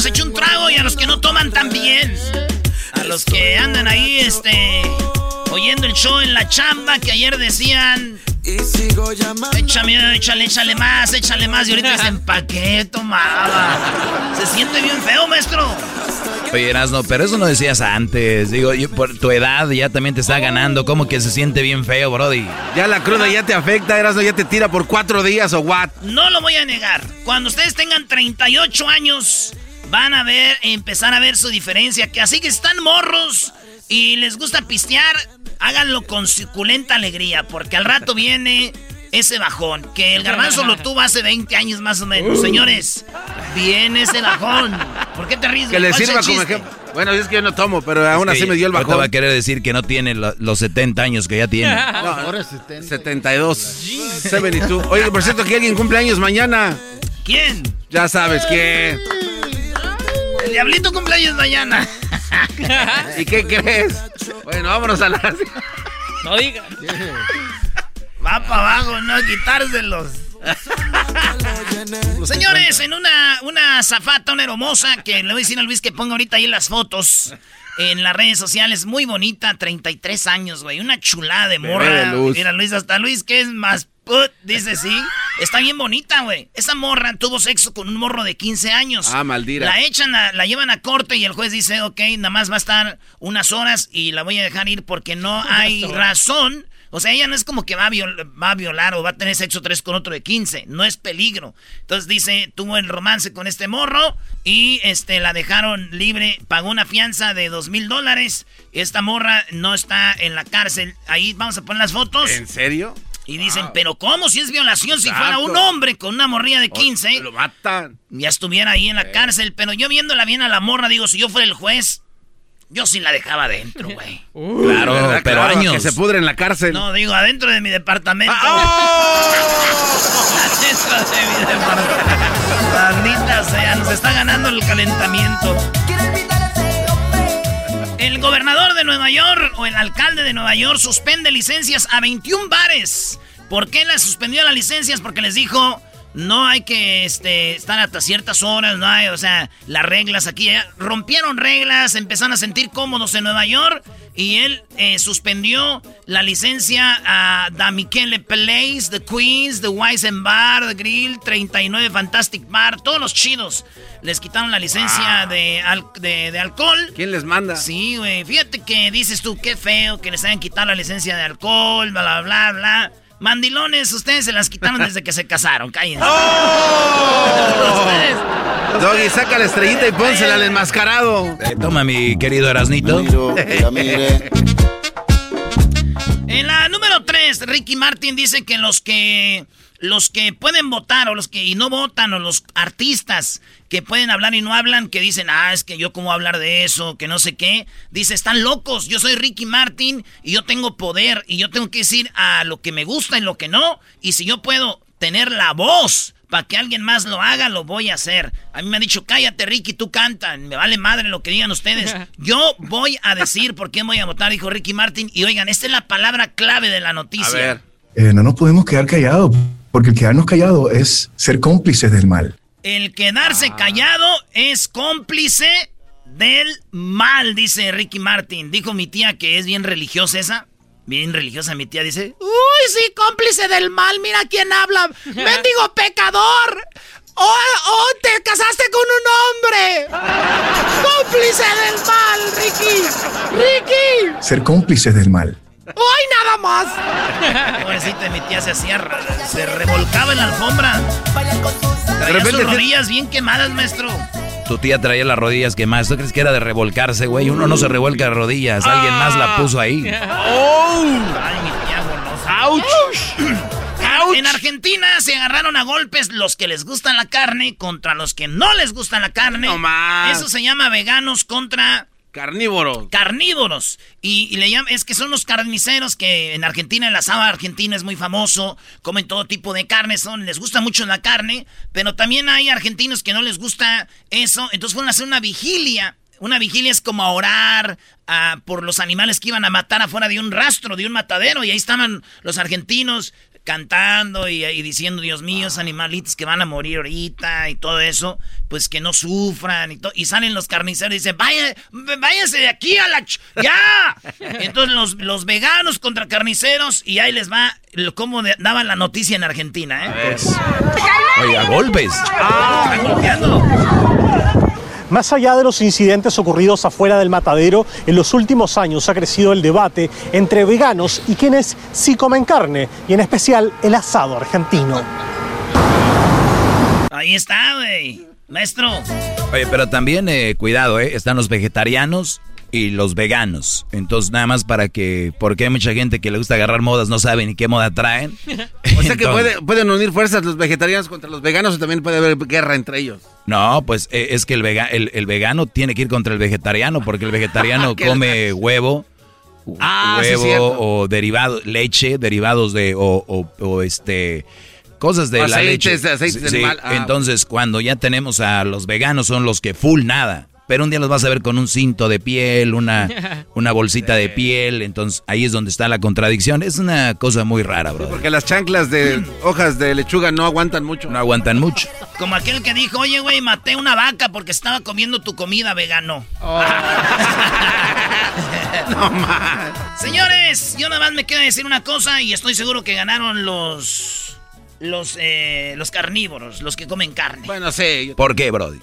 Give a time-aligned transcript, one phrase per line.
[0.00, 2.14] se echó un trago y a los que no toman también.
[2.92, 4.82] A los que andan ahí, este,
[5.50, 8.18] oyendo el show en la chamba que ayer decían...
[9.56, 11.68] Échame, échale, échale más, échale más.
[11.68, 14.34] Y ahorita dicen, ¿pa' qué tomaba?
[14.38, 15.68] Se siente bien feo, maestro.
[16.52, 18.50] Oye, Erasno, pero eso no decías antes.
[18.50, 20.84] Digo, yo, por tu edad ya también te está ganando.
[20.86, 22.46] Como que se siente bien feo, Brody.
[22.74, 25.90] Ya la cruda ya te afecta, Erasno, ya te tira por cuatro días o what.
[26.02, 27.02] No lo voy a negar.
[27.24, 29.52] Cuando ustedes tengan 38 años,
[29.90, 32.10] van a ver, empezar a ver su diferencia.
[32.10, 33.52] Que así que están morros
[33.88, 35.14] y les gusta pistear,
[35.58, 37.42] háganlo con suculenta alegría.
[37.44, 38.72] Porque al rato viene
[39.12, 39.86] ese bajón.
[39.94, 42.40] Que el garbanzo lo tuvo hace 20 años más o menos.
[42.40, 43.04] Señores,
[43.54, 44.76] viene ese bajón.
[45.16, 45.68] ¿Por qué te ríes?
[45.70, 46.70] Que le ¿Cuál es el sirva como ejemplo.
[46.94, 48.98] Bueno, es que yo no tomo, pero aún Es así me dio el bajón.
[48.98, 51.74] va a querer decir que no tiene lo- los 70 años que ya tiene.
[52.02, 52.42] No,
[52.82, 53.58] 72.
[53.58, 54.86] 72.
[54.90, 56.76] Oye, por cierto, que alguien cumple años mañana.
[57.24, 57.62] ¿Quién?
[57.90, 58.98] Ya sabes quién.
[60.48, 61.86] El diablito cumpleaños mañana.
[63.18, 63.94] ¿Y qué crees?
[64.44, 65.20] Bueno, vámonos a la...
[66.24, 66.64] No digas.
[68.24, 70.10] Va para abajo, no quitárselos.
[72.24, 75.92] Señores, en una, una zafata, una hermosa, que le voy a decir a Luis que
[75.92, 77.34] ponga ahorita ahí las fotos
[77.76, 81.92] en las redes sociales, muy bonita, 33 años, güey, una chulada de morra.
[81.92, 82.36] de luz.
[82.36, 84.90] Mira, Luis, hasta Luis, que es más put, dice sí.
[85.40, 86.48] Está bien bonita, güey.
[86.54, 89.10] Esa morra tuvo sexo con un morro de 15 años.
[89.14, 89.66] Ah, maldita.
[89.66, 92.54] La echan, a- la llevan a corte y el juez dice, ok, nada más va
[92.54, 96.66] a estar unas horas y la voy a dejar ir porque no hay razón.
[96.90, 99.10] O sea, ella no es como que va a, viol- va a violar o va
[99.10, 100.64] a tener sexo tres con otro de 15.
[100.68, 101.54] No es peligro.
[101.82, 106.40] Entonces dice, tuvo el romance con este morro y este la dejaron libre.
[106.48, 108.46] Pagó una fianza de dos mil dólares.
[108.72, 110.94] Esta morra no está en la cárcel.
[111.08, 112.30] Ahí vamos a poner las fotos.
[112.30, 112.94] ¿En serio?
[113.28, 114.98] Y dicen, pero ¿cómo si es violación?
[115.02, 117.98] Si fuera un hombre con una morrilla de 15 Lo matan.
[118.08, 119.52] ya estuviera ahí en la cárcel.
[119.52, 122.00] Pero yo viéndola bien a la morra, digo, si yo fuera el juez,
[122.70, 124.24] yo sí la dejaba adentro, güey.
[124.32, 125.20] Claro, ¿Verdad?
[125.22, 125.74] pero Claro, años.
[125.74, 126.72] Que se pudre en la cárcel.
[126.72, 128.34] No, digo, adentro de mi departamento.
[128.34, 129.22] ¡Ah!
[130.48, 132.72] Adentro de mi departamento.
[132.72, 135.56] Maldita sea, nos está ganando el calentamiento.
[137.98, 142.48] El gobernador de Nueva York o el alcalde de Nueva York suspende licencias a 21
[142.48, 143.18] bares.
[143.50, 145.00] ¿Por qué las suspendió las licencias?
[145.00, 145.82] Porque les dijo,
[146.14, 150.48] no hay que este, estar hasta ciertas horas, no hay, o sea, las reglas aquí.
[150.78, 153.82] rompieron reglas, empezaron a sentir cómodos en Nueva York
[154.14, 160.74] y él eh, suspendió la licencia a Michele Place, The Queens, The Weizen Bar, The
[160.74, 163.64] Grill, 39 Fantastic Bar, todos los chidos.
[164.02, 166.92] Les quitaron la licencia de, al- de- de alcohol.
[166.94, 167.56] ¿Quién les manda?
[167.56, 168.24] Sí, güey.
[168.24, 172.02] Fíjate que dices tú, qué feo que les hayan quitado la licencia de alcohol, bla,
[172.02, 172.92] bla, bla, bla.
[173.20, 176.04] Mandilones, ustedes se las quitaron desde que se casaron, cállense.
[176.06, 177.48] ¡Oh!
[178.80, 181.36] Doggy, saca la estrellita y pónsela al enmascarado.
[181.40, 183.00] Eh, toma, mi querido Erasnito.
[186.28, 189.46] En la número 3, Ricky Martin dice que los que
[189.78, 194.10] los que pueden votar o los que y no votan o los artistas que pueden
[194.10, 197.08] hablar y no hablan, que dicen, ah, es que yo cómo hablar de eso, que
[197.08, 201.36] no sé qué, dice, están locos, yo soy Ricky Martin y yo tengo poder y
[201.36, 204.24] yo tengo que decir a lo que me gusta y lo que no, y si
[204.24, 208.32] yo puedo tener la voz para que alguien más lo haga, lo voy a hacer.
[208.52, 211.50] A mí me han dicho, cállate Ricky, tú canta, me vale madre lo que digan
[211.50, 211.94] ustedes.
[212.18, 215.66] Yo voy a decir por quién voy a votar, dijo Ricky Martin, y oigan, esta
[215.66, 217.62] es la palabra clave de la noticia.
[217.94, 219.34] Eh, no nos podemos quedar callados
[219.78, 222.36] porque el quedarnos callado es ser cómplices del mal.
[222.64, 225.46] El quedarse callado es cómplice
[226.04, 228.50] del mal, dice Ricky Martin.
[228.50, 230.48] Dijo mi tía que es bien religiosa esa.
[230.86, 234.88] Bien religiosa mi tía dice, uy, sí, cómplice del mal, mira quién habla.
[235.04, 236.66] Mendigo pecador.
[237.14, 237.36] ¡Oh,
[237.68, 239.86] oh, te casaste con un hombre!
[240.82, 242.82] ¡Cómplice del mal, Ricky!
[243.36, 244.26] ¡Ricky!
[244.26, 245.38] Ser cómplices del mal.
[245.68, 247.62] ¡Ay, nada más!
[247.62, 248.80] Pobrecita, mi tía se hacía,
[249.26, 250.80] se revolcaba en la alfombra.
[252.00, 253.88] Traía sus rodillas bien quemadas, maestro.
[254.46, 255.88] Tu tía traía las rodillas quemadas.
[255.88, 257.28] ¿Tú crees que era de revolcarse, güey?
[257.28, 258.64] Uno no se revuelca de rodillas.
[258.64, 259.82] Alguien más la puso ahí.
[260.26, 260.84] ¡Oh!
[261.22, 262.40] ¡Ay, mi tía golosa!
[262.44, 262.64] ¡Auch!
[264.14, 268.26] En Argentina se agarraron a golpes los que les gustan la carne contra los que
[268.26, 269.46] no les gusta la carne.
[269.46, 270.16] No más.
[270.16, 272.88] Eso se llama veganos contra Carnívoros.
[272.90, 273.78] Carnívoros.
[274.00, 277.84] Y, le llaman, es que son los carniceros que en Argentina, el asado argentino es
[277.84, 282.28] muy famoso, comen todo tipo de carne, son, les gusta mucho la carne, pero también
[282.28, 285.96] hay argentinos que no les gusta eso, entonces fueron a hacer una vigilia.
[286.20, 287.78] Una vigilia es como orar
[288.08, 291.44] ah, por los animales que iban a matar afuera de un rastro, de un matadero,
[291.44, 293.14] y ahí estaban los argentinos
[293.48, 298.18] cantando y, diciendo, Dios mío, esos animalitos que van a morir ahorita y todo eso,
[298.48, 299.90] pues que no sufran y todo.
[299.94, 301.54] Y salen los carniceros y dicen, Vaya,
[301.98, 303.02] váyanse de aquí a la...
[303.42, 303.96] ¡Ya!
[304.20, 307.56] Entonces los, los, veganos contra carniceros y ahí les va
[307.94, 310.16] cómo daban la noticia en Argentina, ¿eh?
[311.22, 311.92] Oye, a golpes.
[312.12, 313.97] Ah, están golpeando.
[314.90, 319.32] Más allá de los incidentes ocurridos afuera del matadero, en los últimos años ha crecido
[319.32, 324.82] el debate entre veganos y quienes sí comen carne, y en especial el asado argentino.
[326.90, 328.06] Ahí está, güey.
[328.28, 328.70] Maestro.
[329.32, 330.94] Oye, pero también eh, cuidado, ¿eh?
[330.94, 332.20] Están los vegetarianos
[332.50, 333.66] y los veganos.
[333.72, 336.98] Entonces, nada más para que, porque hay mucha gente que le gusta agarrar modas, no
[336.98, 338.16] saben ni qué moda traen.
[338.78, 339.06] o sea que
[339.44, 343.02] pueden unir fuerzas los vegetarianos contra los veganos o también puede haber guerra entre ellos.
[343.26, 347.04] No, pues eh, es que el, el, vegano tiene que ir contra el vegetariano, porque
[347.04, 348.84] el vegetariano come huevo.
[349.60, 354.26] Ah, huevo o derivado, leche, derivados de, o, este,
[354.78, 355.72] cosas de la leche.
[355.72, 356.76] Aceites sí, ah.
[356.76, 360.28] Entonces, cuando ya tenemos a los veganos, son los que full nada.
[360.48, 363.96] Pero un día los vas a ver con un cinto de piel, una, una bolsita
[363.96, 364.62] de piel.
[364.62, 366.42] Entonces ahí es donde está la contradicción.
[366.42, 367.86] Es una cosa muy rara, bro.
[367.90, 370.88] porque las chanclas de hojas de lechuga no aguantan mucho.
[370.88, 371.68] No aguantan mucho.
[371.98, 376.06] Como aquel que dijo, oye, güey, maté una vaca porque estaba comiendo tu comida vegano.
[376.22, 376.42] Oh.
[378.70, 379.52] no más.
[379.78, 384.06] Señores, yo nada más me queda decir una cosa y estoy seguro que ganaron los.
[384.60, 387.28] Los, eh, los carnívoros, los que comen carne.
[387.28, 387.92] Bueno, sí.
[387.96, 388.58] ¿Por qué, Brody?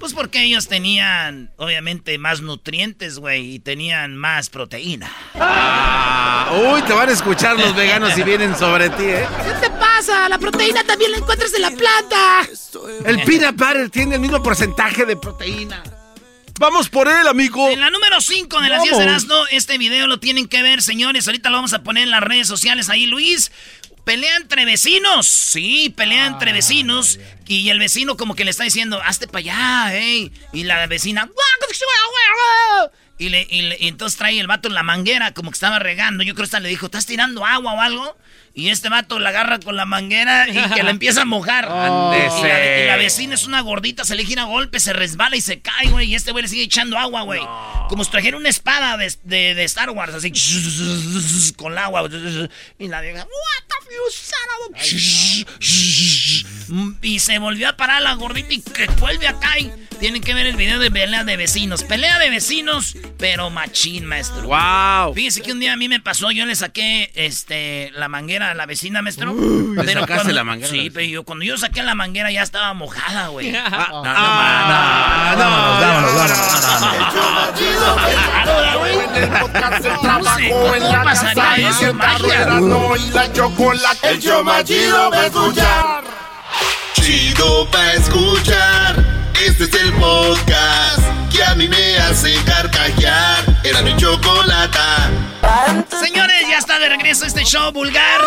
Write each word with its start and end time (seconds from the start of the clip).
Pues 0.00 0.14
porque 0.14 0.42
ellos 0.42 0.66
tenían, 0.66 1.50
obviamente, 1.58 2.16
más 2.16 2.40
nutrientes, 2.40 3.18
güey, 3.18 3.56
y 3.56 3.58
tenían 3.58 4.16
más 4.16 4.48
proteína. 4.48 5.12
Ah, 5.34 6.50
uy, 6.72 6.80
te 6.82 6.94
van 6.94 7.10
a 7.10 7.12
escuchar 7.12 7.58
los 7.58 7.76
veganos 7.76 8.14
si 8.14 8.22
vienen 8.22 8.56
sobre 8.56 8.88
ti, 8.88 9.04
¿eh? 9.04 9.26
¿Qué 9.44 9.68
te 9.68 9.70
pasa? 9.70 10.26
La 10.30 10.38
proteína 10.38 10.82
también 10.84 11.12
la 11.12 11.18
encuentras 11.18 11.52
en 11.52 11.60
la 11.60 11.70
planta. 11.70 12.48
El 13.04 13.22
peanut 13.24 13.56
butter 13.56 13.90
tiene 13.90 14.14
el 14.14 14.22
mismo 14.22 14.42
porcentaje 14.42 15.04
de 15.04 15.16
proteína. 15.16 15.82
Vamos 16.58 16.88
por 16.88 17.06
él, 17.06 17.26
amigo. 17.28 17.68
En 17.68 17.80
la 17.80 17.90
número 17.90 18.20
5 18.20 18.60
de 18.60 18.68
las 18.68 18.82
10 18.82 18.96
de 18.98 19.02
Erasmo, 19.02 19.34
este 19.50 19.78
video 19.78 20.06
lo 20.06 20.18
tienen 20.18 20.48
que 20.48 20.62
ver, 20.62 20.82
señores. 20.82 21.26
Ahorita 21.26 21.50
lo 21.50 21.56
vamos 21.56 21.74
a 21.74 21.82
poner 21.82 22.04
en 22.04 22.10
las 22.10 22.22
redes 22.22 22.48
sociales 22.48 22.88
ahí, 22.88 23.06
Luis. 23.06 23.52
Pelea 24.10 24.38
entre 24.38 24.64
vecinos. 24.64 25.28
Sí, 25.28 25.94
pelea 25.96 26.26
entre 26.26 26.52
vecinos. 26.52 27.20
Y 27.46 27.70
el 27.70 27.78
vecino 27.78 28.16
como 28.16 28.34
que 28.34 28.44
le 28.44 28.50
está 28.50 28.64
diciendo, 28.64 29.00
hazte 29.04 29.28
para 29.28 29.38
allá, 29.38 29.90
hey. 29.92 30.32
Y 30.52 30.64
la 30.64 30.84
vecina... 30.88 31.30
Y, 33.18 33.28
le, 33.28 33.46
y, 33.48 33.86
entonces 33.86 34.18
trae 34.18 34.40
el 34.40 34.48
vato 34.48 34.66
en 34.66 34.74
la 34.74 34.82
manguera 34.82 35.32
como 35.32 35.52
que 35.52 35.54
estaba 35.54 35.78
regando. 35.78 36.24
Yo 36.24 36.34
creo 36.34 36.42
que 36.42 36.48
hasta 36.48 36.58
le 36.58 36.68
dijo, 36.68 36.86
¿estás 36.86 37.06
tirando 37.06 37.46
agua 37.46 37.74
o 37.74 37.80
algo? 37.80 38.16
Y 38.60 38.68
este 38.68 38.88
vato 38.90 39.18
la 39.18 39.30
agarra 39.30 39.58
con 39.58 39.74
la 39.74 39.86
manguera 39.86 40.48
y 40.48 40.52
que 40.74 40.82
la 40.82 40.90
empieza 40.90 41.22
a 41.22 41.24
mojar. 41.24 41.68
Oh. 41.90 42.12
Y, 42.14 42.86
la, 42.86 42.96
vecina 42.96 43.34
es 43.34 43.46
una 43.46 43.60
gordita, 43.60 44.04
se 44.04 44.14
le 44.14 44.24
gira 44.24 44.44
golpe, 44.44 44.80
se 44.80 44.92
resbala 44.92 45.36
y 45.36 45.40
se 45.40 45.60
cae, 45.60 45.88
güey. 45.88 46.10
Y 46.10 46.14
este 46.14 46.30
güey 46.30 46.42
le 46.42 46.48
sigue 46.48 46.62
echando 46.62 46.98
agua, 46.98 47.22
güey. 47.22 47.40
Como 47.88 48.04
si 48.04 48.10
trajera 48.10 48.36
una 48.36 48.48
espada 48.48 48.96
de, 48.96 49.10
de, 49.24 49.64
Star 49.64 49.90
Wars, 49.90 50.14
así, 50.14 50.32
con 51.56 51.72
el 51.72 51.78
agua. 51.78 52.08
Y 52.78 52.88
la 52.88 53.00
vieja, 53.00 53.20
what 53.20 53.64
the 53.68 53.76
Y 57.02 57.18
se 57.18 57.38
volvió 57.38 57.68
a 57.68 57.76
parar 57.76 58.02
la 58.02 58.14
gordita 58.14 58.52
y 58.52 58.60
que 58.60 58.86
vuelve 58.98 59.26
acá 59.26 59.58
y 59.58 59.72
tienen 59.98 60.22
que 60.22 60.32
ver 60.34 60.46
el 60.46 60.56
video 60.56 60.78
de 60.78 60.90
pelea 60.90 61.24
de 61.24 61.36
vecinos. 61.36 61.82
Pelea 61.84 62.18
de 62.18 62.30
vecinos, 62.30 62.96
pero 63.18 63.50
machín, 63.50 64.06
maestro. 64.06 64.42
Wow. 64.42 65.14
Fíjese 65.14 65.42
que 65.42 65.52
un 65.52 65.60
día 65.60 65.74
a 65.74 65.76
mí 65.76 65.88
me 65.88 66.00
pasó, 66.00 66.30
yo 66.30 66.46
le 66.46 66.54
saqué 66.56 67.10
este 67.14 67.90
la 67.94 68.08
manguera 68.08 68.49
a 68.50 68.54
la 68.54 68.66
vecina, 68.66 69.02
maestro. 69.02 69.34
pero 69.76 70.06
cuando, 70.06 70.32
la 70.32 70.44
manguera. 70.44 70.70
Sí, 70.70 70.90
pero 70.90 71.06
yo, 71.06 71.24
cuando 71.24 71.44
yo 71.44 71.56
saqué 71.56 71.82
la 71.82 71.94
manguera 71.94 72.30
ya 72.30 72.42
estaba 72.42 72.74
mojada, 72.74 73.28
güey. 73.28 73.52
No, 73.52 73.70
no, 73.70 74.02
no, 75.36 75.50
vámonos, 75.80 76.12
¿Cómo 80.80 81.04
pasaría 81.04 81.68
eso, 81.68 81.94
El 84.02 84.20
show 84.20 84.44
más 84.44 84.64
chido 84.64 85.10
va 85.10 85.20
a 85.20 85.26
escuchar. 85.26 86.04
Chido 86.94 87.68
va 87.70 87.80
a 87.80 87.92
escuchar. 87.94 89.04
Este 89.46 89.64
es 89.64 89.74
el 89.74 89.92
podcast 89.94 91.00
que 91.32 91.42
a 91.44 91.54
mí 91.54 91.68
me 91.68 91.98
hace 91.98 92.34
carcajear. 92.44 93.49
Era 93.62 93.82
mi 93.82 93.94
chocolata. 93.96 95.10
Señores, 96.02 96.48
ya 96.48 96.58
está 96.58 96.78
de 96.78 96.88
regreso 96.88 97.26
este 97.26 97.44
show 97.44 97.72
vulgar. 97.72 98.20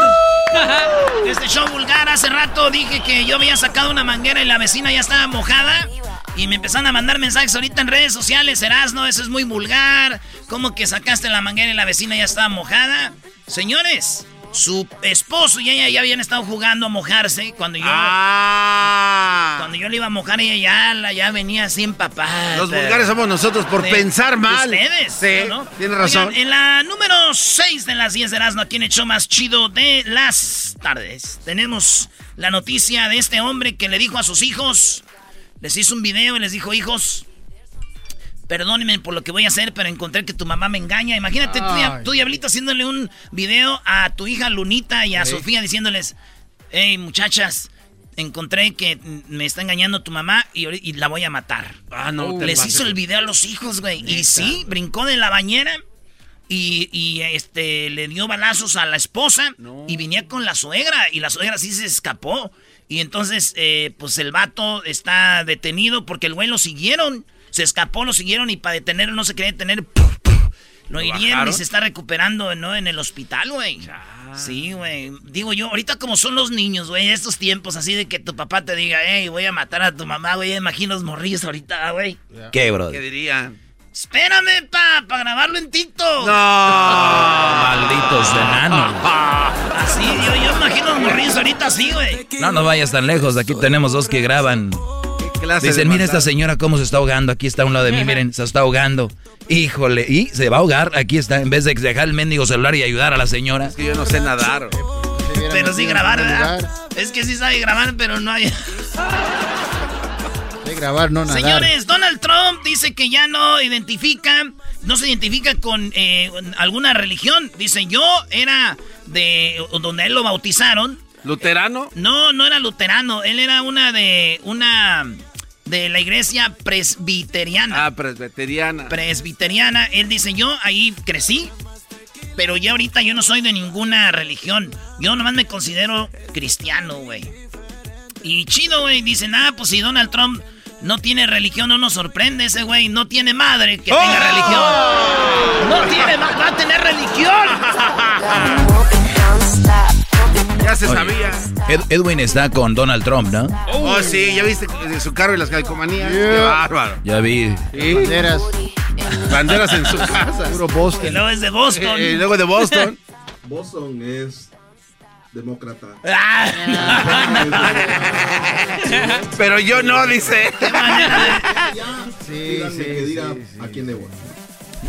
Este 1.25 1.47
show 1.47 1.67
vulgar. 1.69 2.07
Hace 2.09 2.29
rato 2.29 2.69
dije 2.69 3.01
que 3.01 3.25
yo 3.25 3.37
había 3.37 3.57
sacado 3.57 3.89
una 3.89 4.03
manguera 4.03 4.41
y 4.41 4.45
la 4.45 4.59
vecina 4.59 4.91
ya 4.91 4.99
estaba 4.99 5.25
mojada. 5.25 5.87
Y 6.35 6.47
me 6.47 6.55
empezaron 6.55 6.85
a 6.85 6.91
mandar 6.91 7.17
mensajes 7.17 7.55
ahorita 7.55 7.81
en 7.81 7.87
redes 7.87 8.13
sociales. 8.13 8.61
Erasno, 8.61 9.07
eso 9.07 9.23
es 9.23 9.29
muy 9.29 9.43
vulgar. 9.43 10.21
¿Cómo 10.49 10.75
que 10.75 10.85
sacaste 10.85 11.29
la 11.29 11.41
manguera 11.41 11.71
y 11.71 11.75
la 11.75 11.85
vecina 11.85 12.15
ya 12.15 12.25
estaba 12.25 12.49
mojada? 12.49 13.13
Señores, 13.47 14.27
su 14.53 14.87
esposo 15.01 15.59
y 15.59 15.69
ella 15.69 15.89
ya 15.89 15.99
habían 15.99 16.19
estado 16.21 16.43
jugando 16.43 16.85
a 16.85 16.89
mojarse 16.89 17.53
cuando 17.57 17.77
yo 17.79 17.85
Ah. 17.87 19.55
cuando 19.59 19.77
yo 19.77 19.89
le 19.89 19.95
iba 19.97 20.05
a 20.05 20.09
mojar 20.09 20.39
ella 20.41 20.55
ya, 20.55 20.93
la- 20.93 21.11
ya 21.13 21.31
venía 21.31 21.65
así 21.65 21.83
empapada. 21.83 22.57
Los 22.57 22.69
vulgares 22.69 23.07
somos 23.07 23.27
nosotros 23.27 23.65
por 23.65 23.81
pensar 23.89 24.37
mal. 24.37 24.69
Ustedes. 24.69 25.13
Sí, 25.13 25.49
¿no? 25.49 25.65
tienes 25.77 25.97
razón. 25.97 26.27
Oigan, 26.29 26.41
en 26.41 26.49
la 26.49 26.83
número 26.83 27.33
6 27.33 27.85
de 27.85 27.95
las 27.95 28.13
10 28.13 28.31
de 28.31 28.37
Erasmo, 28.37 28.61
aquí 28.61 28.75
en 28.77 28.83
el 28.83 28.89
show 28.89 29.05
más 29.05 29.27
chido 29.27 29.69
de 29.69 30.03
las 30.05 30.77
tardes, 30.81 31.39
tenemos 31.45 32.09
la 32.35 32.49
noticia 32.51 33.09
de 33.09 33.17
este 33.17 33.41
hombre 33.41 33.75
que 33.75 33.89
le 33.89 33.97
dijo 33.97 34.17
a 34.17 34.23
sus 34.23 34.41
hijos, 34.43 35.03
les 35.61 35.75
hizo 35.77 35.95
un 35.95 36.01
video 36.01 36.35
y 36.37 36.39
les 36.39 36.51
dijo, 36.51 36.73
hijos, 36.73 37.25
perdónenme 38.47 38.99
por 38.99 39.13
lo 39.13 39.23
que 39.23 39.31
voy 39.31 39.45
a 39.45 39.47
hacer, 39.47 39.73
pero 39.73 39.89
encontré 39.89 40.25
que 40.25 40.33
tu 40.33 40.45
mamá 40.45 40.69
me 40.69 40.77
engaña. 40.77 41.15
Imagínate 41.15 41.59
tú, 41.59 41.65
Ay. 41.67 42.03
tú, 42.03 42.11
Diablito, 42.11 42.47
haciéndole 42.47 42.85
un 42.85 43.09
video 43.31 43.81
a 43.85 44.09
tu 44.15 44.27
hija 44.27 44.49
Lunita 44.49 45.05
y 45.05 45.15
a. 45.15 45.25
Sofía 45.25 45.61
diciéndoles, 45.61 46.15
hey, 46.71 46.97
muchachas, 46.97 47.71
encontré 48.17 48.73
que 48.73 48.99
me 49.27 49.45
está 49.45 49.61
engañando 49.61 50.03
tu 50.03 50.11
mamá 50.11 50.45
y, 50.53 50.93
la 50.93 51.07
voy 51.07 51.23
a 51.23 51.29
matar. 51.29 51.75
Ah, 51.91 52.11
no, 52.11 52.39
Les 52.39 52.65
hizo 52.65 52.83
el 52.83 52.93
video 52.93 53.19
a 53.19 53.21
los 53.21 53.43
hijos, 53.43 53.81
güey. 53.81 54.03
Y 54.05 54.23
sí, 54.23 54.63
brincó 54.67 55.05
de 55.05 55.17
la 55.17 55.29
bañera 55.29 55.75
y, 56.49 56.89
y, 56.91 57.21
este 57.21 57.89
le 57.89 58.07
dio 58.07 58.27
balazos 58.27 58.75
a 58.75 58.85
la 58.85 58.97
esposa 58.97 59.55
y 59.87 59.97
venía 59.97 60.27
con 60.27 60.45
la 60.45 60.55
suegra 60.55 61.09
y 61.11 61.19
la 61.19 61.29
suegra 61.29 61.57
sí 61.57 61.71
se 61.71 61.85
escapó. 61.85 62.51
Y 62.87 62.99
entonces, 62.99 63.53
eh, 63.55 63.93
pues 63.97 64.17
el 64.17 64.31
vato 64.31 64.83
está 64.83 65.43
detenido 65.45 66.05
porque 66.05 66.27
el 66.27 66.33
güey 66.33 66.47
lo 66.47 66.57
siguieron. 66.57 67.25
Se 67.53 67.61
escapó, 67.61 68.03
lo 68.03 68.13
siguieron 68.13 68.49
y 68.49 68.57
para 68.57 68.73
detenerlo 68.73 69.13
no 69.13 69.23
se 69.23 69.35
quería 69.35 69.51
detener. 69.51 69.85
Lo 70.89 71.03
hirieron 71.03 71.47
y 71.47 71.53
se 71.53 71.61
está 71.61 71.81
recuperando, 71.81 72.55
¿no? 72.55 72.75
En 72.75 72.87
el 72.87 72.97
hospital, 72.97 73.51
güey. 73.51 73.79
Sí, 74.35 74.73
güey. 74.73 75.11
Digo 75.21 75.53
yo, 75.53 75.69
ahorita 75.69 75.97
como 75.97 76.17
son 76.17 76.33
los 76.33 76.49
niños, 76.49 76.89
güey, 76.89 77.09
estos 77.09 77.37
tiempos 77.37 77.75
así 77.75 77.93
de 77.93 78.07
que 78.07 78.17
tu 78.17 78.35
papá 78.35 78.65
te 78.65 78.75
diga, 78.75 78.97
hey, 79.05 79.29
voy 79.29 79.45
a 79.45 79.51
matar 79.51 79.83
a 79.83 79.91
tu 79.91 80.07
mamá, 80.07 80.33
güey. 80.33 80.55
Imagino 80.55 80.95
los 80.95 81.03
morrillos 81.03 81.43
ahorita, 81.43 81.91
güey. 81.91 82.17
¿Qué, 82.51 82.71
bro? 82.71 82.89
¿Qué 82.89 82.99
dirían? 82.99 83.59
Espérame, 83.93 84.67
pa, 84.71 85.05
para 85.07 85.21
grabarlo 85.21 85.59
en 85.59 85.69
TikTok. 85.69 86.25
Malditos 86.25 88.31
enanos. 88.31 88.95
Así, 89.77 90.01
yo, 90.01 90.43
yo 90.43 90.57
imagino 90.57 90.89
los 90.89 91.01
morrillos 91.01 91.35
ahorita 91.35 91.67
así, 91.67 91.91
güey. 91.91 92.27
No 92.39 92.51
nos 92.51 92.65
vayas 92.65 92.91
tan 92.91 93.05
lejos. 93.05 93.37
Aquí 93.37 93.53
tenemos 93.53 93.91
dos 93.91 94.09
que 94.09 94.21
graban. 94.21 94.71
Clase 95.43 95.67
Dicen, 95.67 95.87
mira 95.89 96.03
esta 96.03 96.21
señora 96.21 96.57
cómo 96.57 96.77
se 96.77 96.83
está 96.83 96.97
ahogando. 96.97 97.31
Aquí 97.31 97.47
está 97.47 97.63
a 97.63 97.65
un 97.65 97.73
lado 97.73 97.85
de 97.85 97.91
mí, 97.91 98.03
miren, 98.03 98.33
se 98.33 98.43
está 98.43 98.61
ahogando. 98.61 99.11
Híjole, 99.49 100.05
y 100.07 100.27
se 100.27 100.49
va 100.49 100.57
a 100.57 100.59
ahogar. 100.61 100.91
Aquí 100.95 101.17
está, 101.17 101.41
en 101.41 101.49
vez 101.49 101.65
de 101.65 101.73
dejar 101.73 102.07
el 102.07 102.13
mendigo 102.13 102.45
celular 102.45 102.75
y 102.75 102.83
ayudar 102.83 103.13
a 103.13 103.17
la 103.17 103.27
señora. 103.27 103.67
Es 103.67 103.75
que 103.75 103.85
yo 103.85 103.95
no 103.95 104.05
sé 104.05 104.19
nadar. 104.19 104.69
Pero 105.51 105.73
sí 105.73 105.85
grabar, 105.85 106.19
¿verdad? 106.19 106.87
Es 106.95 107.11
que 107.11 107.23
sí 107.23 107.35
sabe 107.35 107.59
grabar, 107.59 107.95
pero 107.97 108.19
no 108.19 108.31
hay. 108.31 108.51
De 110.65 110.75
grabar, 110.75 111.11
no 111.11 111.25
nadar. 111.25 111.41
Señores, 111.41 111.85
Donald 111.85 112.19
Trump 112.19 112.63
dice 112.63 112.93
que 112.93 113.09
ya 113.09 113.27
no 113.27 113.61
identifica, 113.61 114.51
no 114.83 114.95
se 114.95 115.07
identifica 115.07 115.55
con 115.55 115.91
eh, 115.95 116.31
alguna 116.57 116.93
religión. 116.93 117.51
Dice, 117.57 117.85
yo 117.85 118.03
era 118.31 118.77
de 119.07 119.57
donde 119.81 120.05
él 120.05 120.13
lo 120.13 120.23
bautizaron. 120.23 120.97
¿Luterano? 121.23 121.89
No, 121.95 122.33
no 122.33 122.45
era 122.45 122.59
luterano. 122.59 123.23
Él 123.23 123.39
era 123.39 123.61
una 123.61 123.91
de 123.91 124.39
una 124.43 125.05
de 125.73 125.89
la 125.89 125.99
iglesia 125.99 126.55
presbiteriana. 126.63 127.87
Ah, 127.87 127.91
presbiteriana. 127.91 128.89
Presbiteriana. 128.89 129.85
Él 129.85 130.07
dice, 130.07 130.33
yo 130.33 130.55
ahí 130.61 130.93
crecí, 131.03 131.49
pero 132.35 132.57
ya 132.57 132.71
ahorita 132.71 133.01
yo 133.01 133.15
no 133.15 133.23
soy 133.23 133.41
de 133.41 133.51
ninguna 133.51 134.11
religión. 134.11 134.69
Yo 134.99 135.15
nomás 135.15 135.33
me 135.33 135.45
considero 135.45 136.11
cristiano, 136.31 136.99
güey. 136.99 137.27
Y 138.21 138.45
chido, 138.45 138.81
güey. 138.81 139.01
Dicen, 139.01 139.33
ah, 139.33 139.53
pues 139.57 139.69
si 139.69 139.81
Donald 139.81 140.11
Trump 140.11 140.43
no 140.81 140.99
tiene 140.99 141.25
religión, 141.25 141.69
no 141.69 141.79
nos 141.79 141.93
sorprende 141.93 142.45
ese 142.45 142.61
güey. 142.61 142.87
No 142.87 143.07
tiene 143.07 143.33
madre 143.33 143.79
que 143.79 143.91
tenga 143.91 144.31
religión. 144.31 145.69
No 145.69 145.81
tiene 145.89 146.17
va 146.17 146.49
a 146.49 146.55
tener 146.55 146.81
religión. 146.81 147.47
Ya 150.63 150.75
se 150.75 150.87
Oye, 150.87 150.95
sabía. 150.95 151.31
Ed- 151.69 151.81
Edwin 151.89 152.19
está 152.19 152.49
con 152.49 152.73
Donald 152.73 153.03
Trump, 153.03 153.31
¿no? 153.31 153.47
Oh, 153.73 154.01
sí, 154.01 154.33
ya 154.35 154.43
viste 154.43 154.67
de 154.87 154.99
su 154.99 155.13
carro 155.13 155.33
y 155.33 155.37
las 155.37 155.49
calcomanías. 155.49 156.11
Qué 156.11 156.37
bárbaro. 156.39 156.95
Ya 157.03 157.19
vi. 157.19 157.53
Sí. 157.73 157.93
Banderas. 157.93 158.41
Banderas 159.31 159.73
en 159.73 159.85
su 159.85 159.97
casa. 159.97 160.45
Puro 160.51 160.67
Boston. 160.67 161.07
Y 161.07 161.11
luego 161.11 161.29
es 161.29 161.41
de 161.41 161.49
Boston. 161.49 161.99
Eh, 161.99 162.11
y 162.11 162.15
luego 162.17 162.37
de 162.37 162.43
Boston. 162.45 162.97
Boston 163.47 164.01
es 164.01 164.49
demócrata. 165.33 165.87
Pero 169.37 169.59
yo 169.59 169.83
no, 169.83 170.05
dice. 170.07 170.51
Sí, 172.25 172.61
sí, 172.71 172.77
que 172.77 173.05
diga 173.05 173.33
sí, 173.33 173.43
sí. 173.53 173.59
a 173.61 173.67
quién 173.67 173.87
le 173.87 173.95
voy. 173.95 174.07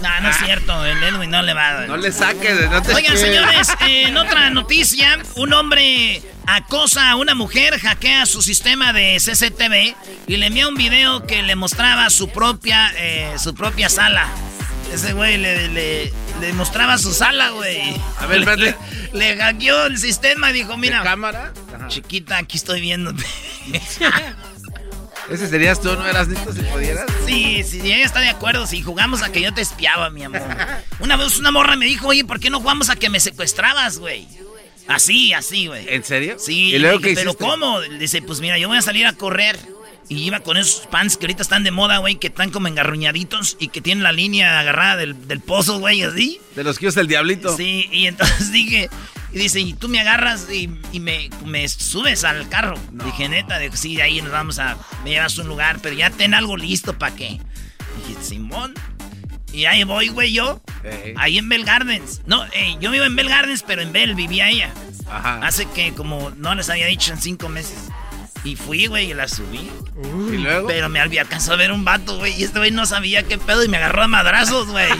No, 0.02 0.20
no 0.20 0.28
es 0.30 0.36
cierto. 0.38 0.84
El 0.84 1.02
Edwin 1.02 1.30
no 1.30 1.42
le 1.42 1.54
va. 1.54 1.86
No 1.86 1.96
le 1.96 2.12
saques. 2.12 2.70
No 2.70 2.82
te... 2.82 2.94
Oigan, 2.94 3.16
señores, 3.16 3.68
eh, 3.86 4.04
en 4.08 4.16
otra 4.16 4.50
noticia, 4.50 5.18
un 5.36 5.52
hombre 5.52 6.20
acosa 6.46 7.10
a 7.10 7.16
una 7.16 7.34
mujer, 7.34 7.78
hackea 7.80 8.26
su 8.26 8.42
sistema 8.42 8.92
de 8.92 9.16
CCTV 9.18 9.94
y 10.26 10.36
le 10.36 10.46
envía 10.46 10.68
un 10.68 10.74
video 10.74 11.26
que 11.26 11.42
le 11.42 11.56
mostraba 11.56 12.10
su 12.10 12.28
propia, 12.28 12.92
eh, 12.96 13.32
su 13.38 13.54
propia 13.54 13.88
sala. 13.88 14.26
Ese 14.92 15.12
güey 15.14 15.38
le, 15.38 15.68
le- 15.68 16.12
le 16.40 16.52
mostraba 16.52 16.98
su 16.98 17.12
sala, 17.14 17.50
güey. 17.50 17.80
A 18.20 18.26
ver, 18.26 18.40
espérate. 18.40 18.76
Le, 19.12 19.18
le 19.34 19.36
hackeó 19.42 19.86
el 19.86 19.98
sistema 19.98 20.50
y 20.50 20.54
dijo, 20.54 20.76
mira, 20.76 21.02
cámara? 21.02 21.52
chiquita, 21.88 22.36
aquí 22.38 22.56
estoy 22.58 22.80
viéndote. 22.80 23.24
Ese 25.30 25.48
serías 25.48 25.80
tú, 25.80 25.94
¿no 25.94 26.06
eras 26.06 26.28
listo 26.28 26.52
si 26.52 26.60
pudieras? 26.62 27.06
Sí, 27.26 27.62
sí, 27.64 27.80
ella 27.80 28.04
está 28.04 28.20
de 28.20 28.28
acuerdo. 28.28 28.66
Si 28.66 28.82
jugamos 28.82 29.22
a 29.22 29.32
que 29.32 29.40
yo 29.40 29.52
te 29.54 29.62
espiaba, 29.62 30.10
mi 30.10 30.22
amor. 30.22 30.42
Una 31.00 31.16
vez 31.16 31.38
una 31.38 31.50
morra 31.50 31.76
me 31.76 31.86
dijo, 31.86 32.08
oye, 32.08 32.24
¿por 32.24 32.40
qué 32.40 32.50
no 32.50 32.60
jugamos 32.60 32.90
a 32.90 32.96
que 32.96 33.08
me 33.08 33.20
secuestrabas, 33.20 33.98
güey? 33.98 34.28
Así, 34.86 35.32
así, 35.32 35.66
güey. 35.66 35.86
¿En 35.88 36.04
serio? 36.04 36.36
Sí, 36.38 36.74
¿Y 36.74 36.78
luego 36.78 36.98
dije, 36.98 37.10
qué 37.10 37.16
pero? 37.16 37.34
¿cómo? 37.34 37.80
Dice, 37.80 38.20
pues 38.20 38.40
mira, 38.40 38.58
yo 38.58 38.68
voy 38.68 38.78
a 38.78 38.82
salir 38.82 39.06
a 39.06 39.14
correr. 39.14 39.58
Y 40.06 40.22
iba 40.24 40.40
con 40.40 40.58
esos 40.58 40.86
pants 40.88 41.16
que 41.16 41.24
ahorita 41.24 41.42
están 41.42 41.64
de 41.64 41.70
moda, 41.70 41.96
güey, 41.96 42.16
que 42.16 42.26
están 42.26 42.50
como 42.50 42.68
engarruñaditos 42.68 43.56
y 43.58 43.68
que 43.68 43.80
tienen 43.80 44.04
la 44.04 44.12
línea 44.12 44.60
agarrada 44.60 44.96
del, 44.96 45.26
del 45.26 45.40
pozo, 45.40 45.78
güey, 45.78 46.02
así. 46.02 46.38
De 46.54 46.62
los 46.62 46.78
que 46.78 46.88
usa 46.88 47.00
el 47.00 47.08
diablito. 47.08 47.56
Sí, 47.56 47.88
y 47.90 48.06
entonces 48.06 48.52
dije, 48.52 48.90
y 49.34 49.38
dice, 49.38 49.58
y 49.58 49.72
tú 49.74 49.88
me 49.88 49.98
agarras 50.00 50.46
y, 50.48 50.70
y 50.92 51.00
me, 51.00 51.28
me 51.44 51.68
subes 51.68 52.22
al 52.22 52.48
carro. 52.48 52.76
Dije, 52.92 53.28
neta, 53.28 53.58
dijo, 53.58 53.76
sí, 53.76 54.00
ahí 54.00 54.22
nos 54.22 54.30
vamos 54.30 54.60
a, 54.60 54.78
me 55.02 55.10
llevas 55.10 55.36
a 55.36 55.42
un 55.42 55.48
lugar, 55.48 55.80
pero 55.82 55.96
ya 55.96 56.10
ten 56.10 56.34
algo 56.34 56.56
listo 56.56 56.96
para 56.96 57.16
qué. 57.16 57.40
Dije, 58.06 58.22
Simón. 58.22 58.74
Y 59.52 59.64
ahí 59.66 59.82
voy, 59.82 60.08
güey, 60.08 60.32
yo. 60.32 60.62
Ahí 61.16 61.38
en 61.38 61.48
Bell 61.48 61.64
Gardens. 61.64 62.22
No, 62.26 62.44
eh, 62.46 62.76
yo 62.80 62.92
vivo 62.92 63.04
en 63.04 63.16
Bell 63.16 63.28
Gardens, 63.28 63.64
pero 63.66 63.82
en 63.82 63.92
Bell 63.92 64.14
vivía 64.14 64.50
ella. 64.50 64.72
Ajá. 65.10 65.44
Hace 65.44 65.66
que 65.66 65.92
como 65.94 66.30
no 66.30 66.54
les 66.54 66.70
había 66.70 66.86
dicho 66.86 67.12
en 67.12 67.20
cinco 67.20 67.48
meses. 67.48 67.88
Y 68.44 68.56
fui, 68.56 68.86
güey, 68.86 69.10
y 69.10 69.14
la 69.14 69.26
subí. 69.26 69.70
¿Y 70.30 70.36
luego? 70.36 70.66
Pero 70.68 70.88
me 70.90 71.00
había 71.00 71.22
alcanzado 71.22 71.54
a 71.54 71.56
ver 71.56 71.72
un 71.72 71.82
vato, 71.84 72.18
güey. 72.18 72.38
Y 72.38 72.44
este 72.44 72.58
güey 72.58 72.70
no 72.70 72.84
sabía 72.84 73.22
qué 73.22 73.38
pedo 73.38 73.64
y 73.64 73.68
me 73.68 73.78
agarró 73.78 74.02
a 74.02 74.08
madrazos, 74.08 74.68
güey. 74.68 74.88
¡Let 74.90 74.96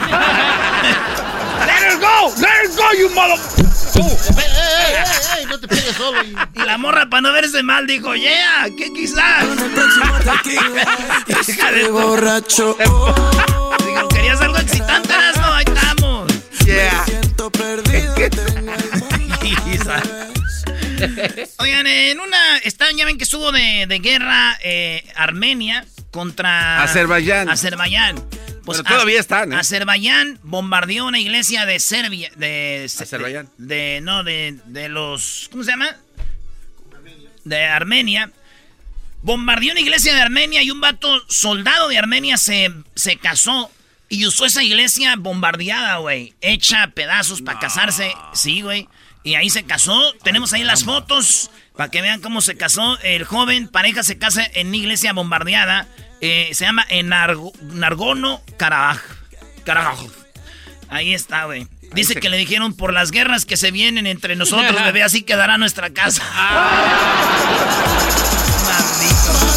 her 1.87 1.99
go! 1.99 2.33
¡Let 2.39 2.47
her 2.47 2.69
go, 2.75 2.91
you 2.99 3.09
mother... 3.11 3.37
¡Ey, 3.95 4.01
ey, 4.01 4.07
ey, 4.97 5.39
ey! 5.39 5.45
No 5.45 5.59
te 5.59 5.67
pegues 5.67 5.95
solo. 5.95 6.21
y- 6.23 6.35
Y 6.55 6.59
la 6.65 6.77
morra, 6.77 7.07
para 7.09 7.21
no 7.21 7.31
verse 7.33 7.61
mal, 7.63 7.85
dijo, 7.87 8.13
yeah, 8.15 8.67
¿qué 8.77 8.91
quizás? 8.93 9.45
Hija 11.47 11.71
de 11.71 11.87
borracho. 11.89 12.75
Digo, 12.79 14.07
¿querías 14.09 14.41
algo 14.41 14.57
excitante, 14.57 15.13
no? 15.37 15.53
Ahí 15.53 15.65
estamos. 15.67 16.27
Yeah. 16.65 17.05
Oigan, 21.59 21.87
en 21.87 22.19
una. 22.19 22.57
Están, 22.57 22.95
ya 22.97 23.05
ven 23.05 23.17
que 23.17 23.23
estuvo 23.23 23.51
de, 23.51 23.85
de 23.87 23.99
guerra 23.99 24.57
eh, 24.63 25.05
Armenia 25.15 25.85
contra. 26.11 26.83
Azerbaiyán. 26.83 27.49
Azerbaiyán. 27.49 28.15
Pues 28.65 28.79
Pero 28.81 28.95
todavía 28.95 29.19
están, 29.19 29.53
¿eh? 29.53 29.57
Azerbaiyán 29.57 30.39
bombardeó 30.43 31.05
una 31.05 31.19
iglesia 31.19 31.65
de 31.67 31.79
Serbia. 31.79 32.31
De, 32.35 32.85
Azerbaiyán. 32.85 33.47
De, 33.57 33.75
de- 33.75 34.01
no, 34.01 34.23
de, 34.23 34.57
de 34.65 34.89
los. 34.89 35.49
¿Cómo 35.51 35.63
se 35.63 35.71
llama? 35.71 35.95
De 37.43 37.63
Armenia. 37.65 38.31
bombardeó 39.21 39.71
una 39.71 39.81
iglesia 39.81 40.15
de 40.15 40.21
Armenia 40.21 40.63
y 40.63 40.71
un 40.71 40.81
vato 40.81 41.21
soldado 41.29 41.87
de 41.89 41.97
Armenia 41.99 42.37
se, 42.37 42.71
se 42.95 43.17
casó 43.17 43.71
y 44.09 44.25
usó 44.25 44.45
esa 44.45 44.63
iglesia 44.63 45.15
bombardeada, 45.15 45.97
güey. 45.97 46.33
Hecha 46.41 46.81
a 46.83 46.87
pedazos 46.91 47.41
para 47.43 47.59
casarse. 47.59 48.13
Sí, 48.33 48.61
güey. 48.61 48.87
Y 49.25 49.35
ahí 49.35 49.49
se 49.49 49.63
casó. 49.63 50.13
Tenemos 50.23 50.53
ahí 50.53 50.63
las 50.63 50.85
fotos 50.85 51.49
para 51.75 51.89
que 51.89 52.01
vean 52.01 52.21
cómo 52.21 52.41
se 52.41 52.55
casó. 52.55 52.97
El 52.99 53.25
joven 53.25 53.67
pareja 53.67 54.03
se 54.03 54.19
casa 54.19 54.43
en 54.53 54.67
una 54.67 54.77
iglesia 54.77 55.13
bombardeada. 55.13 55.87
Eh, 56.21 56.51
se 56.53 56.63
llama 56.65 56.85
Nargono 57.61 58.41
Karabaj. 58.57 59.01
Karabaj. 59.65 59.99
Ahí 60.89 61.15
está, 61.15 61.45
güey. 61.45 61.67
Dice 61.93 62.15
que 62.15 62.29
le 62.29 62.37
dijeron 62.37 62.75
por 62.75 62.93
las 62.93 63.09
guerras 63.09 63.45
que 63.45 63.57
se 63.57 63.71
vienen 63.71 64.05
entre 64.05 64.35
nosotros, 64.35 64.75
bebé, 64.85 65.01
así 65.01 65.23
quedará 65.23 65.57
nuestra 65.57 65.89
casa. 65.89 66.21
Maldito. 68.65 69.55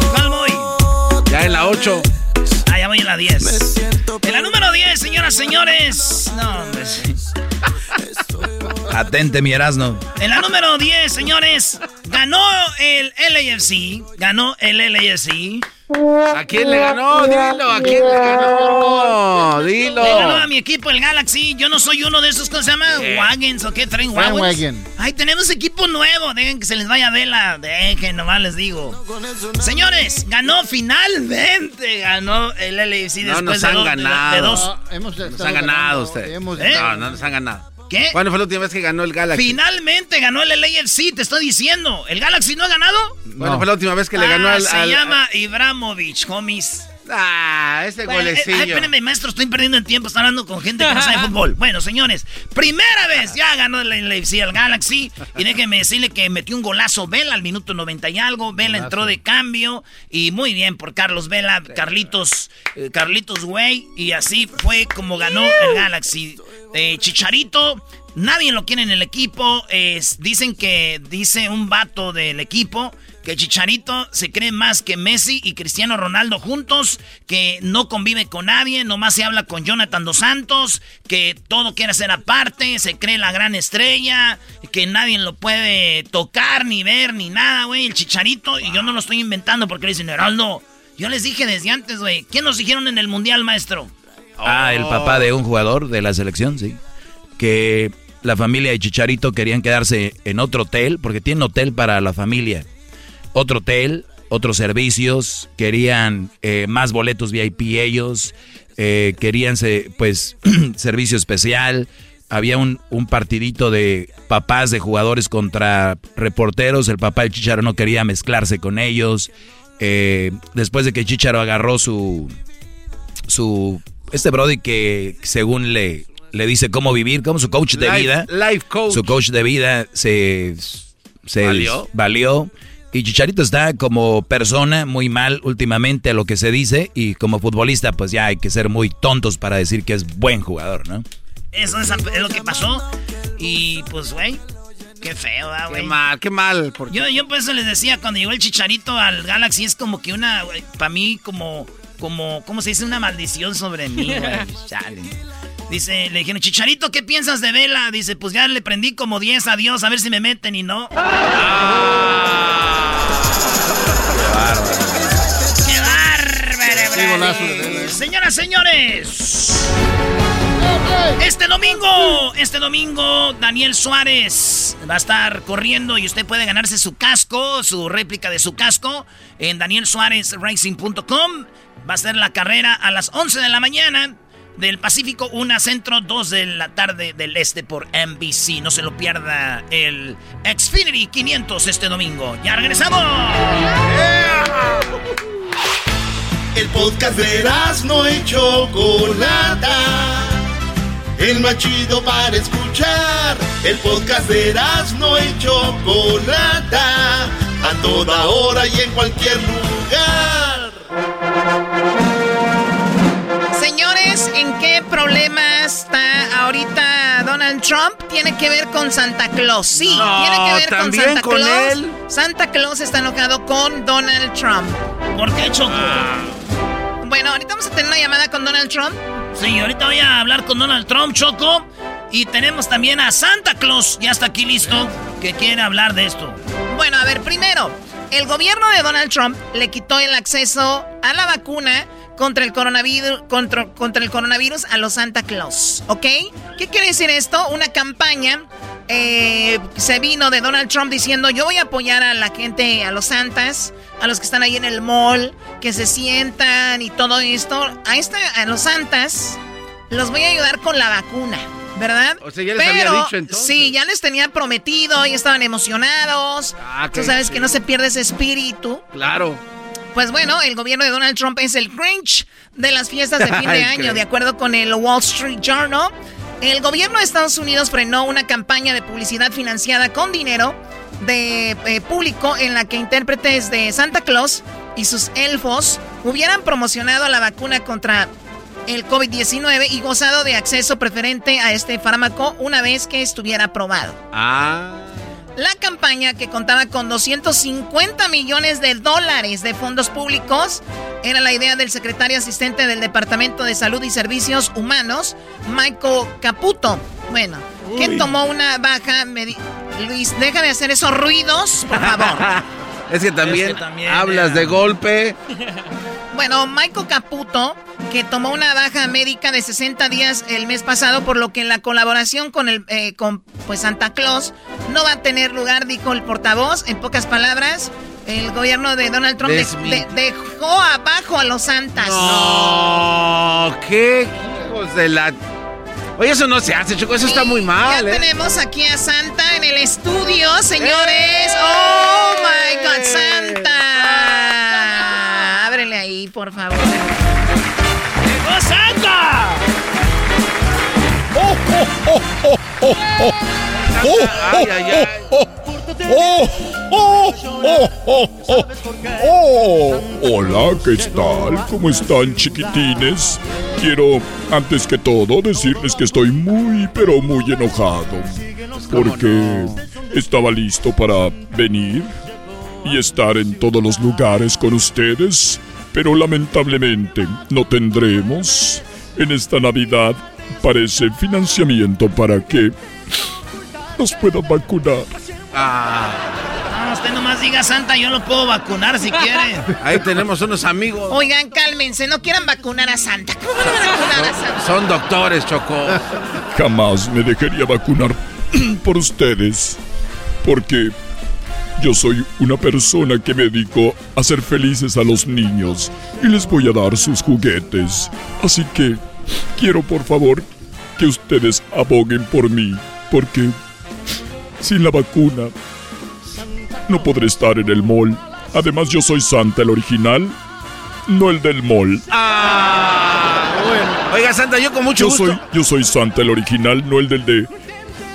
¿En 0.00 0.08
cuál 0.08 0.28
voy? 0.28 0.50
Ya 1.30 1.44
en 1.44 1.52
la 1.52 1.66
8. 1.66 2.02
Ya 2.84 2.88
voy 2.88 2.98
en 2.98 3.06
la 3.06 3.16
10. 3.16 3.76
En 4.24 4.32
la 4.32 4.42
número 4.42 4.70
10, 4.70 5.00
señoras, 5.00 5.32
señores. 5.32 6.30
No, 6.36 6.64
hombre. 6.64 6.82
Atente, 8.92 9.40
mi 9.40 9.54
Erasno. 9.54 9.98
En 10.20 10.28
la 10.28 10.42
número 10.42 10.76
10, 10.76 11.10
señores, 11.10 11.80
ganó 12.08 12.38
el 12.78 13.14
LAFC. 13.16 14.04
Ganó 14.18 14.54
el 14.58 14.92
LAFC. 14.92 15.64
¿A 15.86 16.44
quién 16.46 16.70
le 16.70 16.78
ganó? 16.78 17.26
Dilo, 17.26 17.70
¿a 17.70 17.80
quién 17.82 18.02
le 18.02 18.18
ganó? 18.18 19.62
Dilo. 19.62 20.02
Le 20.02 20.14
ganó 20.14 20.36
a 20.36 20.46
mi 20.46 20.56
equipo, 20.56 20.88
el 20.90 20.98
Galaxy. 20.98 21.54
Yo 21.56 21.68
no 21.68 21.78
soy 21.78 22.04
uno 22.04 22.22
de 22.22 22.30
esos, 22.30 22.48
¿cómo 22.48 22.62
se 22.62 22.70
llama? 22.70 22.86
Wagons 23.18 23.64
o 23.64 23.72
qué 23.72 23.86
traen 23.86 24.10
Wagons. 24.16 24.58
Ay, 24.96 25.12
tenemos 25.12 25.50
equipo 25.50 25.86
nuevo. 25.86 26.32
Dejen 26.32 26.58
que 26.58 26.66
se 26.66 26.76
les 26.76 26.88
vaya 26.88 27.10
vela. 27.10 27.58
Dejen, 27.58 28.16
nomás 28.16 28.40
les 28.40 28.56
digo. 28.56 29.04
Señores, 29.60 30.26
ganó 30.28 30.64
finalmente. 30.64 31.98
Ganó 31.98 32.52
el 32.54 32.76
LAFC 32.76 33.18
no 33.24 33.34
después 33.34 33.44
nos 33.44 33.60
de, 33.60 33.66
han 33.68 33.74
dos, 33.74 33.84
ganado. 33.84 34.34
de 34.34 34.40
dos. 34.40 34.76
Hemos 34.90 35.18
Nos 35.18 35.40
han 35.42 35.54
ganado 35.54 36.02
ustedes. 36.04 36.30
¿Eh? 36.30 36.40
No, 36.40 36.96
no 36.96 37.10
nos 37.10 37.22
han 37.22 37.32
ganado. 37.32 37.73
¿Qué? 37.94 38.08
¿Cuándo 38.12 38.30
fue 38.30 38.38
la 38.38 38.44
última 38.44 38.60
vez 38.62 38.72
que 38.72 38.80
ganó 38.80 39.04
el 39.04 39.12
Galaxy? 39.12 39.42
Finalmente 39.48 40.20
ganó 40.20 40.42
el 40.42 40.48
LAFC, 40.60 41.14
te 41.14 41.22
estoy 41.22 41.44
diciendo. 41.46 42.04
¿El 42.08 42.20
Galaxy 42.20 42.56
no 42.56 42.64
ha 42.64 42.68
ganado? 42.68 42.98
¿Cuándo 43.38 43.56
fue 43.58 43.66
la 43.66 43.72
última 43.74 43.94
vez 43.94 44.08
que 44.08 44.18
le 44.18 44.26
ganó 44.28 44.48
Ah, 44.48 44.54
al, 44.54 44.62
Se 44.62 44.76
al- 44.76 44.88
llama 44.90 45.28
Ibramovich, 45.32 46.28
homies. 46.28 46.82
Ah, 47.10 47.84
ese 47.86 48.06
Bueno, 48.06 48.20
eh, 48.20 48.24
golecillo. 48.32 48.56
ay, 48.56 48.68
espérenme, 48.70 49.00
maestro, 49.00 49.28
estoy 49.28 49.46
perdiendo 49.46 49.76
el 49.76 49.84
tiempo. 49.84 50.08
Está 50.08 50.20
hablando 50.20 50.46
con 50.46 50.60
gente 50.60 50.86
que 50.86 50.94
no 50.94 51.02
sabe 51.02 51.18
fútbol. 51.28 51.54
Bueno, 51.54 51.80
señores, 51.80 52.26
primera 52.54 53.06
vez 53.08 53.34
ya 53.34 53.54
ganó 53.56 53.80
el 53.80 54.08
LAFC 54.08 54.40
al 54.42 54.52
Galaxy. 54.52 55.12
Y 55.36 55.44
déjenme 55.44 55.78
decirle 55.78 56.10
que 56.10 56.28
metió 56.30 56.56
un 56.56 56.62
golazo 56.62 57.06
Vela 57.06 57.34
al 57.34 57.42
minuto 57.42 57.74
90 57.74 58.08
y 58.10 58.18
algo. 58.18 58.52
Vela 58.52 58.78
entró 58.78 59.06
de 59.06 59.20
cambio. 59.20 59.84
Y 60.10 60.30
muy 60.30 60.54
bien 60.54 60.76
por 60.76 60.94
Carlos 60.94 61.28
Vela, 61.28 61.62
Carlitos, 61.74 62.50
eh, 62.76 62.90
Carlitos 62.92 63.44
Güey. 63.44 63.86
Y 63.96 64.12
así 64.12 64.48
fue 64.58 64.86
como 64.86 65.18
ganó 65.18 65.42
el 65.44 65.74
Galaxy. 65.74 66.36
Eh, 66.74 66.96
Chicharito. 66.98 67.84
Nadie 68.16 68.52
lo 68.52 68.64
quiere 68.64 68.82
en 68.82 68.90
el 68.90 69.02
equipo. 69.02 69.64
Dicen 70.18 70.54
que, 70.54 71.00
dice 71.10 71.48
un 71.48 71.68
vato 71.68 72.12
del 72.12 72.38
equipo, 72.38 72.94
que 73.24 73.36
Chicharito 73.36 74.06
se 74.12 74.30
cree 74.30 74.52
más 74.52 74.82
que 74.82 74.96
Messi 74.96 75.40
y 75.42 75.54
Cristiano 75.54 75.96
Ronaldo 75.96 76.38
juntos, 76.38 77.00
que 77.26 77.58
no 77.62 77.88
convive 77.88 78.26
con 78.26 78.46
nadie, 78.46 78.84
nomás 78.84 79.14
se 79.14 79.24
habla 79.24 79.44
con 79.44 79.64
Jonathan 79.64 80.04
Dos 80.04 80.18
Santos, 80.18 80.82
que 81.08 81.34
todo 81.48 81.74
quiere 81.74 81.92
hacer 81.92 82.10
aparte, 82.10 82.78
se 82.78 82.98
cree 82.98 83.16
la 83.16 83.32
gran 83.32 83.54
estrella, 83.54 84.38
que 84.70 84.86
nadie 84.86 85.18
lo 85.18 85.34
puede 85.34 86.04
tocar, 86.04 86.66
ni 86.66 86.82
ver, 86.82 87.14
ni 87.14 87.30
nada, 87.30 87.64
güey. 87.64 87.86
El 87.86 87.94
Chicharito, 87.94 88.60
y 88.60 88.70
yo 88.72 88.82
no 88.82 88.92
lo 88.92 89.00
estoy 89.00 89.20
inventando 89.20 89.66
porque 89.66 89.86
le 89.86 89.92
dicen, 89.92 90.10
Heraldo, 90.10 90.62
yo 90.98 91.08
les 91.08 91.22
dije 91.22 91.46
desde 91.46 91.70
antes, 91.70 91.98
güey. 91.98 92.24
¿Qué 92.30 92.42
nos 92.42 92.58
dijeron 92.58 92.86
en 92.88 92.98
el 92.98 93.08
Mundial, 93.08 93.42
maestro? 93.42 93.88
Ah, 94.36 94.74
el 94.74 94.82
papá 94.82 95.18
de 95.18 95.32
un 95.32 95.44
jugador 95.44 95.88
de 95.88 96.02
la 96.02 96.12
selección, 96.12 96.58
sí. 96.58 96.76
Que 97.38 97.90
la 98.22 98.36
familia 98.36 98.70
de 98.70 98.78
Chicharito 98.78 99.32
querían 99.32 99.62
quedarse 99.62 100.14
en 100.24 100.40
otro 100.40 100.62
hotel, 100.62 100.98
porque 100.98 101.22
tienen 101.22 101.42
hotel 101.42 101.72
para 101.72 102.00
la 102.00 102.12
familia. 102.12 102.66
Otro 103.34 103.58
hotel, 103.58 104.06
otros 104.30 104.56
servicios, 104.56 105.50
querían 105.58 106.30
eh, 106.40 106.64
más 106.68 106.92
boletos 106.92 107.30
VIP 107.30 107.60
ellos, 107.80 108.34
eh, 108.78 109.14
querían 109.20 109.56
se- 109.58 109.90
pues 109.98 110.36
servicio 110.76 111.16
especial. 111.18 111.86
Había 112.30 112.56
un, 112.56 112.80
un 112.90 113.06
partidito 113.06 113.70
de 113.70 114.08
papás 114.28 114.70
de 114.70 114.78
jugadores 114.80 115.28
contra 115.28 115.98
reporteros. 116.16 116.88
El 116.88 116.96
papá 116.96 117.22
del 117.22 117.30
Chicharo 117.32 117.60
no 117.62 117.74
quería 117.74 118.02
mezclarse 118.02 118.58
con 118.58 118.78
ellos. 118.78 119.30
Eh, 119.78 120.32
después 120.54 120.84
de 120.86 120.92
que 120.92 121.04
Chicharo 121.04 121.38
agarró 121.40 121.78
su, 121.78 122.28
su 123.26 123.80
este 124.12 124.30
Brody 124.30 124.58
que 124.58 125.16
según 125.22 125.72
le, 125.72 126.06
le 126.32 126.46
dice 126.46 126.70
cómo 126.70 126.92
vivir, 126.92 127.22
como 127.22 127.38
su 127.38 127.50
coach 127.50 127.74
de 127.76 127.86
Life- 127.88 128.00
vida. 128.00 128.26
life 128.30 128.64
coach. 128.68 128.94
Su 128.94 129.04
coach 129.04 129.30
de 129.30 129.42
vida 129.42 129.86
se, 129.92 130.54
se 131.26 131.44
¿Valió? 131.46 131.88
valió. 131.92 132.50
Y 132.94 133.02
Chicharito 133.02 133.42
está 133.42 133.74
como 133.74 134.22
persona 134.22 134.86
muy 134.86 135.08
mal 135.08 135.40
últimamente 135.42 136.10
a 136.10 136.14
lo 136.14 136.24
que 136.24 136.36
se 136.36 136.50
dice. 136.52 136.92
Y 136.94 137.16
como 137.16 137.40
futbolista, 137.40 137.90
pues 137.92 138.12
ya 138.12 138.26
hay 138.26 138.36
que 138.36 138.50
ser 138.50 138.68
muy 138.68 138.88
tontos 138.88 139.36
para 139.36 139.56
decir 139.56 139.82
que 139.84 139.94
es 139.94 140.16
buen 140.18 140.40
jugador, 140.40 140.88
¿no? 140.88 141.02
Eso 141.50 141.80
es, 141.80 141.90
es 141.90 142.20
lo 142.20 142.28
que 142.28 142.42
pasó. 142.44 142.80
Y 143.36 143.82
pues, 143.90 144.12
güey, 144.12 144.38
qué 145.02 145.14
feo, 145.16 145.48
¿verdad, 145.50 145.64
Qué 145.66 145.70
güey. 145.74 145.82
mal, 145.86 146.20
qué 146.20 146.30
mal. 146.30 146.72
porque- 146.76 146.96
Yo, 146.96 147.08
yo 147.08 147.26
por 147.26 147.38
eso 147.38 147.52
les 147.52 147.66
decía, 147.66 147.98
cuando 147.98 148.18
llegó 148.20 148.30
el 148.30 148.38
chicharito 148.38 148.96
al 148.96 149.24
Galaxy, 149.24 149.64
es 149.64 149.74
como 149.74 150.00
que 150.00 150.12
una, 150.12 150.44
para 150.78 150.88
mí, 150.88 151.18
como, 151.20 151.66
como, 151.98 152.44
¿cómo 152.46 152.62
se 152.62 152.70
dice? 152.70 152.84
Una 152.84 153.00
maldición 153.00 153.56
sobre 153.56 153.88
mí, 153.88 154.04
güey. 154.06 154.20
Dice, 155.70 156.10
le 156.10 156.18
dijeron, 156.20 156.40
Chicharito, 156.42 156.92
¿qué 156.92 157.02
piensas 157.02 157.40
de 157.40 157.50
Vela? 157.50 157.90
Dice, 157.90 158.14
pues 158.16 158.34
ya 158.34 158.46
le 158.46 158.60
prendí 158.60 158.94
como 158.94 159.18
10 159.18 159.46
a 159.48 159.56
Dios, 159.56 159.82
a 159.82 159.88
ver 159.88 159.98
si 159.98 160.10
me 160.10 160.20
meten 160.20 160.54
y 160.54 160.62
no. 160.62 160.88
¡Qué 160.90 160.96
golazo 167.14 167.44
de. 167.44 167.88
Señoras, 167.88 168.34
señores. 168.34 169.70
Este 171.22 171.46
domingo, 171.46 172.34
este 172.36 172.58
domingo, 172.58 173.32
Daniel 173.34 173.74
Suárez 173.74 174.76
va 174.88 174.94
a 174.94 174.96
estar 174.96 175.42
corriendo 175.42 175.98
y 175.98 176.06
usted 176.06 176.26
puede 176.26 176.44
ganarse 176.44 176.78
su 176.78 176.96
casco, 176.96 177.62
su 177.62 177.88
réplica 177.88 178.30
de 178.30 178.38
su 178.38 178.54
casco 178.54 179.06
en 179.38 179.58
danielsuarezracing.com. 179.58 181.46
Va 181.88 181.94
a 181.94 181.98
ser 181.98 182.16
la 182.16 182.32
carrera 182.32 182.74
a 182.74 182.90
las 182.90 183.10
11 183.12 183.40
de 183.40 183.48
la 183.48 183.60
mañana 183.60 184.16
del 184.56 184.78
Pacífico, 184.78 185.28
1 185.32 185.60
centro, 185.60 186.00
2 186.00 186.30
de 186.30 186.46
la 186.46 186.74
tarde 186.74 187.12
del 187.12 187.36
este 187.36 187.64
por 187.64 187.86
NBC. 187.88 188.62
No 188.62 188.70
se 188.70 188.82
lo 188.82 188.96
pierda 188.96 189.64
el 189.70 190.16
Xfinity 190.44 191.08
500 191.08 191.66
este 191.66 191.88
domingo. 191.88 192.36
Ya 192.42 192.56
regresamos. 192.56 193.02
El 196.56 196.68
podcast 196.68 197.16
de 197.16 197.44
no 197.84 198.08
y 198.08 198.24
Chocolata. 198.24 199.76
El 201.18 201.40
más 201.40 201.58
chido 201.58 202.02
para 202.02 202.36
escuchar. 202.36 203.36
El 203.64 203.76
podcast 203.78 204.28
de 204.28 204.54
no 204.98 205.18
y 205.18 205.38
Chocolata. 205.38 207.24
A 207.24 207.82
toda 207.82 208.26
hora 208.26 208.66
y 208.68 208.80
en 208.80 208.90
cualquier 208.92 209.36
lugar. 209.42 210.70
Señores, 213.58 214.30
¿en 214.34 214.52
qué 214.58 214.82
problema 214.88 215.64
está 215.64 216.44
ahorita 216.44 217.24
Donald 217.26 217.62
Trump? 217.62 217.94
Tiene 218.10 218.36
que 218.36 218.48
ver 218.48 218.66
con 218.68 218.92
Santa 218.92 219.28
Claus. 219.30 219.66
Sí, 219.66 219.96
No, 219.96 220.20
tiene 220.22 220.36
que 220.46 220.54
ver 220.54 220.68
con 220.68 220.78
¿también 220.78 221.04
Santa 221.04 221.20
con 221.22 221.36
Claus. 221.36 221.72
él? 221.72 221.92
Santa 222.06 222.50
Claus 222.52 222.80
está 222.80 222.98
enojado 222.98 223.44
con 223.44 223.84
Donald 223.84 224.32
Trump. 224.34 224.68
¿Por 225.16 225.32
qué, 225.34 225.50
Choco? 225.50 225.72
Ah. 225.74 226.18
Bueno, 227.06 227.30
ahorita 227.30 227.48
vamos 227.48 227.66
a 227.66 227.70
tener 227.70 227.86
una 227.86 227.98
llamada 227.98 228.30
con 228.30 228.44
Donald 228.44 228.70
Trump. 228.70 228.94
Sí, 229.34 229.58
ahorita 229.58 229.86
voy 229.86 229.98
a 229.98 230.20
hablar 230.20 230.44
con 230.44 230.58
Donald 230.58 230.86
Trump, 230.86 231.14
Choco. 231.14 231.66
Y 232.10 232.26
tenemos 232.26 232.68
también 232.68 233.00
a 233.00 233.10
Santa 233.10 233.54
Claus, 233.54 233.98
ya 234.00 234.10
está 234.10 234.26
aquí 234.26 234.44
listo, 234.44 234.88
que 235.20 235.34
quiere 235.34 235.60
hablar 235.60 235.94
de 235.94 236.06
esto. 236.06 236.32
Bueno, 236.76 236.96
a 236.96 237.04
ver, 237.04 237.20
primero, 237.22 237.70
el 238.10 238.26
gobierno 238.26 238.68
de 238.70 238.82
Donald 238.82 239.10
Trump 239.10 239.36
le 239.54 239.68
quitó 239.68 239.98
el 239.98 240.14
acceso 240.14 240.86
a 241.02 241.12
la 241.12 241.26
vacuna 241.26 241.86
contra 242.16 242.44
el 242.44 242.52
coronavirus, 242.52 243.24
contra, 243.28 243.66
contra 243.74 244.02
el 244.02 244.10
coronavirus 244.10 244.64
a 244.66 244.78
los 244.78 244.94
Santa 244.94 245.24
Claus, 245.24 245.82
¿ok? 245.88 246.06
¿Qué 246.56 246.68
quiere 246.68 246.86
decir 246.86 247.10
esto? 247.10 247.48
Una 247.48 247.68
campaña 247.68 248.42
eh, 248.88 249.58
se 249.76 249.98
vino 249.98 250.30
de 250.30 250.40
Donald 250.40 250.68
Trump 250.68 250.90
diciendo 250.90 251.30
yo 251.30 251.44
voy 251.44 251.56
a 251.56 251.62
apoyar 251.62 252.02
a 252.02 252.14
la 252.14 252.28
gente, 252.28 252.84
a 252.84 252.90
los 252.90 253.06
santas, 253.06 253.72
a 254.00 254.06
los 254.06 254.18
que 254.20 254.24
están 254.24 254.42
ahí 254.42 254.56
en 254.56 254.64
el 254.64 254.80
mall, 254.80 255.34
que 255.60 255.72
se 255.72 255.86
sientan 255.86 256.82
y 256.82 256.90
todo 256.90 257.20
esto. 257.20 257.62
A, 257.86 257.96
esta, 257.96 258.18
a 258.36 258.46
los 258.46 258.62
santas 258.62 259.38
los 259.90 260.10
voy 260.10 260.22
a 260.22 260.30
ayudar 260.30 260.58
con 260.60 260.78
la 260.78 260.88
vacuna. 260.88 261.38
¿Verdad? 261.76 262.16
O 262.22 262.30
sea, 262.30 262.44
ya 262.44 262.54
les 262.54 262.68
había 262.68 262.84
dicho 262.84 263.16
entonces. 263.16 263.46
Sí, 263.48 263.72
ya 263.72 263.84
les 263.84 264.00
tenía 264.00 264.28
prometido 264.28 265.06
y 265.06 265.12
estaban 265.12 265.42
emocionados. 265.42 266.54
Ah, 266.60 266.88
Tú 266.92 267.02
sabes 267.02 267.32
que 267.32 267.40
no 267.40 267.48
se 267.48 267.60
pierde 267.60 267.88
ese 267.88 268.00
espíritu. 268.00 268.80
Claro. 268.92 269.36
Pues 269.92 270.12
bueno, 270.12 270.40
el 270.42 270.54
gobierno 270.54 270.84
de 270.84 270.90
Donald 270.90 271.16
Trump 271.16 271.36
es 271.40 271.56
el 271.56 271.68
Grinch 271.70 272.28
de 272.54 272.70
las 272.70 272.90
fiestas 272.90 273.18
de 273.20 273.26
fin 273.38 273.50
de 273.50 273.64
año, 273.64 273.92
de 273.92 274.02
acuerdo 274.02 274.36
con 274.36 274.54
el 274.54 274.72
Wall 274.74 275.00
Street 275.00 275.40
Journal. 275.40 275.90
El 276.40 276.60
gobierno 276.60 276.98
de 276.98 277.04
Estados 277.04 277.38
Unidos 277.38 277.70
frenó 277.70 278.04
una 278.04 278.26
campaña 278.26 278.74
de 278.74 278.82
publicidad 278.82 279.32
financiada 279.32 279.92
con 279.92 280.12
dinero 280.12 280.54
de 281.06 281.52
eh, 281.66 281.80
público 281.80 282.36
en 282.36 282.54
la 282.54 282.64
que 282.64 282.76
intérpretes 282.76 283.50
de 283.50 283.72
Santa 283.72 284.00
Claus 284.02 284.42
y 284.76 284.84
sus 284.84 285.10
elfos 285.14 285.80
hubieran 286.04 286.42
promocionado 286.42 287.08
la 287.08 287.20
vacuna 287.20 287.60
contra 287.60 288.08
el 288.66 288.86
COVID-19 288.86 289.66
y 289.70 289.80
gozado 289.80 290.24
de 290.24 290.36
acceso 290.36 290.78
preferente 290.78 291.40
a 291.40 291.52
este 291.52 291.78
fármaco 291.78 292.34
una 292.38 292.62
vez 292.62 292.86
que 292.86 293.02
estuviera 293.02 293.44
aprobado. 293.44 293.94
Ah. 294.12 294.83
La 295.36 295.54
campaña, 295.58 296.14
que 296.14 296.28
contaba 296.28 296.66
con 296.66 296.88
250 296.88 298.08
millones 298.08 298.60
de 298.60 298.74
dólares 298.74 299.42
de 299.42 299.52
fondos 299.52 299.90
públicos, 299.90 300.62
era 301.02 301.20
la 301.20 301.32
idea 301.32 301.56
del 301.56 301.70
secretario 301.70 302.18
asistente 302.18 302.66
del 302.66 302.80
Departamento 302.80 303.42
de 303.42 303.54
Salud 303.54 303.82
y 303.82 303.90
Servicios 303.90 304.52
Humanos, 304.54 305.16
Michael 305.48 306.06
Caputo. 306.20 306.78
Bueno, 307.10 307.38
que 307.76 307.88
tomó 307.96 308.24
una 308.24 308.58
baja... 308.58 309.04
Luis, 309.88 310.18
deja 310.20 310.40
de 310.40 310.50
hacer 310.50 310.70
esos 310.70 310.96
ruidos, 310.96 311.66
por 311.68 311.80
favor. 311.80 312.44
Es 312.92 313.02
que 313.02 313.12
también, 313.12 313.48
Es 313.48 313.54
que 313.54 313.60
también, 313.60 313.90
hablas 313.92 314.34
de 314.34 314.44
golpe. 314.46 315.14
Bueno, 316.14 316.46
Michael 316.46 316.86
Caputo, 316.86 317.56
que 317.90 318.04
tomó 318.04 318.30
una 318.30 318.54
baja 318.54 318.86
médica 318.86 319.32
de 319.32 319.42
60 319.42 319.88
días 319.88 320.24
el 320.28 320.46
mes 320.46 320.62
pasado, 320.62 321.02
por 321.02 321.16
lo 321.16 321.32
que 321.32 321.42
la 321.42 321.58
colaboración 321.58 322.30
con 322.30 322.48
el 322.48 322.64
eh, 322.68 322.94
con 322.94 323.24
pues 323.48 323.62
Santa 323.62 323.92
Claus 323.94 324.32
no 324.72 324.84
va 324.84 324.92
a 324.92 325.02
tener 325.02 325.32
lugar, 325.32 325.66
dijo 325.66 325.92
el 325.92 326.02
portavoz. 326.04 326.68
En 326.68 326.78
pocas 326.80 327.06
palabras, 327.06 327.72
el 328.06 328.30
gobierno 328.30 328.76
de 328.76 328.90
Donald 328.90 329.18
Trump 329.18 329.32
de- 329.32 329.44
Desmi- 329.44 329.88
de- 329.88 330.02
dejó 330.12 330.46
abajo 330.60 331.18
a 331.18 331.24
los 331.24 331.42
santas. 331.42 331.88
No, 331.88 333.56
qué 333.68 334.06
hijos 334.48 334.72
de 334.76 334.88
la. 334.90 335.12
Oye, 335.96 336.10
eso 336.10 336.26
no 336.26 336.40
se 336.40 336.52
hace, 336.54 336.76
Choco, 336.76 336.94
eso 336.96 337.06
está 337.06 337.22
muy 337.24 337.40
mal, 337.40 337.84
Ya 337.84 337.90
¿eh? 337.90 337.92
tenemos 338.00 338.36
aquí 338.38 338.64
a 338.66 338.76
Santa 338.76 339.36
en 339.36 339.44
el 339.44 339.56
estudio, 339.58 340.28
señores. 340.42 341.30
Oh 341.40 342.14
my 342.18 342.56
God, 342.64 342.82
Santa. 342.84 343.60
Ábrele 345.46 345.78
ahí, 345.78 346.08
por 346.08 346.32
favor. 346.32 346.58
¡Llegó 346.58 348.40
Santa! 348.40 349.28
¡Oh, 351.14 351.36
oh, 351.52 351.66
oh, 351.86 352.00
oh, 352.22 352.38
oh, 352.60 352.76
oh! 353.00 353.12
¡Oh, 353.86 353.98
Ay, 354.32 354.48
ay, 354.50 354.62
ay. 354.72 354.88
oh, 355.10 355.28
oh, 355.46 355.53
oh, 355.96 356.28
oh, 356.70 357.14
oh, 357.86 358.08
oh! 358.28 358.44
¡Oh! 359.06 359.80
Hola, 360.02 360.58
¿qué 360.64 360.76
tal? 360.76 361.46
¿Cómo 361.48 361.70
están, 361.70 362.14
chiquitines? 362.14 363.18
Quiero, 363.60 364.00
antes 364.30 364.66
que 364.66 364.78
todo, 364.78 365.22
decirles 365.22 365.74
que 365.74 365.84
estoy 365.84 366.10
muy, 366.10 366.68
pero 366.72 367.00
muy 367.00 367.24
enojado. 367.32 368.02
Porque 368.70 369.46
estaba 369.94 370.30
listo 370.30 370.74
para 370.74 371.10
venir 371.36 371.82
y 372.64 372.78
estar 372.78 373.16
en 373.16 373.34
todos 373.38 373.62
los 373.62 373.78
lugares 373.78 374.36
con 374.38 374.54
ustedes, 374.54 375.38
pero 375.72 375.94
lamentablemente 375.94 377.06
no 377.30 377.46
tendremos 377.46 378.62
en 378.96 379.12
esta 379.12 379.38
Navidad, 379.40 379.94
parece, 380.42 380.90
financiamiento 380.90 381.88
para 381.88 382.24
que 382.24 382.50
nos 383.78 383.92
puedan 383.94 384.22
vacunar. 384.28 384.84
No, 385.34 386.72
usted 386.72 386.92
nomás 386.92 387.20
diga 387.20 387.42
Santa, 387.42 387.76
yo 387.76 387.90
lo 387.90 388.04
puedo 388.04 388.26
vacunar 388.26 388.78
si 388.78 388.90
quiere. 388.90 389.40
Ahí 389.64 389.78
tenemos 389.80 390.20
unos 390.20 390.44
amigos. 390.44 390.88
Oigan, 390.92 391.28
cálmense, 391.30 391.86
no 391.88 392.00
quieran 392.00 392.24
vacunar 392.24 392.70
a 392.70 392.76
Santa. 392.76 393.14
¿Cómo 393.16 393.32
van 393.34 393.68
a 393.68 393.70
vacunar 393.72 394.04
a 394.04 394.14
Santa? 394.14 394.46
Son 394.46 394.68
doctores, 394.68 395.26
Choco. 395.26 395.54
Jamás 396.38 396.88
me 396.88 397.02
dejaría 397.02 397.44
vacunar 397.44 397.94
por 398.64 398.78
ustedes, 398.78 399.56
porque 400.24 400.70
yo 401.62 401.74
soy 401.74 402.04
una 402.20 402.36
persona 402.36 402.98
que 403.02 403.14
me 403.14 403.24
dedico 403.24 403.74
a 403.96 404.00
hacer 404.00 404.22
felices 404.22 404.76
a 404.76 404.84
los 404.84 405.06
niños 405.06 405.70
y 406.02 406.08
les 406.08 406.26
voy 406.26 406.48
a 406.48 406.52
dar 406.52 406.76
sus 406.76 407.02
juguetes. 407.02 407.90
Así 408.22 408.44
que 408.54 408.76
quiero 409.38 409.62
por 409.62 409.82
favor 409.82 410.22
que 410.78 410.86
ustedes 410.86 411.42
aboguen 411.56 412.04
por 412.06 412.30
mí, 412.30 412.54
porque 412.90 413.30
sin 414.44 414.62
la 414.62 414.70
vacuna 414.70 415.28
no 416.68 416.82
podré 416.82 417.06
estar 417.06 417.38
en 417.38 417.48
el 417.48 417.62
mall. 417.62 417.96
Además 418.32 418.68
yo 418.68 418.80
soy 418.80 419.00
Santa 419.00 419.42
el 419.42 419.50
original, 419.50 420.08
no 420.88 421.10
el 421.10 421.20
del 421.22 421.42
mall. 421.42 421.80
Ah, 421.90 423.34
bueno. 423.46 423.94
Oiga, 423.94 424.12
Santa, 424.12 424.38
yo 424.38 424.52
con 424.52 424.64
mucho 424.64 424.84
Yo 424.84 424.88
gusto. 424.88 425.06
soy, 425.06 425.18
yo 425.32 425.44
soy 425.44 425.64
Santa 425.64 426.02
el 426.02 426.10
original, 426.10 426.68
no 426.68 426.78
el 426.80 426.88
del 426.88 427.04
de. 427.04 427.26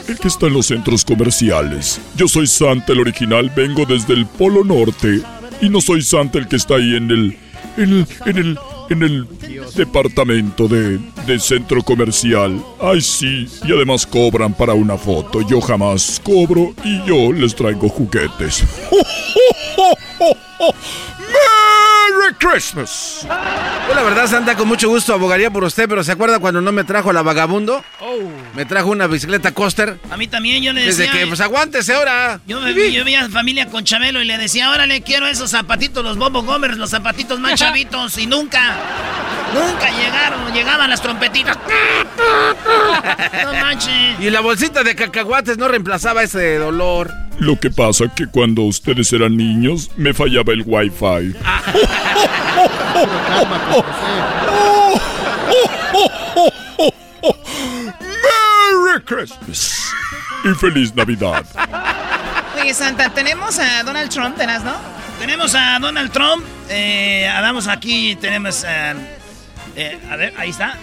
El 0.07 0.17
que 0.17 0.27
está 0.27 0.47
en 0.47 0.53
los 0.53 0.67
centros 0.67 1.05
comerciales. 1.05 2.01
Yo 2.15 2.27
soy 2.27 2.47
Santa 2.47 2.93
el 2.93 2.99
original, 2.99 3.51
vengo 3.55 3.85
desde 3.85 4.13
el 4.13 4.25
Polo 4.25 4.63
Norte. 4.63 5.21
Y 5.61 5.69
no 5.69 5.81
soy 5.81 6.01
Santa 6.01 6.39
el 6.39 6.47
que 6.47 6.55
está 6.55 6.75
ahí 6.75 6.95
en 6.95 7.11
el. 7.11 7.37
En 7.77 7.89
el. 7.89 8.07
En 8.25 8.37
el. 8.37 8.59
En 8.89 9.03
el 9.03 9.27
departamento 9.75 10.67
de, 10.67 10.99
de 11.27 11.39
centro 11.39 11.83
comercial. 11.83 12.61
Ay, 12.81 13.01
sí. 13.01 13.47
Y 13.63 13.71
además 13.71 14.05
cobran 14.05 14.53
para 14.53 14.73
una 14.73 14.97
foto. 14.97 15.41
Yo 15.41 15.61
jamás 15.61 16.19
cobro 16.23 16.73
y 16.83 17.05
yo 17.05 17.31
les 17.31 17.55
traigo 17.55 17.87
juguetes. 17.87 18.63
¡Merry 22.17 22.33
Christmas! 22.37 23.25
Yo 23.87 23.95
la 23.95 24.03
verdad, 24.03 24.27
Santa, 24.27 24.55
con 24.55 24.67
mucho 24.67 24.89
gusto 24.89 25.13
abogaría 25.13 25.51
por 25.51 25.63
usted, 25.63 25.87
pero 25.87 26.03
¿se 26.03 26.11
acuerda 26.11 26.39
cuando 26.39 26.61
no 26.61 26.71
me 26.71 26.83
trajo 26.83 27.11
la 27.13 27.21
vagabundo? 27.21 27.83
Me 28.55 28.65
trajo 28.65 28.89
una 28.89 29.07
bicicleta 29.07 29.51
coaster. 29.53 29.97
A 30.09 30.17
mí 30.17 30.27
también 30.27 30.63
yo 30.63 30.73
le 30.73 30.81
decía... 30.85 31.05
Desde 31.05 31.19
que, 31.19 31.27
pues 31.27 31.39
aguántese 31.41 31.93
ahora. 31.93 32.39
Yo, 32.47 32.59
me, 32.61 32.91
yo 32.91 33.03
veía 33.05 33.29
familia 33.29 33.67
con 33.67 33.83
Chabelo 33.83 34.21
y 34.21 34.25
le 34.25 34.37
decía, 34.37 34.69
órale, 34.71 35.01
quiero 35.01 35.27
esos 35.27 35.51
zapatitos, 35.51 36.03
los 36.03 36.17
Bobo 36.17 36.43
Gomers, 36.43 36.77
los 36.77 36.89
zapatitos 36.89 37.39
más 37.39 37.53
chavitos. 37.59 38.17
Y 38.17 38.25
nunca, 38.27 38.75
nunca 39.53 39.89
llegaron, 39.91 40.53
llegaban 40.53 40.89
las 40.89 41.01
trompetitas. 41.01 41.57
No 43.43 43.53
manches. 43.53 44.19
Y 44.19 44.29
la 44.29 44.41
bolsita 44.41 44.83
de 44.83 44.95
cacahuates 44.95 45.57
no 45.57 45.67
reemplazaba 45.67 46.23
ese 46.23 46.57
dolor. 46.57 47.11
Lo 47.39 47.57
que 47.59 47.69
pasa 47.69 48.13
que 48.13 48.27
cuando 48.27 48.63
ustedes 48.63 49.11
eran 49.13 49.37
niños 49.37 49.89
me 49.95 50.13
fallaba 50.13 50.51
el 50.53 50.63
wifi. 50.65 51.33
¡Merry 58.01 59.03
Christmas! 59.05 59.93
Y 60.43 60.53
feliz 60.55 60.93
Navidad. 60.95 61.45
Oye, 62.59 62.73
Santa, 62.73 63.09
tenemos 63.09 63.59
a 63.59 63.83
Donald 63.83 64.09
Trump, 64.09 64.37
¿tenás, 64.37 64.63
no? 64.63 64.73
Tenemos 65.19 65.53
a 65.55 65.79
Donald 65.79 66.11
Trump. 66.11 66.45
Eh, 66.69 67.29
damos 67.41 67.67
aquí, 67.67 68.15
tenemos... 68.15 68.63
eh, 68.63 68.93
eh, 69.75 69.99
a 70.09 70.15
ver, 70.15 70.33
ahí 70.37 70.49
está. 70.49 70.75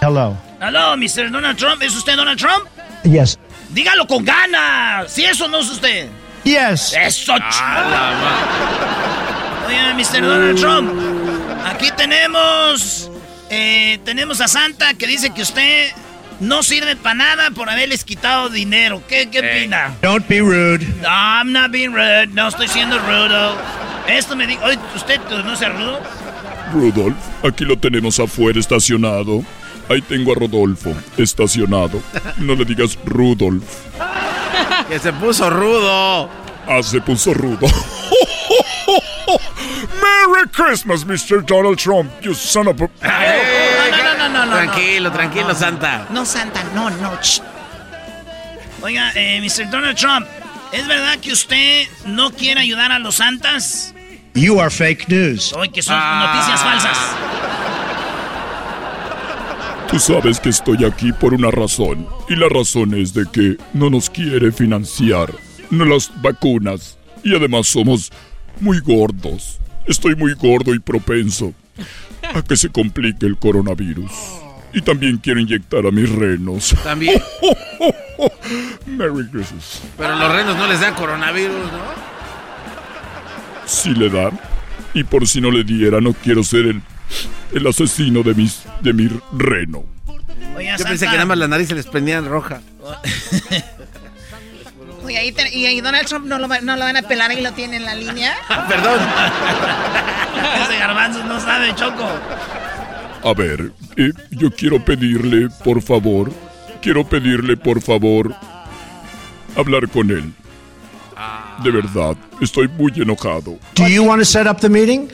Hello. 0.00 0.36
Aló, 0.60 0.96
Mr. 0.96 1.30
Donald 1.30 1.58
Trump. 1.58 1.82
¿Es 1.82 1.94
usted 1.94 2.16
Donald 2.16 2.38
Trump? 2.38 2.66
Yes. 3.04 3.38
Dígalo 3.70 4.06
con 4.06 4.24
ganas. 4.24 5.10
Si 5.12 5.24
eso 5.24 5.48
no 5.48 5.58
es 5.58 5.70
usted. 5.70 6.08
Yes. 6.44 6.94
Eso, 6.94 7.34
Oye, 9.70 9.94
Mr. 9.94 10.20
Donald 10.22 10.58
Trump. 10.58 10.90
Aquí 11.64 11.88
tenemos. 11.96 13.10
eh, 13.50 13.98
tenemos 14.04 14.40
a 14.40 14.48
Santa 14.48 14.94
que 14.94 15.06
dice 15.06 15.30
que 15.30 15.42
usted 15.42 15.90
no 16.40 16.62
sirve 16.62 16.96
para 16.96 17.14
nada 17.14 17.50
por 17.50 17.68
haberles 17.70 18.04
quitado 18.04 18.48
dinero. 18.48 19.02
¿Qué, 19.08 19.28
qué 19.30 19.40
opina? 19.40 19.94
Don't 20.02 20.26
be 20.28 20.40
rude. 20.40 20.84
No, 21.02 21.08
I'm 21.08 21.52
not 21.52 21.70
being 21.70 21.92
rude. 21.92 22.28
No 22.28 22.48
estoy 22.48 22.66
siendo 22.68 22.98
rudo. 22.98 23.56
Esto 24.08 24.34
me 24.36 24.46
dijo. 24.46 24.64
Oye, 24.64 24.78
¿usted 24.96 25.20
no 25.44 25.54
sea 25.56 25.68
rudo? 25.68 26.00
Rudolf, 26.72 27.16
aquí 27.44 27.64
lo 27.64 27.76
tenemos 27.78 28.18
afuera 28.20 28.58
estacionado. 28.58 29.44
Ahí 29.88 30.00
tengo 30.02 30.32
a 30.32 30.34
Rodolfo, 30.36 30.94
estacionado. 31.16 32.00
No 32.38 32.54
le 32.54 32.64
digas 32.64 32.96
Rudolf. 33.04 33.64
Que 34.88 34.98
se 35.00 35.12
puso 35.12 35.50
rudo. 35.50 36.28
Ah, 36.66 36.80
se 36.82 37.00
puso 37.00 37.34
rudo. 37.34 37.66
Merry 40.00 40.48
Christmas, 40.48 41.04
Mr. 41.04 41.44
Donald 41.44 41.78
Trump, 41.78 42.10
you 42.22 42.34
son 42.34 42.68
of 42.68 42.80
a... 42.80 42.88
No, 43.02 44.02
no, 44.02 44.16
no, 44.16 44.28
no, 44.28 44.46
no. 44.46 44.56
Tranquilo, 44.56 45.12
tranquilo, 45.12 45.54
Santa. 45.54 46.06
No, 46.10 46.24
Santa, 46.24 46.62
no, 46.74 46.90
no. 46.90 47.18
Oiga, 48.82 49.12
eh, 49.14 49.40
Mr. 49.40 49.70
Donald 49.70 49.96
Trump, 49.96 50.26
¿es 50.72 50.86
verdad 50.86 51.18
que 51.18 51.32
usted 51.32 51.86
no 52.06 52.30
quiere 52.30 52.60
ayudar 52.60 52.92
a 52.92 52.98
los 52.98 53.16
santas? 53.16 53.94
You 54.34 54.60
are 54.60 54.70
fake 54.70 55.08
news. 55.08 55.52
Hoy 55.52 55.68
que 55.68 55.82
son 55.82 55.98
noticias 55.98 56.62
falsas. 56.62 56.98
Tú 59.90 59.98
sabes 59.98 60.38
que 60.38 60.50
estoy 60.50 60.84
aquí 60.84 61.12
por 61.12 61.34
una 61.34 61.50
razón. 61.50 62.06
Y 62.28 62.36
la 62.36 62.48
razón 62.48 62.94
es 62.94 63.12
de 63.12 63.26
que 63.30 63.56
no 63.74 63.90
nos 63.90 64.08
quiere 64.08 64.52
financiar 64.52 65.30
no 65.70 65.84
las 65.84 66.10
vacunas. 66.20 66.98
Y 67.22 67.34
además 67.34 67.68
somos 67.68 68.10
muy 68.60 68.80
gordos. 68.80 69.59
Estoy 69.86 70.14
muy 70.14 70.34
gordo 70.34 70.74
y 70.74 70.78
propenso 70.78 71.54
a 72.34 72.42
que 72.42 72.56
se 72.56 72.68
complique 72.68 73.26
el 73.26 73.36
coronavirus. 73.38 74.10
Y 74.72 74.82
también 74.82 75.16
quiero 75.18 75.40
inyectar 75.40 75.84
a 75.84 75.90
mis 75.90 76.08
renos. 76.08 76.74
También. 76.84 77.20
Merry 78.86 79.26
Christmas. 79.28 79.82
Pero 79.96 80.14
los 80.16 80.32
renos 80.32 80.56
no 80.56 80.66
les 80.68 80.80
dan 80.80 80.94
coronavirus, 80.94 81.72
¿no? 81.72 81.80
Sí 83.66 83.90
le 83.94 84.10
dan. 84.10 84.38
Y 84.94 85.04
por 85.04 85.26
si 85.26 85.40
no 85.40 85.50
le 85.50 85.64
diera, 85.64 86.00
no 86.00 86.12
quiero 86.12 86.44
ser 86.44 86.66
el, 86.66 86.82
el 87.52 87.66
asesino 87.66 88.22
de, 88.22 88.34
mis, 88.34 88.62
de 88.80 88.92
mi 88.92 89.08
reno. 89.32 89.84
Oye, 90.56 90.72
Yo 90.78 90.84
pensé 90.84 91.06
que 91.06 91.12
nada 91.12 91.26
más 91.26 91.38
la 91.38 91.48
nariz 91.48 91.68
se 91.68 91.74
les 91.74 91.86
prendía 91.86 92.20
roja. 92.20 92.60
Oye, 95.10 95.18
ahí 95.18 95.32
te- 95.32 95.52
y 95.58 95.66
ahí 95.66 95.80
Donald 95.80 96.06
Trump 96.06 96.24
no 96.26 96.38
lo, 96.38 96.46
va- 96.46 96.60
no 96.60 96.76
lo 96.76 96.84
van 96.84 96.96
a 96.96 97.02
pelar 97.02 97.32
y 97.32 97.40
lo 97.40 97.50
tiene 97.52 97.78
en 97.78 97.84
la 97.84 97.96
línea. 97.96 98.32
Perdón. 98.68 99.00
Ese 100.62 100.78
garbanzo 100.78 101.24
no 101.24 101.40
sabe, 101.40 101.74
Choco. 101.74 102.06
A 103.24 103.34
ver, 103.34 103.72
eh, 103.96 104.12
yo 104.30 104.50
quiero 104.52 104.84
pedirle, 104.84 105.48
por 105.64 105.82
favor, 105.82 106.32
quiero 106.80 107.04
pedirle, 107.08 107.56
por 107.56 107.82
favor, 107.82 108.32
hablar 109.56 109.88
con 109.88 110.10
él. 110.10 110.32
De 111.64 111.70
verdad, 111.72 112.16
estoy 112.40 112.68
muy 112.68 112.92
enojado. 112.94 113.58
Do 113.74 113.88
you 113.88 114.04
want 114.04 114.20
to 114.20 114.24
set 114.24 114.46
up 114.46 114.60
the 114.60 114.68
meeting? 114.68 115.08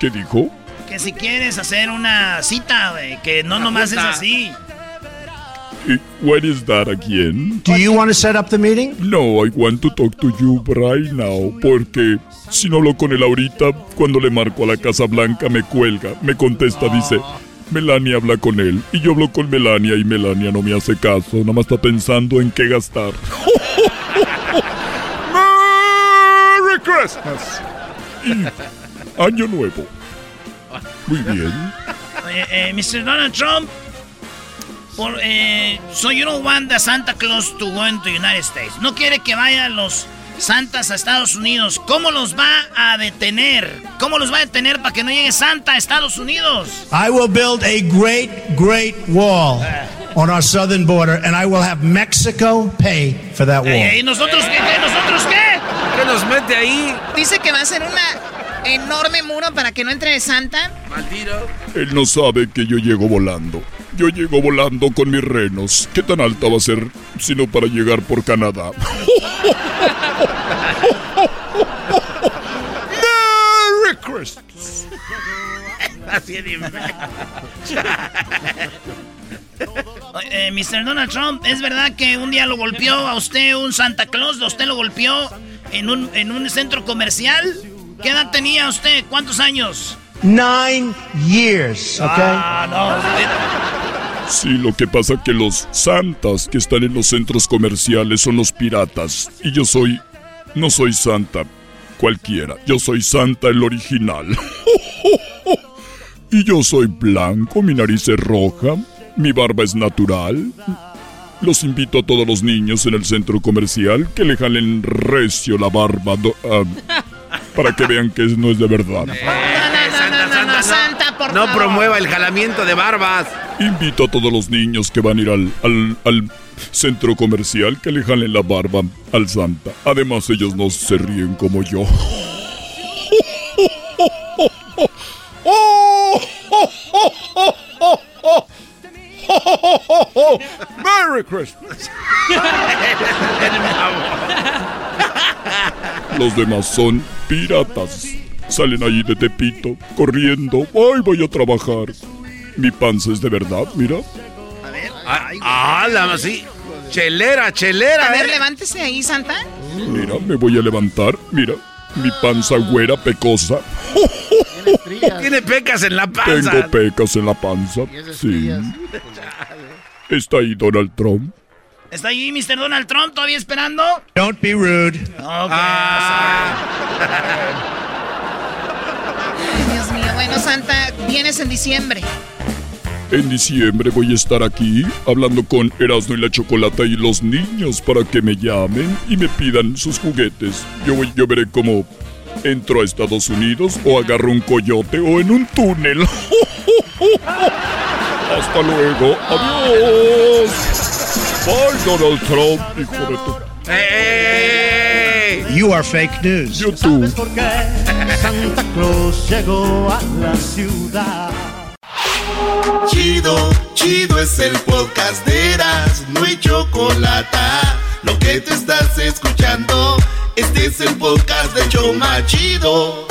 ¿Qué 0.00 0.08
dijo? 0.08 0.50
Que 0.88 0.98
si 0.98 1.12
quieres 1.12 1.58
hacer 1.58 1.90
una 1.90 2.42
cita, 2.42 2.92
güey, 2.92 3.20
que 3.22 3.42
no 3.44 3.58
nomás 3.58 3.92
es 3.92 3.98
así. 3.98 4.50
Eh, 5.88 5.98
What 6.22 6.44
is 6.44 6.64
that 6.64 6.88
again? 6.88 7.60
Do 7.64 7.76
you 7.76 7.92
want 7.92 8.08
to 8.10 8.14
set 8.14 8.36
up 8.36 8.48
the 8.48 8.58
meeting? 8.58 8.94
No, 8.98 9.44
I 9.44 9.50
want 9.54 9.82
to 9.82 9.90
talk 9.90 10.16
to 10.20 10.30
you 10.40 10.62
right 10.66 11.12
now, 11.12 11.52
porque 11.60 12.18
si 12.50 12.68
no 12.68 12.78
hablo 12.78 12.96
con 12.96 13.12
él 13.12 13.22
ahorita, 13.22 13.72
cuando 13.96 14.18
le 14.18 14.30
marco 14.30 14.64
a 14.64 14.68
la 14.68 14.76
Casa 14.76 15.06
Blanca 15.06 15.48
me 15.48 15.62
cuelga, 15.62 16.14
me 16.22 16.34
contesta, 16.36 16.88
dice, 16.88 17.20
Melania 17.70 18.16
habla 18.16 18.36
con 18.36 18.58
él, 18.60 18.82
y 18.92 19.00
yo 19.00 19.12
hablo 19.12 19.30
con 19.30 19.48
Melania 19.50 19.94
y 19.96 20.04
Melania 20.04 20.50
no 20.50 20.62
me 20.62 20.74
hace 20.76 20.96
caso, 20.96 21.36
nada 21.38 21.52
más 21.52 21.66
está 21.66 21.80
pensando 21.80 22.40
en 22.40 22.50
qué 22.50 22.68
gastar. 22.68 23.12
¡Merry 25.32 26.80
Christmas! 26.80 27.60
Y 28.24 29.22
Año 29.22 29.46
Nuevo. 29.46 29.86
Muy 31.06 31.18
bien. 31.20 31.52
Oye, 32.26 32.44
eh, 32.50 32.72
Mr. 32.72 33.04
Donald 33.04 33.32
Trump, 33.32 33.68
por, 34.96 35.18
eh, 35.22 35.78
so 35.92 36.10
you 36.10 36.24
don't 36.24 36.44
want 36.44 36.68
the 36.68 36.78
Santa 36.78 37.14
Claus 37.14 37.56
to 37.58 37.70
go 37.70 37.84
into 37.86 38.10
United 38.10 38.44
States. 38.44 38.72
No 38.80 38.94
quiere 38.94 39.18
que 39.20 39.34
vayan 39.36 39.76
los 39.76 40.06
Santas 40.38 40.90
a 40.90 40.94
Estados 40.94 41.34
Unidos. 41.34 41.80
¿Cómo 41.86 42.10
los 42.10 42.34
va 42.36 42.66
a 42.76 42.98
detener? 42.98 43.82
¿Cómo 43.98 44.18
los 44.18 44.32
va 44.32 44.38
a 44.38 44.40
detener 44.40 44.80
para 44.80 44.92
que 44.92 45.02
no 45.02 45.10
llegue 45.10 45.32
Santa 45.32 45.72
a 45.72 45.76
Estados 45.76 46.18
Unidos? 46.18 46.86
I 46.92 47.10
will 47.10 47.28
build 47.28 47.62
a 47.64 47.80
great, 47.82 48.30
great 48.56 48.94
wall 49.08 49.62
on 50.14 50.30
our 50.30 50.42
southern 50.42 50.86
border, 50.86 51.14
and 51.24 51.34
I 51.34 51.46
will 51.46 51.62
have 51.62 51.82
Mexico 51.82 52.70
pay 52.78 53.12
for 53.34 53.46
that 53.46 53.64
wall. 53.64 53.72
¿Y 53.72 54.02
nosotros 54.02 54.44
qué? 54.44 54.58
¿Nosotros 54.80 55.26
qué? 55.26 55.60
¿Qué 55.96 56.04
nos 56.04 56.24
mete 56.26 56.54
ahí? 56.54 56.94
Dice 57.14 57.38
que 57.38 57.52
va 57.52 57.60
a 57.60 57.66
ser 57.66 57.82
una 57.82 58.35
enorme 58.74 59.22
muro 59.22 59.52
para 59.54 59.72
que 59.72 59.84
no 59.84 59.90
entre 59.90 60.18
Santa. 60.20 60.72
Maldito. 60.88 61.46
Él 61.74 61.94
no 61.94 62.04
sabe 62.06 62.48
que 62.48 62.66
yo 62.66 62.76
llego 62.78 63.08
volando. 63.08 63.62
Yo 63.96 64.08
llego 64.08 64.42
volando 64.42 64.90
con 64.90 65.10
mis 65.10 65.22
renos. 65.22 65.88
¿Qué 65.94 66.02
tan 66.02 66.20
alta 66.20 66.48
va 66.48 66.56
a 66.56 66.60
ser 66.60 66.86
sino 67.18 67.46
para 67.46 67.66
llegar 67.66 68.02
por 68.02 68.22
Canadá? 68.24 68.70
¡Merry 73.82 73.96
Christmas! 74.02 74.86
Así 76.08 76.34
de 76.34 76.58
Eh, 80.30 80.50
Mr. 80.50 80.84
Donald 80.84 81.10
Trump, 81.10 81.44
¿es 81.46 81.60
verdad 81.60 81.94
que 81.96 82.18
un 82.18 82.30
día 82.30 82.46
lo 82.46 82.56
golpeó 82.56 82.94
a 82.94 83.14
usted 83.14 83.54
un 83.54 83.72
Santa 83.72 84.06
Claus? 84.06 84.40
¿A 84.42 84.46
usted 84.46 84.66
lo 84.66 84.76
golpeó 84.76 85.30
en 85.72 85.88
un, 85.88 86.10
en 86.14 86.30
un 86.30 86.48
centro 86.50 86.84
comercial? 86.84 87.54
¿Qué 88.02 88.10
edad 88.10 88.30
tenía 88.30 88.68
usted? 88.68 89.04
¿Cuántos 89.08 89.40
años? 89.40 89.96
Nine 90.22 90.92
years, 91.26 92.00
okay? 92.00 92.08
Ah, 92.18 92.66
no. 94.24 94.30
Sí, 94.30 94.48
lo 94.48 94.74
que 94.74 94.86
pasa 94.86 95.22
que 95.22 95.32
los 95.32 95.68
santas 95.70 96.48
que 96.48 96.58
están 96.58 96.82
en 96.82 96.94
los 96.94 97.06
centros 97.08 97.46
comerciales 97.46 98.22
son 98.22 98.36
los 98.36 98.52
piratas. 98.52 99.30
Y 99.42 99.52
yo 99.52 99.64
soy... 99.64 100.00
No 100.54 100.70
soy 100.70 100.92
santa 100.94 101.42
cualquiera. 101.98 102.54
Yo 102.66 102.78
soy 102.78 103.02
santa 103.02 103.48
el 103.48 103.62
original. 103.62 104.26
y 106.30 106.44
yo 106.44 106.62
soy 106.62 106.86
blanco, 106.86 107.62
mi 107.62 107.74
nariz 107.74 108.08
es 108.08 108.18
roja, 108.18 108.74
mi 109.16 109.32
barba 109.32 109.64
es 109.64 109.74
natural. 109.74 110.50
Los 111.42 111.62
invito 111.62 111.98
a 111.98 112.02
todos 112.02 112.26
los 112.26 112.42
niños 112.42 112.86
en 112.86 112.94
el 112.94 113.04
centro 113.04 113.38
comercial 113.40 114.08
que 114.14 114.24
le 114.24 114.38
jalen 114.38 114.82
recio 114.82 115.58
la 115.58 115.68
barba 115.68 116.16
do- 116.16 116.34
ah, 116.50 116.64
para 117.56 117.74
que 117.74 117.86
vean 117.86 118.10
que 118.10 118.22
no 118.36 118.50
es 118.50 118.58
de 118.58 118.66
verdad. 118.66 119.06
No, 119.06 120.10
no, 120.10 120.26
no, 120.28 120.44
no, 120.56 120.62
Santa, 120.62 121.16
por 121.18 121.32
No 121.34 121.46
favor. 121.46 121.62
promueva 121.62 121.98
el 121.98 122.08
jalamiento 122.08 122.64
de 122.64 122.74
barbas. 122.74 123.26
Invito 123.58 124.04
a 124.04 124.08
todos 124.08 124.32
los 124.32 124.50
niños 124.50 124.90
que 124.90 125.00
van 125.00 125.18
a 125.18 125.22
ir 125.22 125.30
al, 125.30 125.50
al- 125.62 125.96
al 126.04 126.30
centro 126.70 127.16
comercial 127.16 127.80
que 127.80 127.90
le 127.90 128.02
jalen 128.02 128.32
la 128.32 128.42
barba 128.42 128.82
al 129.12 129.28
Santa. 129.28 129.70
Además, 129.84 130.28
ellos 130.30 130.54
no 130.54 130.70
se 130.70 130.98
ríen 130.98 131.34
como 131.34 131.62
yo. 131.62 131.84
¡Merry 140.84 141.24
Christmas! 141.24 141.90
Los 146.18 146.36
demás 146.36 146.66
son 146.66 147.02
piratas. 147.28 148.06
Salen 148.48 148.82
allí 148.82 149.02
de 149.02 149.16
Tepito, 149.16 149.76
corriendo. 149.96 150.66
¡Ay, 150.74 151.00
voy 151.04 151.24
a 151.24 151.28
trabajar! 151.28 151.92
Mi 152.56 152.70
panza 152.70 153.12
es 153.12 153.20
de 153.20 153.28
verdad, 153.28 153.64
mira. 153.74 153.96
Ah, 155.42 155.86
la 155.90 156.16
sí. 156.18 156.44
Chelera, 156.90 157.52
chelera, 157.52 158.06
A 158.06 158.10
ver, 158.12 158.26
¿eh? 158.26 158.28
levántese 158.32 158.80
ahí, 158.80 159.02
Santa. 159.02 159.34
Mira, 159.76 160.14
me 160.24 160.36
voy 160.36 160.56
a 160.58 160.62
levantar. 160.62 161.16
Mira, 161.32 161.54
mi 161.96 162.10
panza 162.22 162.56
güera 162.56 162.96
pecosa. 162.96 163.58
Tiene 165.20 165.42
pecas 165.42 165.82
en 165.82 165.96
la 165.96 166.06
panza. 166.06 166.50
Tengo 166.50 166.70
pecas 166.70 167.16
en 167.16 167.26
la 167.26 167.34
panza. 167.34 167.82
Sí. 168.14 168.50
Está 170.10 170.38
ahí 170.38 170.54
Donald 170.54 170.90
Trump. 170.94 171.34
¿Está 171.90 172.08
ahí 172.08 172.32
Mr. 172.32 172.56
Donald 172.56 172.86
Trump 172.86 173.14
todavía 173.14 173.36
esperando? 173.36 173.82
Don't 174.14 174.40
be 174.40 174.52
rude. 174.52 174.98
Ok. 175.18 175.50
Ay, 175.52 176.54
Dios 179.72 179.92
mío. 179.92 180.04
Bueno, 180.14 180.38
Santa, 180.38 180.90
vienes 181.08 181.38
en 181.40 181.48
diciembre. 181.48 182.02
En 183.12 183.28
diciembre 183.28 183.90
voy 183.90 184.10
a 184.10 184.14
estar 184.14 184.42
aquí 184.42 184.84
hablando 185.06 185.44
con 185.44 185.72
Erasmo 185.78 186.16
y 186.16 186.20
la 186.20 186.28
Chocolata 186.28 186.82
y 186.82 186.96
los 186.96 187.22
niños 187.22 187.80
para 187.80 188.02
que 188.04 188.20
me 188.20 188.34
llamen 188.34 188.98
y 189.08 189.16
me 189.16 189.28
pidan 189.28 189.76
sus 189.76 189.98
juguetes. 190.00 190.64
Yo, 190.84 190.94
voy- 190.96 191.12
yo 191.14 191.24
veré 191.26 191.46
cómo 191.48 191.86
entro 192.44 192.80
a 192.80 192.84
Estados 192.84 193.28
Unidos 193.28 193.78
o 193.84 193.98
agarro 193.98 194.30
un 194.30 194.40
coyote 194.40 194.98
o 194.98 195.20
en 195.20 195.30
un 195.30 195.46
túnel. 195.46 196.02
Hasta 198.38 198.62
luego. 198.62 199.16
Adiós. 199.28 200.50
Bye, 201.46 201.78
Donald 201.84 202.20
Trump, 202.26 202.60
hijo 202.78 203.06
de 203.06 203.16
tu... 203.16 203.46
You 205.56 205.72
are 205.72 205.82
fake 205.82 206.22
news. 206.22 206.58
YouTube. 206.58 207.08
Santa 207.08 208.64
Claus 208.74 209.28
llegó 209.30 209.90
a 209.90 210.00
la 210.20 210.34
ciudad. 210.36 211.30
Chido, 212.88 213.50
chido 213.74 214.18
es 214.18 214.38
el 214.38 214.52
podcast 214.60 215.24
de 215.26 215.54
Eras, 215.54 216.04
no 216.10 216.24
hay 216.24 216.38
chocolate. 216.38 217.38
Lo 218.02 218.18
que 218.18 218.40
te 218.40 218.54
estás 218.54 218.98
escuchando, 218.98 219.96
este 220.36 220.66
es 220.66 220.80
el 220.80 220.94
podcast 220.96 221.54
de 221.54 221.68
Choma 221.68 222.24
Chido. 222.26 223.06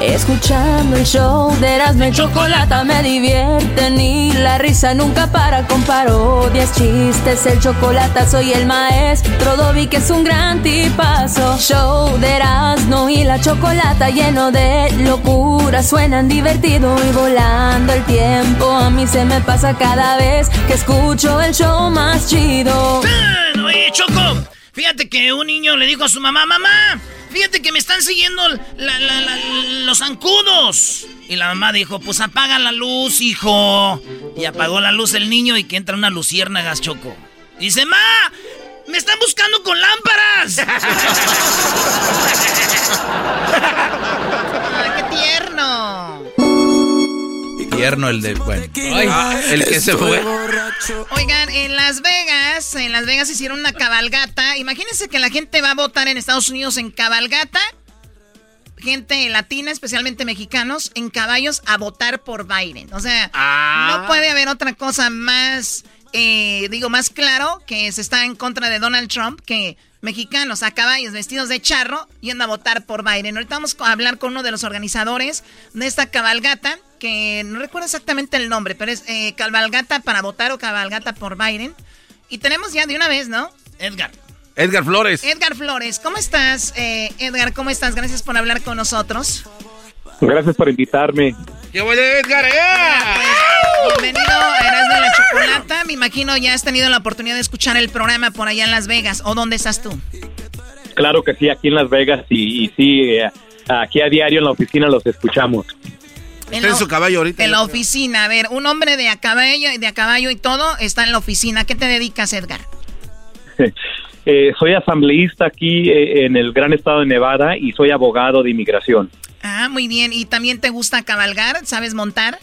Escuchando 0.00 0.96
el 0.96 1.04
show 1.04 1.54
de 1.60 1.76
Erasmo 1.76 2.04
y 2.04 2.12
Chocolata 2.12 2.82
me 2.82 3.02
divierte 3.04 3.90
ni 3.90 4.32
la 4.32 4.58
risa 4.58 4.94
nunca 4.94 5.30
para 5.30 5.68
con 5.68 5.82
parodias, 5.82 6.72
chistes, 6.74 7.46
el 7.46 7.60
chocolate 7.60 8.26
soy 8.26 8.52
el 8.52 8.66
maestro 8.66 9.56
Dobby 9.56 9.86
que 9.86 9.98
es 9.98 10.10
un 10.10 10.24
gran 10.24 10.60
tipazo. 10.62 11.56
Show 11.58 12.18
de 12.18 12.36
Erasmo 12.36 13.08
y 13.08 13.22
la 13.22 13.40
Chocolata 13.40 14.10
lleno 14.10 14.50
de 14.50 14.90
locura, 15.04 15.82
suenan 15.84 16.26
divertido 16.26 16.96
y 17.08 17.12
volando 17.12 17.92
el 17.92 18.02
tiempo. 18.04 18.70
A 18.70 18.90
mí 18.90 19.06
se 19.06 19.24
me 19.24 19.40
pasa 19.40 19.76
cada 19.78 20.16
vez 20.16 20.48
que 20.66 20.74
escucho 20.74 21.40
el 21.40 21.54
show 21.54 21.90
más 21.90 22.28
chido. 22.28 23.02
Oye, 23.64 23.90
Choco, 23.92 24.42
fíjate 24.72 25.08
que 25.08 25.32
un 25.32 25.46
niño 25.46 25.76
le 25.76 25.86
dijo 25.86 26.04
a 26.04 26.08
su 26.08 26.20
mamá, 26.20 26.46
mamá, 26.46 27.00
fíjate 27.30 27.62
que 27.62 27.72
me 27.72 27.78
están 27.78 28.02
siguiendo 28.02 28.42
los 29.84 29.98
zancudos. 29.98 31.06
Y 31.28 31.36
la 31.36 31.48
mamá 31.48 31.72
dijo, 31.72 32.00
pues 32.00 32.20
apaga 32.20 32.58
la 32.58 32.72
luz, 32.72 33.20
hijo. 33.20 34.02
Y 34.36 34.44
apagó 34.44 34.80
la 34.80 34.92
luz 34.92 35.14
el 35.14 35.30
niño 35.30 35.56
y 35.56 35.64
que 35.64 35.76
entra 35.76 35.96
una 35.96 36.10
luciérnagas, 36.10 36.80
Choco. 36.80 37.16
dice, 37.58 37.86
ma, 37.86 37.96
me 38.88 38.98
están 38.98 39.18
buscando 39.18 39.62
con 39.62 39.80
lámparas. 39.80 40.56
¡Qué 44.96 45.02
tierno! 45.16 46.11
Tierno 47.82 48.08
el 48.08 48.20
de, 48.22 48.34
bueno, 48.34 48.64
el 49.50 49.64
que 49.64 49.80
se 49.80 49.96
fue. 49.96 50.22
Oigan, 51.10 51.48
en 51.50 51.74
Las 51.74 52.00
Vegas, 52.00 52.74
en 52.76 52.92
Las 52.92 53.06
Vegas 53.06 53.28
hicieron 53.30 53.58
una 53.58 53.72
cabalgata. 53.72 54.56
Imagínense 54.56 55.08
que 55.08 55.18
la 55.18 55.30
gente 55.30 55.60
va 55.60 55.72
a 55.72 55.74
votar 55.74 56.06
en 56.08 56.16
Estados 56.16 56.48
Unidos 56.48 56.76
en 56.76 56.90
cabalgata. 56.90 57.60
Gente 58.78 59.28
latina, 59.28 59.70
especialmente 59.70 60.24
mexicanos, 60.24 60.90
en 60.94 61.08
caballos 61.10 61.62
a 61.66 61.76
votar 61.76 62.22
por 62.24 62.46
Biden. 62.46 62.92
O 62.94 63.00
sea, 63.00 63.30
Ah. 63.32 63.98
no 64.00 64.06
puede 64.08 64.28
haber 64.30 64.48
otra 64.48 64.74
cosa 64.74 65.08
más, 65.10 65.84
eh, 66.12 66.66
digo, 66.70 66.88
más 66.90 67.10
claro 67.10 67.62
que 67.66 67.90
se 67.92 68.00
está 68.00 68.24
en 68.24 68.34
contra 68.34 68.70
de 68.70 68.78
Donald 68.80 69.08
Trump 69.08 69.40
que 69.44 69.76
mexicanos 70.02 70.62
a 70.62 70.72
caballos 70.72 71.12
vestidos 71.12 71.48
de 71.48 71.60
charro 71.60 72.06
yendo 72.20 72.44
a 72.44 72.48
votar 72.48 72.84
por 72.84 73.02
Biden. 73.04 73.36
Ahorita 73.36 73.54
vamos 73.54 73.76
a 73.78 73.92
hablar 73.92 74.18
con 74.18 74.32
uno 74.32 74.42
de 74.42 74.50
los 74.50 74.64
organizadores 74.64 75.44
de 75.72 75.86
esta 75.86 76.06
cabalgata, 76.10 76.78
que 76.98 77.42
no 77.46 77.58
recuerdo 77.60 77.86
exactamente 77.86 78.36
el 78.36 78.48
nombre, 78.48 78.74
pero 78.74 78.92
es 78.92 79.04
eh, 79.08 79.32
cabalgata 79.34 80.00
para 80.00 80.20
votar 80.20 80.52
o 80.52 80.58
cabalgata 80.58 81.14
por 81.14 81.38
Biden. 81.38 81.74
Y 82.28 82.38
tenemos 82.38 82.72
ya 82.72 82.86
de 82.86 82.96
una 82.96 83.08
vez, 83.08 83.28
¿no? 83.28 83.50
Edgar. 83.78 84.10
Edgar 84.56 84.84
Flores. 84.84 85.24
Edgar 85.24 85.54
Flores, 85.54 85.98
¿cómo 85.98 86.18
estás? 86.18 86.74
Eh, 86.76 87.10
Edgar, 87.18 87.52
¿cómo 87.52 87.70
estás? 87.70 87.94
Gracias 87.94 88.22
por 88.22 88.36
hablar 88.36 88.60
con 88.62 88.76
nosotros. 88.76 89.44
Gracias 90.20 90.56
por 90.56 90.68
invitarme. 90.68 91.34
¡Qué 91.72 91.80
bueno, 91.80 92.02
Edgar! 92.02 92.44
¡eh! 92.44 92.50
Pues, 93.84 94.02
bienvenido 94.02 94.30
a 94.30 94.58
Erasmo 94.58 94.94
de 94.94 95.00
la 95.00 95.12
Chocolata. 95.16 95.84
Me 95.86 95.94
imagino 95.94 96.36
ya 96.36 96.52
has 96.52 96.62
tenido 96.62 96.90
la 96.90 96.98
oportunidad 96.98 97.34
de 97.34 97.40
escuchar 97.40 97.78
el 97.78 97.88
programa 97.88 98.30
por 98.30 98.46
allá 98.46 98.64
en 98.64 98.70
Las 98.70 98.86
Vegas. 98.86 99.22
¿O 99.24 99.34
dónde 99.34 99.56
estás 99.56 99.80
tú? 99.80 99.90
Claro 100.94 101.22
que 101.22 101.34
sí, 101.34 101.48
aquí 101.48 101.68
en 101.68 101.76
Las 101.76 101.88
Vegas 101.88 102.26
y, 102.28 102.64
y 102.64 102.68
sí, 102.76 103.00
eh, 103.14 103.30
aquí 103.70 104.02
a 104.02 104.10
diario 104.10 104.40
en 104.40 104.44
la 104.44 104.50
oficina 104.50 104.86
los 104.88 105.06
escuchamos. 105.06 105.64
Está 106.50 106.68
en 106.68 106.76
su 106.76 106.86
caballo 106.86 107.18
ahorita. 107.18 107.42
En 107.42 107.50
la 107.50 107.62
oficina. 107.62 108.26
A 108.26 108.28
ver, 108.28 108.48
un 108.50 108.66
hombre 108.66 108.98
de 108.98 109.08
a 109.08 109.16
caballo, 109.18 109.68
de 109.78 109.86
a 109.86 109.94
caballo 109.94 110.28
y 110.28 110.36
todo 110.36 110.76
está 110.78 111.04
en 111.04 111.12
la 111.12 111.18
oficina. 111.18 111.64
¿Qué 111.64 111.74
te 111.74 111.86
dedicas, 111.86 112.32
Edgar? 112.32 112.60
Eh, 114.24 114.52
soy 114.56 114.72
asambleísta 114.72 115.46
aquí 115.46 115.90
eh, 115.90 116.24
en 116.26 116.36
el 116.36 116.52
gran 116.52 116.72
estado 116.72 117.00
de 117.00 117.06
Nevada 117.06 117.56
y 117.56 117.72
soy 117.72 117.90
abogado 117.90 118.44
de 118.44 118.50
inmigración. 118.50 119.10
Ah, 119.42 119.68
muy 119.70 119.88
bien. 119.88 120.12
¿Y 120.12 120.24
también 120.24 120.60
te 120.60 120.70
gusta 120.70 121.02
cabalgar? 121.02 121.64
¿Sabes 121.66 121.94
montar? 121.94 122.38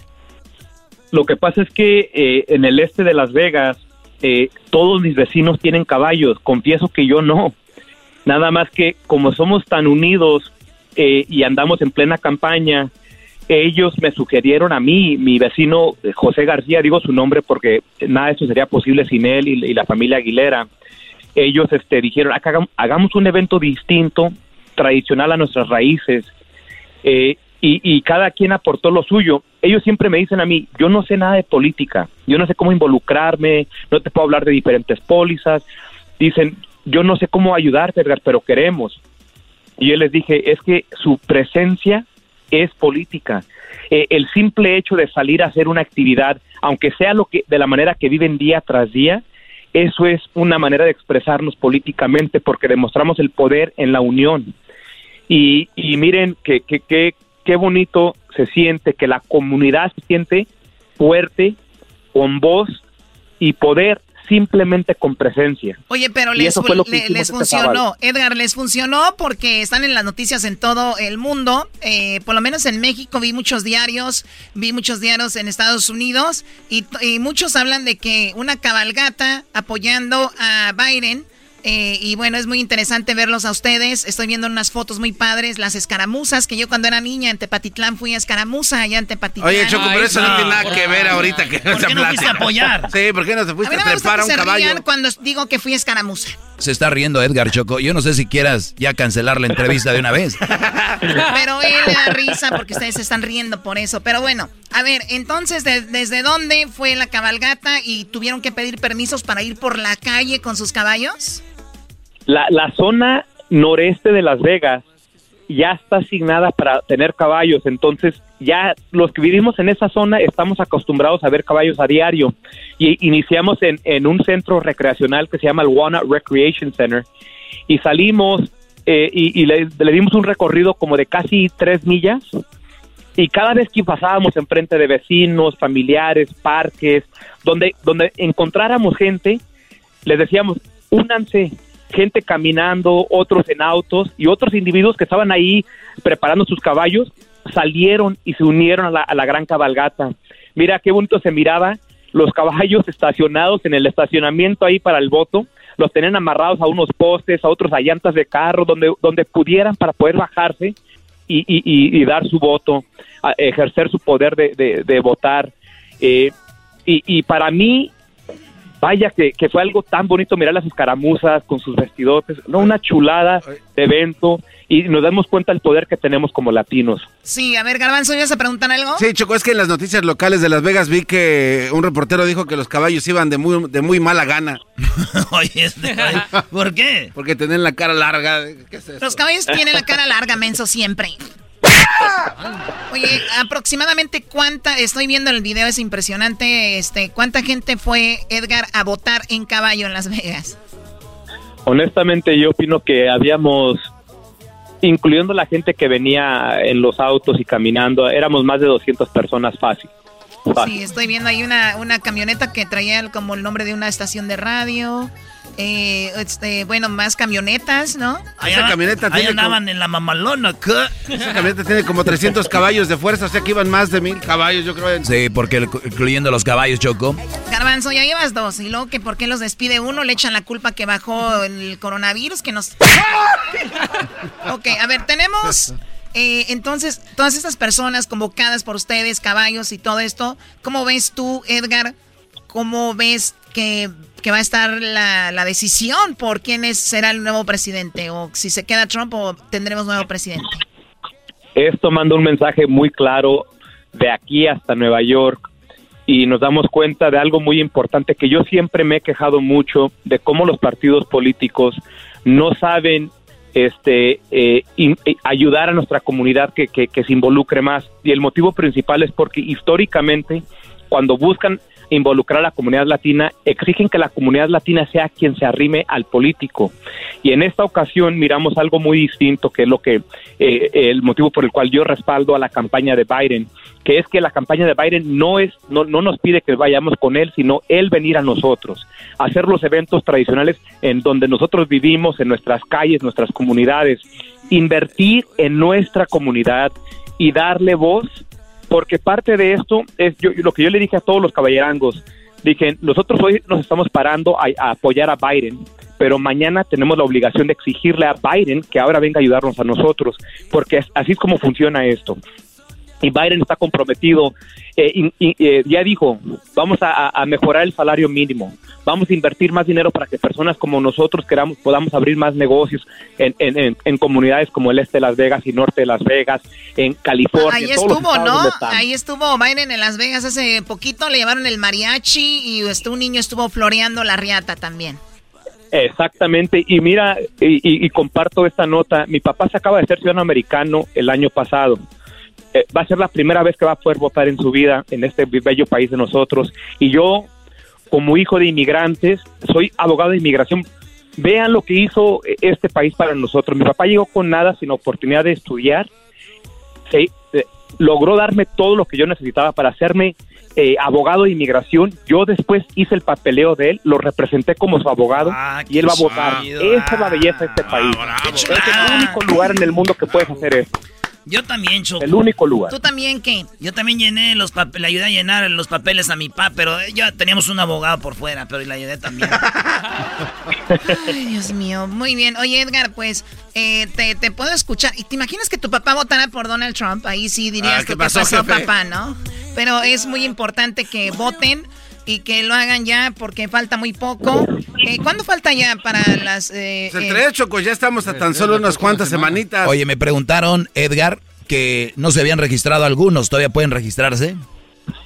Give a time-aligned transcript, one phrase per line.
[1.12, 3.78] Lo que pasa es que eh, en el este de Las Vegas
[4.22, 6.40] eh, todos mis vecinos tienen caballos.
[6.42, 7.54] Confieso que yo no.
[8.26, 10.52] Nada más que como somos tan unidos
[10.96, 12.90] eh, y andamos en plena campaña,
[13.48, 18.28] ellos me sugirieron a mí, mi vecino eh, José García, digo su nombre porque nada
[18.28, 20.68] de esto sería posible sin él y, y la familia Aguilera.
[21.34, 24.30] Ellos este, dijeron, "Acá hagam- hagamos un evento distinto,
[24.76, 26.26] tradicional a nuestras raíces.
[27.04, 29.44] Eh, y, y cada quien aportó lo suyo.
[29.62, 32.56] Ellos siempre me dicen a mí, yo no sé nada de política, yo no sé
[32.56, 35.66] cómo involucrarme, no te puedo hablar de diferentes pólizas.
[36.18, 39.02] Dicen, yo no sé cómo ayudarte, pero queremos.
[39.78, 42.06] Y yo les dije, es que su presencia
[42.52, 43.44] es política.
[43.90, 47.60] Eh, el simple hecho de salir a hacer una actividad, aunque sea lo que de
[47.60, 49.24] la manera que viven día tras día,
[49.74, 54.54] eso es una manera de expresarnos políticamente porque demostramos el poder en la unión.
[55.30, 57.16] Y, y miren que, que, que-
[57.46, 60.48] qué bonito se siente, que la comunidad se siente
[60.98, 61.56] fuerte,
[62.12, 62.68] con voz
[63.40, 65.80] y poder simplemente con presencia.
[65.88, 67.64] Oye, pero les, le- les este funcionó.
[67.64, 67.96] sábado.
[68.02, 71.68] Edgar, les funcionó porque están en las noticias en todo el mundo.
[71.82, 76.46] Eh, por lo menos en México vi muchos diarios, vi muchos diarios en Estados Unidos
[76.70, 81.24] y, y muchos hablan de que una cabalgata apoyando a Biden.
[81.64, 84.06] Eh, y bueno, es muy interesante verlos a ustedes.
[84.06, 87.98] Estoy viendo unas fotos muy padres, las escaramuzas, que yo cuando era niña en Tepatitlán
[87.98, 89.50] fui a escaramuza allá en Tepatitlán.
[89.50, 92.26] Oye, Choco, pero eso no, tiene nada que ver ahorita que ¿Por qué no fuiste
[92.28, 92.90] a apoyar?
[92.92, 94.30] Sí, ¿por qué no te A fuiste a no me gusta trepar a que un
[94.32, 94.66] se caballo?
[94.66, 96.30] rían cuando digo que fui a escaramuza.
[96.60, 97.80] Se está riendo Edgar Choco.
[97.80, 100.38] Yo no sé si quieras ya cancelar la entrevista de una vez.
[101.00, 104.02] Pero él le da risa porque ustedes se están riendo por eso.
[104.02, 108.80] Pero bueno, a ver, entonces, ¿de- ¿desde dónde fue la cabalgata y tuvieron que pedir
[108.80, 111.44] permisos para ir por la calle con sus caballos?
[112.26, 114.84] La, la zona noreste de Las Vegas
[115.50, 120.60] ya está asignada para tener caballos, entonces ya los que vivimos en esa zona estamos
[120.60, 122.34] acostumbrados a ver caballos a diario.
[122.78, 127.04] Y iniciamos en, en un centro recreacional que se llama el Walnut Recreation Center.
[127.68, 128.52] Y salimos
[128.86, 132.24] eh, y, y le, le dimos un recorrido como de casi tres millas.
[133.18, 137.04] Y cada vez que pasábamos enfrente de vecinos, familiares, parques,
[137.44, 139.40] donde, donde encontráramos gente,
[140.06, 140.60] les decíamos,
[140.90, 141.52] únanse,
[141.92, 145.66] gente caminando, otros en autos y otros individuos que estaban ahí
[146.04, 147.12] preparando sus caballos,
[147.54, 150.12] salieron y se unieron a la, gran cabalgata.
[150.56, 151.78] Mira qué bonito se miraba,
[152.12, 155.46] los caballos estacionados en el estacionamiento ahí para el voto,
[155.78, 159.76] los tenían amarrados a unos postes, a otros a llantas de carro, donde, donde pudieran
[159.76, 160.74] para poder bajarse
[161.28, 162.84] y, y- dar su voto,
[163.38, 165.52] ejercer su poder de, de- de votar.
[166.02, 166.32] Eh,
[166.86, 167.92] y, y para mí,
[168.80, 172.80] vaya que, que fue algo tan bonito mirar las escaramuzas con sus vestidotes, no una
[172.80, 173.42] chulada
[173.76, 177.02] de evento y nos damos cuenta del poder que tenemos como latinos.
[177.24, 178.98] Sí, a ver, Garbanzo, ¿ibas a preguntar algo?
[179.00, 182.26] Sí, Choco, es que en las noticias locales de Las Vegas vi que un reportero
[182.26, 184.60] dijo que los caballos iban de muy, de muy mala gana.
[185.32, 185.96] Oye, este,
[186.52, 187.12] ¿por qué?
[187.16, 188.46] Porque tienen la cara larga.
[188.70, 189.04] ¿Qué es eso?
[189.04, 191.10] Los caballos tienen la cara larga, menso, siempre.
[192.92, 198.84] Oye, aproximadamente cuánta, estoy viendo el video, es impresionante, este, ¿cuánta gente fue, Edgar, a
[198.84, 200.58] votar en caballo en Las Vegas?
[201.66, 203.78] Honestamente, yo opino que habíamos,
[204.82, 209.56] incluyendo la gente que venía en los autos y caminando, éramos más de 200 personas
[209.60, 209.90] fácil.
[210.56, 210.74] fácil.
[210.78, 213.88] Sí, estoy viendo ahí una, una camioneta que traía el- como el nombre de una
[213.88, 215.10] estación de radio.
[215.62, 218.18] Eh, este, bueno, más camionetas, ¿no?
[218.48, 220.86] Esa camioneta Ahí tiene andaban en la mamalona, ¿qué?
[221.14, 224.22] Esa camioneta tiene como 300 caballos de fuerza, o sea que iban más de mil
[224.22, 224.92] caballos, yo creo.
[224.92, 227.14] en- Sí, porque el- incluyendo los caballos, Choco.
[227.52, 228.62] Garbanzo, ya llevas dos.
[228.62, 231.78] Y luego que por qué los despide uno, le echan la culpa que bajó el
[231.78, 232.78] coronavirus, que nos...
[234.52, 235.74] ok, a ver, tenemos...
[236.14, 241.44] eh, entonces, todas estas personas convocadas por ustedes, caballos y todo esto, ¿cómo ves tú,
[241.48, 241.96] Edgar?
[242.48, 243.90] ¿Cómo ves que,
[244.22, 248.10] que va a estar la, decisión por quién es, será el nuevo presidente?
[248.10, 250.48] ¿O si se queda Trump o tendremos nuevo presidente?
[251.56, 253.46] Esto manda un mensaje muy claro
[253.94, 255.50] de aquí hasta Nueva York
[256.06, 259.92] y nos damos cuenta de algo muy importante que yo siempre me he quejado mucho
[260.06, 261.76] de cómo los partidos políticos
[262.26, 263.12] no saben
[263.54, 268.52] este eh, eh, ayudar a nuestra comunidad que, que se involucre más y el motivo
[268.52, 270.44] principal es porque históricamente
[270.90, 271.60] cuando buscan
[271.90, 276.06] involucrar a la comunidad latina exigen que la comunidad latina sea quien se arrime al
[276.06, 276.72] político.
[277.24, 280.02] Y en esta ocasión miramos algo muy distinto que es lo que
[280.40, 283.48] eh, el motivo por el cual yo respaldo a la campaña de Biden
[283.84, 286.94] que es que la campaña de Biden no es no, no nos pide que vayamos
[287.00, 288.86] con él sino él venir a nosotros
[289.18, 294.02] hacer los eventos tradicionales en donde nosotros vivimos en nuestras calles nuestras comunidades
[294.50, 296.72] invertir en nuestra comunidad
[297.18, 298.26] y darle voz
[298.70, 302.04] porque parte de esto es yo, lo que yo le dije a todos los caballerangos.
[302.44, 305.60] Dije, nosotros hoy nos estamos parando a, a apoyar a Biden,
[305.98, 309.66] pero mañana tenemos la obligación de exigirle a Biden que ahora venga a ayudarnos a
[309.66, 310.16] nosotros,
[310.50, 312.16] porque así es como funciona esto.
[313.02, 314.34] Y Biden está comprometido,
[314.76, 316.20] eh, y- y, eh, ya dijo,
[316.54, 320.82] vamos a, mejorar el salario mínimo, vamos a invertir más dinero para que personas como
[320.82, 322.86] nosotros queramos, podamos abrir más negocios
[323.18, 326.04] en, en- en- en comunidades como el este de Las Vegas y norte de Las
[326.04, 326.42] Vegas,
[326.76, 327.52] en California.
[327.54, 328.40] Ahí estuvo, ¿no?
[328.62, 333.00] Ahí estuvo Biden en Las Vegas hace poquito, le llevaron el mariachi y este, un
[333.00, 334.98] niño estuvo floreando la riata también.
[335.72, 340.00] Exactamente, y mira, y, y- y comparto esta nota, mi papá se acaba de ser
[340.00, 341.78] ciudadano americano el año pasado.
[342.54, 344.84] Eh, va a ser la primera vez que va a poder votar en su vida
[344.90, 346.52] en este bello país de nosotros.
[346.80, 347.26] Y yo,
[347.90, 349.22] como hijo de inmigrantes,
[349.52, 350.64] soy abogado de inmigración.
[351.18, 353.58] Vean lo que hizo eh, este país para nosotros.
[353.58, 355.88] Mi papá llegó con nada, sin oportunidad de estudiar.
[356.92, 357.46] Se- eh,
[357.78, 360.16] logró darme todo lo que yo necesitaba para hacerme
[360.56, 361.94] eh, abogado de inmigración.
[362.08, 365.30] Yo después hice el papeleo de él, lo representé como su abogado
[365.70, 366.34] y él va a votar.
[366.74, 367.96] Esa es la belleza de este país.
[368.34, 370.72] Es el único lugar en el mundo que puedes hacer eso.
[371.30, 372.04] Yo también, Choco.
[372.04, 372.72] El único lugar.
[372.72, 373.46] ¿Tú también qué?
[373.60, 376.76] Yo también llené los papeles, le ayudé a llenar los papeles a mi papá, pero
[376.94, 379.30] ya teníamos un abogado por fuera, pero le ayudé también.
[381.08, 382.36] Ay, Dios mío, muy bien.
[382.38, 384.92] Oye, Edgar, pues eh, te, te puedo escuchar.
[384.98, 387.06] ¿Y te imaginas que tu papá votara por Donald Trump?
[387.06, 388.62] Ahí sí dirías Ah, tú, ¿qué ¿qué pasó, pasó, jefe?
[388.62, 389.16] papá, no?
[389.56, 391.68] Pero es muy importante que voten
[392.10, 394.48] y que lo hagan ya porque falta muy poco.
[394.86, 396.50] Eh, ¿Cuándo falta ya para las...
[396.52, 399.68] eh, Pues eh, entre Choco, ya estamos a tan solo unas cuantas semanitas.
[399.68, 403.30] Oye, me preguntaron, Edgar, que no se habían registrado algunos.
[403.30, 404.36] ¿Todavía pueden registrarse?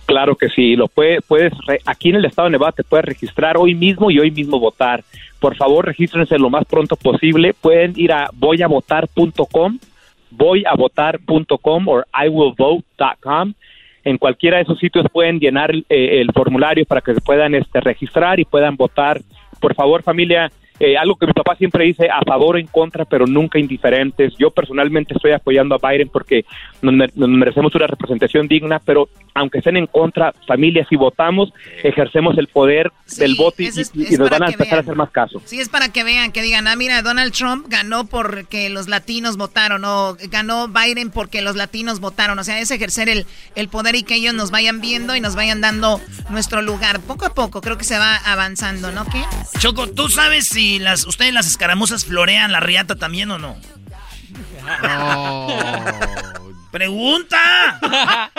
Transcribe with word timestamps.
Claro 0.06 0.36
que 0.36 0.48
sí, 0.50 0.76
lo 0.76 0.88
puede, 0.88 1.22
puedes, 1.22 1.52
re- 1.68 1.82
aquí 1.86 2.10
en 2.10 2.16
el 2.16 2.26
estado 2.26 2.46
de 2.48 2.52
Nevada 2.54 2.72
te 2.74 2.84
puedes 2.84 3.06
registrar 3.06 3.58
hoy 3.58 3.74
mismo 3.76 4.12
y 4.12 4.20
hoy 4.20 4.32
mismo 4.32 4.60
votar. 4.60 5.04
Por 5.40 5.56
favor, 5.58 5.86
regístrense 5.86 6.38
lo 6.38 6.50
más 6.50 6.64
pronto 6.66 6.96
posible. 6.96 7.54
Pueden 7.54 7.94
ir 7.98 8.14
a 8.14 8.30
voyavotar.com, 8.34 9.80
voyavotar.com 10.32 11.88
o 11.88 12.04
iwillvote.com. 12.26 13.54
En 14.04 14.18
cualquiera 14.18 14.58
de 14.58 14.64
esos 14.64 14.80
sitios 14.80 15.06
pueden 15.12 15.40
llenar 15.40 15.72
el, 15.72 15.86
eh, 15.90 16.22
el 16.22 16.32
formulario 16.34 16.86
para 16.86 17.02
que 17.02 17.14
se 17.14 17.22
puedan 17.22 17.56
este, 17.56 17.80
registrar 17.80 18.40
y 18.40 18.46
puedan 18.46 18.76
votar. 18.76 19.22
Por 19.60 19.76
favor, 19.76 20.04
familia, 20.04 20.52
eh, 20.86 20.98
algo 20.98 21.16
que 21.16 21.28
mi 21.28 21.34
papá 21.34 21.56
siempre 21.56 21.86
dice, 21.86 22.10
a 22.10 22.22
favor 22.26 22.56
o 22.56 22.60
en 22.60 22.68
contra, 22.68 23.06
pero 23.06 23.26
nunca 23.26 23.60
indiferentes. 23.60 24.34
Yo 24.38 24.52
personalmente 24.52 25.14
estoy 25.14 25.32
apoyando 25.32 25.76
a 25.76 25.90
Biden 25.90 26.10
porque 26.10 26.46
nos, 26.82 26.94
mer- 26.94 27.12
nos 27.16 27.30
merecemos 27.30 27.74
una 27.76 27.88
representación 27.88 28.48
digna, 28.48 28.80
pero 28.84 29.10
aunque 29.36 29.60
estén 29.60 29.78
en 29.78 29.88
contra, 29.88 30.34
familia, 30.48 30.86
si 30.90 30.96
votamos, 30.96 31.52
ejercemos 31.84 32.38
el 32.38 32.48
poder 32.48 32.92
del 33.18 33.36
voto 33.36 33.62
y, 33.64 33.68
ese 33.68 33.82
es- 33.82 33.92
y- 33.96 34.02
y 34.02 34.14
es 34.14 34.20
nos 34.20 34.30
van 34.30 34.44
a 34.44 34.48
empezar 34.48 34.78
a 34.78 34.82
hacer 34.82 34.96
más 34.96 35.10
caso. 35.12 35.42
Sí, 35.46 35.60
es 35.60 35.70
para 35.70 35.90
que 35.90 36.04
vean, 36.04 36.32
que 36.32 36.42
digan, 36.42 36.68
ah, 36.68 36.76
mira, 36.76 37.02
Donald 37.02 37.34
Trump 37.34 37.66
ganó 37.70 38.06
porque 38.06 38.70
los 38.70 38.88
latinos 38.88 39.38
votaron, 39.38 39.84
o 39.86 40.16
ganó 40.30 40.68
Biden 40.68 41.10
porque 41.12 41.42
los 41.42 41.56
latinos 41.56 42.00
votaron. 42.00 42.38
O 42.40 42.44
sea, 42.44 42.60
es 42.60 42.70
ejercer 42.72 43.10
el, 43.10 43.26
el 43.56 43.70
poder 43.70 43.96
y 43.96 44.04
que 44.04 44.16
ellos 44.16 44.34
nos 44.34 44.52
vayan 44.52 44.82
viendo 44.82 45.16
y 45.16 45.22
nos 45.22 45.36
vayan 45.36 45.62
dando 45.62 46.00
nuestro 46.30 46.62
lugar. 46.62 47.00
Poco 47.00 47.26
a 47.26 47.34
poco, 47.34 47.62
creo 47.62 47.78
que 47.78 47.84
se 47.86 47.98
va 47.98 48.16
avanzando, 48.18 48.92
¿no? 48.92 49.06
¿Qué? 49.06 49.22
Choco, 49.60 49.88
¿tú 49.90 50.10
sabes 50.10 50.48
si 50.48 50.73
las 50.80 51.06
ustedes 51.06 51.34
las 51.34 51.48
escaramuzas 51.48 52.06
florean 52.06 52.52
la 52.52 52.60
riata 52.60 52.96
también 52.96 53.32
o 53.32 53.38
no? 53.38 53.58
¡Pregunta! 56.72 58.32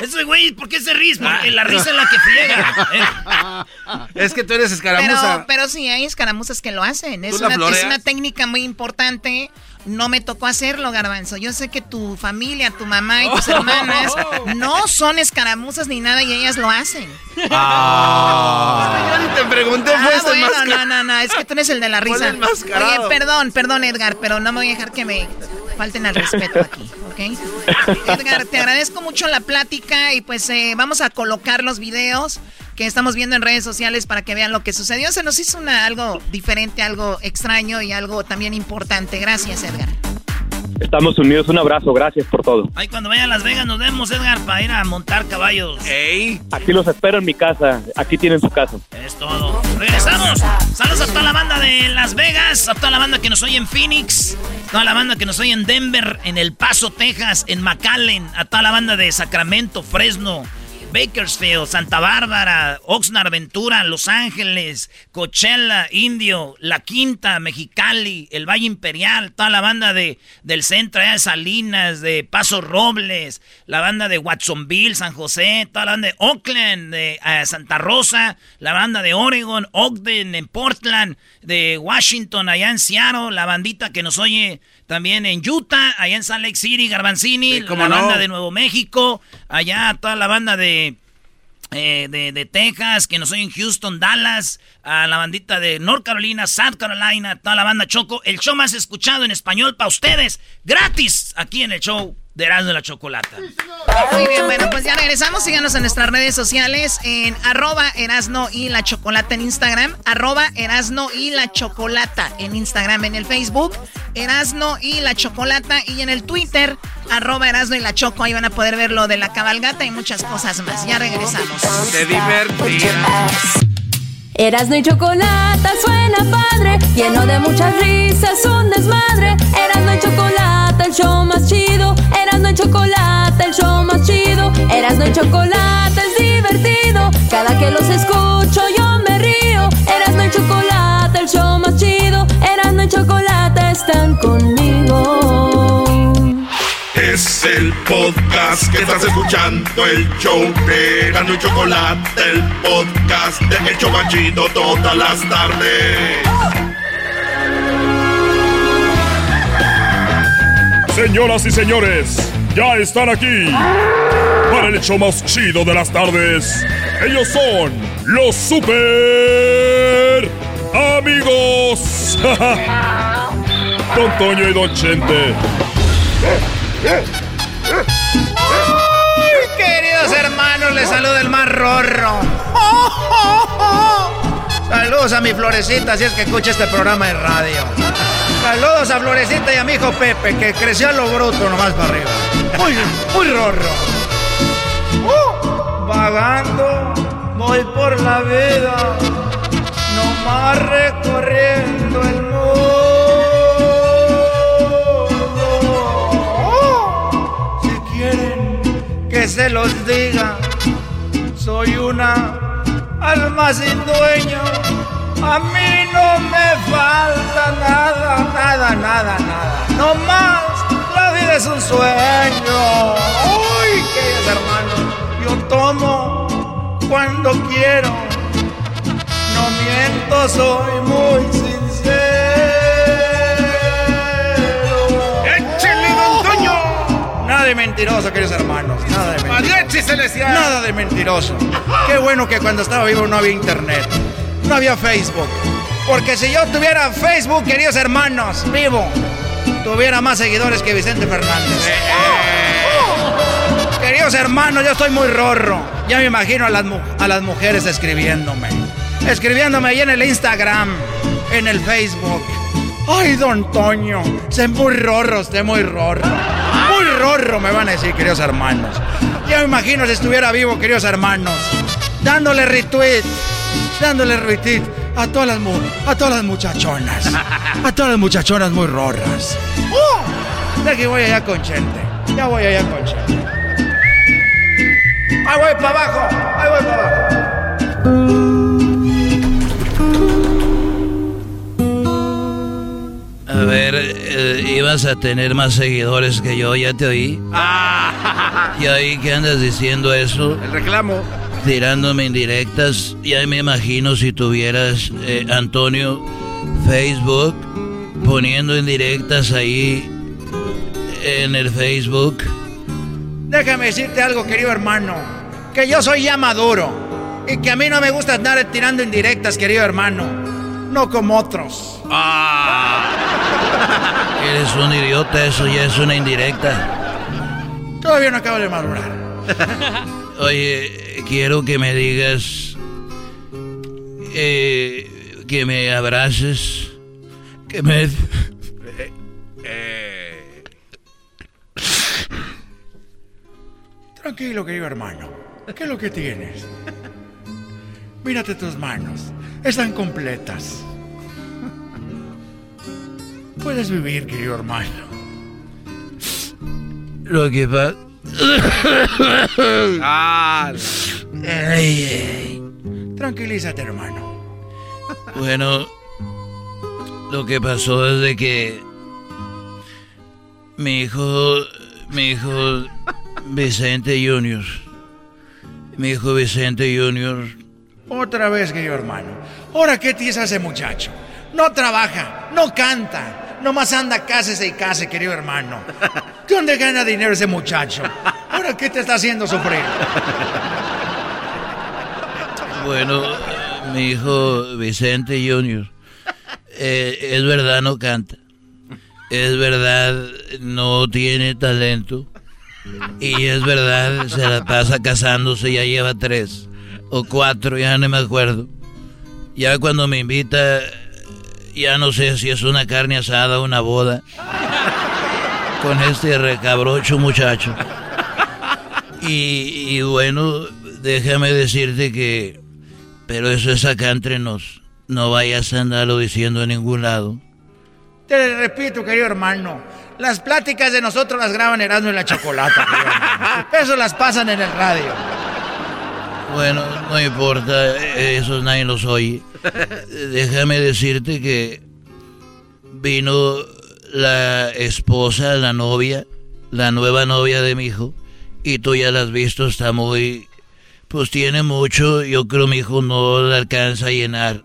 Ese 0.00 0.24
güey, 0.24 0.50
¿por 0.52 0.68
qué 0.68 0.80
se 0.80 0.92
ríe? 0.92 1.16
Porque 1.16 1.52
la 1.52 1.62
risa 1.62 1.90
es 1.90 1.96
la 1.96 2.08
que 2.08 2.18
friega. 2.18 3.66
Es 4.14 4.34
que 4.34 4.42
tú 4.42 4.54
eres 4.54 4.72
escaramuza. 4.72 5.34
Pero, 5.34 5.46
pero 5.46 5.68
sí, 5.68 5.88
hay 5.88 6.04
escaramuzas 6.04 6.60
que 6.60 6.72
lo 6.72 6.82
hacen. 6.82 7.24
Es 7.24 7.36
¿Tú 7.36 7.42
la 7.42 7.54
una, 7.54 7.68
es 7.70 7.84
una 7.84 7.98
técnica 8.00 8.46
muy 8.46 8.64
importante. 8.64 9.50
No 9.86 10.08
me 10.08 10.20
tocó 10.20 10.46
hacerlo, 10.46 10.90
garbanzo. 10.92 11.36
Yo 11.36 11.52
sé 11.52 11.68
que 11.68 11.80
tu 11.80 12.16
familia, 12.16 12.70
tu 12.70 12.86
mamá 12.86 13.24
y 13.24 13.30
tus 13.30 13.48
hermanas 13.48 14.12
no 14.56 14.86
son 14.88 15.18
escaramuzas 15.18 15.88
ni 15.88 16.00
nada 16.00 16.22
y 16.22 16.32
ellas 16.32 16.56
lo 16.56 16.70
hacen. 16.70 17.08
Ah. 17.50 19.10
Yo 19.12 19.28
ni 19.28 19.34
te 19.34 19.44
pregunté, 19.44 19.92
ah, 19.94 20.08
pues, 20.10 20.22
bueno, 20.22 20.48
no, 20.66 20.86
no, 20.86 21.04
no, 21.04 21.18
es 21.18 21.32
que 21.32 21.44
tú 21.44 21.54
eres 21.54 21.68
el 21.68 21.80
de 21.80 21.88
la 21.88 22.00
risa. 22.00 22.34
Oye, 22.34 23.08
perdón, 23.08 23.52
perdón, 23.52 23.84
Edgar, 23.84 24.16
pero 24.20 24.40
no 24.40 24.52
me 24.52 24.60
voy 24.60 24.70
a 24.70 24.74
dejar 24.74 24.92
que 24.92 25.04
me 25.04 25.28
falten 25.76 26.06
al 26.06 26.14
respeto 26.14 26.60
aquí, 26.60 26.90
¿ok? 27.10 27.38
Edgar, 28.18 28.44
te 28.46 28.58
agradezco 28.58 29.02
mucho 29.02 29.26
la 29.26 29.40
plática 29.40 30.14
y 30.14 30.20
pues 30.20 30.48
eh, 30.50 30.74
vamos 30.76 31.00
a 31.00 31.10
colocar 31.10 31.64
los 31.64 31.78
videos 31.78 32.40
que 32.74 32.86
estamos 32.86 33.14
viendo 33.14 33.36
en 33.36 33.42
redes 33.42 33.64
sociales 33.64 34.06
para 34.06 34.22
que 34.22 34.34
vean 34.34 34.52
lo 34.52 34.62
que 34.62 34.72
sucedió. 34.72 35.12
Se 35.12 35.22
nos 35.22 35.38
hizo 35.38 35.58
una, 35.58 35.86
algo 35.86 36.20
diferente, 36.30 36.82
algo 36.82 37.18
extraño 37.22 37.82
y 37.82 37.92
algo 37.92 38.24
también 38.24 38.54
importante. 38.54 39.18
Gracias, 39.18 39.62
Edgar. 39.62 39.88
Estamos 40.80 41.16
unidos, 41.18 41.48
un 41.48 41.58
abrazo, 41.58 41.92
gracias 41.92 42.26
por 42.26 42.42
todo. 42.42 42.68
Ay, 42.74 42.88
cuando 42.88 43.08
vaya 43.08 43.24
a 43.24 43.26
Las 43.28 43.44
Vegas 43.44 43.64
nos 43.64 43.78
vemos, 43.78 44.10
Edgar, 44.10 44.40
para 44.40 44.60
ir 44.62 44.70
a 44.72 44.82
montar 44.84 45.26
caballos. 45.26 45.84
Ey. 45.86 46.40
Aquí 46.50 46.72
los 46.72 46.86
espero 46.88 47.18
en 47.18 47.24
mi 47.24 47.34
casa, 47.34 47.80
aquí 47.94 48.18
tienen 48.18 48.40
su 48.40 48.50
casa. 48.50 48.78
Es 49.04 49.14
todo. 49.14 49.62
Regresamos. 49.78 50.40
Saludos 50.74 51.02
a 51.02 51.06
toda 51.06 51.22
la 51.22 51.32
banda 51.32 51.60
de 51.60 51.88
Las 51.90 52.14
Vegas, 52.14 52.68
a 52.68 52.74
toda 52.74 52.90
la 52.90 52.98
banda 52.98 53.20
que 53.20 53.30
nos 53.30 53.42
oye 53.44 53.56
en 53.56 53.68
Phoenix, 53.68 54.36
a 54.68 54.70
toda 54.72 54.84
la 54.84 54.94
banda 54.94 55.14
que 55.16 55.26
nos 55.26 55.38
oye 55.38 55.52
en 55.52 55.64
Denver, 55.64 56.18
en 56.24 56.38
El 56.38 56.52
Paso, 56.52 56.90
Texas, 56.90 57.44
en 57.46 57.62
McAllen, 57.62 58.26
a 58.36 58.44
toda 58.44 58.62
la 58.62 58.72
banda 58.72 58.96
de 58.96 59.12
Sacramento, 59.12 59.82
Fresno, 59.84 60.42
Bakersfield, 60.94 61.66
Santa 61.66 61.98
Bárbara, 61.98 62.78
Oxnard, 62.84 63.28
Ventura, 63.32 63.82
Los 63.82 64.06
Ángeles, 64.06 64.92
Coachella, 65.10 65.88
Indio, 65.90 66.54
La 66.60 66.78
Quinta, 66.78 67.40
Mexicali, 67.40 68.28
el 68.30 68.48
Valle 68.48 68.66
Imperial, 68.66 69.32
toda 69.32 69.50
la 69.50 69.60
banda 69.60 69.92
de, 69.92 70.20
del 70.44 70.62
centro, 70.62 71.02
de 71.02 71.18
Salinas, 71.18 72.00
de 72.00 72.22
Paso 72.22 72.60
Robles, 72.60 73.42
la 73.66 73.80
banda 73.80 74.08
de 74.08 74.18
Watsonville, 74.18 74.94
San 74.94 75.12
José, 75.12 75.68
toda 75.72 75.86
la 75.86 75.92
banda 75.92 76.08
de 76.08 76.14
Oakland, 76.18 76.92
de 76.92 77.18
eh, 77.26 77.44
Santa 77.44 77.78
Rosa, 77.78 78.36
la 78.60 78.72
banda 78.72 79.02
de 79.02 79.14
Oregon, 79.14 79.66
Ogden, 79.72 80.36
en 80.36 80.46
Portland, 80.46 81.16
de 81.42 81.76
Washington, 81.76 82.48
allá 82.48 82.70
en 82.70 82.78
Seattle, 82.78 83.32
la 83.32 83.46
bandita 83.46 83.90
que 83.90 84.04
nos 84.04 84.18
oye 84.18 84.60
también 84.86 85.26
en 85.26 85.42
Utah, 85.48 85.94
allá 85.98 86.16
en 86.16 86.24
Salt 86.24 86.42
Lake 86.42 86.56
City, 86.56 86.88
Garbanzini, 86.88 87.60
la 87.60 87.74
banda 87.74 88.18
de 88.18 88.28
Nuevo 88.28 88.50
México, 88.50 89.20
allá 89.48 89.96
toda 90.00 90.16
la 90.16 90.26
banda 90.26 90.56
de, 90.56 90.96
eh, 91.70 92.08
de, 92.10 92.32
de, 92.32 92.44
Texas, 92.44 93.06
que 93.06 93.18
nos 93.18 93.32
oye 93.32 93.42
en 93.42 93.50
Houston, 93.50 93.98
Dallas, 93.98 94.60
a 94.82 95.06
la 95.06 95.16
bandita 95.16 95.60
de 95.60 95.78
North 95.78 96.04
Carolina, 96.04 96.46
South 96.46 96.76
Carolina, 96.78 97.36
toda 97.36 97.56
la 97.56 97.64
banda 97.64 97.86
Choco, 97.86 98.22
el 98.24 98.38
show 98.38 98.54
más 98.54 98.74
escuchado 98.74 99.24
en 99.24 99.30
español 99.30 99.76
para 99.76 99.88
ustedes, 99.88 100.40
gratis, 100.64 101.32
aquí 101.36 101.62
en 101.62 101.72
el 101.72 101.80
show 101.80 102.16
de 102.34 102.44
Erasmo 102.44 102.68
de 102.68 102.74
la 102.74 102.82
Chocolata. 102.82 103.36
Muy 104.12 104.26
bien, 104.26 104.46
bueno, 104.46 104.68
pues 104.70 104.84
ya 104.84 104.96
regresamos. 104.96 105.44
Síganos 105.44 105.74
en 105.74 105.82
nuestras 105.82 106.10
redes 106.10 106.34
sociales 106.34 106.98
en 107.04 107.36
arroba 107.44 107.88
Erasno 107.96 108.48
y 108.50 108.68
la 108.68 108.82
Chocolata 108.82 109.34
en 109.34 109.40
Instagram, 109.42 109.96
arroba 110.04 110.48
Erasno 110.56 111.08
y 111.12 111.30
la 111.30 111.50
Chocolata 111.52 112.30
en 112.38 112.56
Instagram, 112.56 113.04
en 113.04 113.14
el 113.14 113.24
Facebook, 113.24 113.76
Erasno 114.14 114.78
y 114.80 115.00
la 115.00 115.14
Chocolata 115.14 115.78
y 115.86 116.00
en 116.00 116.08
el 116.08 116.24
Twitter, 116.24 116.76
arroba 117.10 117.48
Erasno 117.48 117.76
y 117.76 117.80
la 117.80 117.94
Choco. 117.94 118.24
Ahí 118.24 118.32
van 118.32 118.44
a 118.44 118.50
poder 118.50 118.76
ver 118.76 118.90
lo 118.90 119.06
de 119.06 119.16
la 119.16 119.32
cabalgata 119.32 119.84
y 119.84 119.90
muchas 119.90 120.22
cosas 120.24 120.60
más. 120.62 120.86
Ya 120.86 120.98
regresamos. 120.98 121.62
Te 121.92 122.04
divertirás. 122.06 123.32
Erasno 124.36 124.74
y 124.74 124.82
Chocolata 124.82 125.72
suena 125.80 126.18
padre, 126.28 126.78
lleno 126.96 127.24
de 127.24 127.38
muchas 127.38 127.72
risas, 127.80 128.44
un 128.44 128.68
desmadre. 128.70 129.36
Erasno 129.56 129.94
y 129.94 130.00
Chocolata, 130.00 130.63
el 130.82 130.92
show 130.92 131.24
más 131.24 131.48
chido. 131.48 131.94
Erasno 132.22 132.50
y 132.50 132.54
Chocolata, 132.54 133.44
el 133.44 133.52
show 133.52 133.84
más 133.84 134.02
chido. 134.06 134.52
Erasno 134.70 135.06
y 135.06 135.12
Chocolata 135.12 136.02
es 136.02 136.16
divertido. 136.18 137.10
Cada 137.30 137.58
que 137.58 137.70
los 137.70 137.88
escucho 137.88 138.62
yo 138.76 138.98
me 139.08 139.18
río. 139.18 139.68
Erasno 139.86 140.24
y 140.24 140.30
Chocolata, 140.30 141.18
el 141.20 141.28
show 141.28 141.58
más 141.58 141.76
chido. 141.76 142.26
Erasno 142.42 142.82
y 142.82 142.88
Chocolata 142.88 143.70
están 143.70 144.16
conmigo. 144.16 146.14
Es 146.94 147.44
el 147.44 147.72
podcast 147.84 148.72
que 148.72 148.78
estás 148.82 149.04
escuchando, 149.04 149.86
el 149.86 150.08
show 150.18 150.40
de 150.66 151.10
Gano 151.12 151.34
y 151.34 151.38
Chocolate, 151.38 152.22
el 152.32 152.42
podcast 152.62 153.40
de 153.42 153.70
El 153.70 153.78
Chocachito 153.78 154.48
todas 154.54 154.96
las 154.96 155.20
tardes. 155.28 156.73
Señoras 160.94 161.44
y 161.44 161.50
señores, 161.50 162.16
ya 162.54 162.76
están 162.76 163.08
aquí 163.08 163.50
para 164.52 164.68
el 164.68 164.76
hecho 164.76 164.96
más 164.96 165.24
chido 165.24 165.64
de 165.64 165.74
las 165.74 165.90
tardes. 165.90 166.64
Ellos 167.04 167.26
son 167.26 167.72
los 168.04 168.36
super 168.36 170.30
amigos. 170.72 172.16
Don 173.96 174.18
Toño 174.18 174.48
y 174.48 174.54
Don 174.54 174.72
Chente. 174.72 175.34
Ay, 178.36 179.48
queridos 179.56 180.12
hermanos, 180.16 180.74
les 180.74 180.88
saluda 180.88 181.20
el 181.20 181.28
más 181.28 181.48
rorro. 181.48 182.20
Saludos 184.68 185.12
a 185.12 185.20
mi 185.20 185.34
Florecita, 185.34 185.96
si 185.96 186.04
es 186.04 186.12
que 186.12 186.22
escucha 186.22 186.52
este 186.52 186.68
programa 186.68 187.08
de 187.08 187.14
radio. 187.14 187.64
Saludos 188.44 188.90
a 188.90 189.00
Florecita 189.00 189.54
y 189.54 189.56
a 189.56 189.64
mi 189.64 189.72
hijo 189.72 189.90
Pepe, 189.92 190.36
que 190.36 190.52
creció 190.52 190.90
a 190.90 190.92
lo 190.92 191.08
bruto 191.08 191.48
nomás 191.48 191.72
para 191.72 191.88
arriba. 191.88 192.10
Muy, 192.58 192.74
muy 193.14 193.30
rorro. 193.30 193.70
Uh, 195.02 195.86
vagando, 195.86 196.92
voy 197.38 197.64
por 197.74 197.98
la 198.00 198.20
vida, 198.20 198.98
nomás 199.96 200.58
recorriendo 200.58 202.02
el 202.02 202.22
mundo. 202.22 202.34
que 209.08 209.26
se 209.26 209.48
los 209.48 209.86
diga, 209.86 210.36
soy 211.34 211.76
una 211.78 212.62
alma 213.00 213.54
sin 213.54 213.82
dueño. 213.86 214.83
A 215.26 215.38
mí 215.38 215.88
no 215.92 216.20
me 216.20 216.48
falta 216.70 217.44
nada, 217.58 218.18
nada, 218.34 218.74
nada, 218.76 219.18
nada. 219.18 219.66
No 219.76 219.94
más, 220.06 220.42
la 220.94 221.12
vida 221.12 221.34
es 221.36 221.46
un 221.46 221.60
sueño. 221.60 222.94
Uy, 222.94 223.82
queridos 223.94 224.26
hermanos, 224.28 224.80
yo 225.24 225.36
tomo 225.48 226.28
cuando 226.88 227.32
quiero. 227.48 227.88
No 229.34 229.50
miento, 229.64 230.28
soy 230.28 230.80
muy 230.82 231.22
sincero. 231.32 231.64
¡Échale, 235.36 235.88
don 235.88 236.22
Toño! 236.22 237.26
Nada 237.26 237.44
de 237.44 237.54
mentiroso, 237.56 238.12
queridos 238.12 238.32
hermanos. 238.32 238.80
Nada 238.90 239.12
de 239.12 239.22
mentiroso. 239.24 240.28
Nada 240.28 240.60
de 240.60 240.72
mentiroso. 240.72 241.34
Qué 241.88 241.98
bueno 241.98 242.28
que 242.28 242.38
cuando 242.38 242.62
estaba 242.62 242.84
vivo 242.84 243.08
no 243.08 243.16
había 243.16 243.32
internet. 243.32 243.88
No 244.46 244.56
había 244.56 244.76
Facebook. 244.76 245.28
Porque 245.86 246.16
si 246.16 246.32
yo 246.32 246.44
tuviera 246.46 246.90
Facebook, 246.90 247.44
queridos 247.44 247.76
hermanos, 247.76 248.50
vivo, 248.50 248.86
tuviera 249.62 250.00
más 250.00 250.18
seguidores 250.18 250.62
que 250.62 250.74
Vicente 250.74 251.06
Fernández. 251.06 251.58
Oh. 251.92 253.80
Queridos 253.80 254.14
hermanos, 254.14 254.64
yo 254.64 254.72
estoy 254.72 254.90
muy 254.90 255.08
rorro. 255.08 255.60
Ya 255.88 255.98
me 255.98 256.06
imagino 256.06 256.46
a 256.46 256.50
las, 256.50 256.64
a 256.98 257.08
las 257.08 257.22
mujeres 257.22 257.66
escribiéndome. 257.66 258.48
Escribiéndome 259.06 259.68
ahí 259.68 259.80
en 259.80 259.90
el 259.90 260.02
Instagram, 260.02 260.70
en 261.32 261.46
el 261.46 261.60
Facebook. 261.60 262.22
Ay, 262.88 263.16
don 263.16 263.50
Toño, 263.50 264.02
sé 264.28 264.48
muy 264.48 264.74
rorro, 264.76 265.20
usted 265.20 265.44
muy 265.44 265.62
rorro. 265.62 266.02
Muy 266.04 266.84
rorro, 266.98 267.40
me 267.40 267.50
van 267.50 267.68
a 267.68 267.72
decir, 267.72 267.92
queridos 267.94 268.20
hermanos. 268.20 268.76
Ya 269.28 269.38
me 269.38 269.44
imagino 269.44 269.86
si 269.86 269.92
estuviera 269.92 270.32
vivo, 270.32 270.58
queridos 270.58 270.84
hermanos. 270.84 271.34
Dándole 272.02 272.44
retweet, 272.46 273.04
dándole 273.84 274.16
retweet 274.16 274.62
a 274.96 275.06
todas 275.06 275.28
las, 275.28 275.38
a 275.86 275.94
todas 275.94 276.14
las 276.14 276.24
muchachonas. 276.24 277.12
A 277.62 277.72
todas 277.72 277.90
las 277.90 277.98
muchachonas 277.98 278.50
muy 278.50 278.66
rorras. 278.66 279.36
¡Uh! 279.70 280.62
De 280.64 280.70
aquí 280.70 280.86
voy 280.86 281.02
allá 281.02 281.22
con 281.22 281.42
Chente. 281.42 281.80
Ya 282.16 282.26
voy 282.26 282.44
allá 282.44 282.62
con 282.62 282.82
Chente. 282.84 283.14
Ahí 285.26 285.40
voy 285.40 285.54
para 285.62 285.70
abajo, 285.70 286.00
ahí 286.36 286.50
voy 286.50 286.64
para 286.64 286.82
abajo. 286.88 287.14
A 293.28 293.44
ver, 293.44 293.74
eh, 293.76 294.44
ibas 294.56 294.86
a 294.86 294.96
tener 294.96 295.34
más 295.34 295.54
seguidores 295.54 296.22
que 296.22 296.38
yo, 296.38 296.56
ya 296.56 296.72
te 296.72 296.86
oí. 296.86 297.20
¿Y 298.60 298.66
ahí 298.66 298.96
qué 298.98 299.12
andas 299.12 299.40
diciendo 299.40 299.92
eso? 299.92 300.38
El 300.42 300.52
reclamo. 300.52 301.02
Tirándome 301.44 302.06
indirectas. 302.06 302.96
Ya 303.02 303.26
me 303.26 303.38
imagino 303.38 303.96
si 303.96 304.12
tuvieras, 304.12 304.90
eh, 305.02 305.26
Antonio, 305.30 306.04
Facebook. 306.66 307.34
poniendo 308.04 308.56
indirectas 308.56 309.32
ahí 309.32 309.88
en 311.02 311.34
el 311.34 311.50
Facebook. 311.50 312.22
Déjame 313.28 313.66
decirte 313.66 314.02
algo, 314.02 314.24
querido 314.26 314.50
hermano, 314.50 314.94
que 315.54 315.68
yo 315.68 315.82
soy 315.82 316.02
ya 316.02 316.16
maduro 316.16 317.24
y 317.26 317.38
que 317.38 317.50
a 317.50 317.56
mí 317.56 317.68
no 317.68 317.80
me 317.80 317.90
gusta 317.90 318.14
andar 318.14 318.44
tirando 318.52 318.82
indirectas, 318.82 319.38
querido 319.38 319.64
hermano, 319.64 320.04
no 320.70 320.90
como 320.90 321.16
otros. 321.16 321.80
Ah. 321.90 322.90
Eres 324.30 324.54
un 324.56 324.72
idiota, 324.72 325.24
eso 325.24 325.46
ya 325.46 325.64
es 325.64 325.78
una 325.78 325.94
indirecta. 325.94 327.00
Todavía 327.80 328.10
no 328.10 328.18
acabo 328.18 328.38
de 328.38 328.48
madurar. 328.48 328.92
Oye, 330.18 331.02
quiero 331.08 331.44
que 331.44 331.58
me 331.58 331.74
digas, 331.74 332.56
eh, 334.14 335.24
que 335.26 335.44
me 335.44 335.72
abraces, 335.74 336.70
que 337.48 337.62
me... 337.62 337.88
Tranquilo, 344.00 344.44
querido 344.44 344.66
hermano. 344.66 345.10
¿Qué 345.54 345.64
es 345.64 345.68
lo 345.68 345.76
que 345.78 345.90
tienes? 345.90 346.46
Mírate 348.04 348.34
tus 348.34 348.56
manos. 348.56 349.12
Están 349.42 349.72
completas. 349.72 350.62
Puedes 353.42 353.70
vivir, 353.70 354.06
querido 354.06 354.36
hermano. 354.36 354.84
Lo 357.04 357.30
que 357.30 357.48
pasa. 357.48 357.83
Ah. 359.82 360.52
Tranquilízate, 362.96 363.62
hermano. 363.62 364.14
Bueno, 365.16 365.66
lo 367.10 367.26
que 367.26 367.40
pasó 367.40 367.86
es 367.86 368.00
de 368.00 368.16
que 368.16 368.60
mi 370.56 370.82
hijo, 370.82 371.36
mi 371.90 372.10
hijo 372.10 372.64
Vicente 373.26 374.04
Junior, 374.06 374.44
mi 375.76 375.90
hijo 375.90 376.14
Vicente 376.14 376.76
Junior. 376.78 377.26
Otra 377.88 378.28
vez, 378.28 378.52
querido 378.52 378.74
hermano. 378.74 379.08
¿Ahora 379.54 379.78
qué 379.78 379.94
tienes 379.94 380.16
ese 380.16 380.38
muchacho? 380.38 380.90
No 381.32 381.52
trabaja, 381.52 382.30
no 382.34 382.54
canta, 382.54 383.23
Nomás 383.44 383.74
anda, 383.74 384.06
cásese 384.06 384.46
y 384.46 384.52
case, 384.52 384.88
querido 384.88 385.12
hermano. 385.12 385.60
¿De 386.26 386.34
dónde 386.34 386.56
gana 386.56 386.82
dinero 386.82 387.12
ese 387.12 387.26
muchacho? 387.26 387.82
¿Ahora 388.30 388.56
qué 388.56 388.70
te 388.70 388.80
está 388.80 388.94
haciendo 388.94 389.26
sufrir? 389.26 389.60
Bueno, 392.64 393.02
mi 393.74 393.90
hijo 393.90 394.56
Vicente 394.56 395.30
Junior, 395.30 395.70
eh, 396.52 396.98
es 397.12 397.22
verdad 397.22 397.60
no 397.60 397.78
canta, 397.78 398.16
es 399.10 399.36
verdad 399.36 399.94
no 400.40 400.88
tiene 400.88 401.34
talento 401.34 402.10
y 402.98 403.26
es 403.26 403.44
verdad 403.44 404.08
se 404.08 404.26
la 404.26 404.46
pasa 404.46 404.78
casándose, 404.78 405.52
ya 405.52 405.64
lleva 405.64 405.92
tres 405.92 406.48
o 406.88 407.04
cuatro, 407.04 407.58
ya 407.58 407.76
no 407.76 407.90
me 407.90 407.98
acuerdo. 407.98 408.48
Ya 409.36 409.58
cuando 409.58 409.86
me 409.86 409.98
invita 409.98 410.60
ya 411.54 411.78
no 411.78 411.92
sé 411.92 412.18
si 412.18 412.30
es 412.30 412.42
una 412.42 412.66
carne 412.66 412.96
asada 412.96 413.38
o 413.38 413.44
una 413.44 413.60
boda. 413.60 414.02
Con 415.62 415.80
este 415.82 416.18
recabrocho 416.18 416.98
muchacho. 416.98 417.54
Y, 419.00 419.80
bueno, 419.82 420.46
déjame 420.80 421.32
decirte 421.32 421.92
que... 421.92 422.40
Pero 423.06 423.30
eso 423.30 423.50
es 423.50 423.64
acá 423.64 423.90
entre 423.90 424.18
nos. 424.18 424.62
No 424.88 425.10
vayas 425.10 425.52
a 425.52 425.60
andarlo 425.60 425.98
diciendo 425.98 426.42
en 426.42 426.50
ningún 426.50 426.82
lado. 426.82 427.18
Te 428.06 428.36
repito, 428.36 428.84
querido 428.84 429.06
hermano. 429.06 429.62
Las 429.98 430.20
pláticas 430.20 430.72
de 430.72 430.80
nosotros 430.80 431.20
las 431.20 431.32
graban 431.32 431.60
Erasmo 431.60 431.90
en 431.90 431.94
la 431.96 432.04
Chocolata. 432.04 433.46
Eso 433.60 433.76
las 433.76 433.94
pasan 433.94 434.28
en 434.28 434.40
el 434.40 434.52
radio. 434.52 434.92
Bueno, 436.32 436.64
no 436.90 437.00
importa, 437.00 437.76
eso 437.96 438.40
nadie 438.42 438.64
los 438.64 438.84
oye. 438.84 439.22
Déjame 440.12 440.58
decirte 440.60 441.20
que 441.20 441.62
vino 442.72 443.36
la 443.92 444.50
esposa, 444.50 445.34
la 445.34 445.52
novia, 445.52 446.06
la 446.50 446.70
nueva 446.70 447.06
novia 447.06 447.42
de 447.42 447.54
mi 447.54 447.66
hijo, 447.66 447.94
y 448.42 448.58
tú 448.58 448.74
ya 448.74 448.90
la 448.90 449.02
has 449.02 449.12
visto, 449.12 449.46
está 449.46 449.72
muy... 449.72 450.28
Pues 450.88 451.10
tiene 451.10 451.42
mucho, 451.42 452.04
yo 452.04 452.28
creo 452.28 452.46
mi 452.46 452.58
hijo 452.58 452.82
no 452.82 453.22
le 453.22 453.36
alcanza 453.36 453.86
a 453.86 453.90
llenar. 453.90 454.44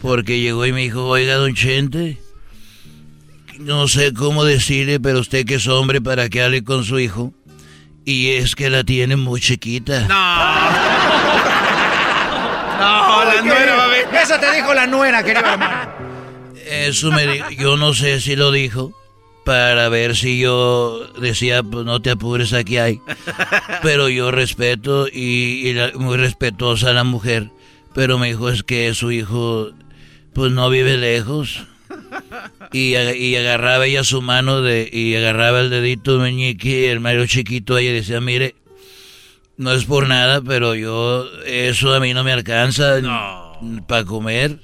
Porque 0.00 0.40
llegó 0.40 0.66
y 0.66 0.72
me 0.72 0.82
dijo, 0.82 1.06
oiga, 1.06 1.36
don 1.36 1.54
Chente, 1.54 2.18
no 3.58 3.88
sé 3.88 4.12
cómo 4.12 4.44
decirle, 4.44 5.00
pero 5.00 5.20
usted 5.20 5.46
que 5.46 5.54
es 5.54 5.66
hombre 5.68 6.00
para 6.00 6.28
que 6.28 6.42
hable 6.42 6.62
con 6.64 6.84
su 6.84 6.98
hijo. 6.98 7.32
Y 8.04 8.30
es 8.30 8.56
que 8.56 8.68
la 8.68 8.82
tiene 8.84 9.16
muy 9.16 9.40
chiquita. 9.40 10.08
No. 10.08 10.91
No, 12.82 13.24
la 13.24 13.42
nuera 13.42 13.76
va 13.76 13.84
a 13.84 13.88
ver. 13.88 14.08
Eso 14.22 14.38
te 14.40 14.52
dijo 14.52 14.74
la 14.74 14.86
nuera, 14.86 15.22
querido 15.22 15.46
hermano. 15.46 15.92
Eso 16.66 17.12
me 17.12 17.26
dijo, 17.26 17.50
yo 17.50 17.76
no 17.76 17.94
sé 17.94 18.20
si 18.20 18.34
lo 18.34 18.50
dijo 18.50 18.92
para 19.44 19.88
ver 19.88 20.16
si 20.16 20.40
yo 20.40 21.06
decía, 21.20 21.62
pues 21.62 21.84
no 21.84 22.00
te 22.00 22.10
apures, 22.10 22.52
aquí 22.52 22.78
hay. 22.78 23.00
Pero 23.82 24.08
yo 24.08 24.30
respeto 24.30 25.06
y, 25.08 25.74
muy 25.94 26.16
respetuosa 26.16 26.92
la 26.92 27.04
mujer. 27.04 27.50
Pero 27.94 28.18
me 28.18 28.28
dijo 28.28 28.48
es 28.48 28.62
que 28.62 28.94
su 28.94 29.12
hijo, 29.12 29.70
pues 30.32 30.52
no 30.52 30.70
vive 30.70 30.96
lejos. 30.96 31.66
Y, 32.72 32.96
y 32.96 33.36
agarraba 33.36 33.86
ella 33.86 34.02
su 34.02 34.22
mano 34.22 34.62
de, 34.62 34.88
y 34.90 35.14
agarraba 35.14 35.60
el 35.60 35.70
dedito 35.70 36.18
meñique, 36.18 36.90
el 36.90 37.00
Mario 37.00 37.26
chiquito, 37.26 37.76
ella 37.76 37.92
decía, 37.92 38.20
mire, 38.20 38.54
no 39.56 39.72
es 39.72 39.84
por 39.84 40.08
nada, 40.08 40.40
pero 40.40 40.74
yo, 40.74 41.26
eso 41.46 41.94
a 41.94 42.00
mí 42.00 42.14
no 42.14 42.24
me 42.24 42.32
alcanza 42.32 43.00
para 43.86 44.04
comer. 44.04 44.58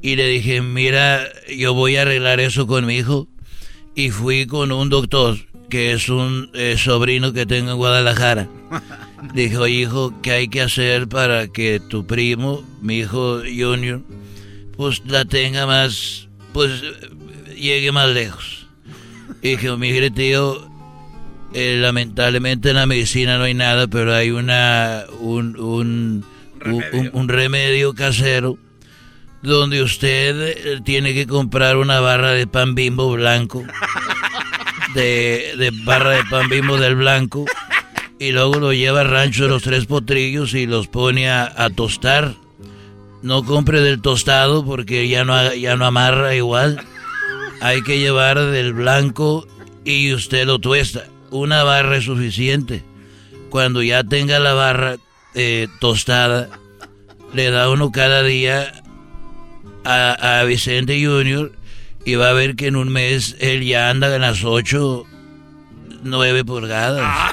Y 0.00 0.16
le 0.16 0.26
dije, 0.26 0.62
mira, 0.62 1.28
yo 1.56 1.74
voy 1.74 1.96
a 1.96 2.02
arreglar 2.02 2.40
eso 2.40 2.66
con 2.66 2.86
mi 2.86 2.96
hijo. 2.96 3.28
Y 3.94 4.10
fui 4.10 4.46
con 4.46 4.72
un 4.72 4.88
doctor, 4.88 5.36
que 5.68 5.92
es 5.92 6.08
un 6.08 6.50
eh, 6.54 6.76
sobrino 6.78 7.32
que 7.32 7.46
tengo 7.46 7.72
en 7.72 7.76
Guadalajara. 7.76 8.48
Dijo, 9.34 9.68
hijo, 9.68 10.12
¿qué 10.20 10.32
hay 10.32 10.48
que 10.48 10.62
hacer 10.62 11.08
para 11.08 11.46
que 11.46 11.78
tu 11.78 12.06
primo, 12.06 12.64
mi 12.80 12.98
hijo 12.98 13.40
Junior, 13.40 14.02
pues 14.76 15.00
la 15.06 15.24
tenga 15.24 15.64
más, 15.64 16.28
pues 16.52 16.82
llegue 17.56 17.92
más 17.92 18.08
lejos? 18.10 18.66
Y 19.42 19.50
dije, 19.50 19.76
mire 19.76 20.10
tío, 20.10 20.68
eh, 21.54 21.76
lamentablemente 21.78 22.70
en 22.70 22.76
la 22.76 22.86
medicina 22.86 23.36
no 23.36 23.44
hay 23.44 23.54
nada, 23.54 23.86
pero 23.86 24.14
hay 24.14 24.30
una 24.30 25.04
un, 25.20 25.56
un, 25.58 27.28
remedio. 27.28 27.94
casero 27.94 28.58
donde 29.42 29.82
usted 29.82 30.40
eh, 30.40 30.80
tiene 30.84 31.12
que 31.12 31.26
comprar 31.26 31.76
una 31.76 32.00
barra 32.00 32.30
de 32.30 32.46
pan 32.46 32.74
bimbo 32.74 33.10
blanco, 33.12 33.64
de, 34.94 35.54
de 35.58 35.70
barra 35.84 36.10
de 36.10 36.24
pan 36.24 36.48
bimbo 36.48 36.78
del 36.78 36.96
blanco, 36.96 37.44
y 38.18 38.32
luego 38.32 38.58
lo 38.58 38.72
lleva 38.72 39.02
al 39.02 39.10
rancho 39.10 39.42
de 39.42 39.50
los 39.50 39.62
tres 39.62 39.84
potrillos 39.86 40.54
y 40.54 40.66
los 40.66 40.88
pone 40.88 41.28
a, 41.28 41.52
a 41.56 41.68
tostar. 41.70 42.34
No 43.20 43.44
compre 43.44 43.80
del 43.82 44.00
tostado 44.00 44.64
porque 44.64 45.06
ya 45.08 45.24
no, 45.24 45.54
ya 45.54 45.76
no 45.76 45.86
amarra 45.86 46.34
igual. 46.34 46.82
Hay 47.60 47.82
que 47.82 47.98
llevar 47.98 48.40
del 48.40 48.72
blanco 48.72 49.46
y 49.84 50.12
usted 50.12 50.46
lo 50.46 50.58
tuesta 50.58 51.04
una 51.32 51.64
barra 51.64 51.96
es 51.96 52.04
suficiente. 52.04 52.84
Cuando 53.50 53.82
ya 53.82 54.04
tenga 54.04 54.38
la 54.38 54.54
barra 54.54 54.96
eh, 55.34 55.68
tostada, 55.80 56.48
le 57.34 57.50
da 57.50 57.70
uno 57.70 57.90
cada 57.90 58.22
día 58.22 58.72
a, 59.84 60.44
Vicente 60.46 61.04
Junior 61.04 61.52
y 62.04 62.14
va 62.14 62.30
a 62.30 62.32
ver 62.32 62.54
que 62.54 62.68
en 62.68 62.76
un 62.76 62.90
mes 62.90 63.36
él 63.40 63.64
ya 63.64 63.90
anda 63.90 64.14
en 64.14 64.22
las 64.22 64.44
8, 64.44 65.04
9 66.02 66.44
pulgadas. 66.44 67.32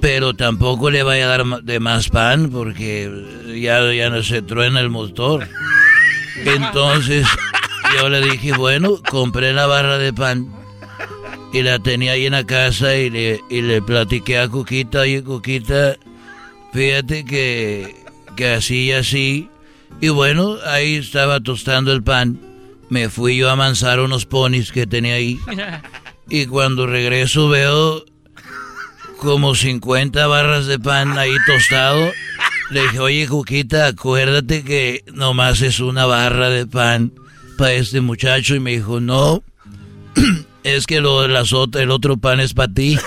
Pero 0.00 0.34
tampoco 0.34 0.90
le 0.90 1.02
vaya 1.02 1.26
a 1.26 1.28
dar 1.28 1.62
de 1.62 1.80
más 1.80 2.08
pan 2.08 2.50
porque 2.50 3.10
ya, 3.58 3.92
ya 3.92 4.10
no 4.10 4.22
se 4.22 4.42
truena 4.42 4.80
el 4.80 4.90
motor. 4.90 5.48
Entonces 6.44 7.26
yo 7.98 8.08
le 8.08 8.20
dije, 8.20 8.52
bueno, 8.52 9.00
compré 9.08 9.52
la 9.52 9.66
barra 9.66 9.96
de 9.98 10.12
pan 10.12 10.63
y 11.54 11.62
la 11.62 11.78
tenía 11.78 12.12
ahí 12.12 12.26
en 12.26 12.32
la 12.32 12.44
casa 12.44 12.96
y 12.96 13.10
le, 13.10 13.40
y 13.48 13.62
le 13.62 13.80
platiqué 13.80 14.38
a 14.38 14.48
Cuquita, 14.48 15.02
oye 15.02 15.22
Cuquita, 15.22 15.96
fíjate 16.72 17.24
que, 17.24 17.94
que 18.34 18.48
así 18.48 18.86
y 18.86 18.92
así. 18.92 19.48
Y 20.00 20.08
bueno, 20.08 20.56
ahí 20.66 20.96
estaba 20.96 21.38
tostando 21.38 21.92
el 21.92 22.02
pan. 22.02 22.40
Me 22.90 23.08
fui 23.08 23.36
yo 23.36 23.50
a 23.50 23.52
amansar 23.52 24.00
unos 24.00 24.26
ponis 24.26 24.72
que 24.72 24.86
tenía 24.86 25.14
ahí. 25.14 25.38
Y 26.26 26.46
cuando 26.46 26.86
regreso 26.86 27.50
veo 27.50 28.02
como 29.18 29.54
50 29.54 30.26
barras 30.26 30.66
de 30.66 30.78
pan 30.78 31.18
ahí 31.18 31.36
tostado. 31.46 32.10
Le 32.70 32.82
dije, 32.82 32.98
oye, 32.98 33.28
Cuquita, 33.28 33.88
acuérdate 33.88 34.64
que 34.64 35.04
nomás 35.12 35.60
es 35.60 35.80
una 35.80 36.06
barra 36.06 36.48
de 36.48 36.66
pan. 36.66 37.12
para 37.58 37.74
este 37.74 38.00
muchacho 38.00 38.54
y 38.54 38.60
me 38.60 38.70
dijo, 38.70 39.00
no, 39.00 39.44
es 40.64 40.86
que 40.86 41.00
lo 41.00 41.22
de 41.22 41.28
la 41.28 41.44
sota, 41.44 41.80
el 41.80 41.90
otro 41.90 42.16
pan 42.16 42.40
es 42.40 42.54
para 42.54 42.72
ti. 42.72 42.98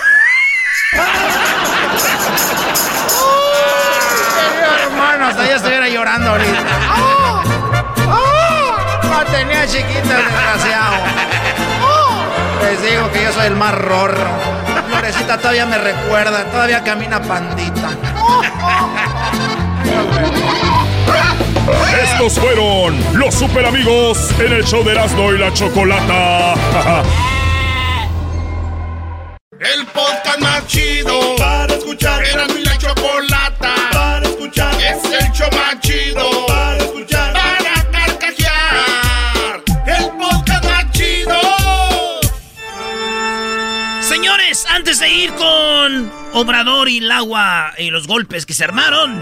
hermano, 4.84 5.26
hasta 5.26 5.46
ya 5.46 5.56
estuviera 5.56 5.88
llorando 5.88 6.30
ahorita. 6.30 6.64
¡Oh! 6.96 7.42
¡Oh! 8.06 9.24
tenía 9.32 9.66
chiquita, 9.66 10.16
desgraciado. 10.16 10.96
¡Oh! 11.82 12.24
Les 12.62 12.82
digo 12.82 13.10
que 13.12 13.24
yo 13.24 13.32
soy 13.32 13.46
el 13.46 13.56
más 13.56 13.74
rorro. 13.74 14.28
Florecita 14.88 15.38
todavía 15.38 15.66
me 15.66 15.78
recuerda, 15.78 16.44
todavía 16.44 16.82
camina 16.84 17.20
pandita. 17.20 17.90
Estos 22.02 22.38
fueron 22.38 22.96
los 23.14 23.34
super 23.34 23.66
amigos 23.66 24.30
en 24.38 24.52
el 24.52 24.64
show 24.64 24.84
de 24.84 24.92
Erasmo 24.92 25.32
y 25.32 25.38
la 25.38 25.52
Chocolata. 25.52 26.54
El 29.60 29.86
podcast 29.86 30.38
más 30.40 30.66
chido 30.68 31.34
para 31.36 31.74
escuchar. 31.74 32.24
Erasmo 32.24 32.58
y 32.58 32.64
la 32.64 32.78
Chocolata 32.78 33.74
para 33.92 34.26
escuchar. 34.28 34.74
Es 34.80 35.04
el 35.04 35.32
show 35.32 35.48
más 35.52 35.80
chido 35.80 36.46
para 36.46 36.76
escuchar. 36.78 37.32
Para 37.32 37.90
carcajear. 37.90 39.62
El 39.86 40.10
podcast 40.16 40.64
más 40.64 40.90
chido. 40.92 41.40
Señores, 44.02 44.64
antes 44.70 45.00
de 45.00 45.08
ir 45.10 45.32
con 45.34 46.12
Obrador 46.34 46.88
y 46.88 46.98
el 46.98 47.10
agua 47.10 47.72
y 47.78 47.90
los 47.90 48.06
golpes 48.06 48.46
que 48.46 48.54
se 48.54 48.62
armaron, 48.64 49.20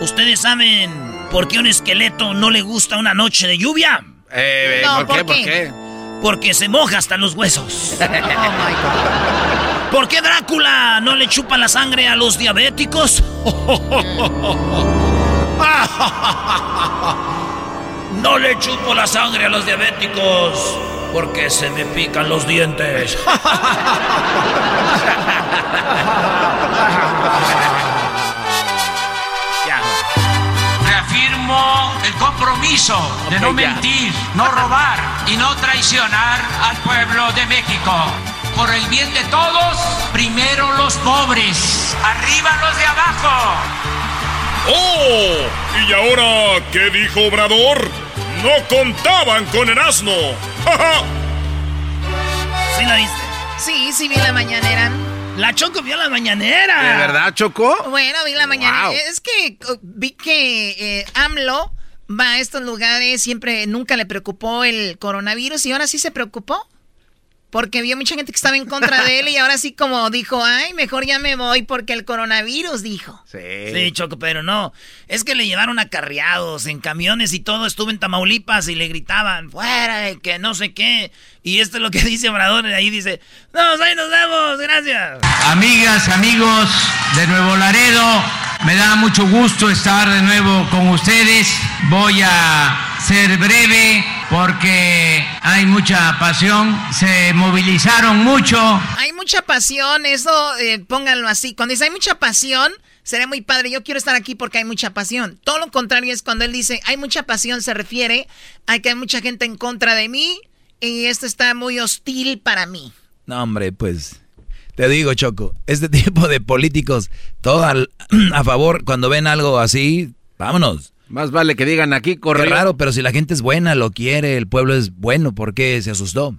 ¿ustedes 0.00 0.40
samen 0.42 0.90
por 1.32 1.48
qué 1.48 1.56
a 1.56 1.60
un 1.60 1.66
esqueleto 1.66 2.34
no 2.34 2.50
le 2.50 2.62
gusta 2.62 2.98
una 2.98 3.14
noche 3.14 3.48
de 3.48 3.58
lluvia? 3.58 4.04
Eh, 4.30 4.82
No, 4.84 5.06
¿por, 5.06 5.16
qué? 5.16 5.24
¿por 5.24 5.34
¿Por 5.36 5.44
qué? 5.44 5.83
Porque 6.24 6.54
se 6.54 6.70
moja 6.70 6.96
hasta 6.96 7.18
los 7.18 7.34
huesos. 7.34 7.96
¿Por 9.92 10.08
qué 10.08 10.22
Drácula 10.22 10.98
no 11.02 11.14
le 11.16 11.28
chupa 11.28 11.58
la 11.58 11.68
sangre 11.68 12.08
a 12.08 12.16
los 12.16 12.38
diabéticos? 12.38 13.22
No 18.22 18.38
le 18.38 18.58
chupo 18.58 18.94
la 18.94 19.06
sangre 19.06 19.44
a 19.44 19.50
los 19.50 19.66
diabéticos 19.66 20.78
porque 21.12 21.50
se 21.50 21.68
me 21.68 21.84
pican 21.84 22.30
los 22.30 22.46
dientes. 22.46 23.18
El 32.04 32.12
compromiso 32.14 32.96
de 33.30 33.38
no 33.40 33.52
mentir, 33.52 34.12
no 34.34 34.48
robar 34.48 34.98
y 35.26 35.36
no 35.36 35.54
traicionar 35.56 36.40
al 36.62 36.76
pueblo 36.78 37.30
de 37.32 37.44
México. 37.46 37.92
Por 38.56 38.72
el 38.72 38.86
bien 38.86 39.12
de 39.14 39.22
todos, 39.24 39.76
primero 40.12 40.72
los 40.74 40.94
pobres, 40.98 41.96
arriba 42.02 42.56
los 42.62 42.76
de 42.76 42.86
abajo. 42.86 43.54
¡Oh! 44.68 45.36
¿Y 45.86 45.92
ahora 45.92 46.62
qué 46.72 46.88
dijo 46.90 47.20
Obrador? 47.26 47.90
No 48.42 48.50
contaban 48.68 49.44
con 49.46 49.68
el 49.68 49.78
asno. 49.78 50.12
¿Sí 52.78 52.84
la 52.84 52.96
viste? 52.96 53.22
Sí, 53.58 53.92
sí 53.92 54.08
vi 54.08 54.16
la 54.16 54.32
mañanera. 54.32 54.90
La 55.36 55.52
Choco 55.52 55.82
vio 55.82 55.96
la 55.96 56.08
mañanera. 56.08 56.92
¿De 56.92 56.96
verdad, 56.96 57.34
Choco? 57.34 57.76
Bueno, 57.90 58.18
vi 58.24 58.34
la 58.34 58.46
mañanera. 58.46 58.88
Wow. 58.88 58.96
Es 59.10 59.20
que 59.20 59.58
uh, 59.68 59.78
vi 59.82 60.12
que 60.12 61.00
eh, 61.00 61.06
AMLO 61.14 61.72
va 62.08 62.32
a 62.32 62.38
estos 62.38 62.62
lugares, 62.62 63.20
siempre 63.20 63.66
nunca 63.66 63.96
le 63.96 64.06
preocupó 64.06 64.62
el 64.62 64.96
coronavirus 64.98 65.66
y 65.66 65.72
ahora 65.72 65.88
sí 65.88 65.98
se 65.98 66.12
preocupó. 66.12 66.68
Porque 67.54 67.82
vio 67.82 67.96
mucha 67.96 68.16
gente 68.16 68.32
que 68.32 68.36
estaba 68.36 68.56
en 68.56 68.66
contra 68.66 69.04
de 69.04 69.20
él 69.20 69.28
y 69.28 69.36
ahora 69.36 69.58
sí 69.58 69.74
como 69.74 70.10
dijo, 70.10 70.44
ay, 70.44 70.74
mejor 70.74 71.06
ya 71.06 71.20
me 71.20 71.36
voy 71.36 71.62
porque 71.62 71.92
el 71.92 72.04
coronavirus 72.04 72.82
dijo. 72.82 73.22
Sí, 73.30 73.92
Choco, 73.92 74.18
pero 74.18 74.42
no. 74.42 74.72
Es 75.06 75.22
que 75.22 75.36
le 75.36 75.46
llevaron 75.46 75.78
acarreados 75.78 76.66
en 76.66 76.80
camiones 76.80 77.32
y 77.32 77.38
todo. 77.38 77.66
Estuve 77.66 77.92
en 77.92 78.00
Tamaulipas 78.00 78.66
y 78.66 78.74
le 78.74 78.88
gritaban, 78.88 79.52
fuera, 79.52 80.10
y 80.10 80.16
que 80.16 80.40
no 80.40 80.56
sé 80.56 80.74
qué. 80.74 81.12
Y 81.44 81.60
esto 81.60 81.76
es 81.76 81.82
lo 81.84 81.92
que 81.92 82.00
dice 82.02 82.28
Obrador. 82.28 82.66
Y 82.66 82.72
ahí 82.72 82.90
dice, 82.90 83.20
no, 83.52 83.60
ahí 83.60 83.94
nos 83.94 84.10
vemos, 84.10 84.58
gracias. 84.58 85.20
Amigas, 85.44 86.08
amigos 86.08 86.68
de 87.14 87.26
Nuevo 87.28 87.56
Laredo, 87.56 88.24
me 88.64 88.76
da 88.76 88.96
mucho 88.96 89.26
gusto 89.28 89.68
estar 89.68 90.08
de 90.08 90.22
nuevo 90.22 90.68
con 90.70 90.88
ustedes. 90.88 91.48
Voy 91.90 92.22
a 92.22 92.98
ser 93.06 93.36
breve 93.36 94.04
porque 94.30 95.24
hay 95.42 95.66
mucha 95.66 96.18
pasión. 96.18 96.74
Se 96.92 97.32
movilizaron 97.34 98.18
mucho. 98.24 98.58
Hay 98.98 99.12
mucha 99.12 99.42
pasión, 99.42 100.06
eso 100.06 100.56
eh, 100.56 100.78
pónganlo 100.78 101.28
así. 101.28 101.54
Cuando 101.54 101.72
dice 101.72 101.84
hay 101.84 101.90
mucha 101.90 102.14
pasión, 102.18 102.72
sería 103.02 103.26
muy 103.26 103.42
padre. 103.42 103.70
Yo 103.70 103.82
quiero 103.82 103.98
estar 103.98 104.14
aquí 104.14 104.34
porque 104.34 104.58
hay 104.58 104.64
mucha 104.64 104.90
pasión. 104.94 105.38
Todo 105.44 105.58
lo 105.58 105.70
contrario 105.70 106.12
es 106.12 106.22
cuando 106.22 106.44
él 106.44 106.52
dice 106.52 106.80
hay 106.86 106.96
mucha 106.96 107.24
pasión, 107.24 107.60
se 107.62 107.74
refiere 107.74 108.28
a 108.66 108.78
que 108.78 108.88
hay 108.88 108.94
mucha 108.94 109.20
gente 109.20 109.44
en 109.44 109.56
contra 109.56 109.94
de 109.94 110.08
mí 110.08 110.40
y 110.80 111.04
esto 111.04 111.26
está 111.26 111.52
muy 111.54 111.80
hostil 111.80 112.38
para 112.38 112.66
mí. 112.66 112.92
No, 113.26 113.42
hombre, 113.42 113.72
pues. 113.72 114.23
Te 114.76 114.88
digo, 114.88 115.14
Choco, 115.14 115.54
este 115.66 115.88
tipo 115.90 116.28
de 116.28 116.40
políticos, 116.40 117.10
todo 117.40 117.64
al- 117.64 117.90
a 118.34 118.44
favor, 118.44 118.84
cuando 118.84 119.08
ven 119.08 119.26
algo 119.26 119.58
así, 119.58 120.14
vámonos. 120.38 120.92
Más 121.08 121.30
vale 121.30 121.54
que 121.54 121.66
digan 121.66 121.92
aquí, 121.92 122.14
Qué 122.14 122.20
corre. 122.20 122.46
raro, 122.46 122.76
pero 122.76 122.92
si 122.92 123.02
la 123.02 123.12
gente 123.12 123.34
es 123.34 123.42
buena, 123.42 123.74
lo 123.74 123.90
quiere, 123.90 124.36
el 124.36 124.46
pueblo 124.48 124.74
es 124.74 124.94
bueno, 124.96 125.34
¿por 125.34 125.54
qué 125.54 125.80
se 125.82 125.90
asustó? 125.90 126.34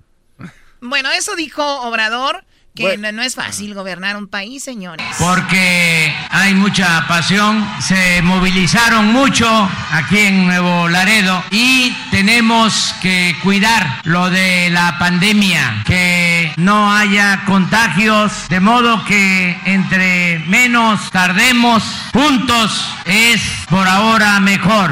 Bueno, 0.82 1.10
eso 1.18 1.36
dijo 1.36 1.64
Obrador, 1.88 2.44
que 2.76 2.84
Bueno. 2.84 3.04
no, 3.12 3.18
no 3.18 3.24
es 3.24 3.36
fácil 3.36 3.74
gobernar 3.74 4.18
un 4.18 4.28
país, 4.28 4.64
señores. 4.64 5.06
porque 5.18 6.14
hay 6.30 6.54
mucha 6.54 7.08
pasión, 7.08 7.66
se 7.80 8.22
movilizaron 8.22 9.08
mucho 9.14 9.48
aquí 9.92 10.20
en 10.20 10.46
Nuevo 10.46 10.90
Laredo 10.90 11.44
y 11.52 11.96
tenemos 12.12 12.94
que 13.02 13.36
cuidar 13.44 14.02
lo 14.04 14.30
de 14.30 14.70
la 14.72 14.98
pandemia, 15.00 15.84
que 15.86 16.52
no 16.58 16.94
haya 16.94 17.44
contagios, 17.46 18.32
de 18.50 18.60
modo 18.60 19.04
que 19.06 19.58
entre 19.66 20.40
menos 20.48 21.10
tardemos 21.12 21.82
juntos 22.14 22.86
es 23.06 23.42
por 23.70 23.88
ahora 23.88 24.40
mejor. 24.42 24.92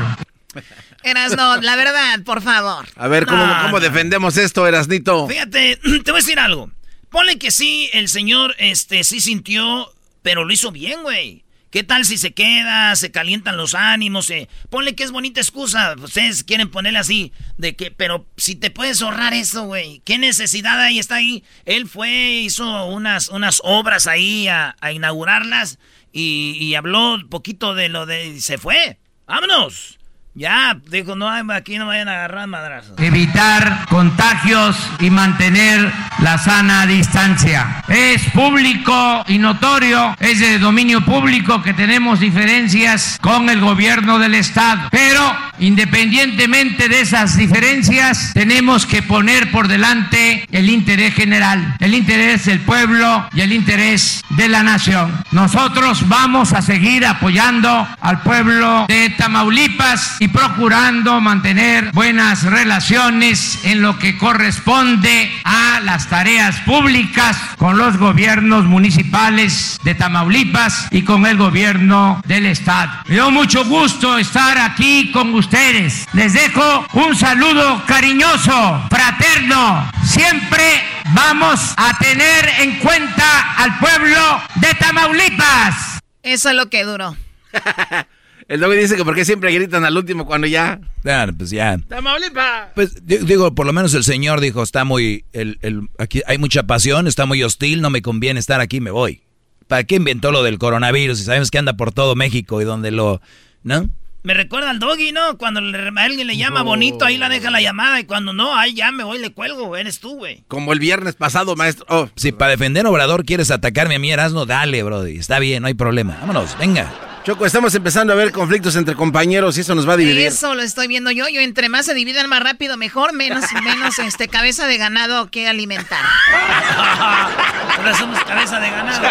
Eras 1.06 1.36
no, 1.36 1.58
la 1.58 1.76
verdad, 1.76 2.22
por 2.24 2.42
favor. 2.42 2.88
A 2.96 3.10
ver, 3.10 3.26
¿cómo, 3.26 3.46
No, 3.46 3.54
cómo 3.64 3.72
no. 3.74 3.80
defendemos 3.82 4.38
esto, 4.38 4.66
Erasnito? 4.66 5.28
Fíjate, 5.28 5.78
te 6.06 6.12
voy 6.12 6.20
a 6.20 6.24
decir 6.24 6.40
algo. 6.40 6.72
Ponle 7.14 7.38
que 7.38 7.52
sí, 7.52 7.92
el 7.94 8.10
señor, 8.10 8.56
este, 8.58 9.04
sí 9.04 9.22
sintió, 9.22 9.94
pero 10.24 10.46
lo 10.46 10.52
hizo 10.52 10.72
bien, 10.72 11.04
güey. 11.04 11.44
¿Qué 11.70 11.84
tal 11.84 12.06
si 12.06 12.18
se 12.18 12.34
queda, 12.34 12.96
se 12.96 13.12
calientan 13.12 13.56
los 13.56 13.76
ánimos? 13.76 14.32
eh? 14.32 14.50
Ponle 14.72 14.96
que 14.96 15.04
es 15.04 15.12
bonita 15.12 15.40
excusa. 15.40 15.94
Ustedes 16.02 16.44
quieren 16.44 16.72
ponerle 16.72 16.98
así, 16.98 17.32
de 17.60 17.76
que, 17.76 17.92
pero 17.92 18.26
si 18.36 18.56
te 18.56 18.72
puedes 18.72 19.00
ahorrar 19.04 19.36
eso, 19.36 19.66
güey. 19.66 20.02
¿Qué 20.04 20.18
necesidad 20.18 20.82
hay? 20.82 20.98
Está 20.98 21.18
ahí. 21.18 21.44
Él 21.66 21.88
fue, 21.88 22.10
hizo 22.10 22.88
unas, 22.88 23.30
unas 23.30 23.62
obras 23.64 24.08
ahí 24.08 24.48
a, 24.48 24.76
inaugurarlas 24.92 25.78
y, 26.12 26.58
y 26.60 26.74
habló 26.74 27.14
un 27.14 27.30
poquito 27.30 27.76
de 27.76 27.90
lo 27.90 28.08
de... 28.08 28.42
se 28.42 28.58
fue. 28.58 28.98
¡Vámonos! 29.28 30.00
Ya, 30.36 30.76
dijo, 30.90 31.16
no, 31.16 31.30
aquí 31.30 31.78
no 31.78 31.86
vayan 31.86 32.10
a 32.10 32.14
agarrar 32.14 32.48
madrazos. 32.48 32.98
evitar 32.98 33.86
contagios 33.88 34.76
y 35.00 35.12
mantener 35.12 35.92
la 36.22 36.40
sana 36.40 36.88
distancia. 36.88 37.84
Es 37.88 38.24
público 38.32 39.24
y 39.28 39.38
notorio, 39.38 40.16
es 40.20 40.40
de 40.40 40.58
dominio 40.58 41.06
público 41.06 41.62
que 41.62 41.76
tenemos 41.76 42.20
diferencias 42.20 43.20
con 43.22 43.48
el 43.48 43.60
gobierno 43.60 44.18
del 44.18 44.34
Estado. 44.34 44.88
Pero 44.90 45.22
independientemente 45.60 46.90
de 46.90 47.02
esas 47.02 47.38
diferencias, 47.38 48.32
tenemos 48.34 48.88
que 48.88 49.04
poner 49.04 49.52
por 49.52 49.68
delante 49.68 50.48
el 50.52 50.68
interés 50.70 51.14
general, 51.14 51.76
el 51.80 51.94
interés 51.94 52.46
del 52.46 52.60
pueblo 52.62 53.30
y 53.34 53.42
el 53.42 53.54
interés 53.54 54.24
de 54.32 54.48
la 54.50 54.64
nación. 54.64 55.24
Nosotros 55.32 56.08
vamos 56.10 56.54
a 56.54 56.64
seguir 56.64 57.06
apoyando 57.06 57.88
al 58.02 58.22
pueblo 58.22 58.86
de 58.88 59.12
Tamaulipas 59.12 60.18
y 60.24 60.30
procurando 60.30 61.20
mantener 61.20 61.92
buenas 61.92 62.44
relaciones 62.44 63.60
en 63.66 63.82
lo 63.82 64.00
que 64.00 64.18
corresponde 64.18 65.30
a 65.44 65.82
las 65.82 66.08
tareas 66.08 66.62
públicas 66.62 67.38
con 67.58 67.78
los 67.78 67.98
gobiernos 67.98 68.64
municipales 68.64 69.78
de 69.84 69.96
Tamaulipas 69.96 70.88
y 70.92 71.02
con 71.02 71.26
el 71.26 71.36
gobierno 71.36 72.22
del 72.26 72.46
estado. 72.46 72.90
Me 73.06 73.16
dio 73.16 73.32
mucho 73.32 73.66
gusto 73.66 74.18
estar 74.18 74.58
aquí 74.60 75.12
con 75.12 75.34
ustedes. 75.34 76.08
Les 76.14 76.32
dejo 76.32 76.86
un 76.94 77.18
saludo 77.18 77.84
cariñoso, 77.86 78.82
fraterno. 78.90 79.92
Siempre 80.06 80.86
vamos 81.14 81.74
a 81.76 81.98
tener 81.98 82.50
en 82.60 82.80
cuenta 82.80 83.56
al 83.58 83.78
pueblo 83.78 84.42
de 84.56 84.74
Tamaulipas. 84.76 86.00
Eso 86.22 86.50
es 86.50 86.56
lo 86.56 86.70
que 86.70 86.86
duró. 86.86 87.18
El 88.54 88.60
doggy 88.60 88.78
dice 88.78 88.96
que 88.96 89.04
porque 89.04 89.26
siempre 89.26 89.52
gritan 89.52 89.84
al 89.84 89.98
último 89.98 90.28
cuando 90.28 90.46
ya. 90.46 90.80
Claro, 91.02 91.34
pues 91.36 91.50
ya. 91.50 91.76
Tamaulipas. 91.88 92.70
Pues 92.76 93.04
digo, 93.04 93.56
por 93.56 93.66
lo 93.66 93.74
menos 93.74 93.96
el 93.96 94.04
señor 94.04 94.42
dijo, 94.42 94.62
está 94.62 94.84
muy, 94.84 95.26
el, 95.34 95.58
el, 95.64 95.90
aquí 95.98 96.22
hay 96.28 96.38
mucha 96.38 96.62
pasión, 96.62 97.08
está 97.08 97.26
muy 97.26 97.42
hostil, 97.42 97.82
no 97.82 97.90
me 97.90 98.04
conviene 98.04 98.40
estar 98.40 98.62
aquí, 98.62 98.80
me 98.80 98.92
voy. 98.92 99.24
¿Para 99.68 99.86
qué 99.86 99.96
inventó 99.96 100.32
lo 100.32 100.44
del 100.44 100.60
coronavirus? 100.60 101.20
Y 101.20 101.24
sabemos 101.24 101.50
que 101.50 101.58
anda 101.58 101.74
por 101.74 101.94
todo 101.94 102.14
México 102.14 102.62
y 102.62 102.64
donde 102.64 102.92
lo, 102.92 103.22
¿no? 103.64 103.90
Me 104.22 104.36
recuerda 104.36 104.70
al 104.70 104.78
doggy, 104.78 105.12
¿no? 105.12 105.40
Cuando 105.40 105.60
alguien 105.60 106.28
le 106.28 106.38
llama 106.38 106.62
bonito, 106.62 107.06
ahí 107.06 107.18
la 107.18 107.30
deja 107.30 107.50
la 107.50 107.60
llamada. 107.60 108.02
Y 108.02 108.04
cuando 108.04 108.34
no, 108.34 108.56
ahí 108.56 108.76
ya 108.76 108.92
me 108.92 109.04
voy, 109.04 109.18
le 109.18 109.32
cuelgo. 109.32 109.76
Eres 109.76 110.00
tú, 110.00 110.18
güey. 110.18 110.44
Como 110.48 110.74
el 110.74 110.80
viernes 110.80 111.16
pasado, 111.16 111.56
maestro. 111.56 111.88
Oh. 111.90 112.08
Si 112.16 112.32
para 112.32 112.52
defender 112.52 112.86
Obrador 112.86 113.26
quieres 113.26 113.50
atacarme 113.50 113.96
a 113.96 114.00
mí, 114.00 114.12
Erasmo, 114.12 114.46
dale, 114.46 114.84
brody. 114.84 115.18
Está 115.18 115.40
bien, 115.40 115.64
no 115.64 115.70
hay 115.70 115.74
problema. 115.74 116.18
Vámonos, 116.22 116.56
venga. 116.60 117.13
Choco, 117.24 117.46
estamos 117.46 117.74
empezando 117.74 118.12
a 118.12 118.18
ver 118.18 118.34
conflictos 118.34 118.76
entre 118.76 118.96
compañeros 118.96 119.58
y 119.58 119.62
eso 119.62 119.74
nos 119.76 119.88
va 119.88 119.94
a 119.94 119.98
dividir. 119.98 120.28
Eso 120.28 120.56
lo 120.56 120.62
estoy 120.62 120.88
viendo 120.88 121.10
yo. 121.10 121.30
Yo 121.30 121.40
entre 121.40 121.70
más 121.70 121.86
se 121.86 121.94
dividan 121.94 122.28
más 122.28 122.44
rápido, 122.44 122.76
mejor, 122.76 123.14
menos 123.14 123.46
menos 123.64 123.98
este 124.00 124.28
cabeza 124.28 124.68
de 124.68 124.78
ganado 124.78 125.32
que 125.32 125.48
alimentar. 125.48 126.04
Ahora 127.78 127.94
somos 127.98 128.22
cabeza 128.26 128.60
de 128.60 128.70
ganado. 128.70 129.08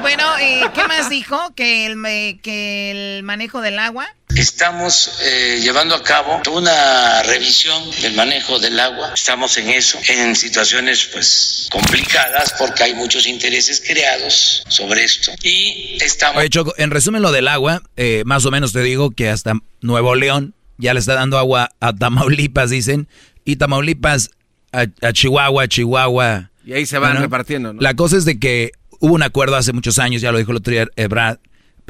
bueno, 0.00 0.24
eh, 0.40 0.62
¿qué 0.72 0.86
más 0.86 1.10
dijo? 1.10 1.36
Que 1.56 1.86
el, 1.86 2.40
que 2.42 3.16
el 3.16 3.24
manejo 3.24 3.60
del 3.60 3.80
agua. 3.80 4.06
Estamos 4.36 5.18
eh, 5.22 5.58
llevando 5.62 5.94
a 5.94 6.02
cabo 6.02 6.40
una 6.52 7.22
revisión 7.24 7.82
del 8.02 8.14
manejo 8.14 8.58
del 8.58 8.78
agua. 8.78 9.12
Estamos 9.14 9.56
en 9.58 9.70
eso, 9.70 9.98
en 10.08 10.36
situaciones 10.36 11.08
pues 11.12 11.68
complicadas 11.70 12.54
porque 12.58 12.84
hay 12.84 12.94
muchos 12.94 13.26
intereses 13.26 13.82
creados 13.84 14.62
sobre 14.68 15.04
esto. 15.04 15.32
Y 15.42 15.98
estamos... 16.00 16.38
Oye, 16.38 16.48
Choco, 16.48 16.74
en 16.78 16.90
resumen 16.90 17.22
lo 17.22 17.32
del 17.32 17.48
agua, 17.48 17.82
eh, 17.96 18.22
más 18.24 18.44
o 18.46 18.50
menos 18.50 18.72
te 18.72 18.82
digo 18.82 19.10
que 19.10 19.28
hasta 19.28 19.54
Nuevo 19.80 20.14
León 20.14 20.54
ya 20.78 20.94
le 20.94 21.00
está 21.00 21.14
dando 21.14 21.36
agua 21.36 21.70
a 21.80 21.92
Tamaulipas, 21.92 22.70
dicen, 22.70 23.08
y 23.44 23.56
Tamaulipas 23.56 24.30
a, 24.72 24.86
Chihuahua, 25.12 25.68
Chihuahua. 25.68 26.50
Y 26.64 26.72
ahí 26.72 26.86
se 26.86 26.98
van 26.98 27.16
repartiendo, 27.16 27.72
¿no? 27.72 27.80
La 27.80 27.94
cosa 27.94 28.16
es 28.16 28.24
de 28.24 28.38
que 28.38 28.72
hubo 29.00 29.14
un 29.14 29.22
acuerdo 29.22 29.56
hace 29.56 29.72
muchos 29.72 29.98
años, 29.98 30.22
ya 30.22 30.30
lo 30.30 30.38
dijo 30.38 30.52
el 30.52 30.58
otro 30.58 30.72
día 30.72 30.86
Brad, 31.08 31.38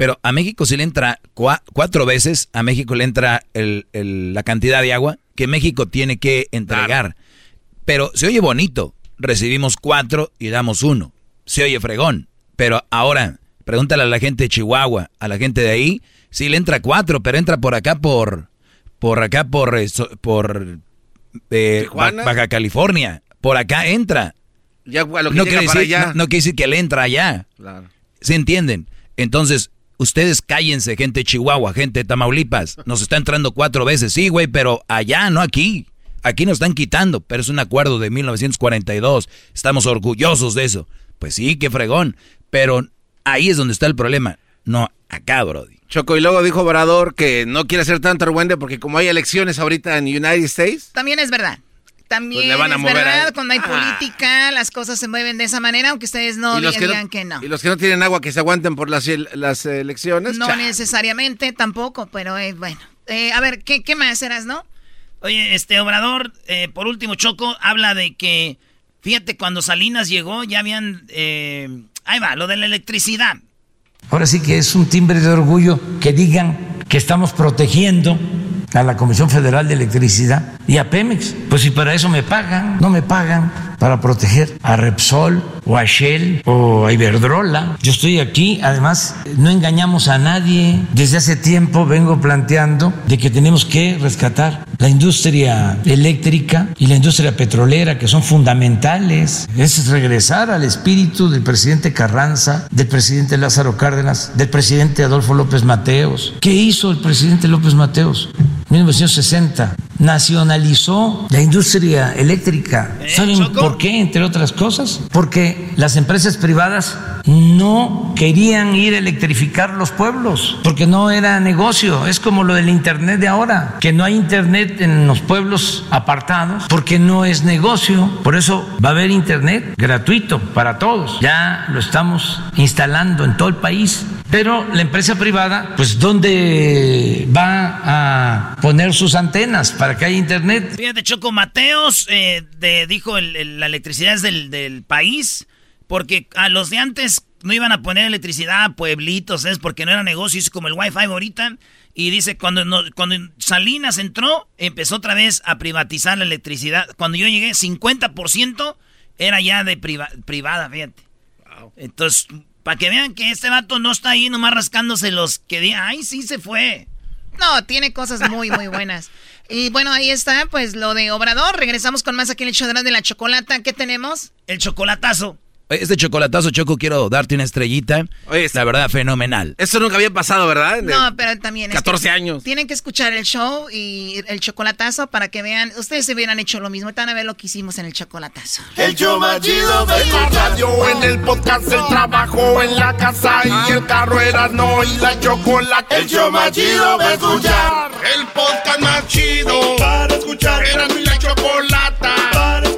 pero 0.01 0.19
a 0.23 0.31
México 0.31 0.65
sí 0.65 0.77
le 0.77 0.81
entra 0.81 1.19
cuatro 1.35 2.07
veces, 2.07 2.49
a 2.53 2.63
México 2.63 2.95
le 2.95 3.03
entra 3.03 3.43
la 3.53 4.41
cantidad 4.41 4.81
de 4.81 4.93
agua 4.93 5.19
que 5.35 5.45
México 5.45 5.89
tiene 5.89 6.17
que 6.17 6.47
entregar. 6.51 7.15
Pero 7.85 8.09
se 8.15 8.25
oye 8.25 8.39
bonito, 8.39 8.95
recibimos 9.19 9.77
cuatro 9.77 10.31
y 10.39 10.49
damos 10.49 10.81
uno. 10.81 11.13
Se 11.45 11.63
oye 11.63 11.79
fregón. 11.79 12.29
Pero 12.55 12.83
ahora, 12.89 13.41
pregúntale 13.63 14.01
a 14.01 14.07
la 14.07 14.17
gente 14.17 14.45
de 14.45 14.49
Chihuahua, 14.49 15.11
a 15.19 15.27
la 15.27 15.37
gente 15.37 15.61
de 15.61 15.69
ahí, 15.69 16.01
sí 16.31 16.49
le 16.49 16.57
entra 16.57 16.81
cuatro, 16.81 17.21
pero 17.21 17.37
entra 17.37 17.59
por 17.59 17.75
acá 17.75 17.99
por, 17.99 18.49
por 18.97 19.21
acá 19.21 19.43
por, 19.43 19.77
por 20.19 20.79
eh, 21.51 21.87
Baja 21.93 22.47
California. 22.47 23.21
Por 23.39 23.55
acá 23.55 23.85
entra. 23.85 24.33
Ya, 24.83 25.03
lo 25.03 25.29
que 25.29 25.35
no, 25.35 25.43
quiere 25.43 25.61
decir, 25.61 25.95
No, 26.15 26.25
quiere 26.25 26.37
decir 26.37 26.55
que 26.55 26.65
le 26.65 26.79
entra 26.79 27.03
allá. 27.03 27.45
Claro. 27.55 27.87
¿Se 28.19 28.33
entienden? 28.33 28.89
Entonces, 29.15 29.69
Ustedes 30.01 30.41
cállense, 30.41 30.97
gente 30.97 31.19
de 31.19 31.23
Chihuahua, 31.25 31.73
gente 31.73 31.99
de 31.99 32.05
Tamaulipas. 32.05 32.75
Nos 32.85 33.03
está 33.03 33.17
entrando 33.17 33.51
cuatro 33.51 33.85
veces. 33.85 34.11
Sí, 34.11 34.29
güey, 34.29 34.47
pero 34.47 34.81
allá, 34.87 35.29
no 35.29 35.41
aquí. 35.41 35.85
Aquí 36.23 36.47
nos 36.47 36.53
están 36.53 36.73
quitando, 36.73 37.19
pero 37.19 37.41
es 37.41 37.49
un 37.49 37.59
acuerdo 37.59 37.99
de 37.99 38.09
1942. 38.09 39.29
Estamos 39.53 39.85
orgullosos 39.85 40.55
de 40.55 40.63
eso. 40.63 40.87
Pues 41.19 41.35
sí, 41.35 41.55
qué 41.57 41.69
fregón. 41.69 42.17
Pero 42.49 42.87
ahí 43.25 43.51
es 43.51 43.57
donde 43.57 43.73
está 43.73 43.85
el 43.85 43.95
problema. 43.95 44.39
No 44.65 44.89
acá, 45.07 45.43
Brody. 45.43 45.77
Choco, 45.87 46.17
y 46.17 46.21
luego 46.21 46.41
dijo 46.41 46.61
Obrador 46.61 47.13
que 47.13 47.45
no 47.45 47.67
quiere 47.67 47.83
hacer 47.83 47.99
tanto 47.99 48.25
argüende 48.25 48.57
porque 48.57 48.79
como 48.79 48.97
hay 48.97 49.05
elecciones 49.05 49.59
ahorita 49.59 49.99
en 49.99 50.05
United 50.05 50.45
States. 50.45 50.89
También 50.93 51.19
es 51.19 51.29
verdad. 51.29 51.59
También 52.11 52.57
pues 52.57 52.69
es 52.69 52.83
verdad, 52.83 53.33
cuando 53.33 53.53
hay 53.53 53.61
ah. 53.63 53.67
política, 53.69 54.51
las 54.51 54.69
cosas 54.69 54.99
se 54.99 55.07
mueven 55.07 55.37
de 55.37 55.45
esa 55.45 55.61
manera, 55.61 55.91
aunque 55.91 56.03
ustedes 56.03 56.35
no 56.35 56.59
digan 56.59 57.07
que 57.07 57.23
no, 57.23 57.41
Y 57.41 57.47
los 57.47 57.61
que 57.61 57.69
no 57.69 57.77
tienen 57.77 58.03
agua, 58.03 58.19
que 58.19 58.33
se 58.33 58.39
aguanten 58.39 58.75
por 58.75 58.89
las, 58.89 59.07
las 59.07 59.65
elecciones. 59.65 60.37
No 60.37 60.53
necesariamente, 60.57 61.53
tampoco, 61.53 62.07
pero 62.07 62.37
eh, 62.37 62.51
bueno. 62.51 62.81
Eh, 63.07 63.31
a 63.31 63.39
ver, 63.39 63.63
¿qué, 63.63 63.81
¿qué, 63.81 63.95
más 63.95 64.17
serás, 64.17 64.45
no? 64.45 64.65
Oye, 65.21 65.55
este 65.55 65.79
Obrador, 65.79 66.33
eh, 66.47 66.67
por 66.67 66.85
último, 66.85 67.15
Choco, 67.15 67.55
habla 67.61 67.95
de 67.95 68.13
que, 68.13 68.57
fíjate, 68.99 69.37
cuando 69.37 69.61
Salinas 69.61 70.09
llegó, 70.09 70.43
ya 70.43 70.59
habían... 70.59 71.07
ahí 71.07 72.19
va, 72.21 72.35
lo 72.35 72.47
de 72.47 72.57
la 72.57 72.65
electricidad. 72.65 73.37
Ahora 74.09 74.25
sí 74.25 74.41
que 74.41 74.57
es 74.57 74.75
un 74.75 74.89
timbre 74.89 75.21
de 75.21 75.29
orgullo 75.29 75.79
que 76.01 76.11
digan 76.11 76.81
que 76.89 76.97
estamos 76.97 77.31
protegiendo 77.31 78.19
a 78.73 78.83
la 78.83 78.97
Comisión 78.97 79.29
Federal 79.29 79.67
de 79.67 79.73
Electricidad 79.73 80.43
y 80.67 80.77
a 80.77 80.89
Pemex. 80.89 81.35
Pues 81.49 81.61
si 81.61 81.71
para 81.71 81.93
eso 81.93 82.09
me 82.09 82.23
pagan, 82.23 82.77
no 82.79 82.89
me 82.89 83.01
pagan 83.01 83.51
para 83.81 83.99
proteger 83.99 84.59
a 84.61 84.75
Repsol 84.75 85.41
o 85.65 85.75
a 85.75 85.85
Shell 85.85 86.43
o 86.45 86.85
a 86.85 86.93
Iberdrola. 86.93 87.77
Yo 87.81 87.91
estoy 87.91 88.19
aquí, 88.19 88.59
además, 88.61 89.15
no 89.37 89.49
engañamos 89.49 90.07
a 90.07 90.19
nadie. 90.19 90.79
Desde 90.93 91.17
hace 91.17 91.35
tiempo 91.35 91.87
vengo 91.87 92.21
planteando 92.21 92.93
de 93.07 93.17
que 93.17 93.31
tenemos 93.31 93.65
que 93.65 93.97
rescatar 93.99 94.65
la 94.77 94.87
industria 94.87 95.79
eléctrica 95.83 96.69
y 96.77 96.87
la 96.87 96.95
industria 96.95 97.35
petrolera, 97.35 97.97
que 97.97 98.07
son 98.07 98.21
fundamentales. 98.21 99.49
Es 99.57 99.87
regresar 99.87 100.51
al 100.51 100.63
espíritu 100.63 101.31
del 101.31 101.41
presidente 101.41 101.91
Carranza, 101.91 102.67
del 102.69 102.87
presidente 102.87 103.35
Lázaro 103.39 103.77
Cárdenas, 103.77 104.33
del 104.35 104.49
presidente 104.49 105.03
Adolfo 105.03 105.33
López 105.33 105.63
Mateos. 105.63 106.35
¿Qué 106.39 106.53
hizo 106.53 106.91
el 106.91 106.97
presidente 106.97 107.47
López 107.47 107.73
Mateos? 107.73 108.29
1960 108.71 109.75
nacionalizó 109.99 111.27
la 111.29 111.41
industria 111.41 112.13
eléctrica. 112.13 112.95
Eh, 113.01 113.09
¿Saben 113.15 113.53
por 113.53 113.77
qué? 113.77 113.99
Entre 113.99 114.23
otras 114.23 114.51
cosas. 114.51 115.01
Porque 115.11 115.71
las 115.75 115.95
empresas 115.95 116.37
privadas 116.37 116.97
no 117.25 118.13
querían 118.15 118.75
ir 118.75 118.95
a 118.95 118.97
electrificar 118.97 119.71
los 119.71 119.91
pueblos, 119.91 120.57
porque 120.63 120.87
no 120.87 121.11
era 121.11 121.39
negocio. 121.39 122.07
Es 122.07 122.19
como 122.19 122.43
lo 122.43 122.55
del 122.55 122.69
Internet 122.69 123.19
de 123.19 123.27
ahora, 123.27 123.77
que 123.79 123.93
no 123.93 124.03
hay 124.03 124.15
Internet 124.15 124.81
en 124.81 125.05
los 125.05 125.19
pueblos 125.19 125.85
apartados, 125.91 126.65
porque 126.67 126.97
no 126.97 127.25
es 127.25 127.43
negocio. 127.43 128.09
Por 128.23 128.35
eso 128.35 128.67
va 128.83 128.89
a 128.89 128.91
haber 128.93 129.11
Internet 129.11 129.75
gratuito 129.77 130.39
para 130.39 130.79
todos. 130.79 131.19
Ya 131.21 131.65
lo 131.69 131.79
estamos 131.79 132.41
instalando 132.55 133.23
en 133.23 133.37
todo 133.37 133.49
el 133.49 133.55
país. 133.55 134.05
Pero 134.31 134.65
la 134.73 134.81
empresa 134.81 135.19
privada, 135.19 135.75
pues 135.75 135.99
¿dónde 135.99 137.27
va 137.35 137.81
a 137.83 138.55
poner 138.61 138.93
sus 138.93 139.13
antenas 139.15 139.73
para 139.73 139.97
que 139.97 140.05
haya 140.05 140.15
internet? 140.15 140.73
Fíjate, 140.77 141.03
Choco 141.03 141.33
Mateos 141.33 142.07
eh, 142.09 142.43
dijo 142.87 143.19
la 143.19 143.65
electricidad 143.65 144.13
es 144.13 144.21
del, 144.21 144.83
país, 144.87 145.47
porque 145.87 146.29
a 146.35 146.47
los 146.47 146.69
de 146.69 146.77
antes 146.77 147.25
no 147.43 147.51
iban 147.51 147.73
a 147.73 147.81
poner 147.81 148.05
electricidad 148.05 148.63
a 148.63 148.75
pueblitos, 148.75 149.43
es 149.43 149.59
porque 149.59 149.85
no 149.85 149.91
era 149.91 150.03
negocio, 150.03 150.39
es 150.39 150.49
como 150.49 150.69
el 150.69 150.73
wifi 150.73 151.03
ahorita. 151.03 151.57
Y 151.93 152.09
dice, 152.09 152.37
cuando, 152.37 152.63
cuando 152.95 153.15
Salinas 153.37 153.97
entró, 153.97 154.47
empezó 154.57 154.95
otra 154.95 155.13
vez 155.13 155.41
a 155.43 155.57
privatizar 155.57 156.17
la 156.17 156.23
electricidad. 156.23 156.87
Cuando 156.97 157.17
yo 157.17 157.27
llegué, 157.27 157.51
50% 157.51 158.77
era 159.17 159.41
ya 159.41 159.65
de 159.65 159.75
privada, 159.75 160.69
fíjate. 160.69 161.03
Entonces, 161.75 162.27
para 162.63 162.77
que 162.77 162.89
vean 162.89 163.13
que 163.13 163.31
este 163.31 163.49
vato 163.49 163.79
no 163.79 163.91
está 163.91 164.11
ahí 164.11 164.29
nomás 164.29 164.53
rascándose 164.53 165.11
los 165.11 165.39
que 165.39 165.59
digan, 165.59 165.81
ay, 165.83 166.03
sí 166.03 166.21
se 166.21 166.39
fue. 166.39 166.87
No, 167.39 167.63
tiene 167.65 167.93
cosas 167.93 168.29
muy, 168.29 168.51
muy 168.51 168.67
buenas. 168.67 169.09
Y 169.49 169.69
bueno, 169.69 169.91
ahí 169.91 170.09
está, 170.09 170.45
pues 170.45 170.75
lo 170.75 170.93
de 170.93 171.11
Obrador. 171.11 171.57
Regresamos 171.57 172.03
con 172.03 172.15
más 172.15 172.29
aquí 172.29 172.43
en 172.43 172.49
el 172.49 172.55
show 172.55 172.71
de 172.71 172.91
la 172.91 173.01
chocolata. 173.01 173.61
¿Qué 173.61 173.73
tenemos? 173.73 174.31
El 174.47 174.59
chocolatazo. 174.59 175.37
Este 175.71 175.95
chocolatazo, 175.95 176.51
Choco, 176.51 176.77
quiero 176.77 177.07
darte 177.07 177.35
una 177.35 177.45
estrellita. 177.45 178.05
Oye, 178.27 178.49
la 178.53 178.63
verdad, 178.65 178.89
fenomenal. 178.89 179.55
Eso 179.57 179.79
nunca 179.79 179.95
había 179.95 180.09
pasado, 180.09 180.45
¿verdad? 180.45 180.81
no, 180.81 181.15
pero 181.15 181.39
también. 181.39 181.71
14 181.71 182.09
años. 182.09 182.43
Tienen 182.43 182.67
que 182.67 182.73
escuchar 182.73 183.13
el 183.13 183.23
show 183.23 183.69
y 183.71 184.21
el 184.27 184.41
chocolatazo 184.41 185.07
para 185.07 185.29
que 185.29 185.41
vean. 185.41 185.71
Ustedes 185.77 186.05
se 186.05 186.13
hubieran 186.13 186.39
hecho 186.39 186.59
lo 186.59 186.69
mismo. 186.69 186.89
Están 186.89 187.07
a 187.07 187.13
ver 187.13 187.25
lo 187.25 187.35
que 187.37 187.47
hicimos 187.47 187.77
en 187.77 187.85
el 187.85 187.93
chocolatazo. 187.93 188.63
El 188.75 188.95
show 188.95 189.17
más 189.19 189.39
chido 189.39 189.87
En 189.97 190.11
la 190.11 190.29
radio, 190.29 190.89
en 190.89 191.03
el 191.03 191.19
podcast, 191.21 191.71
el 191.71 191.87
trabajo, 191.87 192.61
en 192.61 192.75
la 192.75 192.95
casa 192.97 193.41
y 193.45 193.71
el 193.71 193.85
carro 193.85 194.19
era 194.19 194.49
no 194.49 194.83
y 194.83 194.97
la 194.97 195.17
chocolate. 195.19 195.95
El 195.95 196.07
show 196.09 196.31
más 196.31 196.51
chido 196.51 196.99
a 196.99 197.13
escuchar. 197.13 197.91
El 198.13 198.27
podcast 198.27 198.79
más 198.81 199.07
chido 199.07 199.75
para 199.77 200.15
escuchar. 200.15 200.65
Era 200.65 200.87
mi 200.89 201.05
la 201.05 201.17
chocolata 201.17 202.30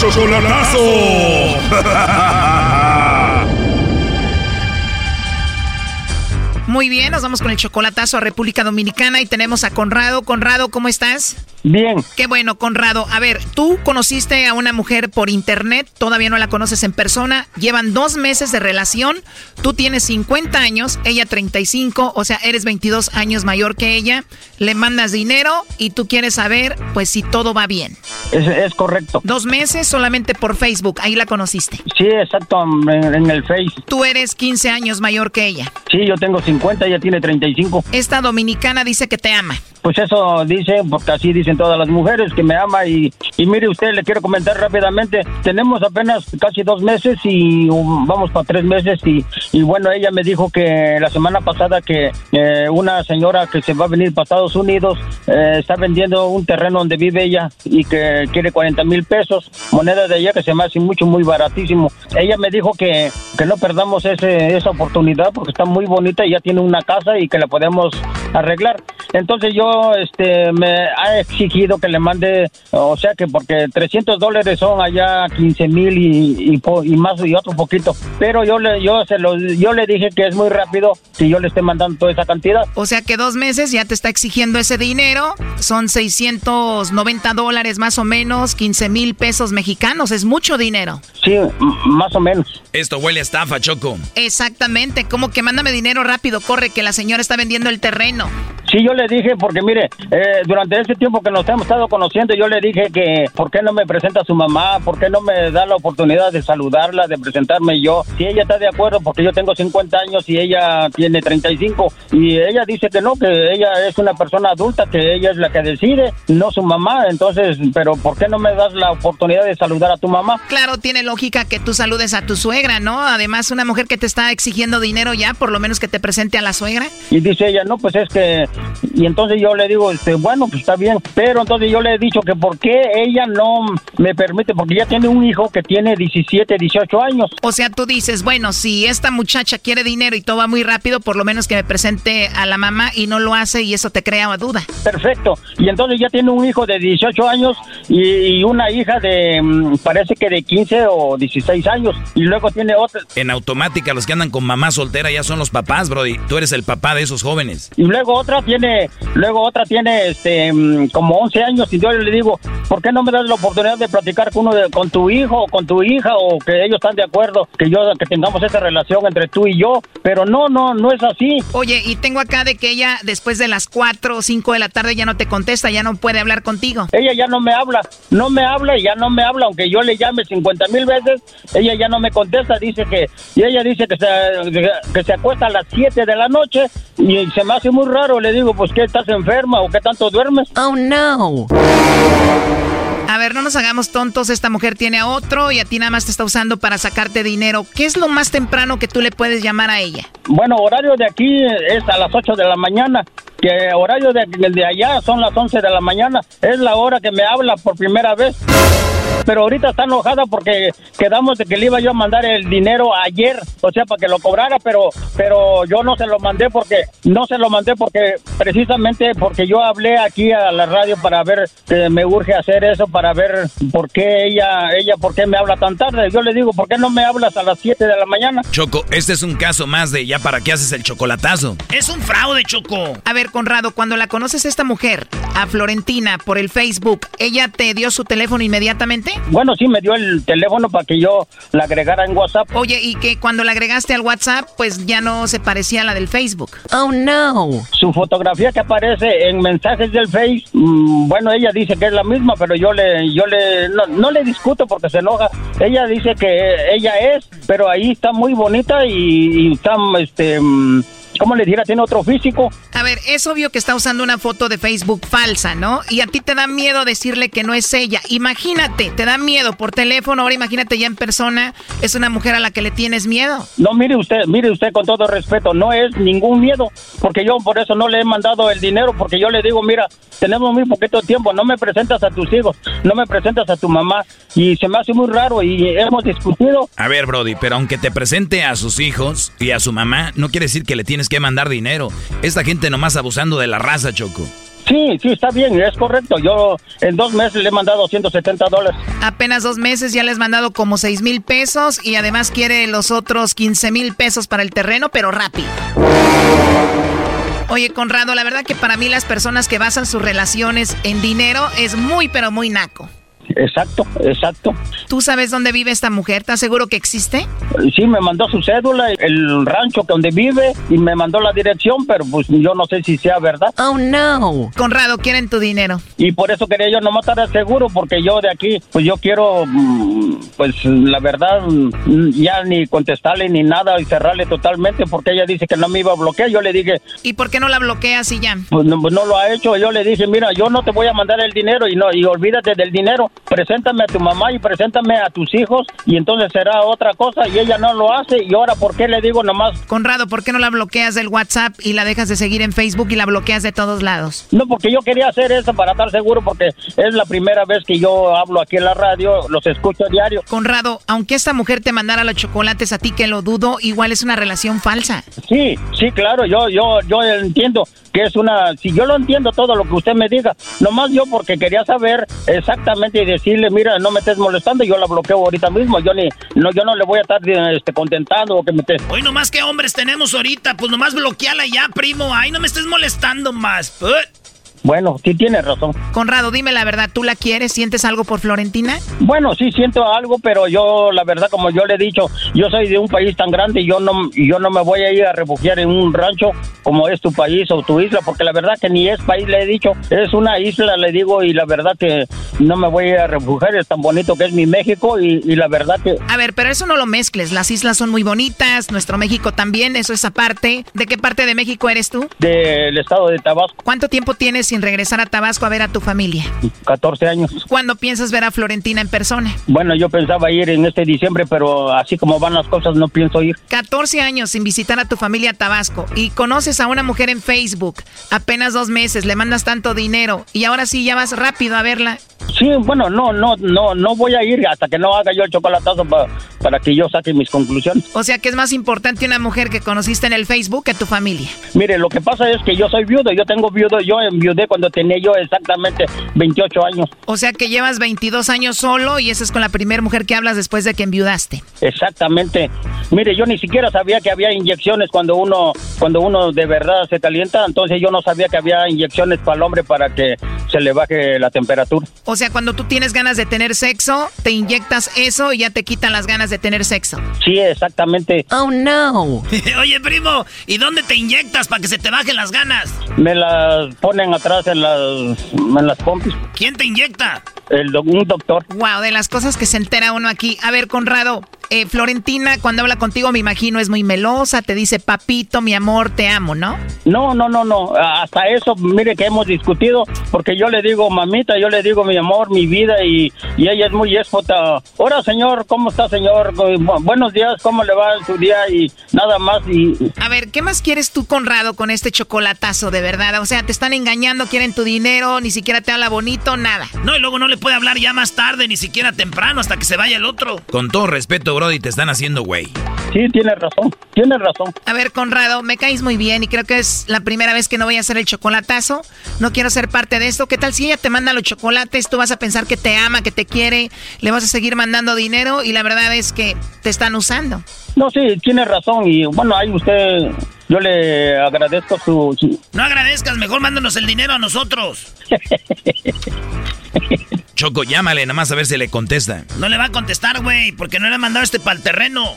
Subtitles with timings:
[0.00, 0.78] ¡El Chocolatazo!
[6.68, 10.20] Muy bien, nos vamos con el chocolatazo a República Dominicana y tenemos a Conrado.
[10.20, 11.34] Conrado, ¿cómo estás?
[11.62, 11.96] Bien.
[12.14, 13.06] Qué bueno, Conrado.
[13.10, 17.46] A ver, tú conociste a una mujer por internet, todavía no la conoces en persona,
[17.56, 19.16] llevan dos meses de relación,
[19.62, 24.24] tú tienes 50 años, ella 35, o sea, eres 22 años mayor que ella,
[24.58, 27.96] le mandas dinero y tú quieres saber, pues, si todo va bien.
[28.30, 29.20] Es, correcto.
[29.24, 31.78] Dos meses solamente por Facebook, ahí la conociste.
[31.96, 33.82] Sí, exacto, en, el Face.
[33.86, 35.72] Tú eres 15 años mayor que ella.
[35.90, 37.84] Sí, yo tengo 50, ella tiene 35.
[37.92, 39.54] Esta dominicana dice que te ama.
[39.82, 43.68] Pues eso dice, porque así dicen todas las mujeres que me ama y, y mire
[43.68, 48.64] usted, le quiero comentar rápidamente, tenemos apenas casi dos meses y um, vamos para tres
[48.64, 53.46] meses y, y bueno, ella me dijo que la semana pasada que eh, una señora
[53.46, 57.24] que se va a venir para Estados Unidos eh, está vendiendo un terreno donde vive
[57.24, 61.06] ella y que quiere 40 mil pesos, moneda de ella que se me hace mucho,
[61.06, 61.90] muy baratísimo.
[62.16, 66.32] Ella me dijo que, que no perdamos ese, esa oportunidad porque está muy bonita y
[66.32, 67.90] ya tiene una casa y que la podemos
[68.32, 68.82] arreglar.
[69.12, 74.58] Entonces yo este, me ha exigido que le mande, o sea que porque 300 dólares
[74.58, 77.96] son allá 15 mil y, y, más y otro poquito.
[78.18, 81.40] Pero yo le, yo, se lo, yo le dije que es muy rápido si yo
[81.40, 82.62] le esté mandando toda esa cantidad.
[82.74, 87.98] O sea que dos meses ya te está exigiendo ese dinero, son 690 dólares más
[87.98, 91.00] o menos, 15 mil pesos mexicanos, es mucho dinero.
[91.24, 91.36] Sí,
[91.86, 92.62] más o menos.
[92.72, 93.98] Esto huele a estafa, Choco.
[94.14, 98.17] Exactamente, como que mándame dinero rápido, corre, que la señora está vendiendo el terreno.
[98.70, 102.34] Sí, yo le dije, porque mire, eh, durante ese tiempo que nos hemos estado conociendo,
[102.34, 104.78] yo le dije que, ¿por qué no me presenta a su mamá?
[104.84, 108.02] ¿Por qué no me da la oportunidad de saludarla, de presentarme yo?
[108.18, 112.36] Si ella está de acuerdo, porque yo tengo 50 años y ella tiene 35, y
[112.36, 115.62] ella dice que no, que ella es una persona adulta, que ella es la que
[115.62, 117.04] decide, no su mamá.
[117.08, 120.42] Entonces, ¿pero por qué no me das la oportunidad de saludar a tu mamá?
[120.48, 123.00] Claro, tiene lógica que tú saludes a tu suegra, ¿no?
[123.00, 126.36] Además, una mujer que te está exigiendo dinero ya, por lo menos que te presente
[126.36, 126.84] a la suegra.
[127.10, 128.46] Y dice ella, no, pues es que
[128.94, 131.98] y entonces yo le digo, este, bueno, pues está bien, pero entonces yo le he
[131.98, 133.66] dicho que por qué ella no
[133.98, 137.30] me permite, porque ella tiene un hijo que tiene 17, 18 años.
[137.42, 141.00] O sea, tú dices, bueno, si esta muchacha quiere dinero y todo va muy rápido,
[141.00, 143.90] por lo menos que me presente a la mamá y no lo hace y eso
[143.90, 144.62] te crea duda.
[144.84, 145.34] Perfecto.
[145.58, 147.56] Y entonces ya tiene un hijo de 18 años
[147.88, 151.96] y, una hija de, mm, parece que de 15 o 16 años.
[152.14, 153.00] Y luego tiene otra.
[153.16, 156.18] En automática, los que andan con mamá soltera ya son los papás, Brody.
[156.28, 157.70] Tú eres el papá de esos jóvenes.
[157.76, 162.10] Y luego otra tiene, luego otra tiene este mm, como 11 años y yo le
[162.10, 162.38] digo,
[162.68, 165.42] ¿por qué no me das la oportunidad de platicar con uno de, con tu hijo
[165.42, 168.60] o con tu hija o que ellos están de acuerdo que yo que tengamos esa
[168.60, 169.82] relación entre tú y yo?
[170.02, 171.38] Pero no, no, no es así.
[171.52, 174.68] Oye, y tengo acá de que ella después de las 4 o 5 de la
[174.68, 176.86] tarde ya no te contesta, ya no puede hablar contigo.
[176.92, 177.80] Ella ya no me habla,
[178.10, 181.22] no me habla y ya no me habla, aunque yo le llame 50 mil veces,
[181.54, 185.46] ella ya no me contesta, dice que, y ella dice que se, que se acuesta
[185.46, 186.66] a las 7 de la noche
[186.98, 190.10] y se me hace muy raro, le digo, pues que estás enferma o qué tanto
[190.10, 190.48] duermes.
[190.56, 191.46] Oh no.
[193.08, 195.90] A ver, no nos hagamos tontos, esta mujer tiene a otro y a ti nada
[195.90, 197.64] más te está usando para sacarte dinero.
[197.74, 200.06] ¿Qué es lo más temprano que tú le puedes llamar a ella?
[200.28, 203.02] Bueno, horario de aquí es a las 8 de la mañana,
[203.40, 206.20] que horario de, de allá son las 11 de la mañana.
[206.42, 208.36] Es la hora que me habla por primera vez
[209.24, 212.94] pero ahorita está enojada porque quedamos de que le iba yo a mandar el dinero
[212.94, 216.84] ayer, o sea, para que lo cobrara, pero pero yo no se lo mandé porque
[217.04, 221.48] no se lo mandé porque precisamente porque yo hablé aquí a la radio para ver
[221.66, 225.56] que me urge hacer eso para ver por qué ella ella por qué me habla
[225.56, 226.08] tan tarde.
[226.10, 228.84] Yo le digo, "¿Por qué no me hablas a las 7 de la mañana?" Choco,
[228.90, 231.56] este es un caso más de ya para qué haces el chocolatazo.
[231.72, 232.94] Es un fraude, Choco.
[233.04, 237.48] A ver, Conrado, cuando la conoces a esta mujer, a Florentina por el Facebook, ¿ella
[237.48, 239.07] te dio su teléfono inmediatamente?
[239.30, 242.48] Bueno, sí, me dio el teléfono para que yo la agregara en WhatsApp.
[242.54, 245.94] Oye, y que cuando la agregaste al WhatsApp, pues ya no se parecía a la
[245.94, 246.50] del Facebook.
[246.72, 247.50] Oh, no.
[247.72, 252.04] Su fotografía que aparece en mensajes del Face, mm, bueno, ella dice que es la
[252.04, 255.28] misma, pero yo le, yo le, no, le discuto porque se enoja.
[255.60, 260.40] Ella dice que ella es, pero ahí está muy bonita y, y está, este...
[260.40, 260.82] Mm,
[261.18, 261.64] ¿cómo le dijera?
[261.64, 262.50] Tiene otro físico.
[262.72, 265.80] A ver, es obvio que está usando una foto de Facebook falsa, ¿no?
[265.90, 268.00] Y a ti te da miedo decirle que no es ella.
[268.08, 272.40] Imagínate, te da miedo por teléfono, ahora imagínate ya en persona, es una mujer a
[272.40, 273.46] la que le tienes miedo.
[273.56, 277.58] No, mire usted, mire usted con todo respeto, no es ningún miedo, porque yo por
[277.58, 279.86] eso no le he mandado el dinero, porque yo le digo, mira,
[280.18, 283.68] tenemos muy poquito tiempo, no me presentas a tus hijos, no me presentas a tu
[283.68, 284.04] mamá,
[284.34, 286.68] y se me hace muy raro y hemos discutido.
[286.76, 290.28] A ver, Brody, pero aunque te presente a sus hijos y a su mamá, no
[290.28, 291.88] quiere decir que le tienes tienes que mandar dinero.
[292.22, 294.26] Esta gente nomás abusando de la raza, Choco.
[294.66, 296.16] Sí, sí, está bien, es correcto.
[296.18, 298.78] Yo en dos meses le he mandado 170 dólares.
[299.02, 302.90] Apenas dos meses ya le has mandado como 6 mil pesos y además quiere los
[302.90, 305.48] otros 15 mil pesos para el terreno, pero rápido.
[307.48, 311.48] Oye, Conrado, la verdad que para mí las personas que basan sus relaciones en dinero
[311.58, 312.90] es muy, pero muy naco.
[313.36, 314.54] Exacto, exacto.
[314.88, 316.18] ¿Tú sabes dónde vive esta mujer?
[316.18, 317.26] ¿Estás seguro que existe?
[317.74, 322.04] Sí, me mandó su cédula, el rancho donde vive y me mandó la dirección, pero
[322.10, 323.54] pues yo no sé si sea verdad.
[323.58, 324.50] Oh, no.
[324.56, 325.80] Conrado, quieren tu dinero.
[325.96, 329.44] Y por eso quería yo no estar seguro, porque yo de aquí, pues yo quiero,
[329.46, 335.24] mm, pues la verdad, mm, ya ni contestarle ni nada y cerrarle totalmente, porque ella
[335.26, 336.28] dice que no me iba a bloquear.
[336.28, 336.80] Yo le dije...
[337.02, 338.36] ¿Y por qué no la bloqueas y ya?
[338.50, 339.56] Pues no, pues no lo ha hecho.
[339.56, 342.04] Yo le dije, mira, yo no te voy a mandar el dinero y no y
[342.04, 346.62] olvídate del dinero preséntame a tu mamá y preséntame a tus hijos y entonces será
[346.62, 349.58] otra cosa y ella no lo hace y ahora ¿por qué le digo nomás?
[349.66, 352.88] Conrado, ¿por qué no la bloqueas del WhatsApp y la dejas de seguir en Facebook
[352.90, 354.26] y la bloqueas de todos lados?
[354.30, 357.78] No, porque yo quería hacer eso para estar seguro porque es la primera vez que
[357.78, 360.22] yo hablo aquí en la radio, los escucho a diario.
[360.28, 364.02] Conrado, aunque esta mujer te mandara los chocolates a ti que lo dudo, igual es
[364.02, 365.04] una relación falsa.
[365.28, 369.54] Sí, sí, claro, yo yo yo entiendo que es una si yo lo entiendo todo
[369.54, 374.00] lo que usted me diga, nomás yo porque quería saber exactamente decirle, mira, no me
[374.00, 377.02] estés molestando, yo la bloqueo ahorita mismo, yo ni, no, yo no le voy a
[377.02, 378.82] estar este, contentando o que me estés...
[378.88, 382.66] Hoy nomás que hombres tenemos ahorita, pues nomás bloqueala ya, primo, ay, no me estés
[382.66, 383.78] molestando más.
[384.62, 385.72] Bueno, sí tienes razón.
[385.92, 387.52] Conrado, dime la verdad, ¿tú la quieres?
[387.52, 388.78] ¿Sientes algo por Florentina?
[389.00, 392.68] Bueno, sí siento algo, pero yo, la verdad, como yo le he dicho, yo soy
[392.68, 395.12] de un país tan grande y yo no, yo no me voy a ir a
[395.12, 396.30] refugiar en un rancho
[396.62, 399.42] como es tu país o tu isla, porque la verdad que ni es país, le
[399.42, 402.04] he dicho, es una isla, le digo, y la verdad que
[402.38, 405.20] no me voy a ir a refugiar, es tan bonito que es mi México y,
[405.24, 405.96] y la verdad que...
[406.08, 409.76] A ver, pero eso no lo mezcles, las islas son muy bonitas, nuestro México también,
[409.76, 410.64] eso es aparte.
[410.74, 412.08] ¿De qué parte de México eres tú?
[412.18, 413.62] Del estado de Tabasco.
[413.64, 416.24] ¿Cuánto tiempo tienes sin regresar a Tabasco a ver a tu familia?
[416.64, 417.44] 14 años.
[417.48, 419.30] ¿Cuándo piensas ver a Florentina en persona?
[419.46, 423.22] Bueno, yo pensaba ir en este diciembre, pero así como van las cosas, no pienso
[423.22, 423.36] ir.
[423.48, 427.20] 14 años sin visitar a tu familia a Tabasco y conoces a una mujer en
[427.20, 431.62] Facebook, apenas dos meses, le mandas tanto dinero y ahora sí ya vas rápido a
[431.62, 431.98] verla.
[432.38, 435.30] Sí, bueno, no, no, no, no voy a ir hasta que no haga yo el
[435.30, 437.84] chocolatazo para que yo saque mis conclusiones.
[437.94, 440.86] O sea que es más importante una mujer que conociste en el Facebook que tu
[440.86, 441.28] familia.
[441.54, 443.96] Mire, lo que pasa es que yo soy viudo, yo tengo viudo, yo
[444.46, 446.90] cuando tenía yo exactamente 28 años.
[447.06, 450.14] O sea que llevas 22 años solo y esa es con la primera mujer que
[450.14, 451.42] hablas después de que enviudaste.
[451.60, 452.50] Exactamente.
[452.90, 457.00] Mire, yo ni siquiera sabía que había inyecciones cuando uno, cuando uno de verdad se
[457.00, 460.16] calienta, entonces yo no sabía que había inyecciones para el hombre para que
[460.50, 461.86] se le baje la temperatura.
[462.04, 465.64] O sea, cuando tú tienes ganas de tener sexo, te inyectas eso y ya te
[465.64, 466.98] quitan las ganas de tener sexo.
[467.24, 468.26] Sí, exactamente.
[468.30, 469.22] Oh, no.
[469.60, 472.72] Oye, primo, ¿y dónde te inyectas para que se te bajen las ganas?
[472.96, 476.14] Me las ponen atrás en las, en las pompis.
[476.34, 477.22] ¿Quién te inyecta?
[477.48, 478.44] El, un doctor.
[478.54, 480.36] Wow, de las cosas que se entera uno aquí.
[480.42, 484.80] A ver, Conrado, eh, Florentina, cuando habla contigo, me imagino, es muy melosa, te dice,
[484.80, 486.58] papito, mi amor, te amo, ¿no?
[486.84, 487.72] No, no, no, no.
[487.74, 491.96] Hasta eso, mire que hemos discutido, porque yo le digo, mamita, yo le digo mi
[491.96, 494.62] amor, mi vida, y, y ella es muy esfota.
[494.76, 496.34] Hola, señor, ¿cómo está, señor?
[496.82, 498.36] Buenos días, ¿cómo le va su día?
[498.50, 499.40] Y nada más.
[499.48, 503.22] y A ver, ¿qué más quieres tú, Conrado, con este chocolatazo, de verdad?
[503.22, 506.68] O sea, te están engañando, quieren tu dinero, ni siquiera te habla bonito, nada.
[506.84, 509.64] No, y luego no le puede hablar ya más tarde, ni siquiera temprano, hasta que
[509.64, 510.40] se vaya el otro.
[510.50, 512.48] Con todo respeto, Brody, te están haciendo güey.
[512.98, 514.52] Sí, tienes razón, tienes razón.
[514.66, 517.56] A ver, Conrado, me caes muy bien y creo que es la primera vez que
[517.56, 518.82] no voy a hacer el chocolatazo.
[519.20, 520.26] No quiero ser parte de esto.
[520.26, 521.88] ¿Qué tal si ella te manda los chocolates?
[521.88, 523.70] Tú vas a pensar que te ama, que te quiere,
[524.00, 527.40] le vas a seguir mandando dinero y la verdad es que te están usando.
[527.76, 530.10] No, sí, tiene razón y bueno, ahí usted,
[530.48, 532.16] yo le agradezco su...
[532.18, 532.40] su...
[532.52, 534.92] No agradezcas, mejor mándanos el dinero a nosotros.
[537.36, 539.22] Choco, llámale nada más a ver si le contesta.
[539.38, 542.16] No le va a contestar, güey, porque no le ha mandado este para el terreno.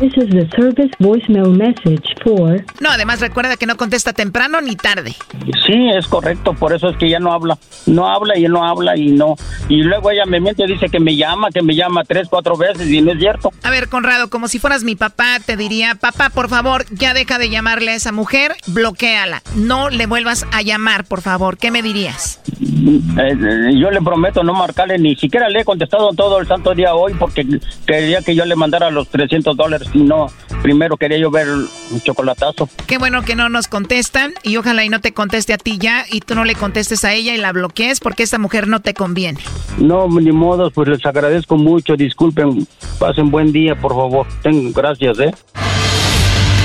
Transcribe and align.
This 0.00 0.12
is 0.16 0.30
the 0.30 0.48
service 0.56 0.92
voicemail 1.00 1.50
message 1.50 2.14
for... 2.22 2.64
No, 2.80 2.88
además 2.88 3.20
recuerda 3.20 3.56
que 3.56 3.66
no 3.66 3.76
contesta 3.76 4.12
temprano 4.12 4.60
ni 4.60 4.76
tarde. 4.76 5.16
Sí, 5.66 5.90
es 5.92 6.06
correcto, 6.06 6.54
por 6.54 6.72
eso 6.72 6.90
es 6.90 6.96
que 6.98 7.06
ella 7.06 7.18
no 7.18 7.32
habla. 7.32 7.58
No 7.86 8.06
habla 8.06 8.38
y 8.38 8.44
no 8.44 8.64
habla 8.64 8.96
y 8.96 9.10
no. 9.10 9.34
Y 9.68 9.82
luego 9.82 10.12
ella 10.12 10.24
me 10.24 10.38
miente, 10.38 10.66
dice 10.68 10.88
que 10.88 11.00
me 11.00 11.16
llama, 11.16 11.48
que 11.50 11.62
me 11.62 11.74
llama 11.74 12.04
tres, 12.04 12.28
cuatro 12.30 12.56
veces 12.56 12.88
y 12.88 13.00
no 13.00 13.10
es 13.10 13.18
cierto. 13.18 13.50
A 13.64 13.70
ver, 13.70 13.88
Conrado, 13.88 14.30
como 14.30 14.46
si 14.46 14.60
fueras 14.60 14.84
mi 14.84 14.94
papá, 14.94 15.38
te 15.44 15.56
diría, 15.56 15.96
papá, 15.96 16.30
por 16.30 16.48
favor, 16.48 16.84
ya 16.92 17.12
deja 17.12 17.38
de 17.38 17.50
llamarle 17.50 17.90
a 17.90 17.96
esa 17.96 18.12
mujer, 18.12 18.54
bloqueala. 18.68 19.42
No 19.56 19.90
le 19.90 20.06
vuelvas 20.06 20.46
a 20.52 20.62
llamar, 20.62 21.06
por 21.06 21.22
favor. 21.22 21.58
¿Qué 21.58 21.72
me 21.72 21.82
dirías? 21.82 22.40
Eh, 22.60 23.72
yo 23.76 23.90
le 23.90 24.00
prometo 24.00 24.44
no 24.44 24.54
marcarle, 24.54 24.96
ni 24.98 25.16
siquiera 25.16 25.48
le 25.48 25.60
he 25.60 25.64
contestado 25.64 26.12
todo 26.12 26.38
el 26.38 26.46
santo 26.46 26.72
día 26.74 26.94
hoy 26.94 27.14
porque 27.18 27.44
quería 27.84 28.22
que 28.22 28.36
yo 28.36 28.44
le 28.44 28.54
mandara 28.54 28.90
los 28.90 29.08
300 29.08 29.56
dólares 29.56 29.87
y 29.87 29.87
no, 29.94 30.26
primero 30.62 30.96
quería 30.96 31.18
yo 31.18 31.30
ver 31.30 31.48
un 31.48 32.00
chocolatazo. 32.02 32.68
Qué 32.86 32.98
bueno 32.98 33.22
que 33.22 33.34
no 33.34 33.48
nos 33.48 33.68
contestan 33.68 34.34
y 34.42 34.56
ojalá 34.56 34.84
y 34.84 34.88
no 34.88 35.00
te 35.00 35.12
conteste 35.12 35.52
a 35.52 35.58
ti 35.58 35.78
ya 35.78 36.04
y 36.10 36.20
tú 36.20 36.34
no 36.34 36.44
le 36.44 36.54
contestes 36.54 37.04
a 37.04 37.12
ella 37.12 37.34
y 37.34 37.38
la 37.38 37.52
bloquees 37.52 38.00
porque 38.00 38.22
esta 38.22 38.38
mujer 38.38 38.68
no 38.68 38.80
te 38.80 38.94
conviene. 38.94 39.40
No, 39.78 40.08
ni 40.08 40.32
modo, 40.32 40.70
pues 40.70 40.88
les 40.88 41.04
agradezco 41.06 41.56
mucho, 41.56 41.96
disculpen, 41.96 42.66
pasen 42.98 43.30
buen 43.30 43.52
día, 43.52 43.74
por 43.74 43.92
favor. 43.92 44.26
Ten, 44.42 44.72
gracias, 44.72 45.18
¿eh? 45.20 45.34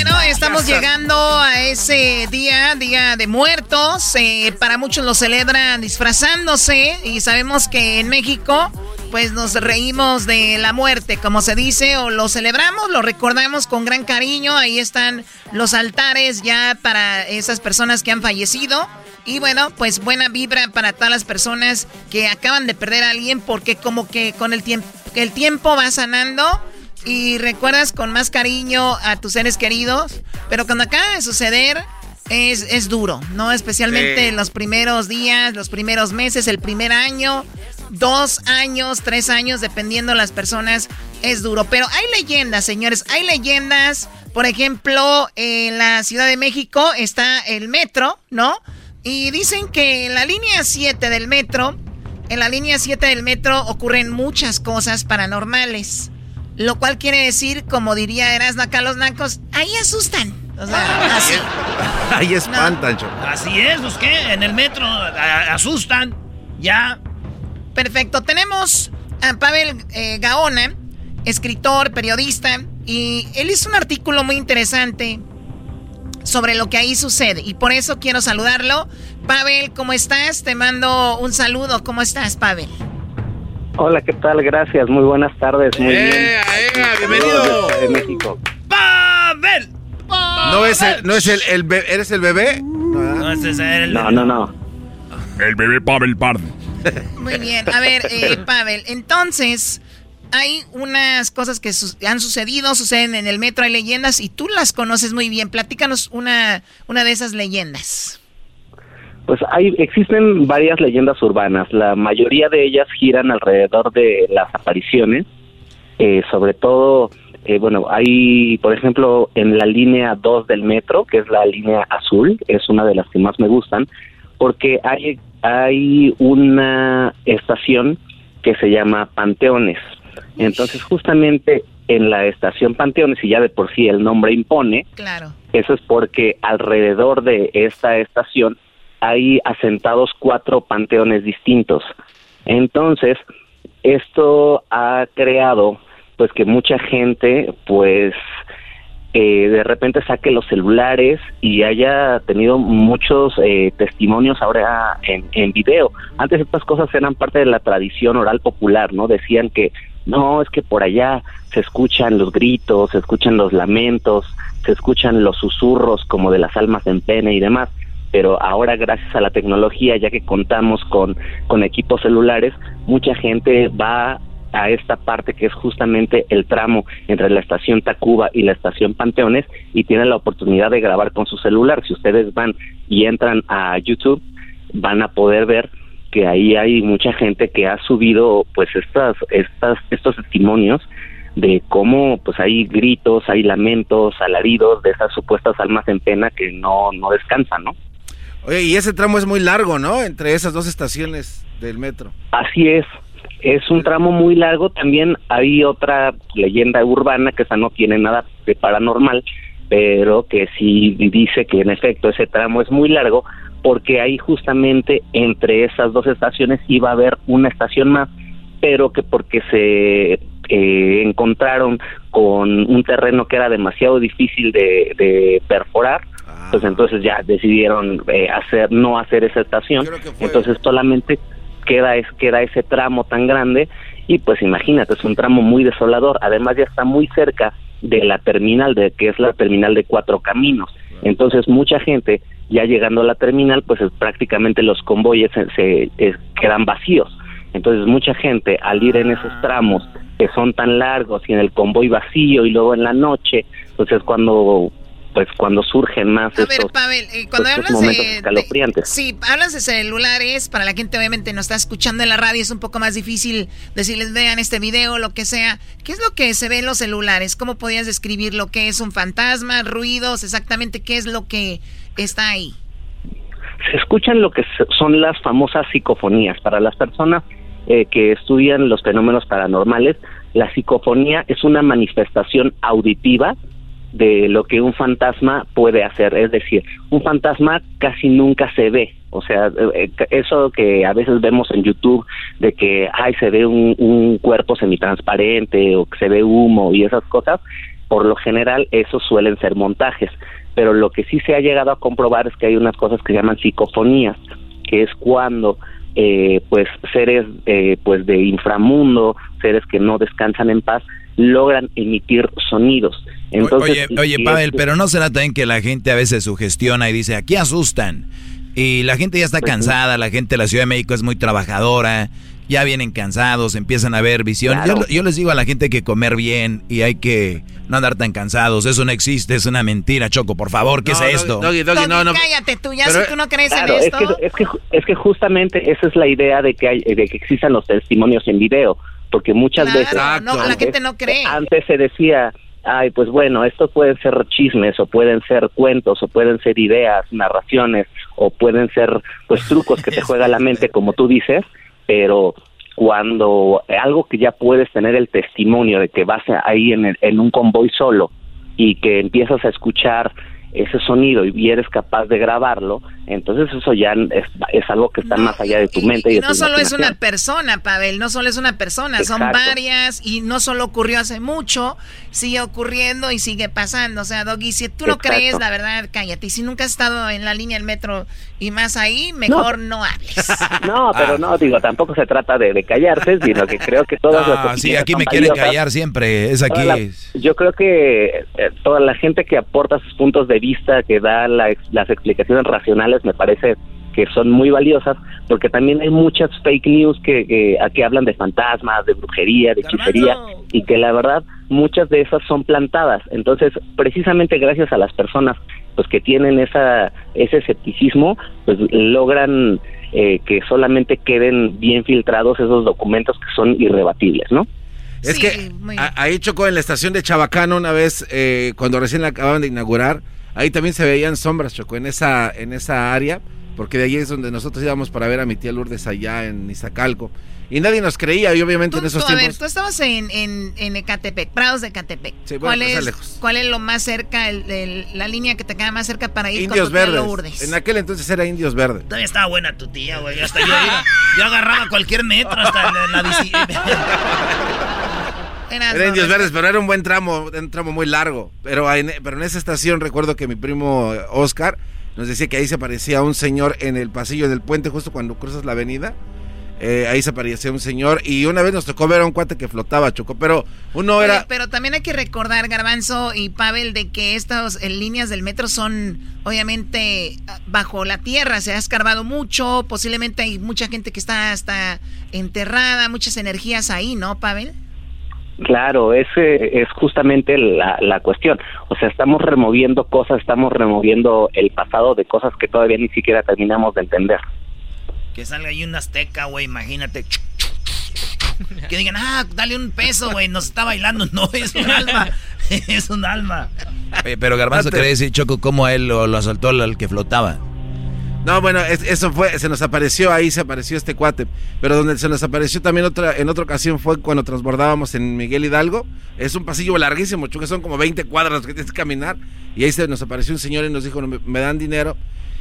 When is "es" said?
32.28-32.66, 32.68-32.90, 41.22-41.40, 63.60-63.80, 90.66-90.82, 91.14-91.28, 93.50-93.58, 121.18-121.28, 122.48-122.70, 135.74-135.82, 160.42-160.48, 175.46-175.52, 199.18-199.26, 202.68-202.86, 203.40-203.70, 212.62-212.70, 231.96-232.06, 234.94-235.04, 239.08-239.18, 253.92-254.02, 262.42-262.50, 265.92-266.00, 268.68-268.80, 270.96-271.06, 281.28-281.44, 286.14-286.30, 302.26-302.36, 304.82-304.94, 320.94-321.02, 329.34-329.46, 330.92-331.00, 334.20-334.32, 334.72-334.84, 335.86-335.94, 363.92-364.70, 366.58-366.72, 368.28-368.36, 386.30-386.42, 415.02-415.18, 423.96-424.08, 432.62-432.84, 433.36-433.46, 476.60-476.68, 491.32-491.54, 492.50-492.90, 506.18-506.34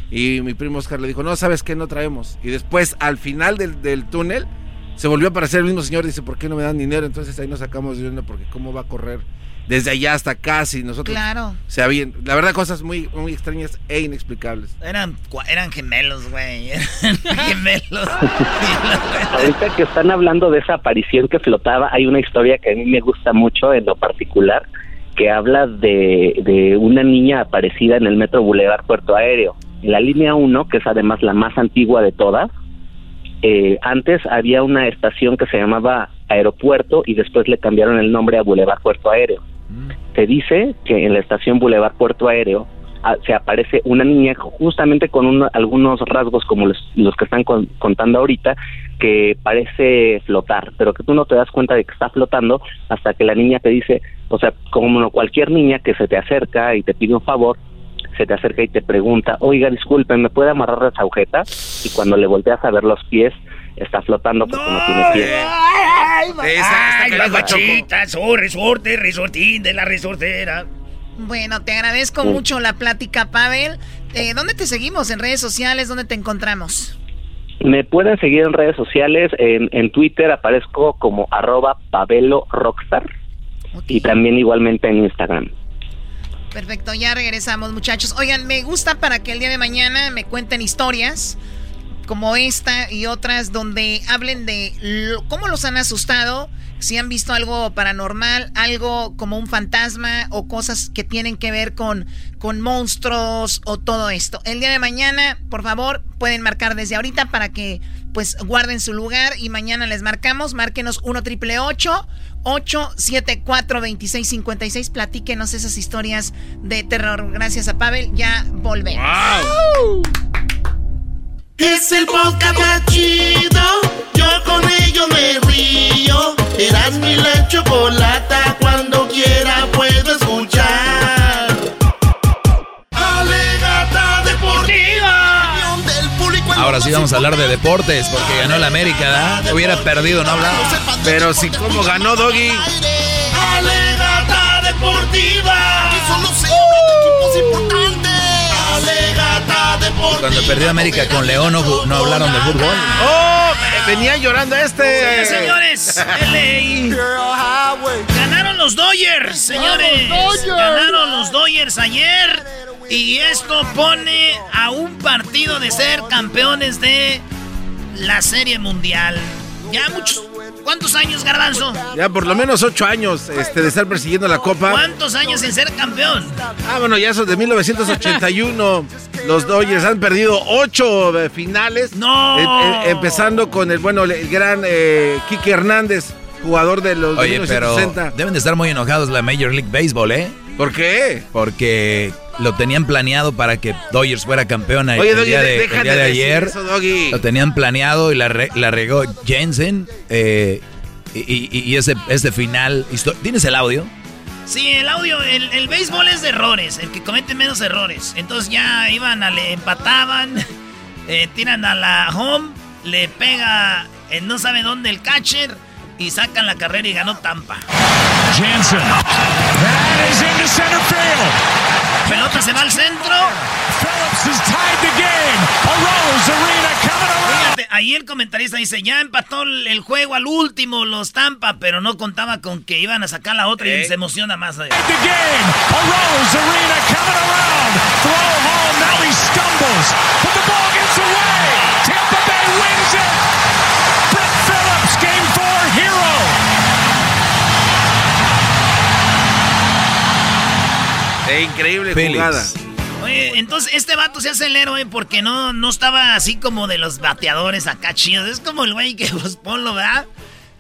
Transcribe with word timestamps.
Y 0.10 0.42
mi 0.42 0.54
primo 0.54 0.80
Oscar 0.80 1.00
le 1.00 1.08
dijo, 1.08 1.24
no, 1.24 1.36
¿sabes 1.36 1.64
qué? 1.64 1.76
No 1.76 1.88
traemos. 1.88 2.38
Y 2.44 2.50
después, 2.50 2.96
al 3.00 3.18
final 3.18 3.58
del, 3.58 4.06
túnel, 4.06 4.48
se 4.96 5.08
volvió 5.08 5.28
a 5.28 5.32
aparecer 5.32 5.60
el 5.60 5.66
mismo 5.68 5.84
señor, 5.84 6.06
dice, 6.06 6.22
¿por 6.22 6.38
qué 6.38 6.50
no 6.50 6.56
me 6.56 6.64
dan 6.64 6.78
dinero? 6.78 7.06
Entonces 7.06 7.40
ahí 7.40 7.48
nos 7.48 7.60
sacamos 7.60 7.98
de 7.98 8.10
porque 8.24 8.46
cómo 8.52 8.74
va 8.74 8.82
a 8.82 8.86
correr 8.86 9.20
desde 9.68 9.92
allá 9.92 10.14
hasta 10.14 10.32
acá 10.32 10.66
si 10.66 10.84
nosotros 10.84 11.16
Claro. 11.16 11.54
se 11.68 11.82
habían, 11.82 12.14
la 12.26 12.36
verdad 12.36 12.54
cosas 12.54 12.84
muy 12.84 13.10
muy 13.16 13.34
extrañas 13.34 13.80
e 13.90 14.00
inexplicables. 14.02 14.78
Eran, 14.82 15.16
eran 15.50 15.72
gemelos, 15.72 16.30
güey. 16.32 16.70
Eran 17.02 17.18
gemelos. 17.38 18.08
Ahorita 19.34 19.76
que 19.76 19.84
están 19.84 20.12
hablando 20.12 20.50
de 20.52 20.60
esa 20.60 20.76
aparición 20.76 21.28
que 21.28 21.40
flotaba, 21.40 21.90
hay 21.92 22.06
una 22.06 22.20
historia 22.20 22.58
que 22.58 22.72
a 22.72 22.76
mí 22.76 22.86
me 22.86 23.00
gusta 23.00 23.34
mucho 23.34 23.74
en 23.74 23.86
lo 23.86 23.96
particular, 23.96 24.64
que 25.16 25.30
habla 25.30 25.68
de, 25.68 26.42
de 26.44 26.78
una 26.78 27.04
niña 27.04 27.42
aparecida 27.42 27.98
en 27.98 28.06
el 28.08 28.16
Metro 28.18 28.42
Boulevard 28.42 28.86
Puerto 28.86 29.16
Aéreo. 29.16 29.56
En 29.82 29.92
la 29.92 30.00
línea 30.00 30.34
1, 30.36 30.68
que 30.70 30.78
es 30.78 30.88
además 30.88 31.22
la 31.22 31.34
más 31.34 31.58
antigua 31.58 32.02
de 32.02 32.12
todas, 32.12 32.50
eh, 33.42 33.78
antes 33.82 34.22
había 34.26 34.64
una 34.64 34.88
estación 34.88 35.38
que 35.38 35.46
se 35.48 35.58
llamaba 35.58 36.10
Aeropuerto 36.30 37.04
y 37.06 37.14
después 37.14 37.48
le 37.48 37.58
cambiaron 37.60 38.00
el 38.00 38.12
nombre 38.12 38.38
a 38.38 38.42
Boulevard 38.42 38.82
Puerto 38.82 39.10
Aéreo. 39.12 39.42
Se 40.16 40.26
dice 40.26 40.76
que 40.86 41.06
en 41.06 41.14
la 41.14 41.20
estación 41.20 41.60
Boulevard 41.60 41.94
Puerto 41.98 42.28
Aéreo 42.28 42.68
ah, 43.04 43.16
se 43.26 43.34
aparece 43.34 43.82
una 43.86 44.04
niña 44.04 44.34
justamente 44.36 45.10
con 45.10 45.26
una- 45.26 45.50
algunos 45.54 46.00
rasgos 46.02 46.44
como 46.46 46.66
los, 46.66 46.92
los 46.96 47.16
que 47.16 47.26
están 47.26 47.44
con- 47.44 47.68
contando 47.78 48.20
ahorita, 48.20 48.56
que 49.00 49.38
parece 49.44 50.22
flotar, 50.26 50.72
pero 50.78 50.94
que 50.94 51.04
tú 51.04 51.14
no 51.14 51.26
te 51.26 51.36
das 51.36 51.52
cuenta 51.52 51.76
de 51.76 51.84
que 51.84 51.94
está 51.94 52.10
flotando 52.10 52.62
hasta 52.90 53.14
que 53.14 53.24
la 53.24 53.36
niña 53.36 53.60
te 53.60 53.70
dice, 53.70 54.02
o 54.30 54.40
sea, 54.40 54.54
como 54.72 55.12
cualquier 55.12 55.52
niña 55.52 55.80
que 55.80 55.94
se 55.94 56.08
te 56.08 56.18
acerca 56.18 56.76
y 56.76 56.82
te 56.84 56.94
pide 56.96 57.14
un 57.14 57.22
favor, 57.22 57.58
se 58.18 58.26
te 58.26 58.34
acerca 58.34 58.64
y 58.64 58.68
te 58.68 58.82
pregunta, 58.82 59.38
oiga, 59.42 59.70
disculpe, 59.70 60.18
¿me 60.18 60.30
puede 60.30 60.50
amarrar 60.50 60.82
las 60.82 60.98
agujetas? 61.00 61.86
Y 61.86 61.96
cuando 61.96 62.18
le 62.18 62.26
volteas 62.26 62.64
a 62.66 62.72
ver 62.72 62.84
los 62.84 63.04
pies, 63.06 63.32
está 63.78 64.02
flotando 64.02 64.48
porque 64.48 64.66
no, 64.70 64.86
tiene 64.86 65.04
pies. 65.14 65.30
Ay, 65.48 66.32
ay, 66.40 67.10
carajo, 67.12 67.30
Choco. 67.46 67.62
bachitas, 67.62 68.16
oh, 68.20 68.36
resorte, 68.38 68.98
resortín 68.98 69.64
de 69.64 69.74
la 69.74 69.86
resortera. 69.86 70.66
Bueno, 71.20 71.62
te 71.64 71.74
agradezco 71.74 72.22
Sí. 72.24 72.28
mucho 72.28 72.60
la 72.60 72.74
plática, 72.74 73.32
Pavel. 73.32 73.80
Eh, 74.14 74.34
¿Dónde 74.36 74.54
te 74.54 74.68
seguimos? 74.68 75.10
¿En 75.10 75.20
redes 75.20 75.40
sociales? 75.40 75.88
¿Dónde 75.88 76.06
te 76.06 76.14
encontramos? 76.16 76.98
Me 77.60 77.84
pueden 77.84 78.20
seguir 78.20 78.42
en 78.42 78.54
redes 78.54 78.76
sociales, 78.76 79.32
en, 79.40 79.68
en 79.72 79.92
Twitter 79.92 80.30
aparezco 80.32 80.94
como 81.00 81.28
arroba 81.32 81.78
Pavelo 81.90 82.46
Rockstar 82.52 83.10
y 83.88 84.02
también 84.02 84.38
igualmente 84.38 84.88
en 84.88 85.04
Instagram. 85.06 85.50
Perfecto, 86.54 86.94
ya 86.94 87.14
regresamos, 87.16 87.74
muchachos. 87.74 88.16
Oigan, 88.18 88.46
me 88.48 88.62
gusta 88.64 88.96
para 89.00 89.20
que 89.24 89.32
el 89.32 89.40
día 89.40 89.50
de 89.50 89.58
mañana 89.58 90.12
me 90.12 90.24
cuenten 90.24 90.62
historias 90.62 91.38
como 92.08 92.36
esta 92.36 92.92
y 92.92 93.06
otras 93.06 93.52
donde 93.52 94.02
hablen 94.08 94.48
de 94.48 94.74
lo- 94.82 95.28
cómo 95.28 95.48
los 95.48 95.64
han 95.66 95.78
asustado, 95.78 96.50
si 96.80 96.98
han 96.98 97.10
visto 97.10 97.34
algo 97.34 97.72
paranormal, 97.74 98.52
algo 98.56 99.16
como 99.18 99.38
un 99.38 99.46
fantasma 99.48 100.28
o 100.30 100.48
cosas 100.48 100.90
que 100.94 101.04
tienen 101.04 101.36
que 101.38 101.50
ver 101.52 101.74
con, 101.76 102.06
con 102.40 102.62
monstruos 102.62 103.62
o 103.66 103.78
todo 103.78 104.10
esto. 104.12 104.40
El 104.46 104.60
día 104.60 104.70
de 104.72 104.78
mañana, 104.80 105.38
por 105.50 105.64
favor, 105.64 106.04
pueden 106.20 106.42
marcar 106.42 106.76
desde 106.76 106.96
ahorita 106.96 107.26
para 107.32 107.50
que 107.50 107.82
pues 108.14 108.38
guarden 108.38 108.80
su 108.80 108.94
lugar 108.94 109.34
y 109.38 109.50
mañana 109.50 109.86
les 109.88 110.02
marcamos. 110.04 110.54
Márquenos 110.54 111.00
1 111.04 111.24
triple 111.24 111.58
874 111.60 113.80
2656 113.82 114.90
Platíquenos 114.92 115.54
esas 115.56 115.78
historias 115.78 116.34
de 116.62 116.84
terror. 116.84 117.32
Gracias 117.32 117.68
a 117.68 117.78
Pavel. 117.78 118.12
Ya 118.14 118.46
volvemos. 118.52 119.04
Es 121.58 121.92
el 121.92 122.06
podcast 122.06 122.60
más 122.60 122.86
chido. 122.86 123.62
Yo 124.14 124.26
con 124.46 124.62
ello 124.70 125.08
me 125.08 125.40
río. 125.48 126.36
Eras 126.58 126.94
mi 127.00 127.16
la 127.16 127.48
chocolata. 127.48 128.56
Cuando 128.62 129.08
quiera 129.08 129.66
puedo 129.74 130.12
escuchar. 130.12 131.58
Alegata 132.92 134.24
deportiva. 134.24 135.76
Ahora 136.58 136.80
sí 136.80 136.92
vamos 136.92 137.12
a 137.14 137.16
hablar 137.16 137.36
de 137.36 137.48
deportes, 137.48 138.08
porque 138.08 138.38
ganó 138.38 138.56
el 138.56 138.64
América, 138.64 139.00
¿verdad? 139.00 139.54
Hubiera 139.54 139.78
perdido, 139.78 140.24
no 140.24 140.32
hablaba. 140.32 140.60
Pero 141.04 141.34
si 141.34 141.50
cómo 141.50 141.82
ganó 141.82 142.16
Doggy. 142.16 142.52
Alegata 143.58 144.62
deportiva. 144.64 145.90
Que 145.92 146.14
solo 146.14 146.28
se 146.28 146.48
equipos 146.48 147.38
importantes. 147.40 147.97
Cuando 150.20 150.42
perdió 150.48 150.70
América 150.70 151.08
con 151.08 151.26
León 151.26 151.54
no, 151.54 151.86
no 151.86 151.96
hablaron 151.96 152.32
de 152.32 152.40
fútbol. 152.42 152.76
¡Oh! 153.04 153.38
Venía 153.88 154.18
llorando 154.18 154.56
este. 154.56 155.26
Sí, 155.26 155.34
señores, 155.34 155.96
LA. 155.98 156.96
Ganaron 158.16 158.58
los 158.58 158.76
Dodgers, 158.76 159.40
señores. 159.40 160.10
Ganaron 160.46 161.12
los 161.12 161.32
Dodgers 161.32 161.78
ayer. 161.78 162.44
Y 162.90 163.18
esto 163.18 163.66
pone 163.76 164.40
a 164.54 164.72
un 164.72 164.98
partido 164.98 165.60
de 165.60 165.72
ser 165.72 166.02
campeones 166.10 166.80
de 166.82 167.22
la 167.96 168.22
Serie 168.22 168.60
Mundial. 168.60 169.18
Ya 169.72 169.90
muchos. 169.90 170.24
¿Cuántos 170.68 170.96
años, 170.96 171.24
Garbanzo? 171.24 171.72
Ya 171.96 172.10
por 172.10 172.28
lo 172.28 172.36
menos 172.36 172.62
ocho 172.62 172.86
años 172.86 173.30
este, 173.30 173.62
de 173.62 173.70
estar 173.70 173.88
persiguiendo 173.88 174.28
la 174.28 174.40
copa. 174.40 174.72
¿Cuántos 174.72 175.16
años 175.16 175.40
sin 175.40 175.54
ser 175.54 175.72
campeón? 175.72 176.28
Ah, 176.70 176.78
bueno, 176.80 176.98
ya 176.98 177.14
son 177.14 177.26
de 177.26 177.38
1981. 177.38 178.86
Los 179.28 179.48
Dodgers 179.48 179.86
han 179.86 179.98
perdido 180.02 180.38
ocho 180.46 181.18
eh, 181.18 181.30
finales. 181.30 181.96
¡No! 181.96 182.38
Eh, 182.38 182.44
eh, 182.44 182.90
empezando 182.90 183.50
con 183.50 183.72
el 183.72 183.80
bueno, 183.80 184.04
el 184.04 184.28
gran 184.28 184.64
eh, 184.66 185.18
Kike 185.30 185.52
Hernández, 185.52 186.08
jugador 186.44 186.82
de 186.82 186.96
los 186.96 187.16
de 187.16 187.22
Oye, 187.22 187.42
pero 187.48 187.76
1960. 187.76 188.12
deben 188.18 188.34
de 188.34 188.40
estar 188.40 188.56
muy 188.56 188.70
enojados 188.70 189.10
la 189.10 189.22
Major 189.22 189.54
League 189.54 189.70
Baseball, 189.72 190.12
¿eh? 190.12 190.28
¿Por 190.58 190.72
qué? 190.74 191.24
Porque 191.32 192.12
lo 192.40 192.54
tenían 192.56 192.86
planeado 192.86 193.32
para 193.32 193.58
que 193.58 193.76
Dodgers 193.92 194.26
fuera 194.26 194.46
campeona 194.48 194.96
Oye, 194.98 195.12
el 195.12 195.16
Doggy, 195.18 195.28
día 195.30 195.42
de- 195.42 195.64
el 195.66 195.70
día 195.70 195.82
de 195.84 195.90
de 195.90 195.96
decir 196.08 196.24
ayer. 196.24 196.44
eso, 196.46 196.64
Doggy. 196.64 197.12
Lo 197.12 197.22
tenían 197.22 197.54
planeado 197.54 198.12
y 198.12 198.16
la, 198.16 198.28
re- 198.28 198.50
la 198.56 198.72
regó 198.72 199.04
Jensen. 199.26 199.88
eh, 200.10 200.62
y, 201.14 201.50
y- 201.52 201.64
y 201.64 201.76
ese, 201.78 201.96
este 202.10 202.32
final. 202.32 202.86
¿Tienes 203.24 203.44
el 203.46 203.56
audio? 203.56 203.86
Sí, 204.46 204.68
el 204.70 204.88
audio, 204.88 205.22
el, 205.24 205.44
el 205.52 205.68
béisbol 205.68 206.08
es 206.08 206.22
de 206.22 206.30
errores, 206.30 206.78
el 206.82 206.90
que 206.92 207.02
comete 207.04 207.34
menos 207.36 207.60
errores. 207.62 208.14
Entonces 208.18 208.50
ya 208.52 208.90
iban 208.92 209.24
a 209.24 209.30
le 209.32 209.54
empataban, 209.54 210.36
eh, 211.08 211.28
tiran 211.36 211.66
a 211.66 211.76
la 211.76 212.10
home, 212.16 212.50
le 212.84 213.08
pega 213.10 213.88
eh, 214.10 214.22
no 214.22 214.38
sabe 214.40 214.64
dónde 214.64 214.90
el 214.90 215.02
catcher 215.02 215.56
y 215.98 216.12
sacan 216.12 216.46
la 216.46 216.56
carrera 216.56 216.88
y 216.88 216.94
ganó 216.94 217.18
Tampa. 217.18 217.58
Jansen. 218.38 218.80
That 218.80 220.10
is 220.10 220.22
into 220.22 220.48
center 220.48 220.80
field. 220.82 221.32
Pelota 222.10 222.42
se 222.42 222.54
va 222.54 222.62
al 222.62 222.72
centro. 222.72 223.16
Phillips 223.82 224.24
has 224.26 224.40
tied 224.46 224.80
the 224.82 224.92
game. 224.98 225.42
A 225.64 225.74
Rose 225.84 226.32
Arena 226.32 226.70
coming 226.82 227.12
around. 227.12 227.42
Fíjate, 227.56 227.68
ahí 227.72 227.96
el 227.96 228.06
comentarista 228.06 228.58
dice, 228.58 228.82
ya 228.82 229.02
empató 229.02 229.44
el 229.44 229.80
juego 229.82 230.16
al 230.16 230.26
último 230.26 230.86
los 230.86 231.14
Tampa, 231.14 231.58
pero 231.60 231.82
no 231.82 231.98
contaba 231.98 232.42
con 232.42 232.64
que 232.64 232.80
iban 232.80 233.04
a 233.04 233.08
sacar 233.08 233.36
la 233.36 233.48
otra 233.48 233.68
y 233.68 233.86
se 233.86 233.96
emociona 233.96 234.38
más. 234.38 234.58
eh. 234.60 234.70
The 234.70 234.94
game. 234.94 235.48
Arena 236.28 236.78
coming 236.88 237.18
around. 237.18 237.74
Throw 238.04 238.30
home. 238.46 238.80
Now 238.80 239.02
he 239.04 239.12
stumbles. 239.12 239.88
But 240.24 240.34
the 240.34 240.44
ball 240.48 240.70
gets 240.74 240.98
away. 240.98 241.37
Eh, 251.38 251.44
increíble 251.44 251.94
Phillips. 251.94 252.16
jugada. 252.16 252.44
Oye, 253.04 253.38
entonces 253.38 253.72
este 253.76 253.96
vato 253.96 254.20
se 254.22 254.30
hace 254.30 254.48
el 254.48 254.56
héroe 254.56 254.86
porque 254.86 255.22
no, 255.22 255.54
no 255.54 255.70
estaba 255.70 256.16
así 256.16 256.36
como 256.38 256.68
de 256.68 256.78
los 256.78 257.00
bateadores 257.00 257.68
acá 257.68 257.94
chidos. 257.94 258.28
Es 258.28 258.40
como 258.40 258.64
el 258.64 258.74
güey 258.74 258.96
que 258.96 259.06
pues 259.08 259.36
ponlo, 259.36 259.74
¿verdad? 259.74 260.06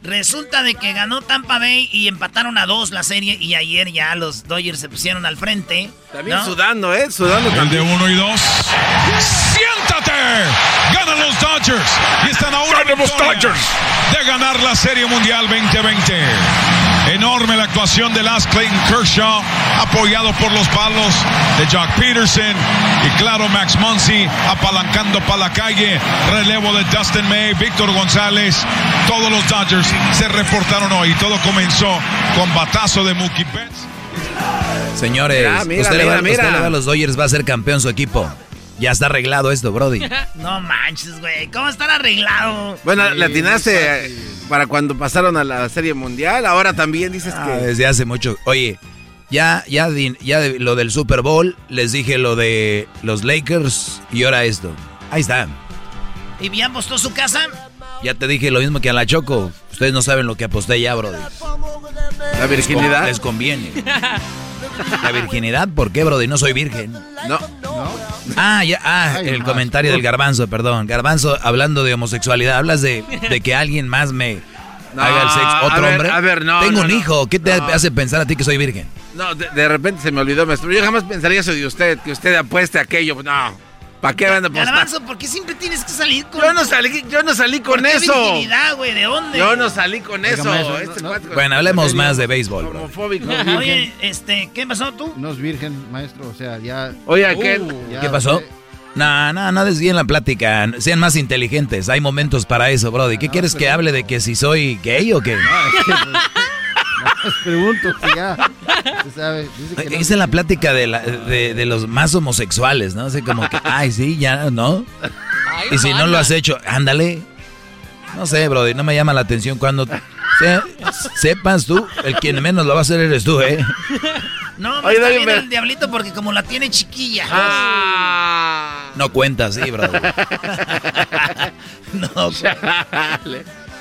Resulta 0.03 0.61
de 0.61 0.75
que 0.75 0.93
ganó 0.93 1.21
Tampa 1.21 1.57
Bay 1.57 1.89
y 1.91 2.07
empataron 2.07 2.57
a 2.59 2.67
dos 2.67 2.91
la 2.91 3.01
serie 3.01 3.35
y 3.41 3.55
ayer 3.55 3.91
ya 3.91 4.13
los 4.15 4.47
Dodgers 4.47 4.79
se 4.79 4.87
pusieron 4.87 5.25
al 5.25 5.35
frente. 5.37 5.89
También 6.13 6.37
¿no? 6.37 6.45
sudando, 6.45 6.93
¿eh? 6.93 7.09
Sudando 7.09 7.49
El 7.61 7.69
de 7.71 7.81
uno 7.81 8.07
y 8.07 8.13
dos. 8.13 8.39
¡Siéntate! 9.19 10.11
Ganan 10.93 11.19
los 11.19 11.39
Dodgers. 11.41 11.91
Y 12.27 12.29
están 12.29 12.53
ahora 12.53 12.83
Ganan 12.83 12.99
los 12.99 13.17
Dodgers. 13.17 13.59
de 14.17 14.23
ganar 14.25 14.59
la 14.61 14.75
Serie 14.75 15.07
Mundial 15.07 15.47
2020. 15.49 16.13
Enorme 17.13 17.55
la 17.55 17.63
actuación 17.63 18.13
de 18.13 18.21
Last 18.21 18.49
Clayton 18.51 18.77
Kershaw, 18.89 19.41
apoyado 19.81 20.33
por 20.33 20.51
los 20.51 20.67
palos 20.69 21.13
de 21.57 21.65
Jock 21.65 21.89
Peterson 21.95 22.53
y 23.05 23.09
claro 23.21 23.47
Max 23.49 23.77
Muncy 23.79 24.27
apalancando 24.49 25.19
para 25.21 25.37
la 25.37 25.53
calle. 25.53 25.99
Relevo 26.31 26.73
de 26.73 26.83
Dustin 26.85 27.27
May, 27.29 27.53
Víctor 27.53 27.91
González. 27.93 28.65
Todos 29.07 29.31
los 29.31 29.47
Dodgers 29.47 29.87
se 30.11 30.27
reportaron 30.27 30.91
hoy. 30.91 31.13
Todo 31.15 31.37
comenzó 31.43 31.97
con 32.35 32.53
batazo 32.53 33.03
de 33.05 33.13
Mookie 33.13 33.45
Betts. 33.45 33.87
Señores, 34.99 35.39
Mira, 35.39 35.63
mira, 35.65 35.81
usted, 35.83 35.97
le 35.97 36.05
va, 36.05 36.21
mira, 36.21 36.31
usted 36.31 36.43
mira. 36.43 36.51
le 36.55 36.59
va 36.59 36.67
a 36.67 36.69
los 36.71 36.85
Dodgers, 36.85 37.17
va 37.17 37.23
a 37.25 37.29
ser 37.29 37.45
campeón 37.45 37.79
su 37.79 37.87
equipo. 37.89 38.27
Ya 38.79 38.91
está 38.91 39.07
arreglado 39.07 39.51
esto, 39.51 39.71
Brody. 39.71 40.01
no 40.35 40.61
manches, 40.61 41.19
güey. 41.19 41.47
¿Cómo 41.47 41.67
estar 41.67 41.89
arreglado? 41.89 42.77
Bueno, 42.83 43.09
le 43.11 43.25
atinaste 43.25 44.11
para 44.49 44.67
cuando 44.67 44.97
pasaron 44.97 45.35
a 45.37 45.43
la 45.43 45.67
Serie 45.69 45.93
Mundial. 45.93 46.45
Ahora 46.45 46.73
también 46.73 47.11
dices 47.11 47.33
Ah, 47.35 47.45
que... 47.59 47.65
Desde 47.65 47.85
hace 47.87 48.05
mucho. 48.05 48.37
Oye, 48.45 48.77
ya, 49.31 49.63
ya, 49.67 49.89
ya 50.21 50.39
de- 50.39 50.59
lo 50.59 50.75
del 50.75 50.91
Super 50.91 51.21
Bowl, 51.21 51.57
les 51.69 51.91
dije 51.91 52.17
lo 52.17 52.35
de 52.35 52.87
los 53.01 53.23
Lakers 53.23 54.01
y 54.11 54.23
ahora 54.23 54.43
esto. 54.45 54.71
Ahí 55.11 55.21
está. 55.21 55.47
¿Y 56.39 56.49
bien 56.49 56.69
apostó 56.69 56.97
su 56.99 57.11
casa? 57.13 57.41
Ya 58.03 58.13
te 58.13 58.27
dije 58.27 58.51
lo 58.51 58.59
mismo 58.59 58.79
que 58.79 58.91
a 58.91 58.93
la 58.93 59.07
Choco. 59.07 59.51
Ustedes 59.71 59.91
no 59.91 60.03
saben 60.03 60.27
lo 60.27 60.35
que 60.35 60.43
aposté 60.43 60.79
ya, 60.79 60.93
Brody. 60.93 61.17
¿La 62.39 62.45
virginidad? 62.45 63.05
Les 63.07 63.19
conviene. 63.19 63.71
¿La 65.03 65.11
virginidad? 65.11 65.67
¿Por 65.69 65.91
qué, 65.91 66.03
Brody? 66.03 66.27
No 66.27 66.37
soy 66.37 66.53
virgen. 66.53 66.93
No. 67.27 67.39
Ah, 68.35 68.63
ya, 68.63 68.79
ah, 68.83 69.13
Ay, 69.17 69.29
el 69.29 69.39
más. 69.39 69.47
comentario 69.47 69.91
del 69.91 70.01
garbanzo, 70.01 70.47
perdón. 70.47 70.85
Garbanzo, 70.87 71.37
hablando 71.41 71.83
de 71.83 71.93
homosexualidad, 71.93 72.57
hablas 72.57 72.81
de, 72.81 73.03
de 73.29 73.41
que 73.41 73.55
alguien 73.55 73.87
más 73.87 74.11
me 74.11 74.39
No, 74.93 75.01
haga 75.01 75.23
el 75.23 75.29
sexo, 75.29 75.47
a 75.47 75.63
otro 75.65 75.81
ver, 75.83 75.91
hombre. 75.93 76.09
a 76.11 76.19
ver, 76.19 76.45
no, 76.45 76.59
Tengo 76.59 76.71
no, 76.73 76.81
un 76.81 76.87
no. 76.89 76.93
hijo, 76.95 77.27
¿qué 77.27 77.39
te 77.39 77.55
No. 77.57 77.65
hace 77.67 77.89
pensar 77.91 78.21
a 78.21 78.25
ti 78.25 78.35
que 78.35 78.43
soy 78.43 78.57
virgen? 78.57 78.85
No, 79.15 79.33
de, 79.33 79.47
de 79.49 79.67
repente 79.67 80.01
se 80.01 80.11
me 80.11 80.21
olvidó, 80.21 80.45
maestro. 80.45 80.71
Yo 80.71 80.83
jamás 80.83 81.03
pensaría 81.03 81.39
eso 81.39 81.53
de 81.53 81.65
usted, 81.65 81.97
que 81.99 82.11
usted 82.11 82.35
apueste 82.35 82.79
aquello. 82.79 83.21
No. 83.23 83.66
¿Para 84.01 84.15
qué 84.15 84.25
van 84.29 84.43
a 84.43 84.47
apostar? 84.47 84.65
Garbanzo, 84.67 85.01
¿por 85.01 85.17
qué 85.17 85.27
siempre 85.27 85.55
tienes 85.55 85.83
que 85.83 85.91
salir 85.91 86.25
con... 86.27 86.39
Yo 86.41 86.53
no 86.53 86.63
salí, 86.65 87.03
yo 87.09 87.23
no 87.23 87.33
salí 87.33 87.59
con 87.61 87.79
¿Por 87.81 87.83
qué 87.89 87.97
eso. 87.97 88.13
virginidad, 88.13 88.75
güey? 88.75 88.93
¿De 88.93 89.03
dónde? 89.03 89.37
Yo 89.39 89.55
no 89.55 89.69
salí 89.71 90.01
con 90.01 90.23
Oiga, 90.23 90.33
eso. 90.35 90.43
maestro, 90.45 90.77
Este 90.77 91.01
no, 91.01 91.09
cuate- 91.09 91.33
Bueno, 91.33 91.55
hablemos 91.55 91.93
más 91.95 92.15
de 92.17 92.27
béisbol, 92.27 92.65
bro. 92.67 92.79
Homofóbico. 92.79 93.27
Oye, 93.57 93.91
este, 94.01 94.51
¿qué 94.53 94.67
pasó 94.67 94.91
tú? 94.93 95.11
No 95.17 95.31
es 95.31 95.37
virgen, 95.37 95.91
maestro, 95.91 96.27
o 96.29 96.33
sea, 96.35 96.59
ya... 96.59 96.93
Oye, 97.07 97.25
¿qué? 97.41 97.59
ya 97.91 98.01
¿Qué 98.01 98.09
pasó? 98.09 98.35
usted- 98.37 98.49
No, 98.93 99.33
no, 99.33 99.51
no 99.51 99.65
desvíen 99.65 99.95
la 99.95 100.03
plática. 100.03 100.67
Sean 100.77 100.99
más 100.99 101.15
inteligentes. 101.15 101.89
Hay 101.89 101.99
momentos 101.99 102.45
para 102.45 102.69
eso, 102.69 102.91
Brody. 102.91 103.17
¿Qué 103.17 103.29
quieres 103.29 103.55
que 103.55 103.69
hable 103.69 103.91
de 103.91 104.03
que 104.03 104.19
si 104.19 104.35
soy 104.35 104.79
gay 104.83 105.11
o 105.13 105.21
qué? 105.21 105.35
No, 105.35 105.39
es 105.67 105.85
que, 105.85 105.91
pues, 107.23 107.33
pregunto, 107.43 107.89
que 108.01 108.15
ya, 108.15 108.37
sabe, 109.15 109.49
dice 109.57 109.75
que 109.83 109.89
no- 109.89 109.95
Esa 109.97 110.13
es 110.13 110.19
la 110.19 110.27
plática 110.27 110.73
de, 110.73 110.87
la- 110.87 110.99
de, 111.01 111.53
de 111.53 111.65
los 111.65 111.87
más 111.87 112.13
homosexuales, 112.15 112.95
¿no? 112.95 113.05
Así 113.05 113.21
como 113.21 113.47
que, 113.49 113.57
ay, 113.63 113.91
sí, 113.91 114.17
ya, 114.17 114.49
¿no? 114.51 114.85
Y 115.71 115.77
si 115.77 115.93
no 115.93 116.07
lo 116.07 116.17
has 116.17 116.31
hecho, 116.31 116.57
ándale. 116.65 117.21
No 118.15 118.25
sé, 118.25 118.47
Brody, 118.47 118.73
no 118.73 118.83
me 118.83 118.95
llama 118.95 119.13
la 119.13 119.21
atención 119.21 119.57
cuando 119.57 119.85
se- 119.85 120.61
sepas 121.15 121.65
tú, 121.65 121.87
el 122.03 122.15
quien 122.15 122.41
menos 122.41 122.65
lo 122.65 122.73
va 122.73 122.79
a 122.79 122.81
hacer 122.81 122.99
eres 122.99 123.23
tú, 123.23 123.41
¿eh? 123.41 123.63
No, 124.57 124.81
me 124.81 124.87
Oye, 124.87 124.97
está 124.97 125.25
me- 125.25 125.33
el 125.33 125.49
diablito 125.49 125.91
porque 125.91 126.11
como 126.11 126.31
la 126.33 126.41
tiene 126.43 126.69
chiquilla. 126.71 127.25
Ah. 127.29 128.91
No 128.95 129.11
cuenta 129.11 129.45
así, 129.47 129.69
Brody. 129.69 129.99
No, 131.93 132.31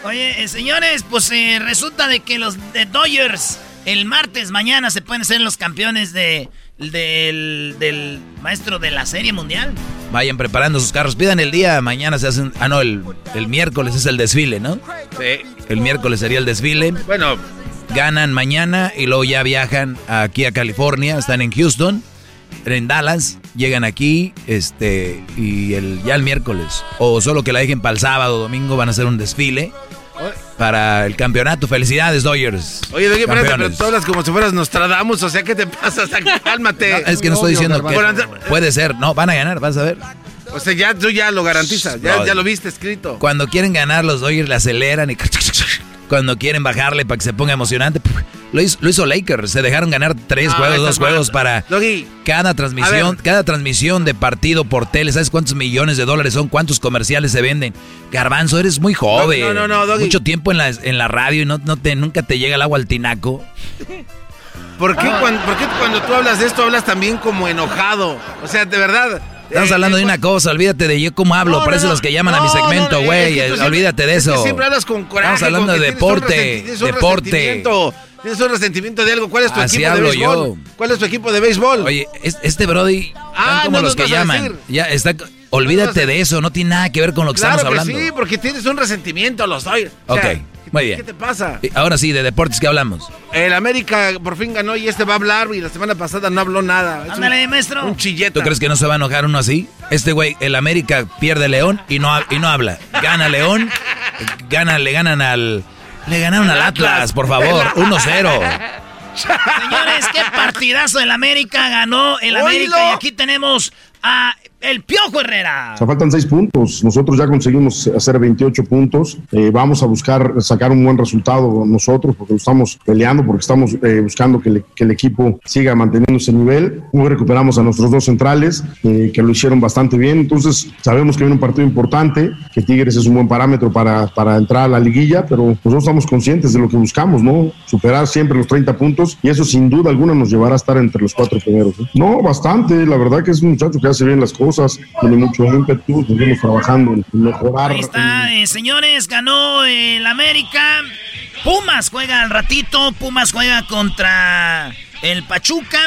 Oye, 0.04 0.42
eh, 0.42 0.48
señores, 0.48 1.04
pues 1.10 1.30
eh, 1.32 1.58
resulta 1.60 2.06
de 2.06 2.20
que 2.20 2.38
los 2.38 2.56
de 2.72 2.86
Dodgers 2.86 3.58
el 3.86 4.04
martes 4.04 4.50
mañana 4.50 4.90
se 4.90 5.00
pueden 5.00 5.24
ser 5.24 5.40
los 5.40 5.56
campeones 5.56 6.12
de, 6.12 6.50
del, 6.76 7.76
del 7.78 8.20
maestro 8.42 8.78
de 8.78 8.90
la 8.90 9.06
Serie 9.06 9.32
Mundial. 9.32 9.72
Vayan 10.12 10.36
preparando 10.36 10.78
sus 10.80 10.92
carros. 10.92 11.16
Pidan 11.16 11.40
el 11.40 11.50
día, 11.50 11.80
mañana 11.80 12.18
se 12.18 12.26
hacen... 12.26 12.52
Ah, 12.60 12.68
no, 12.68 12.80
el, 12.80 13.02
el 13.34 13.48
miércoles 13.48 13.94
es 13.94 14.04
el 14.06 14.16
desfile, 14.16 14.60
¿no? 14.60 14.78
Sí. 15.18 15.46
El 15.68 15.80
miércoles 15.80 16.20
sería 16.20 16.38
el 16.38 16.44
desfile. 16.44 16.92
Bueno, 17.06 17.36
Ganan 17.94 18.32
mañana 18.32 18.92
y 18.96 19.06
luego 19.06 19.24
ya 19.24 19.42
viajan 19.42 19.96
aquí 20.08 20.44
a 20.44 20.52
California. 20.52 21.18
Están 21.18 21.40
en 21.40 21.52
Houston, 21.52 22.02
en 22.64 22.88
Dallas. 22.88 23.38
Llegan 23.54 23.84
aquí 23.84 24.34
este 24.46 25.24
y 25.36 25.74
el, 25.74 26.02
ya 26.02 26.16
el 26.16 26.22
miércoles. 26.22 26.84
O 26.98 27.20
solo 27.20 27.42
que 27.44 27.52
la 27.52 27.60
dejen 27.60 27.80
para 27.80 27.92
el 27.92 27.98
sábado 28.00 28.36
o 28.36 28.42
domingo 28.42 28.76
van 28.76 28.88
a 28.88 28.90
hacer 28.90 29.06
un 29.06 29.18
desfile 29.18 29.72
para 30.56 31.06
el 31.06 31.16
campeonato. 31.16 31.68
Felicidades, 31.68 32.22
Dodgers. 32.22 32.82
Oye, 32.92 33.08
Doggy, 33.08 33.24
pero 33.26 33.70
tú 33.70 33.84
hablas 33.84 34.04
como 34.04 34.24
si 34.24 34.30
fueras 34.30 34.52
Nostradamus, 34.52 35.22
o 35.22 35.30
sea, 35.30 35.42
¿qué 35.42 35.54
te 35.54 35.66
pasa? 35.66 36.04
O 36.04 36.06
sea, 36.06 36.18
cálmate. 36.44 36.90
No, 36.90 37.12
es 37.12 37.20
que 37.20 37.28
no 37.28 37.34
estoy 37.34 37.52
diciendo 37.52 37.84
que 37.84 37.94
puede 38.48 38.72
ser. 38.72 38.94
No, 38.96 39.14
van 39.14 39.30
a 39.30 39.34
ganar, 39.34 39.60
vas 39.60 39.76
a 39.76 39.82
ver. 39.82 39.98
O 40.52 40.60
sea, 40.60 40.72
ya 40.72 40.94
tú 40.94 41.10
ya 41.10 41.30
lo 41.30 41.42
garantizas, 41.42 42.00
ya 42.00 42.34
lo 42.34 42.42
viste 42.42 42.68
escrito. 42.68 43.18
Cuando 43.18 43.48
quieren 43.48 43.72
ganar, 43.72 44.04
los 44.04 44.20
Dodgers 44.20 44.48
le 44.48 44.54
aceleran 44.54 45.10
y 45.10 45.16
cuando 46.08 46.36
quieren 46.36 46.62
bajarle 46.62 47.04
para 47.04 47.18
que 47.18 47.24
se 47.24 47.32
ponga 47.32 47.52
emocionante, 47.52 48.00
lo 48.52 48.62
hizo, 48.62 48.78
lo 48.80 48.88
hizo 48.88 49.06
Lakers. 49.06 49.50
Se 49.50 49.62
dejaron 49.62 49.90
ganar 49.90 50.14
tres 50.14 50.48
No, 50.48 50.54
juegos, 50.54 50.78
dos 50.78 50.98
juegos 50.98 51.30
para 51.30 51.64
cada 52.24 52.54
transmisión, 52.54 53.16
cada 53.22 53.44
transmisión 53.44 54.04
de 54.04 54.14
partido 54.14 54.64
por 54.64 54.86
tele. 54.86 55.12
¿Sabes 55.12 55.30
cuántos 55.30 55.54
millones 55.54 55.96
de 55.96 56.04
dólares 56.04 56.34
son? 56.34 56.48
¿Cuántos 56.48 56.80
comerciales 56.80 57.32
se 57.32 57.42
venden? 57.42 57.74
Garbanzo, 58.12 58.58
eres 58.58 58.80
muy 58.80 58.94
joven. 58.94 59.54
No, 59.54 59.68
no, 59.68 59.86
no. 59.86 59.98
Mucho 59.98 60.20
tiempo 60.20 60.52
en 60.52 60.58
la, 60.58 60.68
en 60.68 60.98
la 60.98 61.08
radio 61.08 61.42
y 61.42 61.44
no, 61.44 61.58
no 61.58 61.76
te, 61.76 61.94
nunca 61.96 62.22
te 62.22 62.38
llega 62.38 62.54
el 62.54 62.62
agua 62.62 62.78
al 62.78 62.86
tinaco. 62.86 63.44
¿por 64.78 64.96
qué, 64.96 65.10
cuando, 65.20 65.40
por 65.44 65.56
qué 65.56 65.66
cuando 65.78 66.00
tú 66.02 66.14
hablas 66.14 66.38
de 66.38 66.46
esto 66.46 66.62
hablas 66.62 66.84
también 66.84 67.16
como 67.18 67.48
enojado? 67.48 68.18
O 68.42 68.48
sea, 68.48 68.64
de 68.64 68.78
verdad. 68.78 69.20
Estamos 69.48 69.70
hablando 69.72 69.96
de 69.96 70.04
una 70.04 70.20
cosa, 70.20 70.50
olvídate 70.50 70.88
de 70.88 71.00
yo 71.00 71.14
cómo 71.14 71.34
hablo, 71.34 71.60
No, 71.64 71.64
no. 71.70 71.88
los 71.88 72.00
que 72.00 72.12
llaman 72.12 72.34
a 72.34 72.40
mi 72.40 72.48
segmento, 72.48 73.00
güey, 73.02 73.38
es 73.38 73.52
que 73.52 73.60
olvídate 73.62 74.06
de 74.06 74.14
es 74.16 74.24
que 74.24 74.30
eso. 74.32 74.42
siempre 74.42 74.64
hablas 74.66 74.84
con 74.84 75.04
coraje. 75.04 75.34
Estamos 75.34 75.54
hablando 75.54 75.72
de 75.72 75.78
un 75.88 75.94
deporte, 75.94 76.26
resenti- 76.26 76.62
tienes 76.62 76.80
un 76.82 76.86
deporte. 76.86 77.62
Tienes 78.22 78.40
un 78.40 78.48
resentimiento 78.50 79.04
de 79.04 79.12
algo. 79.12 79.28
¿Cuál 79.30 79.44
es 79.44 79.52
tu 79.52 79.60
Así 79.60 79.76
equipo 79.76 79.94
de 79.94 80.00
béisbol? 80.02 80.36
yo. 80.36 80.56
¿Cuál 80.76 80.90
es 80.90 80.98
tu 80.98 81.04
equipo 81.04 81.32
de 81.32 81.40
béisbol? 81.40 81.82
Oye, 81.86 82.08
es- 82.24 82.38
este 82.42 82.66
Brody, 82.66 83.12
Ah, 83.36 83.60
como 83.66 83.78
no 83.78 83.82
los 83.84 83.94
que 83.94 84.08
llaman. 84.08 84.58
Ya 84.68 84.84
está, 84.84 85.14
olvídate 85.50 86.06
de 86.06 86.20
eso, 86.20 86.40
no 86.40 86.50
tiene 86.50 86.70
nada 86.70 86.90
que 86.90 87.00
ver 87.00 87.14
con 87.14 87.24
lo 87.26 87.32
que 87.34 87.40
claro 87.40 87.56
estamos 87.58 87.74
que 87.74 87.80
hablando. 87.80 88.04
sí, 88.06 88.12
porque 88.16 88.36
tienes 88.38 88.66
un 88.66 88.76
resentimiento, 88.76 89.46
lo 89.46 89.60
soy. 89.60 89.88
O 90.08 90.14
Ok, 90.14 90.24
muy 90.72 90.84
bien. 90.86 90.98
¿Qué 90.98 91.04
te 91.04 91.14
pasa? 91.14 91.58
Y 91.62 91.70
Ahora 91.74 91.98
sí, 91.98 92.12
de 92.12 92.22
deportes 92.22 92.60
que 92.60 92.66
hablamos. 92.66 93.08
El 93.32 93.52
América 93.52 94.10
por 94.22 94.36
fin 94.36 94.52
ganó 94.54 94.76
y 94.76 94.88
este 94.88 95.04
va 95.04 95.14
a 95.14 95.16
hablar 95.16 95.48
y 95.54 95.60
la 95.60 95.68
semana 95.68 95.94
pasada 95.94 96.30
no 96.30 96.40
habló 96.40 96.62
nada. 96.62 97.02
Es 97.02 97.08
un- 97.08 97.14
Ándale, 97.14 97.46
maestro. 97.48 97.84
Un 97.86 97.96
chilleta. 97.96 98.34
¿Tú 98.34 98.40
crees 98.42 98.58
que 98.60 98.68
no 98.68 98.76
se 98.76 98.86
va 98.86 98.94
a 98.94 98.96
enojar 98.96 99.24
uno 99.24 99.38
así? 99.38 99.68
Este 99.90 100.12
güey, 100.12 100.36
el 100.40 100.54
América 100.54 101.06
pierde 101.20 101.48
León 101.48 101.80
y 101.88 101.98
no, 101.98 102.10
y 102.30 102.38
no 102.38 102.48
habla. 102.48 102.78
Gana 103.02 103.28
León, 103.28 103.70
gana, 104.50 104.78
le 104.78 104.92
ganan 104.92 105.20
al... 105.22 105.64
Le 106.06 106.20
ganaron 106.20 106.48
al 106.48 106.62
Atlas, 106.62 107.12
por 107.12 107.26
favor, 107.26 107.64
1-0. 107.74 108.40
Señores, 109.14 110.06
qué 110.12 110.20
partidazo 110.34 111.00
el 111.00 111.10
América 111.10 111.68
ganó 111.68 112.18
el. 112.20 112.36
América 112.36 112.90
y 112.90 112.94
aquí 112.94 113.12
tenemos 113.12 113.72
a 114.02 114.34
el 114.60 114.82
Piojo 114.82 115.20
Herrera. 115.20 115.72
O 115.74 115.78
sea, 115.78 115.86
faltan 115.86 116.10
seis 116.10 116.26
puntos. 116.26 116.82
Nosotros 116.82 117.18
ya 117.18 117.26
conseguimos 117.26 117.86
hacer 117.88 118.18
28 118.18 118.64
puntos. 118.64 119.18
Eh, 119.32 119.50
vamos 119.52 119.82
a 119.82 119.86
buscar 119.86 120.34
sacar 120.40 120.72
un 120.72 120.84
buen 120.84 120.98
resultado 120.98 121.64
nosotros 121.64 122.16
porque 122.16 122.34
lo 122.34 122.38
estamos 122.38 122.78
peleando, 122.84 123.24
porque 123.24 123.40
estamos 123.40 123.76
eh, 123.82 124.00
buscando 124.00 124.40
que, 124.40 124.62
el 124.78 124.90
equipo 124.90 125.38
siga 125.44 125.74
manteniendo 125.74 126.16
ese 126.16 126.32
nivel. 126.32 126.82
Hoy 126.92 127.08
recuperamos 127.08 127.58
a 127.58 127.62
nuestros 127.62 127.90
dos 127.90 128.04
centrales 128.04 128.64
eh, 128.82 129.10
que 129.12 129.22
lo 129.22 129.30
hicieron 129.30 129.60
bastante 129.60 129.96
bien. 129.96 130.18
Entonces, 130.18 130.70
sabemos 130.82 131.16
que 131.16 131.24
viene 131.24 131.34
un 131.34 131.40
partido 131.40 131.66
importante, 131.66 132.30
que 132.52 132.62
Tigres 132.62 132.96
es 132.96 133.06
un 133.06 133.14
buen 133.14 133.28
parámetro 133.28 133.72
para, 133.72 134.06
para 134.08 134.36
entrar 134.36 134.64
a 134.64 134.68
la 134.68 134.80
liguilla, 134.80 135.26
pero 135.26 135.46
nosotros 135.46 135.84
estamos 135.84 136.06
conscientes 136.06 136.52
de 136.52 136.58
lo 136.58 136.68
que 136.68 136.76
buscamos, 136.76 137.22
¿no? 137.22 137.52
Superar 137.66 138.06
siempre 138.06 138.38
los 138.38 138.46
30 138.46 138.76
puntos 138.76 139.18
y 139.22 139.28
eso 139.28 139.44
sin 139.44 139.68
duda 139.70 139.90
alguna 139.90 140.14
nos 140.14 140.30
llevará 140.30 140.54
a 140.54 140.56
estar 140.56 140.76
entre 140.76 141.02
los 141.02 141.14
cuatro 141.14 141.38
primeros. 141.38 141.74
No, 141.94 142.20
bastante. 142.22 142.86
La 142.86 142.96
verdad 142.96 143.22
que 143.22 143.30
es 143.30 143.42
un 143.42 143.50
muchacho 143.50 143.78
que 143.80 143.88
hace 143.88 144.04
bien 144.04 144.20
las 144.20 144.32
cosas, 144.32 144.55
tiene 145.00 145.16
mucho 145.16 145.44
ímpetu, 145.44 146.04
seguimos 146.06 146.40
trabajando 146.40 146.92
en 146.94 147.04
mejorar. 147.12 147.70
Ahí 147.72 147.80
está, 147.80 148.32
eh, 148.32 148.46
señores, 148.46 149.08
ganó 149.08 149.64
el 149.64 150.06
América. 150.06 150.82
Pumas 151.44 151.90
juega 151.90 152.22
al 152.22 152.30
ratito. 152.30 152.92
Pumas 152.92 153.32
juega 153.32 153.66
contra 153.66 154.72
el 155.02 155.22
Pachuca. 155.24 155.78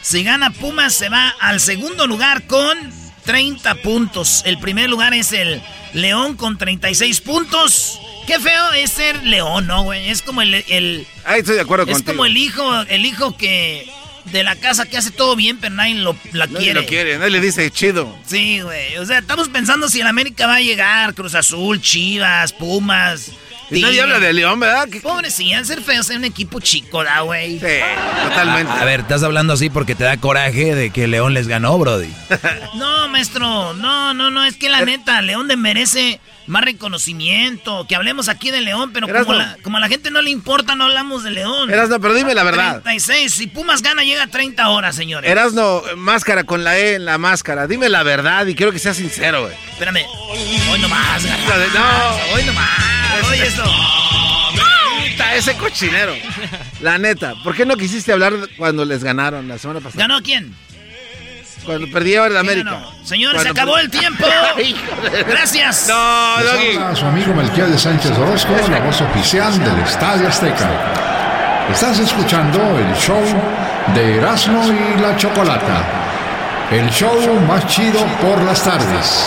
Si 0.00 0.22
gana 0.22 0.50
Pumas, 0.50 0.94
se 0.94 1.08
va 1.08 1.34
al 1.40 1.60
segundo 1.60 2.06
lugar 2.06 2.46
con 2.46 2.76
30 3.24 3.74
puntos. 3.76 4.42
El 4.46 4.58
primer 4.58 4.88
lugar 4.88 5.14
es 5.14 5.32
el 5.32 5.62
León 5.92 6.36
con 6.36 6.58
36 6.58 7.20
puntos. 7.20 8.00
Qué 8.26 8.38
feo 8.40 8.72
es 8.72 8.90
ser 8.90 9.22
León, 9.24 9.66
¿no, 9.66 9.84
güey? 9.84 10.08
Es 10.10 10.22
como 10.22 10.42
el, 10.42 10.54
el 10.54 11.06
Ahí 11.24 11.40
estoy 11.40 11.56
de 11.56 11.60
acuerdo 11.60 11.84
es 11.86 11.92
contigo. 11.92 12.12
como 12.12 12.26
el 12.26 12.36
hijo, 12.36 12.82
el 12.82 13.06
hijo 13.06 13.36
que 13.36 13.88
de 14.32 14.42
la 14.42 14.56
casa 14.56 14.86
que 14.86 14.96
hace 14.96 15.10
todo 15.10 15.36
bien, 15.36 15.58
pero 15.58 15.74
nadie 15.74 15.94
lo, 15.94 16.16
la 16.32 16.46
Nadie 16.46 16.58
quiere. 16.58 16.80
lo 16.80 16.86
quiere, 16.86 17.18
nadie 17.18 17.30
le 17.32 17.40
dice 17.40 17.70
chido. 17.70 18.16
Sí, 18.26 18.60
güey. 18.60 18.96
O 18.98 19.06
sea, 19.06 19.18
estamos 19.18 19.48
pensando 19.48 19.88
si 19.88 20.00
el 20.00 20.06
América 20.06 20.46
va 20.46 20.56
a 20.56 20.60
llegar, 20.60 21.14
Cruz 21.14 21.34
Azul, 21.34 21.80
Chivas, 21.80 22.52
Pumas. 22.52 23.32
Y 23.70 23.82
nadie 23.82 24.00
habla 24.00 24.20
de 24.20 24.32
León, 24.32 24.60
¿verdad? 24.60 24.88
Pobre, 25.02 25.30
si 25.30 25.52
han 25.52 25.64
ser 25.64 25.80
feos 25.82 26.08
en 26.10 26.18
un 26.18 26.24
equipo 26.24 26.60
chico, 26.60 27.02
da, 27.02 27.20
güey. 27.20 27.58
Sí, 27.58 27.66
totalmente. 28.28 28.72
A, 28.72 28.82
a, 28.82 28.84
ver, 28.84 29.00
estás 29.00 29.22
hablando 29.22 29.52
así 29.54 29.70
porque 29.70 29.94
te 29.94 30.04
da 30.04 30.16
coraje 30.18 30.74
de 30.74 30.90
que 30.90 31.06
León 31.06 31.34
les 31.34 31.48
ganó, 31.48 31.76
Brody. 31.78 32.12
no, 32.74 33.08
maestro, 33.08 33.74
no, 33.74 34.14
no, 34.14 34.30
no, 34.30 34.44
es 34.44 34.56
que 34.56 34.68
la 34.68 34.82
neta, 34.82 35.20
León 35.22 35.48
de 35.48 35.56
merece 35.56 36.20
más 36.46 36.62
reconocimiento, 36.62 37.86
que 37.88 37.96
hablemos 37.96 38.28
aquí 38.28 38.50
de 38.50 38.60
León, 38.60 38.92
pero 38.92 39.08
como, 39.08 39.34
la, 39.34 39.56
como 39.62 39.78
a 39.78 39.80
la 39.80 39.88
gente 39.88 40.10
no 40.10 40.22
le 40.22 40.30
importa, 40.30 40.76
no 40.76 40.84
hablamos 40.84 41.24
de 41.24 41.32
León. 41.32 41.70
Erasno, 41.70 42.00
pero 42.00 42.14
dime 42.14 42.34
la 42.34 42.44
verdad. 42.44 42.82
36, 42.82 43.32
si 43.32 43.46
Pumas 43.48 43.82
gana, 43.82 44.04
llega 44.04 44.22
a 44.22 44.28
30 44.28 44.68
horas, 44.68 44.94
señores. 44.94 45.30
Erasno, 45.30 45.82
máscara 45.96 46.44
con 46.44 46.62
la 46.64 46.78
E 46.78 46.94
en 46.94 47.04
la 47.04 47.18
máscara, 47.18 47.66
dime 47.66 47.88
la 47.88 48.02
verdad 48.02 48.46
y 48.46 48.54
quiero 48.54 48.72
que 48.72 48.78
seas 48.78 48.96
sincero, 48.96 49.42
güey. 49.42 49.54
Espérame, 49.72 50.04
hoy 50.70 50.78
nomás, 50.80 51.24
No, 51.24 52.34
hoy 52.34 52.44
nomás, 52.44 52.95
esto. 53.44 53.64
Ese 55.34 55.54
cochinero. 55.54 56.14
La 56.80 56.96
neta, 56.96 57.34
¿por 57.44 57.54
qué 57.54 57.66
no 57.66 57.76
quisiste 57.76 58.10
hablar 58.12 58.32
cuando 58.56 58.84
les 58.84 59.04
ganaron 59.04 59.46
la 59.48 59.58
semana 59.58 59.80
pasada? 59.80 60.02
¿Ganó 60.06 60.22
quién? 60.22 60.54
Cuando 61.66 61.90
perdieron 61.90 62.30
el 62.30 62.36
América. 62.38 62.80
Señores, 63.04 63.42
se 63.42 63.48
acabó 63.48 63.76
el 63.76 63.90
tiempo. 63.90 64.24
Gracias. 65.28 65.88
No, 65.88 66.42
Doggy. 66.42 66.76
A 66.78 66.94
su 66.94 67.04
amigo 67.04 67.34
Melquiades 67.34 67.82
Sánchez 67.82 68.12
Orozco, 68.12 68.54
la 68.70 68.80
voz 68.80 69.00
oficial 69.00 69.58
del 69.58 69.78
Estadio 69.80 70.28
Azteca. 70.28 70.70
Estás 71.70 71.98
escuchando 71.98 72.58
el 72.78 72.94
show 72.94 73.22
de 73.94 74.16
Erasmo 74.16 74.64
y 74.72 75.00
la 75.00 75.16
Chocolata. 75.16 75.84
El 76.70 76.88
show 76.90 77.40
más 77.46 77.66
chido 77.66 78.06
por 78.20 78.40
las 78.42 78.62
tardes. 78.62 79.26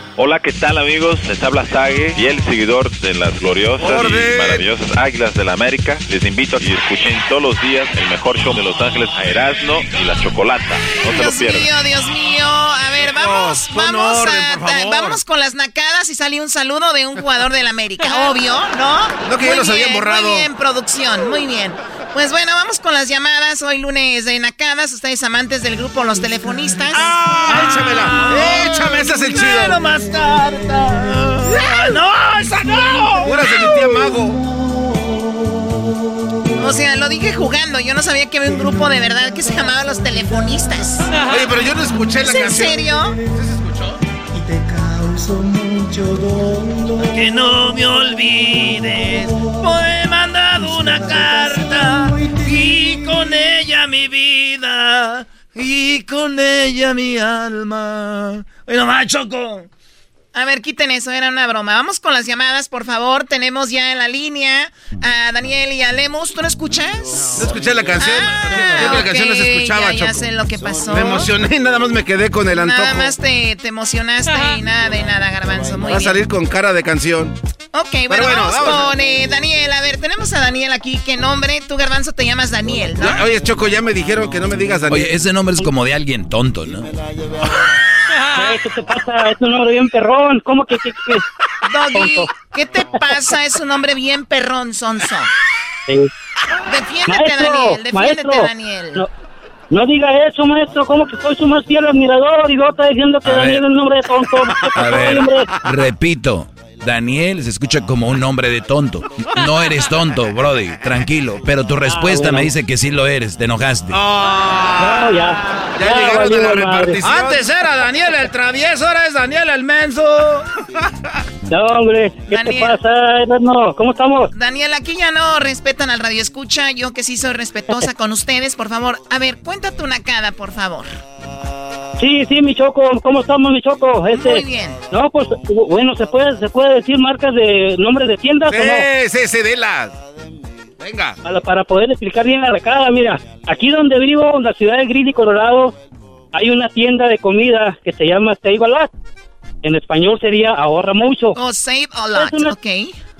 Hola, 0.23 0.39
¿qué 0.39 0.51
tal 0.53 0.77
amigos? 0.77 1.19
Les 1.27 1.41
habla 1.41 1.65
Sage, 1.65 2.13
y 2.15 2.27
el 2.27 2.39
seguidor 2.43 2.91
de 2.91 3.15
las 3.15 3.39
gloriosas 3.39 4.03
y 4.07 4.37
maravillosas 4.37 4.95
Águilas 4.95 5.33
del 5.33 5.47
la 5.47 5.53
América. 5.53 5.97
Les 6.09 6.23
invito 6.23 6.57
a 6.57 6.59
que 6.59 6.73
escuchen 6.73 7.19
todos 7.27 7.41
los 7.41 7.59
días 7.63 7.87
el 7.97 8.07
mejor 8.07 8.37
show 8.37 8.53
de 8.53 8.61
Los 8.61 8.79
Ángeles 8.79 9.09
a 9.17 9.23
Erasmo 9.23 9.79
y 9.99 10.03
la 10.05 10.15
Chocolata. 10.21 10.63
No 11.05 11.11
se 11.11 11.17
Dios 11.17 11.25
lo 11.33 11.39
pierdan. 11.39 11.63
mío, 11.63 11.83
Dios 11.83 12.05
mío. 12.11 12.45
A 12.45 12.89
ver, 12.91 13.13
vamos, 13.13 13.69
vamos, 13.73 14.17
orden, 14.19 14.35
a- 14.35 14.85
vamos 14.91 15.25
con 15.25 15.39
las 15.39 15.55
nacadas 15.55 16.07
y 16.11 16.13
salió 16.13 16.43
un 16.43 16.49
saludo 16.49 16.93
de 16.93 17.07
un 17.07 17.19
jugador 17.19 17.51
del 17.51 17.65
América, 17.65 18.29
obvio, 18.29 18.53
¿no? 18.77 19.07
No, 19.27 19.37
que 19.39 19.45
ya 19.45 19.49
Muy 19.51 19.57
los 19.57 19.69
habían 19.69 19.89
bien, 19.89 19.93
borrado. 19.99 20.21
Muy 20.21 20.37
bien, 20.37 20.55
producción, 20.55 21.29
muy 21.31 21.47
bien. 21.47 21.73
Pues 22.13 22.29
bueno, 22.29 22.51
vamos 22.53 22.79
con 22.81 22.93
las 22.93 23.07
llamadas. 23.07 23.61
Hoy 23.61 23.77
lunes 23.77 24.25
de 24.25 24.37
nacadas. 24.37 24.91
Ustedes 24.91 25.23
amantes 25.23 25.63
del 25.63 25.77
grupo 25.77 26.03
Los 26.03 26.21
Telefonistas. 26.21 26.91
¡Ah! 26.93 27.69
Échamela. 27.71 28.69
Échame, 28.73 28.99
ese 28.99 29.13
es 29.13 29.21
el 29.21 29.33
chido. 29.33 29.45
Quiero 29.59 29.79
más 29.79 30.10
cartas. 30.11 31.43
¡No, 31.93 32.39
esa 32.39 32.63
no! 32.63 32.73
Ahora 32.75 33.43
se 33.43 33.59
mi 33.59 33.65
tía 33.75 33.87
Mago. 33.87 34.51
O 36.65 36.73
sea, 36.73 36.95
lo 36.95 37.09
dije 37.09 37.33
jugando. 37.33 37.79
Yo 37.79 37.93
no 37.93 38.01
sabía 38.01 38.29
que 38.29 38.37
había 38.37 38.51
un 38.51 38.59
grupo 38.59 38.87
de 38.89 38.99
verdad 38.99 39.33
que 39.33 39.41
se 39.43 39.53
llamaba 39.53 39.83
Los 39.83 40.01
Telefonistas. 40.03 40.99
Oye, 41.33 41.47
pero 41.49 41.61
yo 41.61 41.73
no 41.75 41.83
escuché 41.83 42.23
la 42.23 42.29
¿Es 42.29 42.35
en 42.35 42.41
canción. 42.43 42.69
serio? 42.69 43.15
Que 47.15 47.29
no 47.31 47.73
me 47.73 47.85
olvides, 47.85 49.27
pues 49.29 49.85
he 50.03 50.07
mandado 50.07 50.79
una 50.79 50.99
carta 51.07 52.11
y 52.47 53.03
con 53.03 53.31
ella 53.33 53.85
mi 53.87 54.07
vida 54.07 55.25
y 55.53 56.03
con 56.03 56.39
ella 56.39 56.93
mi 56.93 57.17
alma. 57.17 58.43
Oye, 58.67 58.77
nomás, 58.77 59.05
Choco. 59.07 59.63
A 60.33 60.45
ver, 60.45 60.61
quiten 60.61 60.91
eso, 60.91 61.11
era 61.11 61.27
una 61.27 61.45
broma. 61.45 61.73
Vamos 61.75 61.99
con 61.99 62.13
las 62.13 62.25
llamadas, 62.25 62.69
por 62.69 62.85
favor. 62.85 63.25
Tenemos 63.25 63.69
ya 63.69 63.91
en 63.91 63.97
la 63.97 64.07
línea 64.07 64.71
a 65.01 65.31
Daniel 65.33 65.73
y 65.73 65.81
a 65.81 65.91
Lemus. 65.91 66.33
¿Tú 66.33 66.41
no 66.41 66.47
escuchas? 66.47 67.37
No 67.39 67.45
escuché 67.47 67.73
la 67.73 67.83
canción. 67.83 68.15
Siempre 68.15 68.97
la 68.97 69.03
canción 69.03 69.27
no 69.29 69.35
se 69.35 69.41
ok, 69.41 69.47
escuchaba, 69.47 69.91
ya, 69.91 69.91
ya 69.91 70.07
Choco. 70.07 70.19
sé 70.19 70.31
lo 70.31 70.45
que 70.47 70.57
pasó. 70.57 70.93
Me 70.93 71.01
emocioné 71.01 71.57
y 71.57 71.59
nada 71.59 71.79
más 71.79 71.89
me 71.89 72.05
quedé 72.05 72.29
con 72.31 72.47
el 72.47 72.59
antojo. 72.59 72.81
Nada 72.81 72.93
más 72.93 73.17
te, 73.17 73.57
te 73.57 73.67
emocionaste 73.67 74.31
y 74.57 74.61
nada 74.61 74.89
de 74.89 75.03
nada, 75.03 75.31
Garbanzo. 75.31 75.77
Muy 75.77 75.91
Va 75.91 75.97
a 75.97 76.01
salir 76.01 76.29
con 76.29 76.45
cara 76.45 76.71
de 76.71 76.81
canción. 76.81 77.33
Ok, 77.73 77.91
bueno, 77.91 78.07
Pero 78.09 78.23
bueno, 78.23 78.41
vamos, 78.51 78.85
con 78.91 78.99
eh, 79.01 79.27
Daniel. 79.29 79.71
A 79.73 79.81
ver, 79.81 79.97
tenemos 79.97 80.31
a 80.31 80.39
Daniel 80.39 80.71
aquí. 80.71 80.97
¿Qué 81.05 81.17
nombre? 81.17 81.61
Tú, 81.67 81.75
Garbanzo, 81.75 82.13
te 82.13 82.25
llamas 82.25 82.51
Daniel, 82.51 82.97
¿no? 82.97 83.23
Oye, 83.23 83.41
Choco, 83.41 83.67
ya 83.67 83.81
me 83.81 83.93
dijeron 83.93 84.29
que 84.29 84.39
no 84.39 84.47
me 84.47 84.55
digas 84.55 84.79
Daniel. 84.79 85.03
Oye, 85.03 85.13
ese 85.15 85.33
nombre 85.33 85.55
es 85.55 85.61
como 85.61 85.83
de 85.83 85.93
alguien 85.93 86.29
tonto, 86.29 86.65
¿no? 86.65 86.83
¿Qué 88.63 88.69
te 88.69 88.83
pasa? 88.83 89.29
Es 89.31 89.37
un 89.39 89.53
hombre 89.53 89.71
bien 89.71 89.89
perrón. 89.89 90.39
¿Cómo 90.41 90.65
que? 90.65 90.77
Doggy, 91.73 92.15
Tonto. 92.15 92.33
¿qué 92.53 92.65
te 92.65 92.85
pasa? 92.85 93.45
Es 93.45 93.59
un 93.59 93.71
hombre 93.71 93.95
bien 93.95 94.25
perrón, 94.25 94.73
Sonso. 94.73 95.15
Sí. 95.85 96.07
Defiéndete, 96.71 97.07
Maestro, 97.07 97.51
Daniel. 97.51 97.83
Defiéndete, 97.83 97.93
maestro, 97.93 98.31
Daniel. 98.43 98.91
No, 98.95 99.07
no 99.69 99.85
diga 99.85 100.27
eso, 100.27 100.45
maestro. 100.45 100.85
¿Cómo 100.85 101.07
que 101.07 101.17
soy 101.17 101.35
su 101.35 101.47
más 101.47 101.65
fiel 101.65 101.85
admirador? 101.87 102.49
Y 102.49 102.55
luego 102.55 102.71
está 102.71 102.87
diciendo 102.87 103.19
que 103.19 103.29
A 103.29 103.35
Daniel 103.35 103.61
ver. 103.61 103.63
es 103.63 103.67
un 103.69 103.75
nombre 103.75 103.95
de 103.97 104.03
tonto. 104.03 104.43
A 104.75 104.89
ver, 104.89 105.19
hombre. 105.19 105.45
repito. 105.71 106.47
Daniel 106.85 107.43
se 107.43 107.49
escucha 107.49 107.81
como 107.81 108.07
un 108.07 108.19
nombre 108.19 108.49
de 108.49 108.61
tonto. 108.61 109.01
No 109.45 109.61
eres 109.61 109.87
tonto, 109.87 110.33
Brody, 110.33 110.69
tranquilo. 110.83 111.39
Pero 111.45 111.65
tu 111.65 111.75
respuesta 111.75 112.27
bueno. 112.27 112.39
me 112.39 112.43
dice 112.43 112.65
que 112.65 112.77
sí 112.77 112.91
lo 112.91 113.07
eres, 113.07 113.37
te 113.37 113.45
enojaste. 113.45 113.91
No, 113.91 115.11
ya. 115.11 115.75
Ya 115.79 115.95
llegaron 115.95 116.33
a 116.33 116.37
la 116.37 116.53
repartición. 116.53 117.11
Antes 117.11 117.49
era 117.49 117.75
Daniel 117.75 118.13
el 118.15 118.31
travieso, 118.31 118.87
ahora 118.87 119.05
es 119.07 119.13
Daniel 119.13 119.49
el 119.49 119.63
menso. 119.63 120.03
No, 121.49 121.65
hombre. 121.65 122.13
¿Qué 122.29 122.35
Daniel. 122.35 122.61
te 122.61 122.77
pasa, 122.77 123.25
no, 123.39 123.75
¿Cómo 123.75 123.91
estamos? 123.91 124.31
Daniel, 124.37 124.73
aquí 124.73 124.95
ya 124.97 125.11
no 125.11 125.39
respetan 125.39 125.89
al 125.89 125.99
radio 125.99 126.21
escucha. 126.21 126.71
Yo 126.71 126.93
que 126.93 127.03
sí 127.03 127.17
soy 127.17 127.33
respetuosa 127.33 127.93
con 127.93 128.11
ustedes, 128.11 128.55
por 128.55 128.69
favor. 128.69 128.97
A 129.09 129.19
ver, 129.19 129.37
cuéntate 129.37 129.83
una 129.83 130.01
cada, 130.01 130.31
por 130.31 130.51
favor. 130.51 130.85
Sí, 132.01 132.25
sí, 132.25 132.41
mi 132.41 132.55
Choco. 132.55 132.81
¿Cómo 133.01 133.21
estamos, 133.21 133.51
mi 133.51 133.61
Choco? 133.61 134.05
Este, 134.07 134.31
Muy 134.31 134.43
bien. 134.43 134.69
No, 134.91 135.09
pues, 135.11 135.27
bueno, 135.69 135.95
¿se 135.95 136.07
puede, 136.07 136.35
¿se 136.37 136.49
puede 136.49 136.73
decir 136.75 136.97
marcas 136.97 137.33
de 137.35 137.75
nombres 137.77 138.07
de 138.07 138.17
tiendas 138.17 138.51
o 138.51 138.57
no? 138.57 138.63
Sí, 138.63 139.09
sí, 139.09 139.27
sí, 139.27 139.43
delas. 139.43 139.91
Venga. 140.79 141.15
Para, 141.21 141.39
para 141.41 141.63
poder 141.63 141.91
explicar 141.91 142.25
bien 142.25 142.41
la 142.41 142.51
recada, 142.51 142.89
mira, 142.89 143.19
aquí 143.47 143.69
donde 143.69 143.99
vivo, 143.99 144.35
en 144.35 144.43
la 144.43 144.53
ciudad 144.53 144.77
de 144.77 144.87
Greeley, 144.87 145.13
Colorado, 145.13 145.75
hay 146.31 146.49
una 146.49 146.69
tienda 146.69 147.07
de 147.07 147.19
comida 147.19 147.77
que 147.83 147.91
se 147.91 148.05
llama 148.07 148.33
Save 148.35 148.57
a 148.65 148.67
Lot. 148.67 148.91
En 149.61 149.75
español 149.75 150.19
sería 150.19 150.55
ahorra 150.55 150.95
mucho. 150.95 151.33
Oh, 151.37 151.53
save 151.53 151.87
a 151.91 152.07
lot, 152.07 152.33
una- 152.33 152.53
ok. 152.53 152.65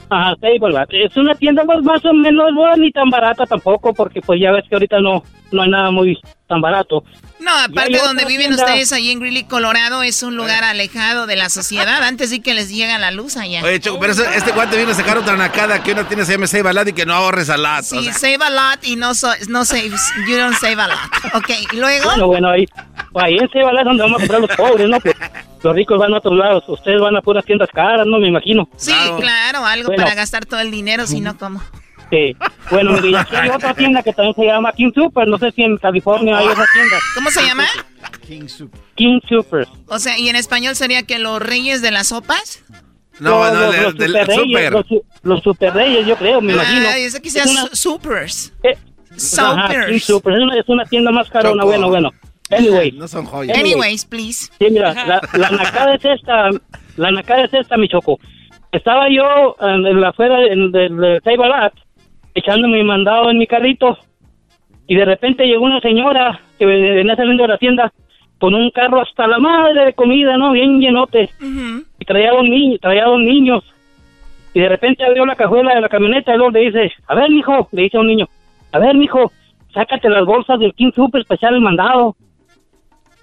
Ajá, 0.09 0.35
Save 0.41 0.59
a 0.63 0.69
Lot. 0.69 0.89
Es 0.91 1.15
una 1.15 1.35
tienda 1.35 1.63
pues, 1.65 1.83
más 1.83 2.03
o 2.03 2.13
menos, 2.13 2.51
bueno, 2.55 2.77
ni 2.77 2.91
tan 2.91 3.11
barata 3.11 3.45
tampoco, 3.45 3.93
porque 3.93 4.21
pues 4.21 4.41
ya 4.41 4.51
ves 4.51 4.65
que 4.67 4.73
ahorita 4.75 4.99
no, 4.99 5.23
no 5.51 5.61
hay 5.61 5.69
nada 5.69 5.91
muy 5.91 6.17
tan 6.51 6.61
barato. 6.61 7.03
No, 7.39 7.49
aparte 7.57 7.97
donde 7.97 8.25
viven 8.25 8.47
tienda. 8.49 8.65
ustedes 8.65 8.91
ahí 8.91 9.09
en 9.09 9.19
Greeley, 9.19 9.45
Colorado, 9.45 10.03
es 10.03 10.21
un 10.21 10.35
lugar 10.35 10.63
alejado 10.63 11.25
de 11.25 11.35
la 11.35 11.49
sociedad. 11.49 12.03
Antes 12.03 12.29
sí 12.29 12.39
que 12.41 12.53
les 12.53 12.69
llega 12.69 12.99
la 12.99 13.09
luz 13.09 13.35
allá. 13.37 13.63
Oye, 13.63 13.79
Choco, 13.79 13.99
pero 13.99 14.11
eso- 14.13 14.25
este 14.25 14.51
guante 14.51 14.75
viene 14.75 14.91
a 14.91 14.95
sacar 14.95 15.17
otra 15.17 15.35
nacada 15.35 15.81
que 15.81 15.93
una 15.93 16.07
tiene 16.07 16.23
se 16.25 16.33
llama 16.33 16.45
Save 16.45 16.69
a 16.69 16.73
Lot 16.73 16.89
y 16.89 16.93
que 16.93 17.05
no 17.05 17.13
ahorres 17.15 17.49
a 17.49 17.57
lot. 17.57 17.81
Sí, 17.83 17.97
o 17.97 18.03
sea. 18.03 18.13
save 18.13 18.37
a 18.41 18.49
lot 18.51 18.83
y 18.83 18.95
no, 18.95 19.15
so- 19.15 19.33
no 19.49 19.65
saves, 19.65 20.11
you 20.27 20.37
don't 20.37 20.55
save 20.57 20.79
a 20.79 20.87
lot. 20.89 20.99
Ok, 21.33 21.49
y 21.71 21.77
luego... 21.77 22.05
Bueno, 22.05 22.27
bueno, 22.27 22.49
ahí, 22.51 22.65
ahí 23.15 23.37
en 23.39 23.49
Save 23.49 23.65
a 23.65 23.71
Lot 23.71 23.79
es 23.79 23.85
donde 23.85 24.03
vamos 24.03 24.17
a 24.17 24.19
comprar 24.27 24.41
los 24.41 24.55
pobres, 24.55 24.87
¿no? 24.89 24.99
Pues, 24.99 25.15
los 25.63 25.75
ricos 25.75 25.97
van 25.97 26.13
a 26.13 26.17
otros 26.17 26.37
lados, 26.37 26.63
ustedes 26.67 26.99
van 27.01 27.15
a 27.15 27.21
puras 27.21 27.43
tiendas 27.45 27.69
caras, 27.73 28.05
¿no? 28.05 28.19
Me 28.19 28.27
imagino. 28.27 28.69
Sí, 28.77 28.93
claro, 29.19 29.65
algo 29.65 29.87
Bueno. 29.87 30.03
para 30.03 30.15
gastar 30.15 30.45
todo 30.45 30.59
el 30.59 30.69
dinero, 30.69 31.07
si 31.07 31.21
no, 31.21 31.35
¿cómo? 31.37 31.61
Sí. 32.11 32.35
Bueno, 32.69 33.03
y 33.05 33.15
aquí 33.15 33.35
hay 33.35 33.49
otra 33.55 33.73
tienda 33.73 34.03
que 34.03 34.13
también 34.13 34.35
se 34.35 34.45
llama 34.45 34.71
King 34.73 34.91
Super. 34.93 35.27
No 35.27 35.37
sé 35.37 35.51
si 35.51 35.63
en 35.63 35.77
California 35.77 36.37
hay 36.37 36.45
esa 36.47 36.65
tienda. 36.73 36.97
¿Cómo 37.15 37.31
se 37.31 37.41
llama? 37.45 37.65
King 38.27 38.47
Super. 38.47 38.79
King 38.95 39.19
Super. 39.27 39.67
O 39.87 39.97
sea, 39.97 40.19
¿y 40.19 40.29
en 40.29 40.35
español 40.35 40.75
sería 40.75 41.03
que 41.03 41.17
los 41.19 41.41
reyes 41.41 41.81
de 41.81 41.91
las 41.91 42.07
sopas? 42.09 42.63
No, 43.19 43.51
no, 43.53 43.71
los, 43.71 43.95
del- 43.97 44.11
los 44.13 44.21
super 44.25 44.27
reyes, 44.27 44.35
super. 44.49 44.71
Los, 44.73 44.85
los 45.23 45.43
super 45.43 45.73
reyes, 45.73 46.07
yo 46.07 46.15
creo, 46.17 46.41
me 46.41 46.53
imagino. 46.53 46.87
Ah, 46.87 46.97
ese 46.97 47.21
que 47.21 47.29
sea 47.29 47.43
Es 47.43 47.51
una- 47.51 47.67
su- 47.67 47.75
supers. 47.75 48.53
eh, 48.63 48.75
ajá, 49.39 49.85
King 49.87 49.99
Supers. 49.99 50.03
Super. 50.05 50.33
Es 50.33 50.39
una, 50.41 50.59
es 50.59 50.69
una 50.69 50.85
tienda 50.85 51.11
más 51.11 51.29
carona, 51.29 51.61
Choco. 51.61 51.67
bueno, 51.67 51.89
bueno. 51.89 52.09
Anyway. 52.49 52.91
No 52.93 53.07
son 53.07 53.25
joyas. 53.25 53.55
Anyway. 53.57 53.73
Anyways, 53.73 54.05
please. 54.05 54.51
Sí, 54.59 54.67
mira, 54.71 54.93
la, 54.93 55.21
la 55.33 55.49
nacada 55.51 55.95
es 55.95 56.03
esta, 56.03 56.49
la 56.97 57.11
nacada 57.11 57.45
es 57.45 57.53
esta, 57.53 57.77
mi 57.77 57.87
choco. 57.87 58.19
Estaba 58.71 59.07
yo 59.09 59.55
en, 59.61 59.85
en 59.85 60.01
la 60.01 60.09
afuera 60.09 60.37
del 60.39 60.71
del 60.71 60.97
del 60.97 61.21
Save 61.23 61.43
a 61.43 61.47
Lot, 61.47 61.73
echando 62.33 62.67
mi 62.67 62.83
mandado 62.83 63.29
en 63.29 63.37
mi 63.37 63.47
carrito, 63.47 63.97
y 64.87 64.95
de 64.95 65.05
repente 65.05 65.45
llegó 65.45 65.63
una 65.65 65.79
señora 65.79 66.41
que 66.59 66.65
venía 66.65 67.15
saliendo 67.15 67.43
de 67.43 67.49
la 67.49 67.57
tienda 67.57 67.93
con 68.39 68.55
un 68.55 68.71
carro 68.71 69.01
hasta 69.01 69.27
la 69.27 69.37
madre 69.37 69.85
de 69.85 69.93
comida, 69.93 70.35
¿no? 70.35 70.51
Bien 70.51 70.79
llenote. 70.79 71.29
Y 71.99 72.05
traía 72.05 72.31
dos 72.31 72.43
niños, 72.43 72.79
traía 72.81 73.05
dos 73.05 73.19
niños. 73.19 73.63
y 74.53 74.59
de 74.59 74.67
repente 74.67 75.05
abrió 75.05 75.25
la 75.25 75.35
cajuela 75.35 75.75
de 75.75 75.81
la 75.81 75.89
camioneta 75.89 76.33
y 76.33 76.37
luego 76.37 76.51
le 76.51 76.59
dice, 76.61 76.91
a 77.07 77.15
ver, 77.15 77.29
mijo, 77.29 77.69
le 77.71 77.83
dice 77.83 77.97
a 77.97 78.01
un 78.01 78.07
niño, 78.07 78.27
a 78.73 78.79
ver, 78.79 78.95
mijo, 78.95 79.31
sácate 79.73 80.09
las 80.09 80.25
bolsas 80.25 80.59
del 80.59 80.73
King 80.73 80.91
Super 80.93 81.21
especial 81.21 81.55
el 81.55 81.61
mandado. 81.61 82.15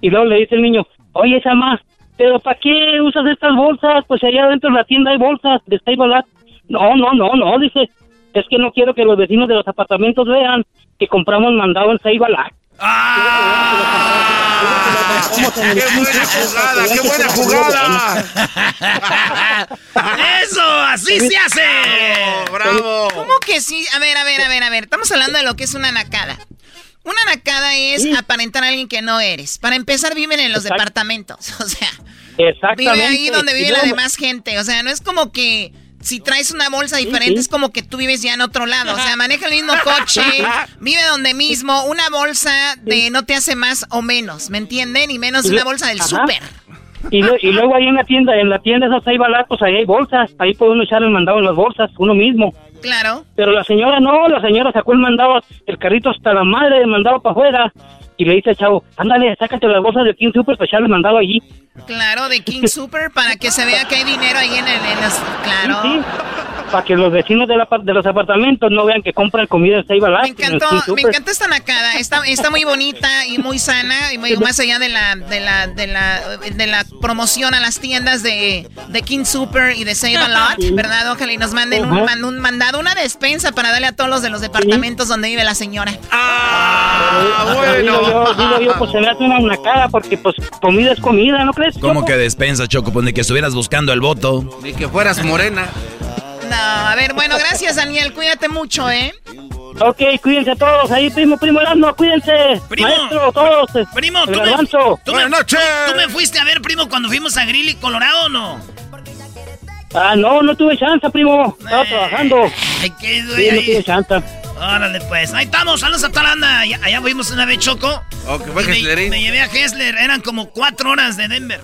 Y 0.00 0.10
luego 0.10 0.26
le 0.26 0.36
dice 0.36 0.54
el 0.54 0.62
niño, 0.62 0.86
oye, 1.12 1.36
esa 1.36 1.54
más, 1.54 1.80
pero 2.16 2.38
¿para 2.38 2.58
qué 2.58 3.00
usas 3.00 3.26
estas 3.26 3.54
bolsas? 3.54 4.04
Pues 4.06 4.22
allá 4.24 4.48
dentro 4.48 4.70
de 4.70 4.76
la 4.76 4.84
tienda 4.84 5.10
hay 5.10 5.18
bolsas 5.18 5.60
de 5.66 5.78
Stable 5.78 6.22
No, 6.68 6.96
no, 6.96 7.12
no, 7.12 7.34
no, 7.34 7.58
dice, 7.58 7.90
es 8.34 8.44
que 8.48 8.58
no 8.58 8.72
quiero 8.72 8.94
que 8.94 9.04
los 9.04 9.16
vecinos 9.16 9.48
de 9.48 9.54
los 9.54 9.66
apartamentos 9.66 10.26
vean 10.26 10.64
que 10.98 11.08
compramos 11.08 11.52
mandado 11.52 11.92
en 11.92 11.98
Seibalat. 12.00 12.52
¡Qué 15.34 15.42
buena 15.96 16.24
jugada! 16.26 16.84
¡Qué 16.92 17.00
buena 17.00 17.28
jugada! 17.28 18.26
¡Eso! 20.42 20.62
¡Así 20.62 21.20
se 21.20 21.36
hace! 21.36 21.66
¡Bravo! 22.52 23.08
¿Cómo 23.14 23.38
que 23.44 23.60
sí? 23.60 23.84
A 23.94 23.98
ver, 23.98 24.16
a 24.16 24.24
ver, 24.24 24.40
a 24.40 24.48
ver, 24.48 24.62
a 24.62 24.70
ver. 24.70 24.84
Estamos 24.84 25.10
hablando 25.10 25.38
de 25.38 25.44
lo 25.44 25.54
que 25.54 25.64
es 25.64 25.74
una 25.74 25.92
nacada. 25.92 26.38
Una 27.04 27.18
nacada 27.26 27.74
es 27.76 28.06
aparentar 28.16 28.64
a 28.64 28.68
alguien 28.68 28.88
que 28.88 29.02
no 29.02 29.18
eres. 29.20 29.58
Para 29.58 29.76
empezar, 29.76 30.14
viven 30.14 30.40
en 30.40 30.52
los 30.52 30.64
Exacto. 30.64 30.82
departamentos. 30.82 31.54
O 31.60 31.64
sea, 31.66 31.88
vive 32.76 33.04
ahí 33.04 33.30
donde 33.30 33.52
vive 33.52 33.72
la 33.72 33.82
demás 33.82 34.14
gente. 34.14 34.60
O 34.60 34.64
sea, 34.64 34.84
no 34.84 34.90
es 34.90 35.00
como 35.00 35.32
que 35.32 35.72
si 36.00 36.20
traes 36.20 36.50
una 36.52 36.68
bolsa 36.70 36.96
diferente 36.96 37.34
sí. 37.34 37.40
es 37.40 37.48
como 37.48 37.70
que 37.72 37.82
tú 37.82 37.96
vives 37.96 38.22
ya 38.22 38.34
en 38.34 38.40
otro 38.40 38.66
lado. 38.66 38.94
O 38.94 38.98
sea, 38.98 39.16
maneja 39.16 39.46
el 39.46 39.52
mismo 39.52 39.72
coche, 39.84 40.22
vive 40.80 41.02
donde 41.10 41.34
mismo. 41.34 41.84
Una 41.86 42.08
bolsa 42.10 42.50
de 42.82 43.10
no 43.10 43.24
te 43.24 43.34
hace 43.34 43.56
más 43.56 43.86
o 43.90 44.02
menos, 44.02 44.50
¿me 44.50 44.58
entienden? 44.58 45.10
Y 45.10 45.18
menos 45.18 45.46
una 45.46 45.64
bolsa 45.64 45.88
del 45.88 46.00
súper. 46.00 46.42
Y, 47.10 47.22
lo- 47.22 47.36
y 47.40 47.52
luego 47.52 47.74
ahí 47.76 47.86
en 47.86 47.94
la 47.94 48.04
tienda, 48.04 48.34
en 48.36 48.50
la 48.50 48.58
tienda 48.58 48.86
esa 48.88 49.00
Seibalat, 49.04 49.46
pues 49.46 49.62
ahí 49.62 49.76
hay 49.76 49.84
bolsas, 49.84 50.30
ahí 50.38 50.54
puede 50.54 50.72
uno 50.72 50.82
echar 50.82 51.02
el 51.02 51.10
mandado 51.10 51.38
en 51.38 51.44
las 51.44 51.54
bolsas, 51.54 51.90
uno 51.98 52.14
mismo. 52.14 52.52
Claro. 52.82 53.24
Pero 53.36 53.52
la 53.52 53.64
señora 53.64 54.00
no, 54.00 54.28
la 54.28 54.40
señora 54.40 54.72
sacó 54.72 54.92
el 54.92 54.98
mandado, 54.98 55.40
el 55.66 55.78
carrito 55.78 56.10
hasta 56.10 56.32
la 56.34 56.44
madre, 56.44 56.78
el 56.80 56.86
mandado 56.88 57.20
para 57.22 57.32
afuera. 57.32 57.72
Y 58.18 58.24
le 58.24 58.34
dice 58.34 58.50
al 58.50 58.56
chavo, 58.56 58.84
ándale, 58.96 59.34
sácate 59.38 59.66
las 59.68 59.80
bolsas 59.80 60.04
de 60.04 60.14
King 60.14 60.32
Super 60.34 60.56
para 60.56 60.66
echar 60.66 60.82
el 60.82 60.88
mandado 60.88 61.18
allí. 61.18 61.40
Claro, 61.86 62.28
de 62.28 62.40
King 62.40 62.66
Super 62.66 63.10
para 63.12 63.36
que 63.36 63.50
se 63.52 63.64
vea 63.64 63.86
que 63.86 63.94
hay 63.96 64.04
dinero 64.04 64.38
ahí 64.38 64.52
en, 64.54 64.66
el, 64.66 64.84
en 64.84 65.00
los... 65.00 65.14
Claro. 65.44 65.78
Sí, 65.82 66.00
para 66.72 66.84
que 66.84 66.96
los 66.96 67.10
vecinos 67.10 67.48
de, 67.48 67.56
la, 67.56 67.66
de 67.82 67.94
los 67.94 68.04
apartamentos 68.04 68.70
no 68.70 68.84
vean 68.84 69.00
que 69.02 69.12
compran 69.14 69.46
comida 69.46 69.78
en 69.78 69.86
Seibalat. 69.86 70.22
Me 70.24 70.28
encantó, 70.28 70.68
me 70.94 71.00
encantó 71.00 71.30
esta 71.30 71.46
nacada. 71.48 71.94
Está, 71.94 72.20
está 72.26 72.50
muy 72.50 72.64
bonita 72.64 73.08
y 73.26 73.38
muy 73.38 73.58
sana. 73.58 74.12
Y 74.12 74.18
muy- 74.18 74.36
más 74.36 74.58
allá 74.60 74.78
de 74.78 74.90
la, 74.90 75.14
de 75.16 75.40
la, 75.40 75.66
de 75.68 75.86
la, 75.86 76.20
de 76.36 76.66
la 76.66 76.84
promoción 77.00 77.54
a 77.54 77.60
las 77.60 77.78
tiendas 77.80 78.22
de, 78.22 78.68
de 78.88 79.02
King 79.02 79.24
Super 79.24 79.76
y 79.78 79.84
de 79.84 79.94
Save 79.94 80.18
a 80.18 80.28
Lot, 80.28 80.74
¿verdad? 80.74 81.10
Ojalá 81.12 81.32
y 81.32 81.38
nos 81.38 81.54
manden 81.54 81.84
un, 81.86 82.04
man- 82.04 82.22
un 82.24 82.38
mandado, 82.38 82.80
una 82.80 82.94
despensa 82.94 83.52
para 83.52 83.70
darle 83.70 83.86
a 83.86 83.92
todos 83.92 84.10
los 84.10 84.20
de 84.20 84.28
los 84.28 84.42
departamentos 84.42 85.08
donde 85.08 85.28
vive 85.28 85.44
la 85.44 85.54
señora. 85.54 85.92
Digo 87.80 88.00
yo, 88.10 88.34
digo 88.34 88.60
yo, 88.60 88.78
pues 88.78 88.90
se 88.92 89.00
me 89.00 89.08
hace 89.08 89.22
una 89.24 89.38
nacada 89.40 89.88
porque 89.88 90.16
pues 90.18 90.34
comida 90.60 90.92
es 90.92 91.00
comida, 91.00 91.44
¿no 91.44 91.52
crees? 91.52 91.76
¿Cómo 91.78 91.94
Choco? 92.00 92.06
que 92.06 92.16
despensa, 92.16 92.66
Choco? 92.66 92.92
Pues 92.92 93.04
ni 93.04 93.12
que 93.12 93.20
estuvieras 93.22 93.54
buscando 93.54 93.92
el 93.92 94.00
voto. 94.00 94.58
Ni 94.62 94.72
que 94.74 94.88
fueras 94.88 95.22
morena. 95.24 95.66
No, 96.48 96.56
a 96.56 96.94
ver, 96.94 97.12
bueno, 97.14 97.36
gracias 97.38 97.76
Daniel, 97.76 98.12
cuídate 98.14 98.48
mucho, 98.48 98.90
¿eh? 98.90 99.14
Ok, 99.80 100.00
cuídense 100.22 100.56
todos 100.56 100.90
ahí, 100.90 101.08
primo, 101.10 101.36
primo 101.36 101.60
Erasmo, 101.60 101.94
cuídense. 101.94 102.60
Primo. 102.68 102.88
Maestro, 102.88 103.32
todos. 103.32 103.70
Primo, 103.94 104.18
el 104.20 104.24
tú 104.24 104.40
me, 104.40 104.50
tú, 105.04 105.14
me, 105.14 105.24
tú- 105.44 105.56
tú 105.90 105.96
me 105.96 106.08
fuiste 106.08 106.38
a 106.40 106.44
ver, 106.44 106.60
primo, 106.62 106.88
cuando 106.88 107.08
fuimos 107.08 107.36
a 107.36 107.44
Greeley, 107.44 107.74
Colorado, 107.74 108.24
¿o 108.24 108.28
no? 108.28 108.58
Ah, 109.94 110.14
no, 110.16 110.42
no 110.42 110.54
tuve 110.56 110.76
chance, 110.76 111.08
primo. 111.10 111.56
Estaba 111.60 111.84
trabajando. 111.84 112.36
Ay, 112.82 112.92
qué 113.00 113.22
Sí, 113.22 113.48
no 113.52 113.60
tuve 113.62 113.84
chance. 113.84 114.14
Órale, 114.60 115.00
pues. 115.02 115.32
Ahí 115.32 115.44
estamos. 115.44 115.80
Saludos 115.80 116.04
a 116.04 116.08
toda 116.08 116.22
la 116.24 116.28
banda. 116.30 116.60
Allá, 116.60 116.80
allá 116.82 117.00
fuimos 117.00 117.30
una 117.30 117.44
vez, 117.44 117.58
Choco. 117.58 118.02
Oh, 118.26 118.38
que 118.38 118.50
fue 118.52 118.64
me, 118.64 119.08
me 119.08 119.20
llevé 119.20 119.40
a 119.40 119.46
Hessler. 119.46 119.96
Eran 119.96 120.20
como 120.20 120.50
cuatro 120.50 120.90
horas 120.90 121.16
de 121.16 121.28
Denver. 121.28 121.60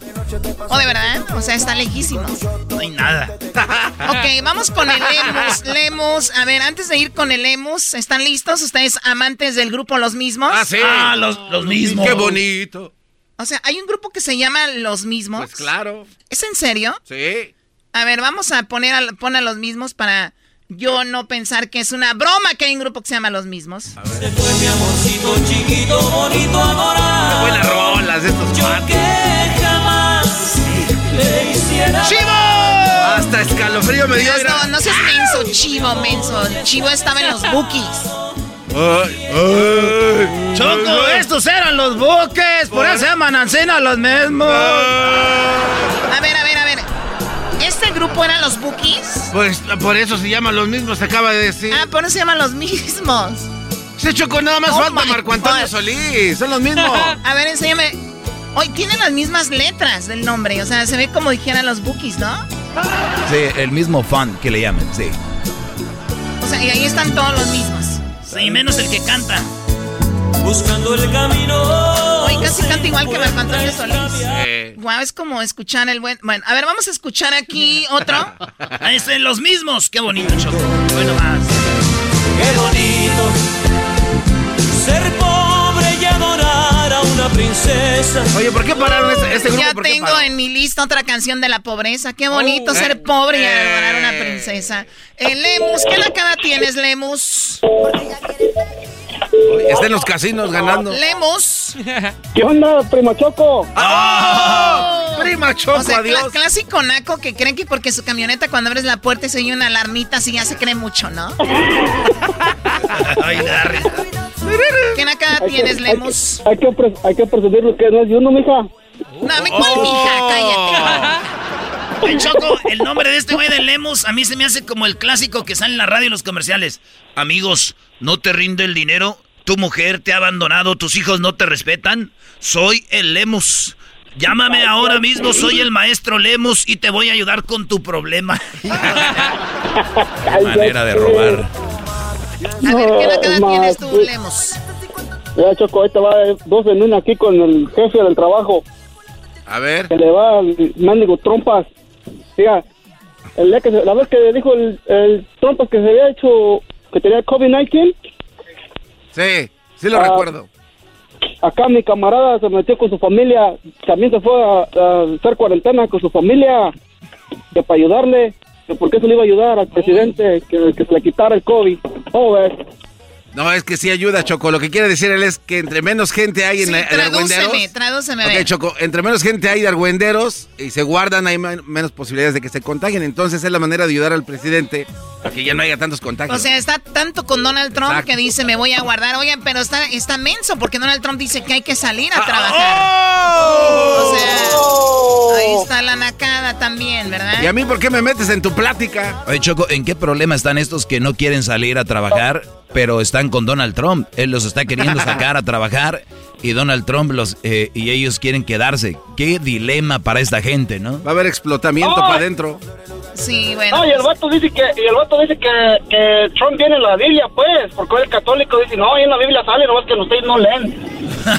¿O 0.68 0.78
de 0.78 0.86
verdad? 0.86 1.24
O 1.36 1.42
sea, 1.42 1.54
está 1.54 1.74
lejísimos. 1.74 2.42
No 2.68 2.78
hay 2.78 2.90
nada. 2.90 3.36
Ok, 4.04 4.42
vamos 4.42 4.70
con 4.70 4.90
el 4.90 5.00
Lemus. 5.00 5.64
Lemus, 5.64 6.30
a 6.32 6.44
ver, 6.44 6.62
antes 6.62 6.88
de 6.88 6.98
ir 6.98 7.12
con 7.12 7.32
el 7.32 7.42
Lemus, 7.42 7.94
¿están 7.94 8.22
listos 8.22 8.60
ustedes 8.62 8.98
amantes 9.02 9.54
del 9.54 9.70
grupo 9.70 9.98
Los 9.98 10.14
Mismos? 10.14 10.50
Ah, 10.52 10.64
sí. 10.64 10.76
Ah, 10.82 11.16
los, 11.16 11.38
los 11.50 11.64
mismos. 11.66 12.06
Qué 12.06 12.12
bonito. 12.12 12.94
O 13.36 13.44
sea, 13.44 13.60
hay 13.64 13.80
un 13.80 13.86
grupo 13.86 14.10
que 14.10 14.20
se 14.20 14.36
llama 14.36 14.68
Los 14.68 15.04
Mismos. 15.04 15.40
Pues 15.40 15.54
claro. 15.56 16.06
¿Es 16.30 16.42
en 16.42 16.54
serio? 16.54 16.94
Sí. 17.04 17.54
A 17.92 18.04
ver, 18.04 18.20
vamos 18.20 18.52
a 18.52 18.64
poner 18.64 18.94
a, 18.94 19.12
pon 19.12 19.36
a 19.36 19.40
Los 19.40 19.56
Mismos 19.56 19.94
para 19.94 20.34
yo 20.68 21.04
no 21.04 21.26
pensar 21.28 21.70
que 21.70 21.80
es 21.80 21.92
una 21.92 22.14
broma 22.14 22.54
que 22.58 22.64
hay 22.66 22.74
un 22.74 22.80
grupo 22.80 23.00
que 23.02 23.08
se 23.08 23.14
llama 23.14 23.30
Los 23.30 23.46
Mismos. 23.46 23.84
Se 23.84 24.30
fue 24.30 24.54
mi 24.54 24.66
amorcito 24.66 25.34
chiquito, 25.46 26.00
bonito, 26.10 26.60
adorado. 26.60 27.40
Buenas 27.42 27.68
rolas 27.68 28.22
de 28.22 28.28
estos 28.30 28.56
Yo 28.56 28.64
patos. 28.64 28.86
que 28.86 29.62
jamás 29.62 30.26
le 31.16 31.50
hiciera. 31.52 32.02
Hasta 33.16 33.42
escalofrío 33.42 34.08
me 34.08 34.18
dio. 34.18 34.32
No, 34.48 34.58
no, 34.64 34.66
no 34.68 34.80
seas 34.80 34.96
menso, 35.02 35.52
chivo, 35.52 35.94
menso. 35.96 36.42
Chivo 36.64 36.88
estaba 36.88 37.20
en 37.20 37.30
los 37.30 37.42
bookies. 37.52 37.84
Ay, 38.76 39.26
ay. 39.32 40.54
Choco, 40.56 41.06
estos 41.16 41.46
eran 41.46 41.76
los 41.76 41.96
buques, 41.96 42.68
por 42.70 42.84
eso 42.86 42.98
se 42.98 43.06
llaman 43.06 43.36
Ancena 43.36 43.78
los 43.78 43.98
mismos. 43.98 44.48
A 44.48 46.20
¿Este 47.84 47.98
grupo 47.98 48.24
eran 48.24 48.40
los 48.40 48.58
bookies? 48.60 49.28
Pues 49.30 49.60
por 49.78 49.94
eso 49.96 50.16
se 50.16 50.30
llaman 50.30 50.56
los 50.56 50.68
mismos, 50.68 50.98
se 50.98 51.04
acaba 51.04 51.32
de 51.32 51.44
decir. 51.44 51.70
Ah, 51.74 51.86
por 51.90 52.02
eso 52.04 52.14
se 52.14 52.18
llaman 52.20 52.38
los 52.38 52.52
mismos. 52.52 53.32
Se 53.98 54.14
chocó 54.14 54.40
nada 54.40 54.58
más 54.58 54.70
Oh 54.70 54.80
falta 54.80 55.04
Marco 55.04 55.32
Antonio 55.34 55.60
God. 55.62 55.68
Solís, 55.68 56.38
son 56.38 56.48
los 56.48 56.62
mismos. 56.62 56.98
A 57.24 57.34
ver, 57.34 57.48
enséñame. 57.48 57.92
Hoy 58.54 58.70
tienen 58.70 58.98
las 59.00 59.12
mismas 59.12 59.50
letras 59.50 60.06
del 60.06 60.24
nombre, 60.24 60.62
o 60.62 60.66
sea, 60.66 60.86
se 60.86 60.96
ve 60.96 61.08
como 61.08 61.30
dijeran 61.30 61.66
los 61.66 61.82
bookies, 61.82 62.18
¿no? 62.18 62.46
Sí, 63.28 63.60
el 63.60 63.70
mismo 63.70 64.02
fan 64.02 64.34
que 64.40 64.50
le 64.50 64.62
llaman, 64.62 64.88
sí. 64.94 65.10
O 66.42 66.46
sea, 66.48 66.64
y 66.64 66.70
ahí 66.70 66.84
están 66.84 67.14
todos 67.14 67.32
los 67.32 67.46
mismos. 67.48 67.84
Sí, 68.24 68.50
menos 68.50 68.78
el 68.78 68.88
que 68.88 69.04
canta. 69.04 69.42
Buscando 70.44 70.94
el 70.94 71.10
camino. 71.10 72.24
Hoy 72.24 72.36
casi 72.42 72.62
canta 72.62 72.86
igual 72.86 73.08
que 73.08 73.18
Marco 73.18 73.40
Antonio 73.40 73.72
Solís. 73.72 73.96
Eh, 74.46 74.74
Guau, 74.76 75.00
es 75.00 75.12
como 75.12 75.40
escuchar 75.42 75.88
el 75.88 76.00
buen. 76.00 76.18
Bueno, 76.22 76.44
a 76.46 76.54
ver, 76.54 76.64
vamos 76.66 76.86
a 76.86 76.90
escuchar 76.90 77.32
aquí 77.34 77.86
otro. 77.90 78.16
Ahí 78.80 78.96
están 78.96 79.22
los 79.24 79.40
mismos. 79.40 79.88
Qué 79.90 80.00
bonito, 80.00 80.34
Choco. 80.38 80.56
Bueno, 80.92 81.14
más. 81.14 81.40
Qué 82.38 82.58
bonito. 82.58 83.32
Ser 84.84 85.02
pobre 85.16 85.86
y 86.00 86.04
adorar 86.04 86.92
a 86.92 87.00
una 87.00 87.28
princesa. 87.30 88.22
Oye, 88.36 88.50
¿por 88.52 88.64
qué 88.64 88.76
pararon 88.76 89.10
este, 89.12 89.34
este 89.34 89.48
grupo? 89.48 89.62
Ya 89.64 89.72
¿Por 89.72 89.82
qué 89.82 89.92
tengo 89.92 90.06
paró? 90.06 90.20
en 90.20 90.36
mi 90.36 90.50
lista 90.50 90.82
otra 90.84 91.02
canción 91.04 91.40
de 91.40 91.48
la 91.48 91.60
pobreza. 91.60 92.12
Qué 92.12 92.28
bonito 92.28 92.72
Oh, 92.72 92.74
ser 92.74 92.90
eh, 92.92 92.96
pobre 92.96 93.38
y 93.40 93.44
eh. 93.44 93.48
adorar 93.48 93.94
a 93.96 93.98
una 93.98 94.10
princesa. 94.20 94.86
Eh, 95.16 95.34
Lemus, 95.34 95.82
¿qué 95.88 95.96
la 95.96 96.10
cara 96.10 96.36
tienes, 96.36 96.74
Lemus? 96.76 97.60
Está 99.68 99.86
en 99.86 99.92
los 99.92 100.04
casinos 100.04 100.50
ganando. 100.52 100.92
Lemus. 100.92 101.76
¿Qué 102.34 102.42
onda, 102.42 102.82
primo 102.90 103.14
Choco? 103.14 103.66
¡Ah! 103.74 105.16
Prima 105.20 105.54
Choco, 105.54 105.78
O 105.78 105.82
sea, 105.82 106.02
clásico 106.32 106.82
naco 106.82 107.18
que 107.18 107.34
creen 107.34 107.56
que 107.56 107.64
porque 107.66 107.92
su 107.92 108.04
camioneta 108.04 108.48
cuando 108.48 108.68
abres 108.70 108.84
la 108.84 108.96
puerta 108.98 109.28
se 109.28 109.38
oye 109.38 109.52
una 109.52 109.66
alarmita 109.68 110.18
así 110.18 110.32
ya 110.32 110.44
se 110.44 110.56
cree 110.56 110.74
mucho, 110.74 111.10
¿no? 111.10 111.28
Ay. 113.22 113.38
¿Qué 114.96 115.04
tienes, 115.48 115.80
Lemus? 115.80 116.42
Hay 116.46 116.56
que, 116.58 116.68
pres- 116.68 116.98
hay 117.04 117.14
que 117.14 117.26
presumir 117.26 117.64
lo 117.64 117.76
que 117.76 117.90
no 117.90 118.02
es 118.02 118.08
de 118.08 118.16
uno, 118.16 118.30
mija. 118.30 118.62
No, 119.20 119.42
mi 119.42 119.50
cuál, 119.50 119.80
mija, 119.80 120.20
cállate. 120.28 121.24
Oye, 122.04 122.18
Choco, 122.18 122.58
el 122.70 122.78
nombre 122.78 123.10
de 123.10 123.16
este 123.16 123.34
güey 123.34 123.48
de 123.48 123.62
Lemus 123.62 124.04
a 124.04 124.12
mí 124.12 124.26
se 124.26 124.36
me 124.36 124.44
hace 124.44 124.66
como 124.66 124.84
el 124.84 124.98
clásico 124.98 125.44
que 125.44 125.54
sale 125.56 125.72
en 125.72 125.78
la 125.78 125.86
radio 125.86 126.08
y 126.08 126.10
los 126.10 126.22
comerciales. 126.22 126.80
Amigos, 127.14 127.76
¿no 127.98 128.18
te 128.18 128.32
rinde 128.34 128.64
el 128.64 128.74
dinero? 128.74 129.16
¿Tu 129.44 129.56
mujer 129.56 130.00
te 130.00 130.12
ha 130.12 130.18
abandonado? 130.18 130.76
¿Tus 130.76 130.96
hijos 130.96 131.20
no 131.20 131.34
te 131.34 131.46
respetan? 131.46 132.12
Soy 132.40 132.84
el 132.90 133.14
Lemus. 133.14 133.76
Llámame 134.16 134.64
ahora 134.64 135.00
mismo, 135.00 135.32
soy 135.32 135.60
el 135.60 135.70
maestro 135.70 136.18
Lemus 136.18 136.68
y 136.68 136.76
te 136.76 136.90
voy 136.90 137.08
a 137.08 137.14
ayudar 137.14 137.42
con 137.44 137.66
tu 137.66 137.82
problema. 137.82 138.38
Manera 140.42 140.84
de 140.84 140.94
robar. 140.94 141.48
A 142.68 142.74
ver, 142.74 142.90
¿qué 142.98 143.20
cara 143.22 143.38
No, 143.40 143.48
tienes 143.48 143.76
tú, 143.78 143.98
Lemus? 143.98 144.54
Ya, 145.36 145.56
Choco, 145.56 145.80
ahorita 145.80 146.00
va 146.00 146.14
dos 146.44 146.66
en 146.66 146.82
una 146.82 146.98
aquí 146.98 147.16
con 147.16 147.40
el 147.40 147.68
jefe 147.74 148.02
del 148.02 148.14
trabajo. 148.14 148.62
A 149.46 149.58
ver. 149.58 149.88
Que 149.88 149.96
le 149.96 150.10
va 150.10 150.38
al 150.38 150.56
mendigo 150.76 151.16
trompas. 151.16 151.66
Fija, 152.36 152.64
el 153.36 153.48
día 153.50 153.60
que 153.60 153.70
se- 153.70 153.84
la 153.84 153.94
vez 153.94 154.08
que 154.08 154.32
dijo 154.32 154.52
el, 154.54 154.78
el 154.86 155.26
que 155.40 155.80
se 155.80 155.88
había 155.88 156.08
hecho, 156.10 156.60
que 156.92 157.00
tenía 157.00 157.22
COVID-19, 157.24 157.94
Sí, 159.10 159.48
sí 159.76 159.88
lo 159.88 159.98
Ah. 159.98 160.08
recuerdo. 160.08 160.48
acá 161.40 161.68
mi 161.68 161.82
camarada 161.82 162.38
se 162.40 162.48
metió 162.48 162.76
con 162.78 162.90
su 162.90 162.98
familia, 162.98 163.54
también 163.86 164.10
se 164.10 164.20
fue 164.20 164.42
a, 164.42 164.66
a 164.76 165.02
hacer 165.14 165.36
cuarentena 165.36 165.86
con 165.88 166.00
su 166.00 166.10
familia, 166.10 166.70
que 167.52 167.62
para 167.62 167.78
ayudarle, 167.78 168.34
que 168.66 168.74
por 168.74 168.90
qué 168.90 168.98
se 169.00 169.06
le 169.06 169.14
iba 169.14 169.22
a 169.22 169.26
ayudar 169.26 169.58
al 169.58 169.68
presidente 169.68 170.42
que, 170.48 170.72
que 170.76 170.84
se 170.84 170.94
le 170.94 171.00
quitara 171.02 171.34
el 171.34 171.42
COVID. 171.42 171.78
¿Cómo 172.12 172.32
ves? 172.32 172.52
No, 173.34 173.50
es 173.52 173.64
que 173.64 173.76
sí 173.76 173.90
ayuda, 173.90 174.22
Choco. 174.24 174.50
Lo 174.52 174.60
que 174.60 174.70
quiere 174.70 174.88
decir 174.88 175.10
él 175.10 175.22
es 175.24 175.38
que 175.38 175.58
entre 175.58 175.82
menos 175.82 176.12
gente 176.12 176.44
hay 176.46 176.62
en, 176.62 176.70
la, 176.72 176.80
en 176.82 176.88
Tradúceme, 176.88 177.34
argüenderos. 177.42 177.72
tradúceme. 177.72 178.44
Choco, 178.44 178.74
entre 178.78 179.02
menos 179.02 179.22
gente 179.22 179.48
hay 179.48 179.60
de 179.60 179.66
argüenderos 179.68 180.48
y 180.56 180.70
se 180.70 180.82
guardan, 180.82 181.26
hay 181.26 181.36
men- 181.38 181.60
menos 181.66 181.90
posibilidades 181.90 182.34
de 182.34 182.40
que 182.40 182.48
se 182.48 182.60
contagien. 182.60 183.02
Entonces 183.02 183.42
es 183.42 183.50
la 183.50 183.58
manera 183.58 183.86
de 183.86 183.92
ayudar 183.92 184.12
al 184.12 184.24
presidente 184.24 184.86
a 185.24 185.30
que 185.30 185.42
ya 185.42 185.52
no 185.54 185.62
haya 185.62 185.76
tantos 185.76 186.00
contagios. 186.00 186.36
O 186.38 186.40
sea, 186.40 186.56
está 186.56 186.78
tanto 186.78 187.24
con 187.26 187.42
Donald 187.42 187.74
Trump 187.74 187.90
Exacto. 187.90 188.10
que 188.12 188.16
dice 188.16 188.44
me 188.44 188.54
voy 188.54 188.72
a 188.72 188.80
guardar. 188.82 189.16
Oigan, 189.16 189.40
pero 189.42 189.58
está, 189.60 189.84
está 189.86 190.16
menso 190.16 190.56
porque 190.56 190.78
Donald 190.78 191.02
Trump 191.02 191.18
dice 191.18 191.42
que 191.42 191.54
hay 191.54 191.62
que 191.62 191.74
salir 191.74 192.12
a 192.14 192.24
trabajar. 192.24 192.54
¡Oh! 192.86 194.12
O 194.12 194.16
sea, 194.16 195.38
ahí 195.38 195.62
está 195.62 195.82
la 195.82 195.96
nacada 195.96 196.58
también, 196.58 197.10
¿verdad? 197.10 197.42
¿Y 197.42 197.46
a 197.46 197.52
mí 197.52 197.64
por 197.64 197.78
qué 197.78 197.90
me 197.90 198.00
metes 198.02 198.28
en 198.30 198.42
tu 198.42 198.52
plática? 198.52 199.24
Oye, 199.26 199.40
Choco, 199.40 199.66
¿en 199.68 199.84
qué 199.84 199.94
problema 199.96 200.34
están 200.34 200.58
estos 200.58 200.86
que 200.86 201.00
no 201.00 201.14
quieren 201.14 201.42
salir 201.42 201.78
a 201.78 201.84
trabajar, 201.84 202.42
pero 202.74 203.00
están 203.00 203.30
con 203.30 203.46
Donald 203.46 203.74
Trump? 203.74 204.06
Él 204.16 204.30
los 204.30 204.44
está 204.44 204.66
queriendo 204.66 205.00
sacar 205.04 205.38
a 205.38 205.42
trabajar 205.42 206.02
y 206.42 206.52
Donald 206.52 206.84
Trump 206.84 207.12
los 207.12 207.38
eh, 207.42 207.70
y 207.72 207.90
ellos 207.90 208.18
quieren 208.18 208.44
quedarse. 208.44 208.98
Qué 209.16 209.38
dilema 209.38 210.00
para 210.00 210.20
esta 210.20 210.42
gente, 210.42 210.78
¿no? 210.80 211.02
Va 211.02 211.12
a 211.12 211.14
haber 211.14 211.26
explotamiento 211.26 211.94
¡Ay! 211.96 212.02
para 212.02 212.14
adentro. 212.16 212.60
Sí, 213.14 213.54
bueno. 213.54 213.78
No, 213.78 213.86
y 213.86 213.90
el 213.92 214.02
vato 214.02 214.28
dice 214.28 214.50
que, 214.50 214.60
y 214.76 214.86
el 214.86 214.94
vato 214.94 215.18
dice 215.20 215.38
que, 215.38 215.78
que 215.88 216.28
Trump 216.36 216.58
viene 216.58 216.74
en 216.76 216.82
la 216.82 216.96
Biblia, 216.96 217.26
pues, 217.34 217.72
porque 217.74 218.02
el 218.02 218.08
católico 218.10 218.58
dice, 218.58 218.76
no, 218.76 218.92
ahí 218.94 219.04
en 219.04 219.10
la 219.10 219.16
Biblia 219.18 219.42
sale, 219.44 219.66
nomás 219.66 219.86
que 219.86 219.94
ustedes 219.94 220.24
no 220.24 220.36
leen. 220.38 220.94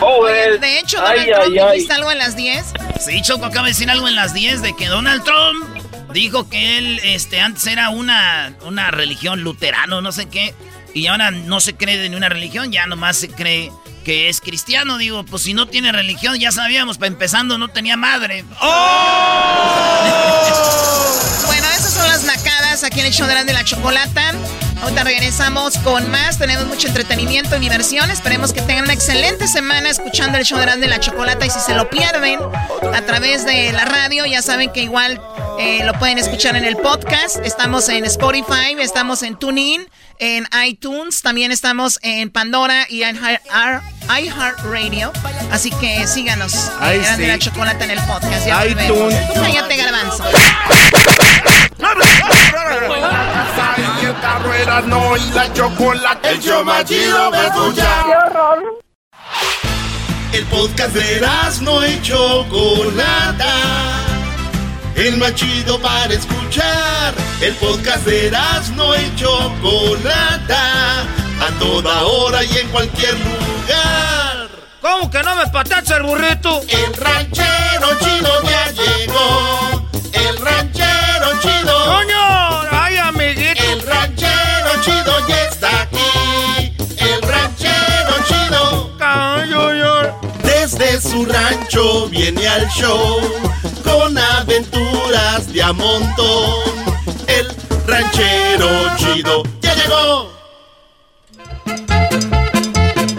Oh, 0.00 0.18
Oye, 0.20 0.48
güey. 0.48 0.58
de 0.58 0.78
hecho, 0.78 0.98
Ay, 1.04 1.20
Donald 1.30 1.42
Trump 1.42 1.52
ay, 1.52 1.58
ay. 1.58 1.72
dijiste 1.72 1.94
algo 1.94 2.10
en 2.12 2.18
las 2.18 2.36
10. 2.36 2.72
Sí, 3.00 3.22
Choco 3.22 3.46
acaba 3.46 3.66
de 3.66 3.70
decir 3.70 3.90
algo 3.90 4.06
en 4.08 4.14
las 4.14 4.34
10 4.34 4.60
de 4.62 4.76
que 4.76 4.86
Donald 4.86 5.22
Trump 5.24 5.83
dijo 6.14 6.48
que 6.48 6.78
él 6.78 7.00
este, 7.02 7.40
antes 7.40 7.66
era 7.66 7.90
una, 7.90 8.56
una 8.62 8.90
religión 8.90 9.42
luterano, 9.42 10.00
no 10.00 10.12
sé 10.12 10.26
qué, 10.26 10.54
y 10.94 11.08
ahora 11.08 11.30
no 11.30 11.60
se 11.60 11.74
cree 11.74 11.98
de 11.98 12.08
ninguna 12.08 12.28
religión, 12.28 12.72
ya 12.72 12.86
nomás 12.86 13.16
se 13.16 13.28
cree 13.28 13.70
que 14.04 14.28
es 14.28 14.40
cristiano. 14.40 14.96
Digo, 14.96 15.24
pues 15.24 15.42
si 15.42 15.54
no 15.54 15.66
tiene 15.66 15.90
religión, 15.90 16.38
ya 16.38 16.52
sabíamos, 16.52 16.98
para 16.98 17.08
empezando 17.08 17.58
no 17.58 17.68
tenía 17.68 17.96
madre. 17.96 18.44
Bueno, 21.46 21.66
esas 21.76 21.92
son 21.92 22.08
las 22.08 22.24
nacadas 22.24 22.84
aquí 22.84 23.00
en 23.00 23.06
el 23.06 23.12
show 23.12 23.26
de 23.26 23.52
la 23.52 23.64
chocolata. 23.64 24.32
Ahorita 24.82 25.04
regresamos 25.04 25.78
con 25.78 26.10
más. 26.10 26.38
Tenemos 26.38 26.66
mucho 26.66 26.88
entretenimiento 26.88 27.56
y 27.56 27.60
diversión. 27.60 28.10
Esperemos 28.10 28.52
que 28.52 28.60
tengan 28.62 28.84
una 28.84 28.92
excelente 28.92 29.46
semana 29.48 29.88
escuchando 29.88 30.36
el 30.38 30.44
show 30.44 30.58
de 30.58 30.86
la 30.86 31.00
chocolata. 31.00 31.46
Y 31.46 31.50
si 31.50 31.60
se 31.60 31.74
lo 31.74 31.88
pierden 31.88 32.38
a 32.94 33.02
través 33.02 33.44
de 33.46 33.72
la 33.72 33.84
radio, 33.84 34.26
ya 34.26 34.42
saben 34.42 34.70
que 34.72 34.82
igual 34.82 35.20
eh, 35.58 35.82
lo 35.84 35.94
pueden 35.98 36.18
escuchar 36.18 36.56
en 36.56 36.64
el 36.64 36.76
podcast. 36.76 37.36
Estamos 37.44 37.88
en 37.88 38.04
Spotify, 38.04 38.76
estamos 38.80 39.22
en 39.22 39.36
TuneIn, 39.36 39.88
en 40.18 40.46
iTunes, 40.66 41.22
también 41.22 41.50
estamos 41.52 41.98
en 42.02 42.30
Pandora 42.30 42.86
y 42.88 43.02
en 43.04 43.16
iHeart- 43.18 43.82
iHeartRadio. 44.08 45.12
Así 45.50 45.70
que 45.70 46.06
síganos. 46.06 46.70
Ay, 46.80 46.98
Eran 46.98 47.16
de 47.18 47.24
sí. 47.24 47.30
la 47.30 47.38
chocolata 47.38 47.84
en 47.84 47.90
el 47.92 48.00
podcast. 48.00 48.46
Ya 48.46 48.66
iTunes. 48.66 49.16
Tú 49.34 49.40
cállate, 49.40 49.76
garbanzo. 49.76 50.24
El 51.78 51.86
carro 54.20 54.52
era 54.54 54.80
no 54.82 55.16
y 55.16 55.30
la 55.32 55.52
chocolate. 55.52 56.30
El 56.30 56.40
show 56.40 56.64
más 56.64 56.84
chido. 56.84 57.32
El 60.32 60.46
podcast 60.46 60.94
de 60.94 61.20
no 61.62 61.84
y 61.86 62.00
Chocolata. 62.02 63.52
El 64.94 65.16
más 65.16 65.34
chido 65.34 65.80
para 65.80 66.12
escuchar. 66.12 67.14
El 67.40 67.54
podcast 67.54 68.04
de 68.04 68.30
no 68.76 68.94
y 68.94 69.16
Chocolata. 69.16 71.00
A 71.40 71.48
toda 71.58 72.04
hora 72.04 72.44
y 72.44 72.58
en 72.58 72.68
cualquier 72.68 73.14
lugar. 73.14 74.48
¿Cómo 74.80 75.10
que 75.10 75.20
no 75.22 75.34
me 75.34 75.46
patacha 75.48 75.96
el 75.96 76.04
burrito? 76.04 76.60
El 76.68 76.94
ranchero 76.94 77.88
chido 78.00 78.42
ya 78.42 78.70
llegó. 78.70 79.63
Desde 90.76 91.00
su 91.08 91.24
rancho 91.24 92.08
viene 92.08 92.48
al 92.48 92.68
show 92.68 93.20
con 93.84 94.18
aventuras 94.18 95.52
de 95.52 95.62
a 95.62 95.72
montón. 95.72 96.64
El 97.28 97.46
ranchero 97.86 98.68
chido 98.96 99.42
ya 99.60 99.74
llegó. 99.74 100.32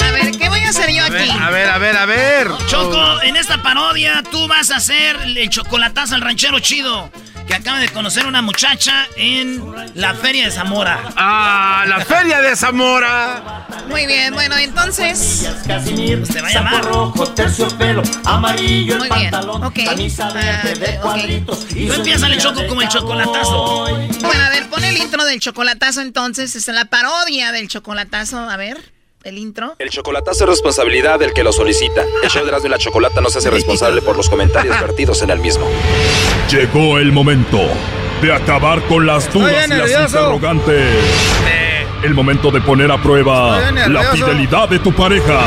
A 0.04 0.12
ver, 0.12 0.32
¿qué 0.38 0.50
voy 0.50 0.60
a 0.62 0.70
hacer 0.70 0.90
yo 0.92 1.04
A 1.06 1.10
ver, 1.10 1.22
aquí? 1.22 1.32
a 1.32 1.50
ver, 1.50 1.70
a 1.70 1.78
ver, 1.78 1.98
a 1.98 2.06
ver. 2.06 2.52
Choco, 2.68 3.22
en 3.22 3.38
esta 3.38 3.62
parodia 3.64 4.22
tú 4.30 4.48
vas 4.50 4.72
a 4.72 4.78
hacer 4.78 5.16
el 5.24 5.50
chocolatazo 5.50 6.16
al 6.16 6.22
ranchero 6.22 6.60
chido. 6.60 7.10
Que 7.48 7.54
acaba 7.54 7.80
de 7.80 7.90
conocer 7.90 8.26
una 8.26 8.42
muchacha 8.42 9.08
en 9.16 9.64
la 9.94 10.16
feria 10.16 10.46
de 10.46 10.52
Zamora. 10.52 11.00
¡Ah, 11.16 11.86
la 11.88 12.04
feria 12.04 12.42
de 12.42 12.56
Zamora! 12.56 13.68
Muy 13.88 14.08
bien, 14.08 14.34
bueno, 14.34 14.56
entonces. 14.58 15.48
Pues 15.68 16.28
te 16.30 16.42
va 16.42 16.48
a 16.48 16.52
llamar. 16.52 16.84
rojo, 16.86 17.28
terciopelo, 17.34 18.02
amarillo 18.24 18.98
Muy 18.98 19.08
el 19.10 19.14
bien, 19.16 19.32
pantalón, 19.32 19.64
ok. 19.64 19.80
camisa 19.86 20.32
verde 20.32 20.74
de 20.76 20.88
Ah, 20.88 20.96
ok. 20.98 21.02
cuadritos. 21.04 21.66
y 21.72 21.86
Tú 21.88 21.94
su 21.94 22.00
empieza 22.00 22.28
el 22.28 22.38
choco 22.40 22.66
como 22.68 22.82
el 22.82 22.88
chocolatazo. 22.90 23.86
Bueno, 24.22 24.44
a 24.44 24.50
ver, 24.50 24.68
pon 24.70 24.84
el 24.84 24.98
intro 24.98 25.24
del 25.24 25.40
chocolatazo 25.40 26.02
entonces. 26.02 26.56
Es 26.56 26.68
la 26.68 26.86
parodia 26.86 27.52
del 27.52 27.68
chocolatazo. 27.68 28.40
A 28.50 28.58
ver, 28.58 28.78
el 29.26 29.40
intro. 29.40 29.76
El 29.80 29.90
chocolatazo 29.90 30.44
es 30.44 30.50
responsabilidad 30.52 31.20
del 31.20 31.34
que 31.34 31.44
lo 31.44 31.52
solicita. 31.52 32.04
El 32.24 32.30
show 32.30 32.44
de 32.44 32.50
Erasmo 32.50 32.68
y 32.68 32.70
la 32.70 32.78
Chocolata 32.78 33.22
no 33.22 33.30
se 33.30 33.40
hace 33.40 33.50
responsable 33.50 34.02
por 34.02 34.16
los 34.16 34.30
comentarios 34.30 34.80
vertidos 34.80 35.22
en 35.24 35.32
el 35.32 35.40
mismo. 35.40 35.68
Llegó 36.50 37.00
el 37.00 37.12
momento 37.12 37.60
de 38.22 38.34
acabar 38.34 38.84
con 38.84 39.06
las 39.06 39.32
dudas 39.34 39.68
y 39.68 39.74
las 39.74 39.90
interrogantes. 39.90 40.96
El 42.04 42.14
momento 42.14 42.52
de 42.52 42.62
poner 42.62 42.92
a 42.92 43.02
prueba 43.02 43.72
la 43.72 44.04
fidelidad 44.12 44.70
de 44.70 44.78
tu 44.80 44.94
pareja. 44.94 45.40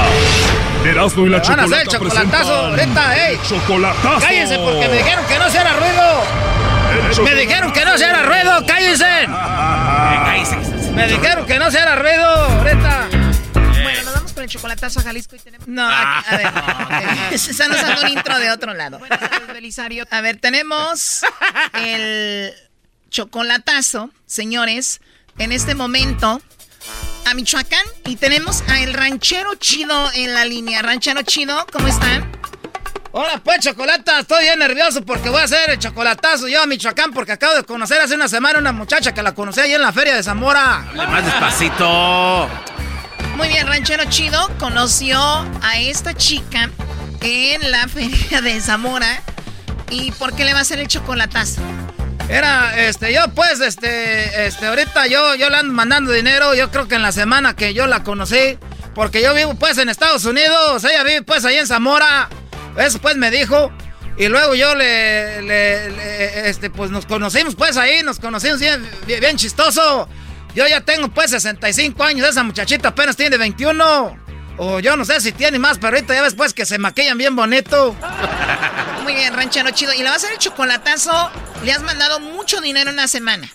Erasmo 0.85 1.27
y 1.27 1.29
la 1.29 1.39
Van 1.39 1.61
a 1.61 1.65
hacer 1.65 1.87
Chocolata 1.87 1.87
el 1.87 1.89
chocolatazo 1.89 2.53
ahorita, 2.53 3.29
ey. 3.29 3.39
Chocolatazo. 3.49 4.21
Cállense 4.21 4.59
porque 4.59 4.89
me 4.89 4.97
dijeron 4.97 5.25
que 5.27 5.39
no 5.39 5.51
se 5.51 5.59
haga 5.59 5.73
ruido. 5.75 7.25
Me 7.25 7.35
dijeron 7.35 7.73
que 7.73 7.85
no 7.85 7.99
se 7.99 8.05
haga 8.05 8.23
ruido, 8.23 8.67
cállense. 8.67 9.29
Me 10.95 11.07
dijeron 11.07 11.47
que 11.47 11.59
no 11.61 11.71
se 11.71 11.79
haga 11.79 11.97
ruido 11.97 12.25
ahorita. 12.25 13.18
El 14.49 14.53
chocolatazo 14.53 15.01
a 15.01 15.03
Jalisco 15.03 15.37
y 15.37 15.39
tenemos. 15.39 15.69
No, 15.69 15.87
aquí, 15.87 16.27
a 16.29 16.37
ver. 16.37 16.47
ok. 16.47 17.33
Están 17.33 17.71
usando 17.71 18.03
un 18.03 18.09
intro 18.09 18.39
de 18.39 18.51
otro 18.51 18.75
lado. 18.75 18.99
Buenas 18.99 19.21
tardes, 19.21 19.47
Belisario. 19.49 20.07
A 20.11 20.21
ver, 20.21 20.39
tenemos 20.39 21.21
el 21.75 22.53
chocolatazo, 23.11 24.11
señores, 24.27 25.01
en 25.39 25.53
este 25.53 25.75
momento 25.75 26.41
a 27.27 27.35
Michoacán 27.35 27.85
y 28.07 28.17
tenemos 28.17 28.63
a 28.69 28.81
el 28.81 28.95
ranchero 28.95 29.55
chido 29.57 30.11
en 30.15 30.35
la 30.35 30.45
línea. 30.45 30.81
Ranchero 30.83 31.23
chido, 31.23 31.67
¿cómo 31.71 31.87
están? 31.87 32.31
Hola, 33.13 33.41
pues, 33.43 33.61
chocolata. 33.61 34.21
Estoy 34.21 34.45
bien 34.45 34.59
nervioso 34.59 35.03
porque 35.05 35.29
voy 35.29 35.41
a 35.41 35.45
hacer 35.45 35.71
el 35.71 35.79
chocolatazo 35.79 36.49
yo 36.49 36.63
a 36.63 36.67
Michoacán 36.67 37.13
porque 37.13 37.33
acabo 37.33 37.55
de 37.55 37.65
conocer 37.65 38.01
hace 38.01 38.15
una 38.15 38.29
semana 38.29 38.59
una 38.59 38.73
muchacha 38.73 39.13
que 39.13 39.23
la 39.23 39.35
conocí 39.35 39.61
ahí 39.61 39.75
en 39.75 39.83
la 39.83 39.93
feria 39.93 40.15
de 40.15 40.23
Zamora. 40.23 40.87
Más 40.95 41.25
despacito. 41.25 42.49
Muy 43.39 43.49
bien, 43.49 43.67
ranchero 43.69 44.05
chido 44.11 44.51
conoció 44.59 45.19
a 45.63 45.79
esta 45.79 46.13
chica 46.13 46.71
en 47.21 47.71
la 47.71 47.87
feria 47.89 48.41
de 48.43 48.61
Zamora. 48.61 49.23
¿Y 49.91 50.11
por 50.13 50.35
qué 50.35 50.45
le 50.45 50.53
va 50.53 50.59
a 50.59 50.63
hacer 50.63 50.81
el 50.81 50.89
chocolatazo? 50.89 51.63
Era, 52.29 52.79
este, 52.89 53.15
yo 53.15 53.23
pues, 53.35 53.61
este, 53.61 54.47
este, 54.47 54.67
ahorita 54.67 55.07
yo, 55.07 55.35
yo 55.37 55.49
le 55.49 55.57
ando 55.57 55.73
mandando 55.73 56.13
dinero, 56.13 56.55
yo 56.55 56.71
creo 56.71 56.87
que 56.89 56.97
en 56.97 57.03
la 57.03 57.13
semana 57.13 57.57
que 57.57 57.73
yo 57.73 57.87
la 57.87 58.03
conocí, 58.03 58.59
porque 58.95 59.23
yo 59.23 59.33
vivo 59.35 59.55
pues 59.55 59.79
en 59.79 59.89
Estados 59.89 60.25
Unidos, 60.27 60.85
ella 60.85 61.05
vive 61.05 61.23
pues 61.23 61.47
ahí 61.47 61.57
en 61.57 61.67
Zamora, 61.67 62.29
eso 62.77 62.99
pues 62.99 63.17
me 63.17 63.31
dijo, 63.31 63.73
y 64.19 64.27
luego 64.29 64.55
yo 64.57 64.75
le, 64.75 65.41
le- 65.41 65.91
le- 65.91 66.49
este, 66.51 66.69
pues 66.69 66.91
nos 66.91 67.07
conocimos 67.07 67.55
pues 67.55 67.79
ahí, 67.79 68.03
nos 68.03 68.19
conocimos 68.21 68.61
bien, 68.61 68.87
bien, 69.07 69.21
bien 69.21 69.37
chistoso, 69.39 70.07
yo 70.59 70.67
ya 70.67 70.81
tengo 70.81 71.09
pues 71.09 71.31
65 71.31 72.03
años, 72.03 72.29
esa 72.29 72.43
muchachita 72.43 72.89
apenas 72.89 73.17
tiene 73.17 73.37
21, 73.37 74.19
o 74.59 74.81
yo 74.81 74.97
no 74.97 75.05
sé 75.05 75.21
si 75.21 75.31
tiene 75.33 75.59
más, 75.61 75.79
pero 75.79 75.97
ahorita 75.97 76.15
ya 76.15 76.23
ves 76.23 76.35
pues 76.35 76.53
que 76.53 76.67
se 76.67 76.79
maquillan 76.79 77.17
bien 77.17 77.37
bonito. 77.37 77.95
Muy 79.05 79.15
bien, 79.15 79.33
ranchero 79.35 79.71
chido. 79.71 79.95
¿Y 79.95 79.99
le 79.99 80.05
va 80.05 80.13
a 80.13 80.17
hacer 80.17 80.33
el 80.33 80.39
chocolatazo? 80.39 81.31
Le 81.65 81.73
has 81.73 81.83
mandado 81.83 82.21
mucho 82.21 82.61
dinero 82.61 82.91
en 82.91 82.95
una 82.97 83.09
semana. 83.09 83.49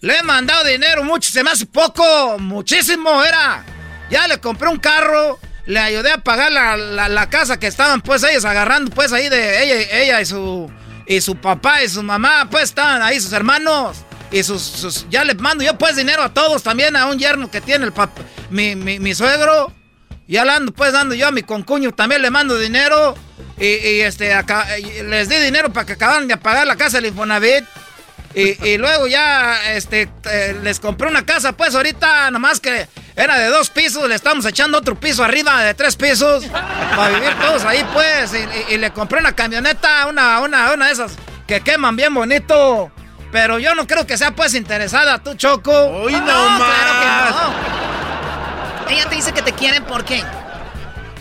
Le 0.00 0.16
he 0.16 0.22
mandado 0.22 0.64
dinero 0.64 1.04
mucho, 1.04 1.30
se 1.30 1.42
me 1.44 1.50
hace 1.50 1.66
poco, 1.66 2.38
muchísimo 2.38 3.22
era. 3.24 3.64
Ya 4.10 4.26
le 4.28 4.38
compré 4.38 4.68
un 4.68 4.78
carro, 4.78 5.38
le 5.66 5.78
ayudé 5.80 6.12
a 6.12 6.18
pagar 6.18 6.50
la, 6.52 6.76
la- 6.76 7.08
la 7.08 7.28
casa 7.30 7.58
que 7.58 7.66
estaban 7.66 8.00
pues 8.00 8.22
ellos 8.24 8.44
agarrando 8.44 8.90
pues 8.94 9.12
ahí 9.12 9.28
de 9.28 9.62
ella, 9.64 9.98
ella 9.98 10.20
y 10.20 10.26
su 10.26 10.70
Y 11.06 11.20
su 11.20 11.36
papá 11.36 11.82
y 11.82 11.88
su 11.88 12.02
mamá, 12.02 12.48
pues 12.50 12.64
estaban 12.64 13.02
ahí, 13.02 13.20
sus 13.20 13.32
hermanos. 13.32 13.98
Y 14.32 14.42
sus, 14.42 14.62
sus- 14.62 15.06
ya 15.10 15.24
le 15.24 15.34
mando 15.34 15.62
yo 15.62 15.76
pues 15.76 15.94
dinero 15.96 16.22
a 16.22 16.32
todos, 16.32 16.62
también 16.62 16.96
a 16.96 17.06
un 17.06 17.18
yerno 17.18 17.50
que 17.50 17.60
tiene 17.60 17.84
el 17.84 17.92
pap- 17.92 18.10
mi, 18.50 18.74
mi, 18.74 18.98
mi 18.98 19.14
suegro. 19.14 19.72
Ya 20.26 20.44
le 20.44 20.52
ando 20.52 20.72
pues 20.72 20.92
dando 20.92 21.14
yo 21.14 21.28
a 21.28 21.30
mi 21.30 21.42
concuño, 21.42 21.92
también 21.92 22.22
le 22.22 22.30
mando 22.30 22.56
dinero. 22.58 23.14
Y, 23.58 23.66
y, 23.66 24.00
este, 24.00 24.32
acá, 24.32 24.66
y 24.78 25.02
les 25.02 25.28
di 25.28 25.36
dinero 25.36 25.70
para 25.72 25.84
que 25.86 25.92
acabaran 25.92 26.26
de 26.26 26.36
pagar 26.38 26.66
la 26.66 26.76
casa 26.76 26.96
del 26.98 27.06
Infonavit. 27.06 27.64
Y, 28.34 28.66
y 28.66 28.78
luego 28.78 29.06
ya 29.06 29.72
este, 29.74 30.08
eh, 30.30 30.58
les 30.62 30.80
compré 30.80 31.08
una 31.08 31.26
casa, 31.26 31.52
pues 31.52 31.74
ahorita 31.74 32.30
nomás 32.30 32.58
que 32.60 32.88
era 33.14 33.38
de 33.38 33.48
dos 33.48 33.68
pisos, 33.68 34.08
le 34.08 34.14
estamos 34.14 34.46
echando 34.46 34.78
otro 34.78 34.98
piso 34.98 35.22
arriba 35.22 35.62
de 35.62 35.74
tres 35.74 35.96
pisos 35.96 36.46
para 36.46 37.10
vivir 37.10 37.34
todos 37.38 37.62
ahí, 37.66 37.84
pues. 37.92 38.32
Y, 38.32 38.38
y- 38.38 38.74
y 38.74 38.78
le 38.78 38.90
compré 38.92 39.20
una 39.20 39.32
camioneta, 39.36 40.06
una, 40.06 40.40
una, 40.40 40.72
una 40.72 40.86
de 40.86 40.92
esas 40.92 41.12
que 41.46 41.60
queman 41.60 41.94
bien 41.96 42.14
bonito. 42.14 42.90
Pero 43.32 43.58
yo 43.58 43.74
no 43.74 43.86
creo 43.86 44.06
que 44.06 44.16
sea 44.18 44.32
pues 44.32 44.54
interesada, 44.54 45.18
tú, 45.18 45.34
Choco. 45.34 45.72
Hoy 45.72 46.12
no, 46.12 46.20
claro 46.20 47.00
que 47.00 47.06
más. 47.06 47.30
no. 47.30 48.90
Ella 48.90 49.08
te 49.08 49.16
dice 49.16 49.32
que 49.32 49.40
te 49.40 49.52
quieren, 49.54 49.82
¿por 49.84 50.04
qué? 50.04 50.22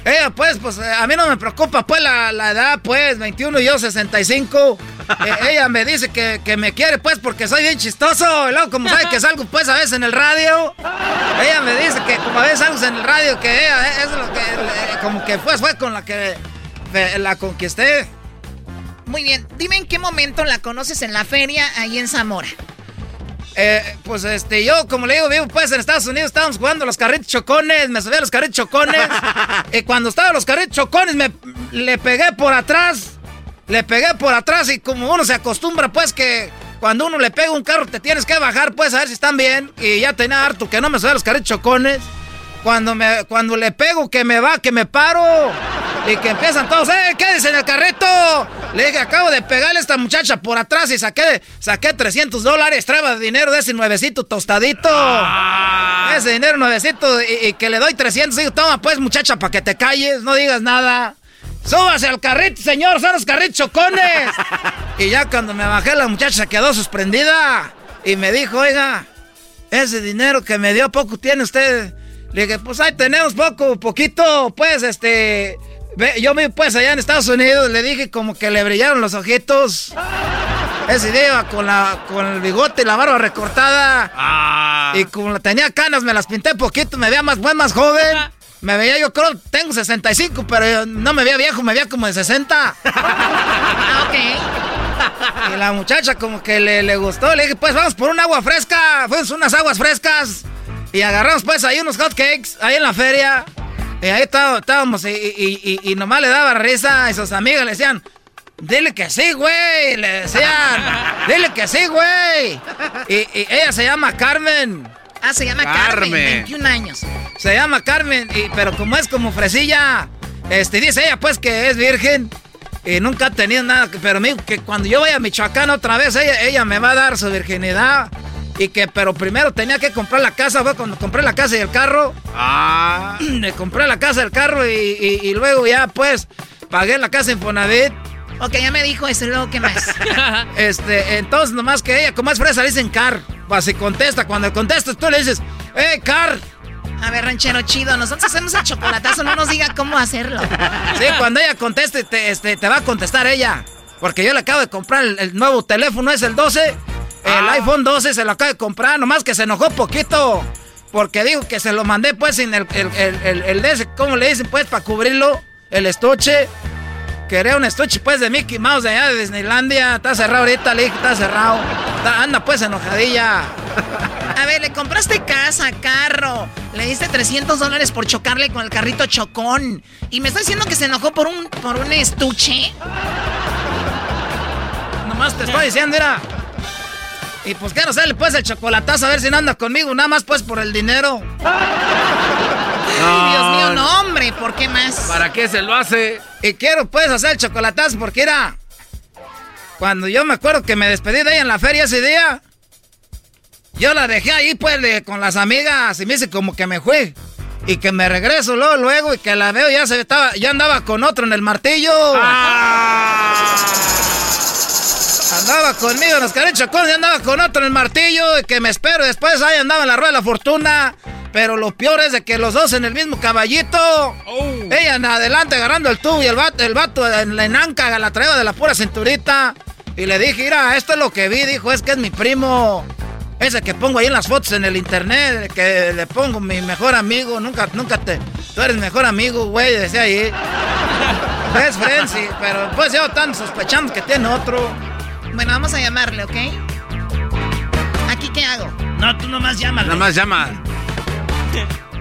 Ella, 0.03 0.31
pues, 0.31 0.57
pues 0.57 0.77
eh, 0.79 0.91
a 0.91 1.05
mí 1.07 1.15
no 1.15 1.27
me 1.27 1.37
preocupa, 1.37 1.85
pues, 1.85 2.01
la, 2.01 2.31
la 2.31 2.51
edad, 2.51 2.79
pues, 2.83 3.17
21 3.17 3.59
y 3.59 3.65
yo 3.65 3.79
65. 3.79 4.77
Eh, 5.11 5.51
ella 5.51 5.67
me 5.67 5.83
dice 5.83 6.07
que, 6.09 6.39
que 6.45 6.55
me 6.55 6.73
quiere, 6.73 6.97
pues, 6.97 7.19
porque 7.19 7.45
soy 7.45 7.63
bien 7.63 7.77
chistoso. 7.77 8.49
Y 8.49 8.53
luego, 8.53 8.69
como 8.71 8.87
sabe 8.87 9.09
que 9.09 9.19
salgo, 9.19 9.43
pues, 9.43 9.67
a 9.67 9.73
veces 9.73 9.91
en 9.91 10.03
el 10.03 10.13
radio. 10.13 10.73
Ella 10.79 11.61
me 11.61 11.75
dice 11.75 12.01
que 12.07 12.15
como 12.15 12.39
a 12.39 12.43
veces 12.43 12.59
salgo 12.59 12.81
en 12.81 12.95
el 12.95 13.03
radio, 13.03 13.37
que 13.41 13.65
ella 13.65 13.87
eh, 13.89 14.03
es 14.03 14.11
lo 14.11 14.31
que, 14.31 14.39
como 15.01 15.25
que 15.25 15.37
pues, 15.39 15.59
fue 15.59 15.75
con 15.75 15.91
la 15.93 16.05
que 16.05 16.37
la 17.17 17.35
conquisté. 17.35 18.07
Muy 19.05 19.23
bien, 19.23 19.47
dime 19.57 19.77
en 19.77 19.85
qué 19.85 19.99
momento 19.99 20.45
la 20.45 20.59
conoces 20.59 21.01
en 21.01 21.13
la 21.13 21.25
feria 21.25 21.65
ahí 21.77 21.97
en 21.97 22.07
Zamora. 22.07 22.47
Eh, 23.55 23.97
pues 24.03 24.23
este, 24.23 24.63
yo 24.63 24.87
como 24.87 25.07
le 25.07 25.15
digo, 25.15 25.27
vivo 25.27 25.47
pues 25.47 25.71
en 25.71 25.79
Estados 25.79 26.07
Unidos, 26.07 26.27
estábamos 26.27 26.57
jugando 26.57 26.85
los 26.85 26.95
carritos 26.95 27.27
chocones, 27.27 27.89
me 27.89 28.01
subí 28.01 28.15
a 28.15 28.21
los 28.21 28.31
carritos 28.31 28.55
chocones. 28.55 29.01
y 29.73 29.81
cuando 29.83 30.09
estaba 30.09 30.31
los 30.31 30.45
carritos 30.45 30.75
chocones, 30.75 31.15
me 31.15 31.31
le 31.71 31.97
pegué 31.97 32.31
por 32.37 32.53
atrás. 32.53 33.17
Le 33.67 33.83
pegué 33.83 34.13
por 34.19 34.33
atrás 34.33 34.69
y 34.69 34.79
como 34.79 35.13
uno 35.13 35.23
se 35.23 35.33
acostumbra, 35.33 35.91
pues 35.91 36.13
que 36.13 36.49
cuando 36.79 37.05
uno 37.05 37.19
le 37.19 37.31
pega 37.31 37.51
un 37.51 37.63
carro 37.63 37.85
te 37.85 37.99
tienes 37.99 38.25
que 38.25 38.37
bajar, 38.39 38.73
pues 38.73 38.93
a 38.93 38.99
ver 38.99 39.07
si 39.07 39.13
están 39.13 39.37
bien. 39.37 39.71
Y 39.79 39.99
ya 39.99 40.13
tenía 40.13 40.45
harto 40.45 40.69
que 40.69 40.81
no 40.81 40.89
me 40.89 40.99
subí 40.99 41.11
a 41.11 41.13
los 41.13 41.23
carritos 41.23 41.47
chocones. 41.47 41.99
Cuando, 42.63 42.95
me, 42.95 43.23
cuando 43.27 43.57
le 43.57 43.71
pego 43.71 44.09
que 44.09 44.23
me 44.23 44.39
va, 44.39 44.59
que 44.59 44.71
me 44.71 44.85
paro. 44.85 45.51
Y 46.07 46.17
que 46.17 46.29
empiezan 46.29 46.67
todos, 46.67 46.89
¡eh, 46.89 47.15
quédese 47.17 47.49
en 47.49 47.57
el 47.57 47.63
carrito! 47.63 48.05
Le 48.73 48.87
dije, 48.87 48.99
acabo 48.99 49.29
de 49.29 49.41
pegarle 49.41 49.79
a 49.79 49.81
esta 49.81 49.97
muchacha 49.97 50.37
por 50.37 50.57
atrás 50.57 50.89
y 50.89 50.97
saqué, 50.97 51.41
saqué 51.59 51.93
300 51.93 52.41
dólares. 52.41 52.85
Traba 52.85 53.17
dinero 53.17 53.51
de 53.51 53.59
ese 53.59 53.73
nuevecito 53.73 54.23
tostadito. 54.23 54.89
Ese 56.15 56.31
dinero 56.31 56.57
nuevecito 56.57 57.21
y, 57.21 57.47
y 57.47 57.53
que 57.53 57.69
le 57.69 57.79
doy 57.79 57.93
300. 57.93 58.35
Digo, 58.35 58.51
toma 58.51 58.81
pues, 58.81 58.99
muchacha, 58.99 59.37
para 59.37 59.51
que 59.51 59.61
te 59.61 59.75
calles, 59.75 60.23
no 60.23 60.33
digas 60.33 60.61
nada. 60.61 61.15
Súbase 61.65 62.07
al 62.07 62.19
carrito, 62.19 62.61
señor, 62.61 62.99
son 62.99 63.13
los 63.13 63.25
carritos 63.25 63.57
chocones. 63.57 64.01
y 64.97 65.09
ya 65.09 65.29
cuando 65.29 65.53
me 65.53 65.65
bajé, 65.65 65.95
la 65.95 66.07
muchacha 66.07 66.43
se 66.43 66.47
quedó 66.47 66.73
sorprendida. 66.73 67.73
Y 68.03 68.15
me 68.15 68.31
dijo, 68.31 68.57
oiga, 68.59 69.05
ese 69.69 70.01
dinero 70.01 70.43
que 70.43 70.57
me 70.57 70.73
dio 70.73 70.91
poco 70.91 71.17
tiene 71.17 71.43
usted. 71.43 71.93
Le 72.33 72.47
dije, 72.47 72.59
pues 72.59 72.79
ahí 72.79 72.93
tenemos 72.93 73.33
poco, 73.33 73.79
poquito, 73.79 74.53
pues 74.55 74.83
este. 74.83 75.57
Yo 76.19 76.33
vi 76.33 76.47
pues 76.49 76.75
allá 76.75 76.93
en 76.93 76.99
Estados 76.99 77.27
Unidos, 77.27 77.69
le 77.69 77.83
dije 77.83 78.09
como 78.09 78.33
que 78.33 78.49
le 78.49 78.63
brillaron 78.63 79.01
los 79.01 79.13
ojitos. 79.13 79.93
Ese 80.87 81.11
día 81.11 81.27
iba 81.27 81.43
con, 81.49 81.65
la, 81.65 82.05
con 82.07 82.25
el 82.25 82.41
bigote 82.41 82.81
y 82.81 82.85
la 82.85 82.95
barba 82.95 83.17
recortada. 83.17 84.11
Y 84.95 85.05
como 85.05 85.31
la 85.31 85.39
tenía 85.39 85.69
canas, 85.71 86.03
me 86.03 86.13
las 86.13 86.27
pinté 86.27 86.55
poquito, 86.55 86.97
me 86.97 87.09
veía 87.09 87.23
más 87.23 87.37
buen, 87.37 87.57
más 87.57 87.73
joven. 87.73 88.17
Me 88.61 88.77
veía, 88.77 88.99
yo 88.99 89.11
creo, 89.11 89.31
tengo 89.49 89.73
65, 89.73 90.45
pero 90.47 90.69
yo 90.69 90.85
no 90.85 91.13
me 91.13 91.23
veía 91.23 91.37
viejo, 91.37 91.63
me 91.63 91.73
veía 91.73 91.89
como 91.89 92.05
de 92.07 92.13
60. 92.13 92.75
Ah, 92.85 94.07
Y 95.53 95.57
la 95.57 95.71
muchacha 95.71 96.15
como 96.15 96.43
que 96.43 96.59
le, 96.59 96.83
le 96.83 96.95
gustó. 96.95 97.35
Le 97.35 97.43
dije, 97.43 97.55
pues 97.55 97.73
vamos 97.73 97.95
por 97.95 98.09
un 98.09 98.19
agua 98.19 98.41
fresca. 98.41 99.05
Fuimos 99.07 99.31
unas 99.31 99.53
aguas 99.53 99.77
frescas. 99.77 100.43
Y 100.93 101.01
agarramos 101.01 101.43
pues 101.43 101.63
ahí 101.63 101.79
unos 101.79 101.97
hot 101.97 102.13
cakes, 102.13 102.57
ahí 102.61 102.75
en 102.75 102.83
la 102.83 102.93
feria. 102.93 103.45
Y 104.01 104.07
ahí 104.07 104.23
está- 104.23 104.57
estábamos 104.57 105.05
y, 105.05 105.09
y- 105.09 105.79
y- 105.83 105.91
y 105.91 105.95
nomás 105.95 106.21
le 106.21 106.27
daba 106.29 106.53
risa. 106.55 107.09
Y 107.09 107.13
sus 107.13 107.31
amigas 107.31 107.63
le 107.65 107.71
decían, 107.71 108.01
dile 108.61 108.93
que 108.93 109.09
sí, 109.09 109.33
güey. 109.33 109.97
Le 109.97 110.21
decían, 110.23 110.81
dile 111.27 111.51
que 111.53 111.67
sí, 111.67 111.85
güey. 111.87 112.59
Y, 113.07 113.15
y 113.39 113.47
ella 113.49 113.71
se 113.71 113.83
llama 113.83 114.17
Carmen. 114.17 114.87
Ah, 115.21 115.33
se 115.35 115.45
llama 115.45 115.63
Carmen, 115.63 116.11
21 116.11 116.65
años. 116.67 117.01
Se 117.37 117.53
llama 117.53 117.81
Carmen, 117.81 118.27
y, 118.35 118.49
pero 118.55 118.75
como 118.75 118.97
es 118.97 119.07
como 119.07 119.31
fresilla, 119.31 120.07
este, 120.49 120.81
dice 120.81 121.05
ella 121.05 121.17
pues 121.17 121.37
que 121.37 121.69
es 121.69 121.77
virgen 121.77 122.27
y 122.83 122.99
nunca 122.99 123.27
ha 123.27 123.29
tenido 123.29 123.61
nada, 123.61 123.87
pero 124.01 124.19
me 124.19 124.29
dijo 124.29 124.43
que 124.43 124.57
cuando 124.57 124.87
yo 124.89 124.99
vaya 125.01 125.17
a 125.17 125.19
Michoacán 125.19 125.69
otra 125.69 125.97
vez, 125.99 126.15
ella, 126.15 126.41
ella 126.41 126.65
me 126.65 126.79
va 126.79 126.91
a 126.91 126.95
dar 126.95 127.17
su 127.19 127.29
virginidad. 127.29 128.09
Y 128.57 128.67
que, 128.67 128.87
pero 128.87 129.13
primero 129.13 129.53
tenía 129.53 129.79
que 129.79 129.91
comprar 129.91 130.21
la 130.21 130.31
casa, 130.31 130.61
fue 130.61 130.75
cuando 130.75 130.95
compré 130.97 131.23
la 131.23 131.33
casa 131.33 131.57
y 131.57 131.59
el 131.61 131.71
carro. 131.71 132.13
Ah. 132.35 133.17
Le 133.19 133.53
compré 133.53 133.87
la 133.87 133.97
casa, 133.97 134.21
el 134.21 134.31
carro 134.31 134.67
y, 134.67 134.71
y- 134.73 135.19
y 135.29 135.33
luego 135.33 135.65
ya 135.65 135.87
pues 135.87 136.27
pagué 136.69 136.97
la 136.97 137.09
casa 137.09 137.31
Infonavit. 137.31 137.91
Ok, 138.39 138.53
ya 138.53 138.71
me 138.71 138.81
dijo 138.83 139.07
eso, 139.07 139.25
luego 139.25 139.49
qué 139.49 139.59
más. 139.59 139.89
Este, 140.57 141.17
entonces 141.17 141.51
nomás 141.55 141.81
que 141.83 142.01
ella, 142.01 142.13
como 142.15 142.31
es 142.31 142.39
fresa, 142.39 142.61
le 142.61 142.69
dicen 142.69 142.89
car. 142.89 143.21
Pues 143.47 143.65
si 143.65 143.73
contesta, 143.73 144.25
cuando 144.25 144.51
contestas 144.53 144.97
tú 144.97 145.09
le 145.09 145.19
dices, 145.19 145.41
¡eh, 145.75 146.01
car! 146.03 146.37
A 147.03 147.09
ver, 147.11 147.25
ranchero 147.25 147.61
chido, 147.63 147.97
nosotros 147.97 148.25
hacemos 148.25 148.53
el 148.53 148.63
chocolatazo, 148.63 149.23
no 149.23 149.35
nos 149.35 149.49
diga 149.49 149.73
cómo 149.75 149.97
hacerlo. 149.97 150.39
Sí, 150.97 151.05
cuando 151.17 151.39
ella 151.39 151.55
conteste, 151.55 152.03
te, 152.03 152.29
este, 152.29 152.57
te 152.57 152.69
va 152.69 152.77
a 152.77 152.81
contestar 152.81 153.25
ella. 153.27 153.65
Porque 153.99 154.23
yo 154.23 154.33
le 154.33 154.39
acabo 154.39 154.59
de 154.59 154.67
comprar 154.67 155.03
el, 155.03 155.19
el 155.19 155.35
nuevo 155.35 155.63
teléfono, 155.63 156.11
es 156.11 156.21
el 156.21 156.35
12. 156.35 156.75
El 157.23 157.49
iPhone 157.49 157.83
12 157.83 158.13
se 158.13 158.25
lo 158.25 158.31
acabo 158.31 158.51
de 158.51 158.57
comprar, 158.57 158.99
nomás 158.99 159.23
que 159.23 159.35
se 159.35 159.43
enojó 159.43 159.69
poquito. 159.71 160.43
Porque 160.91 161.23
dijo 161.23 161.47
que 161.47 161.59
se 161.59 161.71
lo 161.71 161.83
mandé 161.85 162.13
pues 162.13 162.35
sin 162.35 162.53
el, 162.53 162.67
el, 162.73 162.87
el, 162.97 163.15
el, 163.23 163.43
el 163.43 163.61
de 163.61 163.71
ese, 163.71 163.85
¿cómo 163.95 164.17
le 164.17 164.27
dicen 164.27 164.47
pues? 164.51 164.65
Para 164.65 164.83
cubrirlo, 164.83 165.41
el 165.69 165.85
estuche. 165.85 166.49
Quería 167.29 167.55
un 167.55 167.63
estuche 167.63 168.01
pues 168.01 168.19
de 168.19 168.29
Mickey 168.29 168.59
Mouse 168.59 168.83
de 168.83 168.89
allá 168.89 169.07
de 169.07 169.15
Disneylandia. 169.21 169.95
Está 169.95 170.13
cerrado 170.15 170.39
ahorita, 170.39 170.73
le 170.73 170.83
dije, 170.83 170.95
está 170.95 171.15
cerrado. 171.15 171.59
Está- 171.97 172.23
anda 172.23 172.43
pues 172.43 172.61
enojadilla. 172.61 173.43
A 174.37 174.45
ver, 174.45 174.59
le 174.61 174.73
compraste 174.73 175.23
casa, 175.23 175.71
carro, 175.81 176.49
le 176.73 176.85
diste 176.87 177.07
300 177.07 177.57
dólares 177.59 177.91
por 177.91 178.05
chocarle 178.05 178.49
con 178.49 178.63
el 178.63 178.69
carrito 178.69 179.05
chocón. 179.05 179.81
Y 180.09 180.19
me 180.19 180.27
está 180.27 180.39
diciendo 180.41 180.65
que 180.65 180.75
se 180.75 180.85
enojó 180.85 181.13
por 181.13 181.27
un, 181.27 181.45
por 181.61 181.77
un 181.77 181.93
estuche. 181.93 182.73
Nomás 185.07 185.35
te 185.37 185.45
estoy 185.45 185.65
diciendo, 185.65 185.93
mira. 185.95 186.19
Y 187.43 187.55
pues 187.55 187.73
quiero 187.73 187.89
hacerle 187.89 188.13
pues 188.13 188.33
el 188.35 188.43
chocolatazo 188.43 189.07
a 189.07 189.09
ver 189.09 189.19
si 189.21 189.29
no 189.31 189.37
anda 189.37 189.55
conmigo, 189.55 189.93
nada 189.95 190.07
más 190.07 190.23
pues 190.23 190.43
por 190.43 190.59
el 190.59 190.71
dinero. 190.73 191.21
Ay, 193.03 193.31
Dios 193.31 193.55
mío, 193.55 193.73
no, 193.73 193.99
hombre, 194.01 194.31
¿por 194.33 194.53
qué 194.53 194.67
más? 194.69 194.93
¿Para 195.07 195.33
qué 195.33 195.47
se 195.47 195.61
lo 195.63 195.73
hace? 195.73 196.21
Y 196.43 196.53
quiero 196.53 196.85
pues 196.89 197.09
hacer 197.09 197.31
el 197.31 197.37
chocolatazo 197.37 197.97
porque 197.97 198.21
era. 198.23 198.57
Cuando 199.79 200.07
yo 200.07 200.23
me 200.23 200.35
acuerdo 200.35 200.61
que 200.61 200.75
me 200.75 200.87
despedí 200.87 201.23
de 201.23 201.31
ella 201.31 201.41
en 201.41 201.47
la 201.47 201.57
feria 201.57 201.85
ese 201.85 201.99
día, 202.01 202.43
yo 203.73 203.95
la 203.95 204.07
dejé 204.07 204.31
ahí 204.31 204.53
pues 204.53 204.79
de- 204.79 205.03
con 205.03 205.19
las 205.19 205.35
amigas 205.35 205.99
y 205.99 206.05
me 206.05 206.13
hice 206.13 206.29
como 206.29 206.55
que 206.55 206.67
me 206.67 206.79
fui. 206.79 207.15
Y 207.65 207.77
que 207.77 207.91
me 207.91 208.07
regreso 208.09 208.55
luego, 208.55 208.77
luego 208.77 209.13
y 209.15 209.17
que 209.17 209.35
la 209.35 209.51
veo 209.51 209.69
ya 209.71 209.87
se 209.87 209.99
estaba, 209.99 210.33
ya 210.35 210.51
andaba 210.51 210.81
con 210.81 211.03
otro 211.03 211.25
en 211.25 211.33
el 211.33 211.41
martillo. 211.41 211.91
Andaba 215.31 215.73
conmigo 215.75 216.15
en 216.15 216.23
los 216.23 216.33
carichocones 216.33 216.89
y 216.89 216.93
andaba 216.93 217.19
con 217.19 217.39
otro 217.39 217.61
en 217.61 217.67
el 217.67 217.71
martillo 217.71 218.39
y 218.39 218.43
que 218.43 218.59
me 218.59 218.69
espero. 218.69 219.05
Después 219.05 219.41
ahí 219.41 219.57
andaba 219.57 219.83
en 219.83 219.87
la 219.87 219.95
rueda 219.95 220.09
de 220.09 220.17
la 220.17 220.21
fortuna. 220.21 220.95
Pero 221.31 221.55
lo 221.55 221.71
peor 221.71 222.01
es 222.01 222.11
de 222.11 222.23
que 222.25 222.37
los 222.37 222.53
dos 222.53 222.73
en 222.73 222.83
el 222.83 222.93
mismo 222.93 223.17
caballito. 223.17 223.77
Ella 224.69 224.95
en 224.95 225.05
adelante 225.05 225.55
agarrando 225.55 225.89
el 225.89 225.99
tubo 225.99 226.21
y 226.21 226.25
el 226.25 226.35
vato, 226.35 226.63
el 226.63 226.73
vato 226.73 227.09
en 227.09 227.37
la 227.37 227.45
enanca 227.45 227.97
la 227.97 228.11
traía 228.11 228.35
de 228.35 228.43
la 228.43 228.51
pura 228.51 228.75
cinturita. 228.75 229.55
Y 229.95 230.05
le 230.05 230.19
dije, 230.19 230.43
mira, 230.43 230.75
esto 230.75 230.93
es 230.93 230.99
lo 230.99 231.11
que 231.11 231.29
vi. 231.29 231.45
Dijo, 231.45 231.71
es 231.71 231.81
que 231.81 231.91
es 231.91 231.97
mi 231.97 232.09
primo. 232.09 232.85
Ese 233.39 233.61
que 233.61 233.73
pongo 233.73 233.99
ahí 233.99 234.07
en 234.07 234.13
las 234.13 234.27
fotos 234.27 234.51
en 234.51 234.65
el 234.65 234.75
internet, 234.75 235.51
que 235.53 235.93
le 235.93 236.07
pongo 236.07 236.41
mi 236.41 236.61
mejor 236.61 236.93
amigo. 236.93 237.39
Nunca, 237.39 237.69
nunca 237.73 237.97
te... 237.97 238.19
Tú 238.53 238.61
eres 238.61 238.75
mejor 238.75 239.05
amigo, 239.05 239.45
güey, 239.45 239.73
decía 239.73 240.01
ahí. 240.01 240.31
Best 241.53 241.81
friend, 241.81 242.07
sí, 242.07 242.27
pero 242.39 242.69
pues 242.75 242.91
yo 242.91 243.05
están 243.05 243.33
sospechando 243.33 243.93
que 243.93 244.01
tiene 244.01 244.27
otro. 244.27 244.69
Bueno, 245.33 245.53
vamos 245.53 245.73
a 245.73 245.79
llamarle, 245.79 246.23
¿ok? 246.23 246.35
¿Aquí 248.09 248.29
qué 248.33 248.43
hago? 248.45 248.69
No, 248.99 249.17
tú 249.17 249.27
nomás 249.29 249.57
llámale. 249.57 249.87
Nada 249.87 249.99
más 249.99 250.15
llama. 250.15 250.63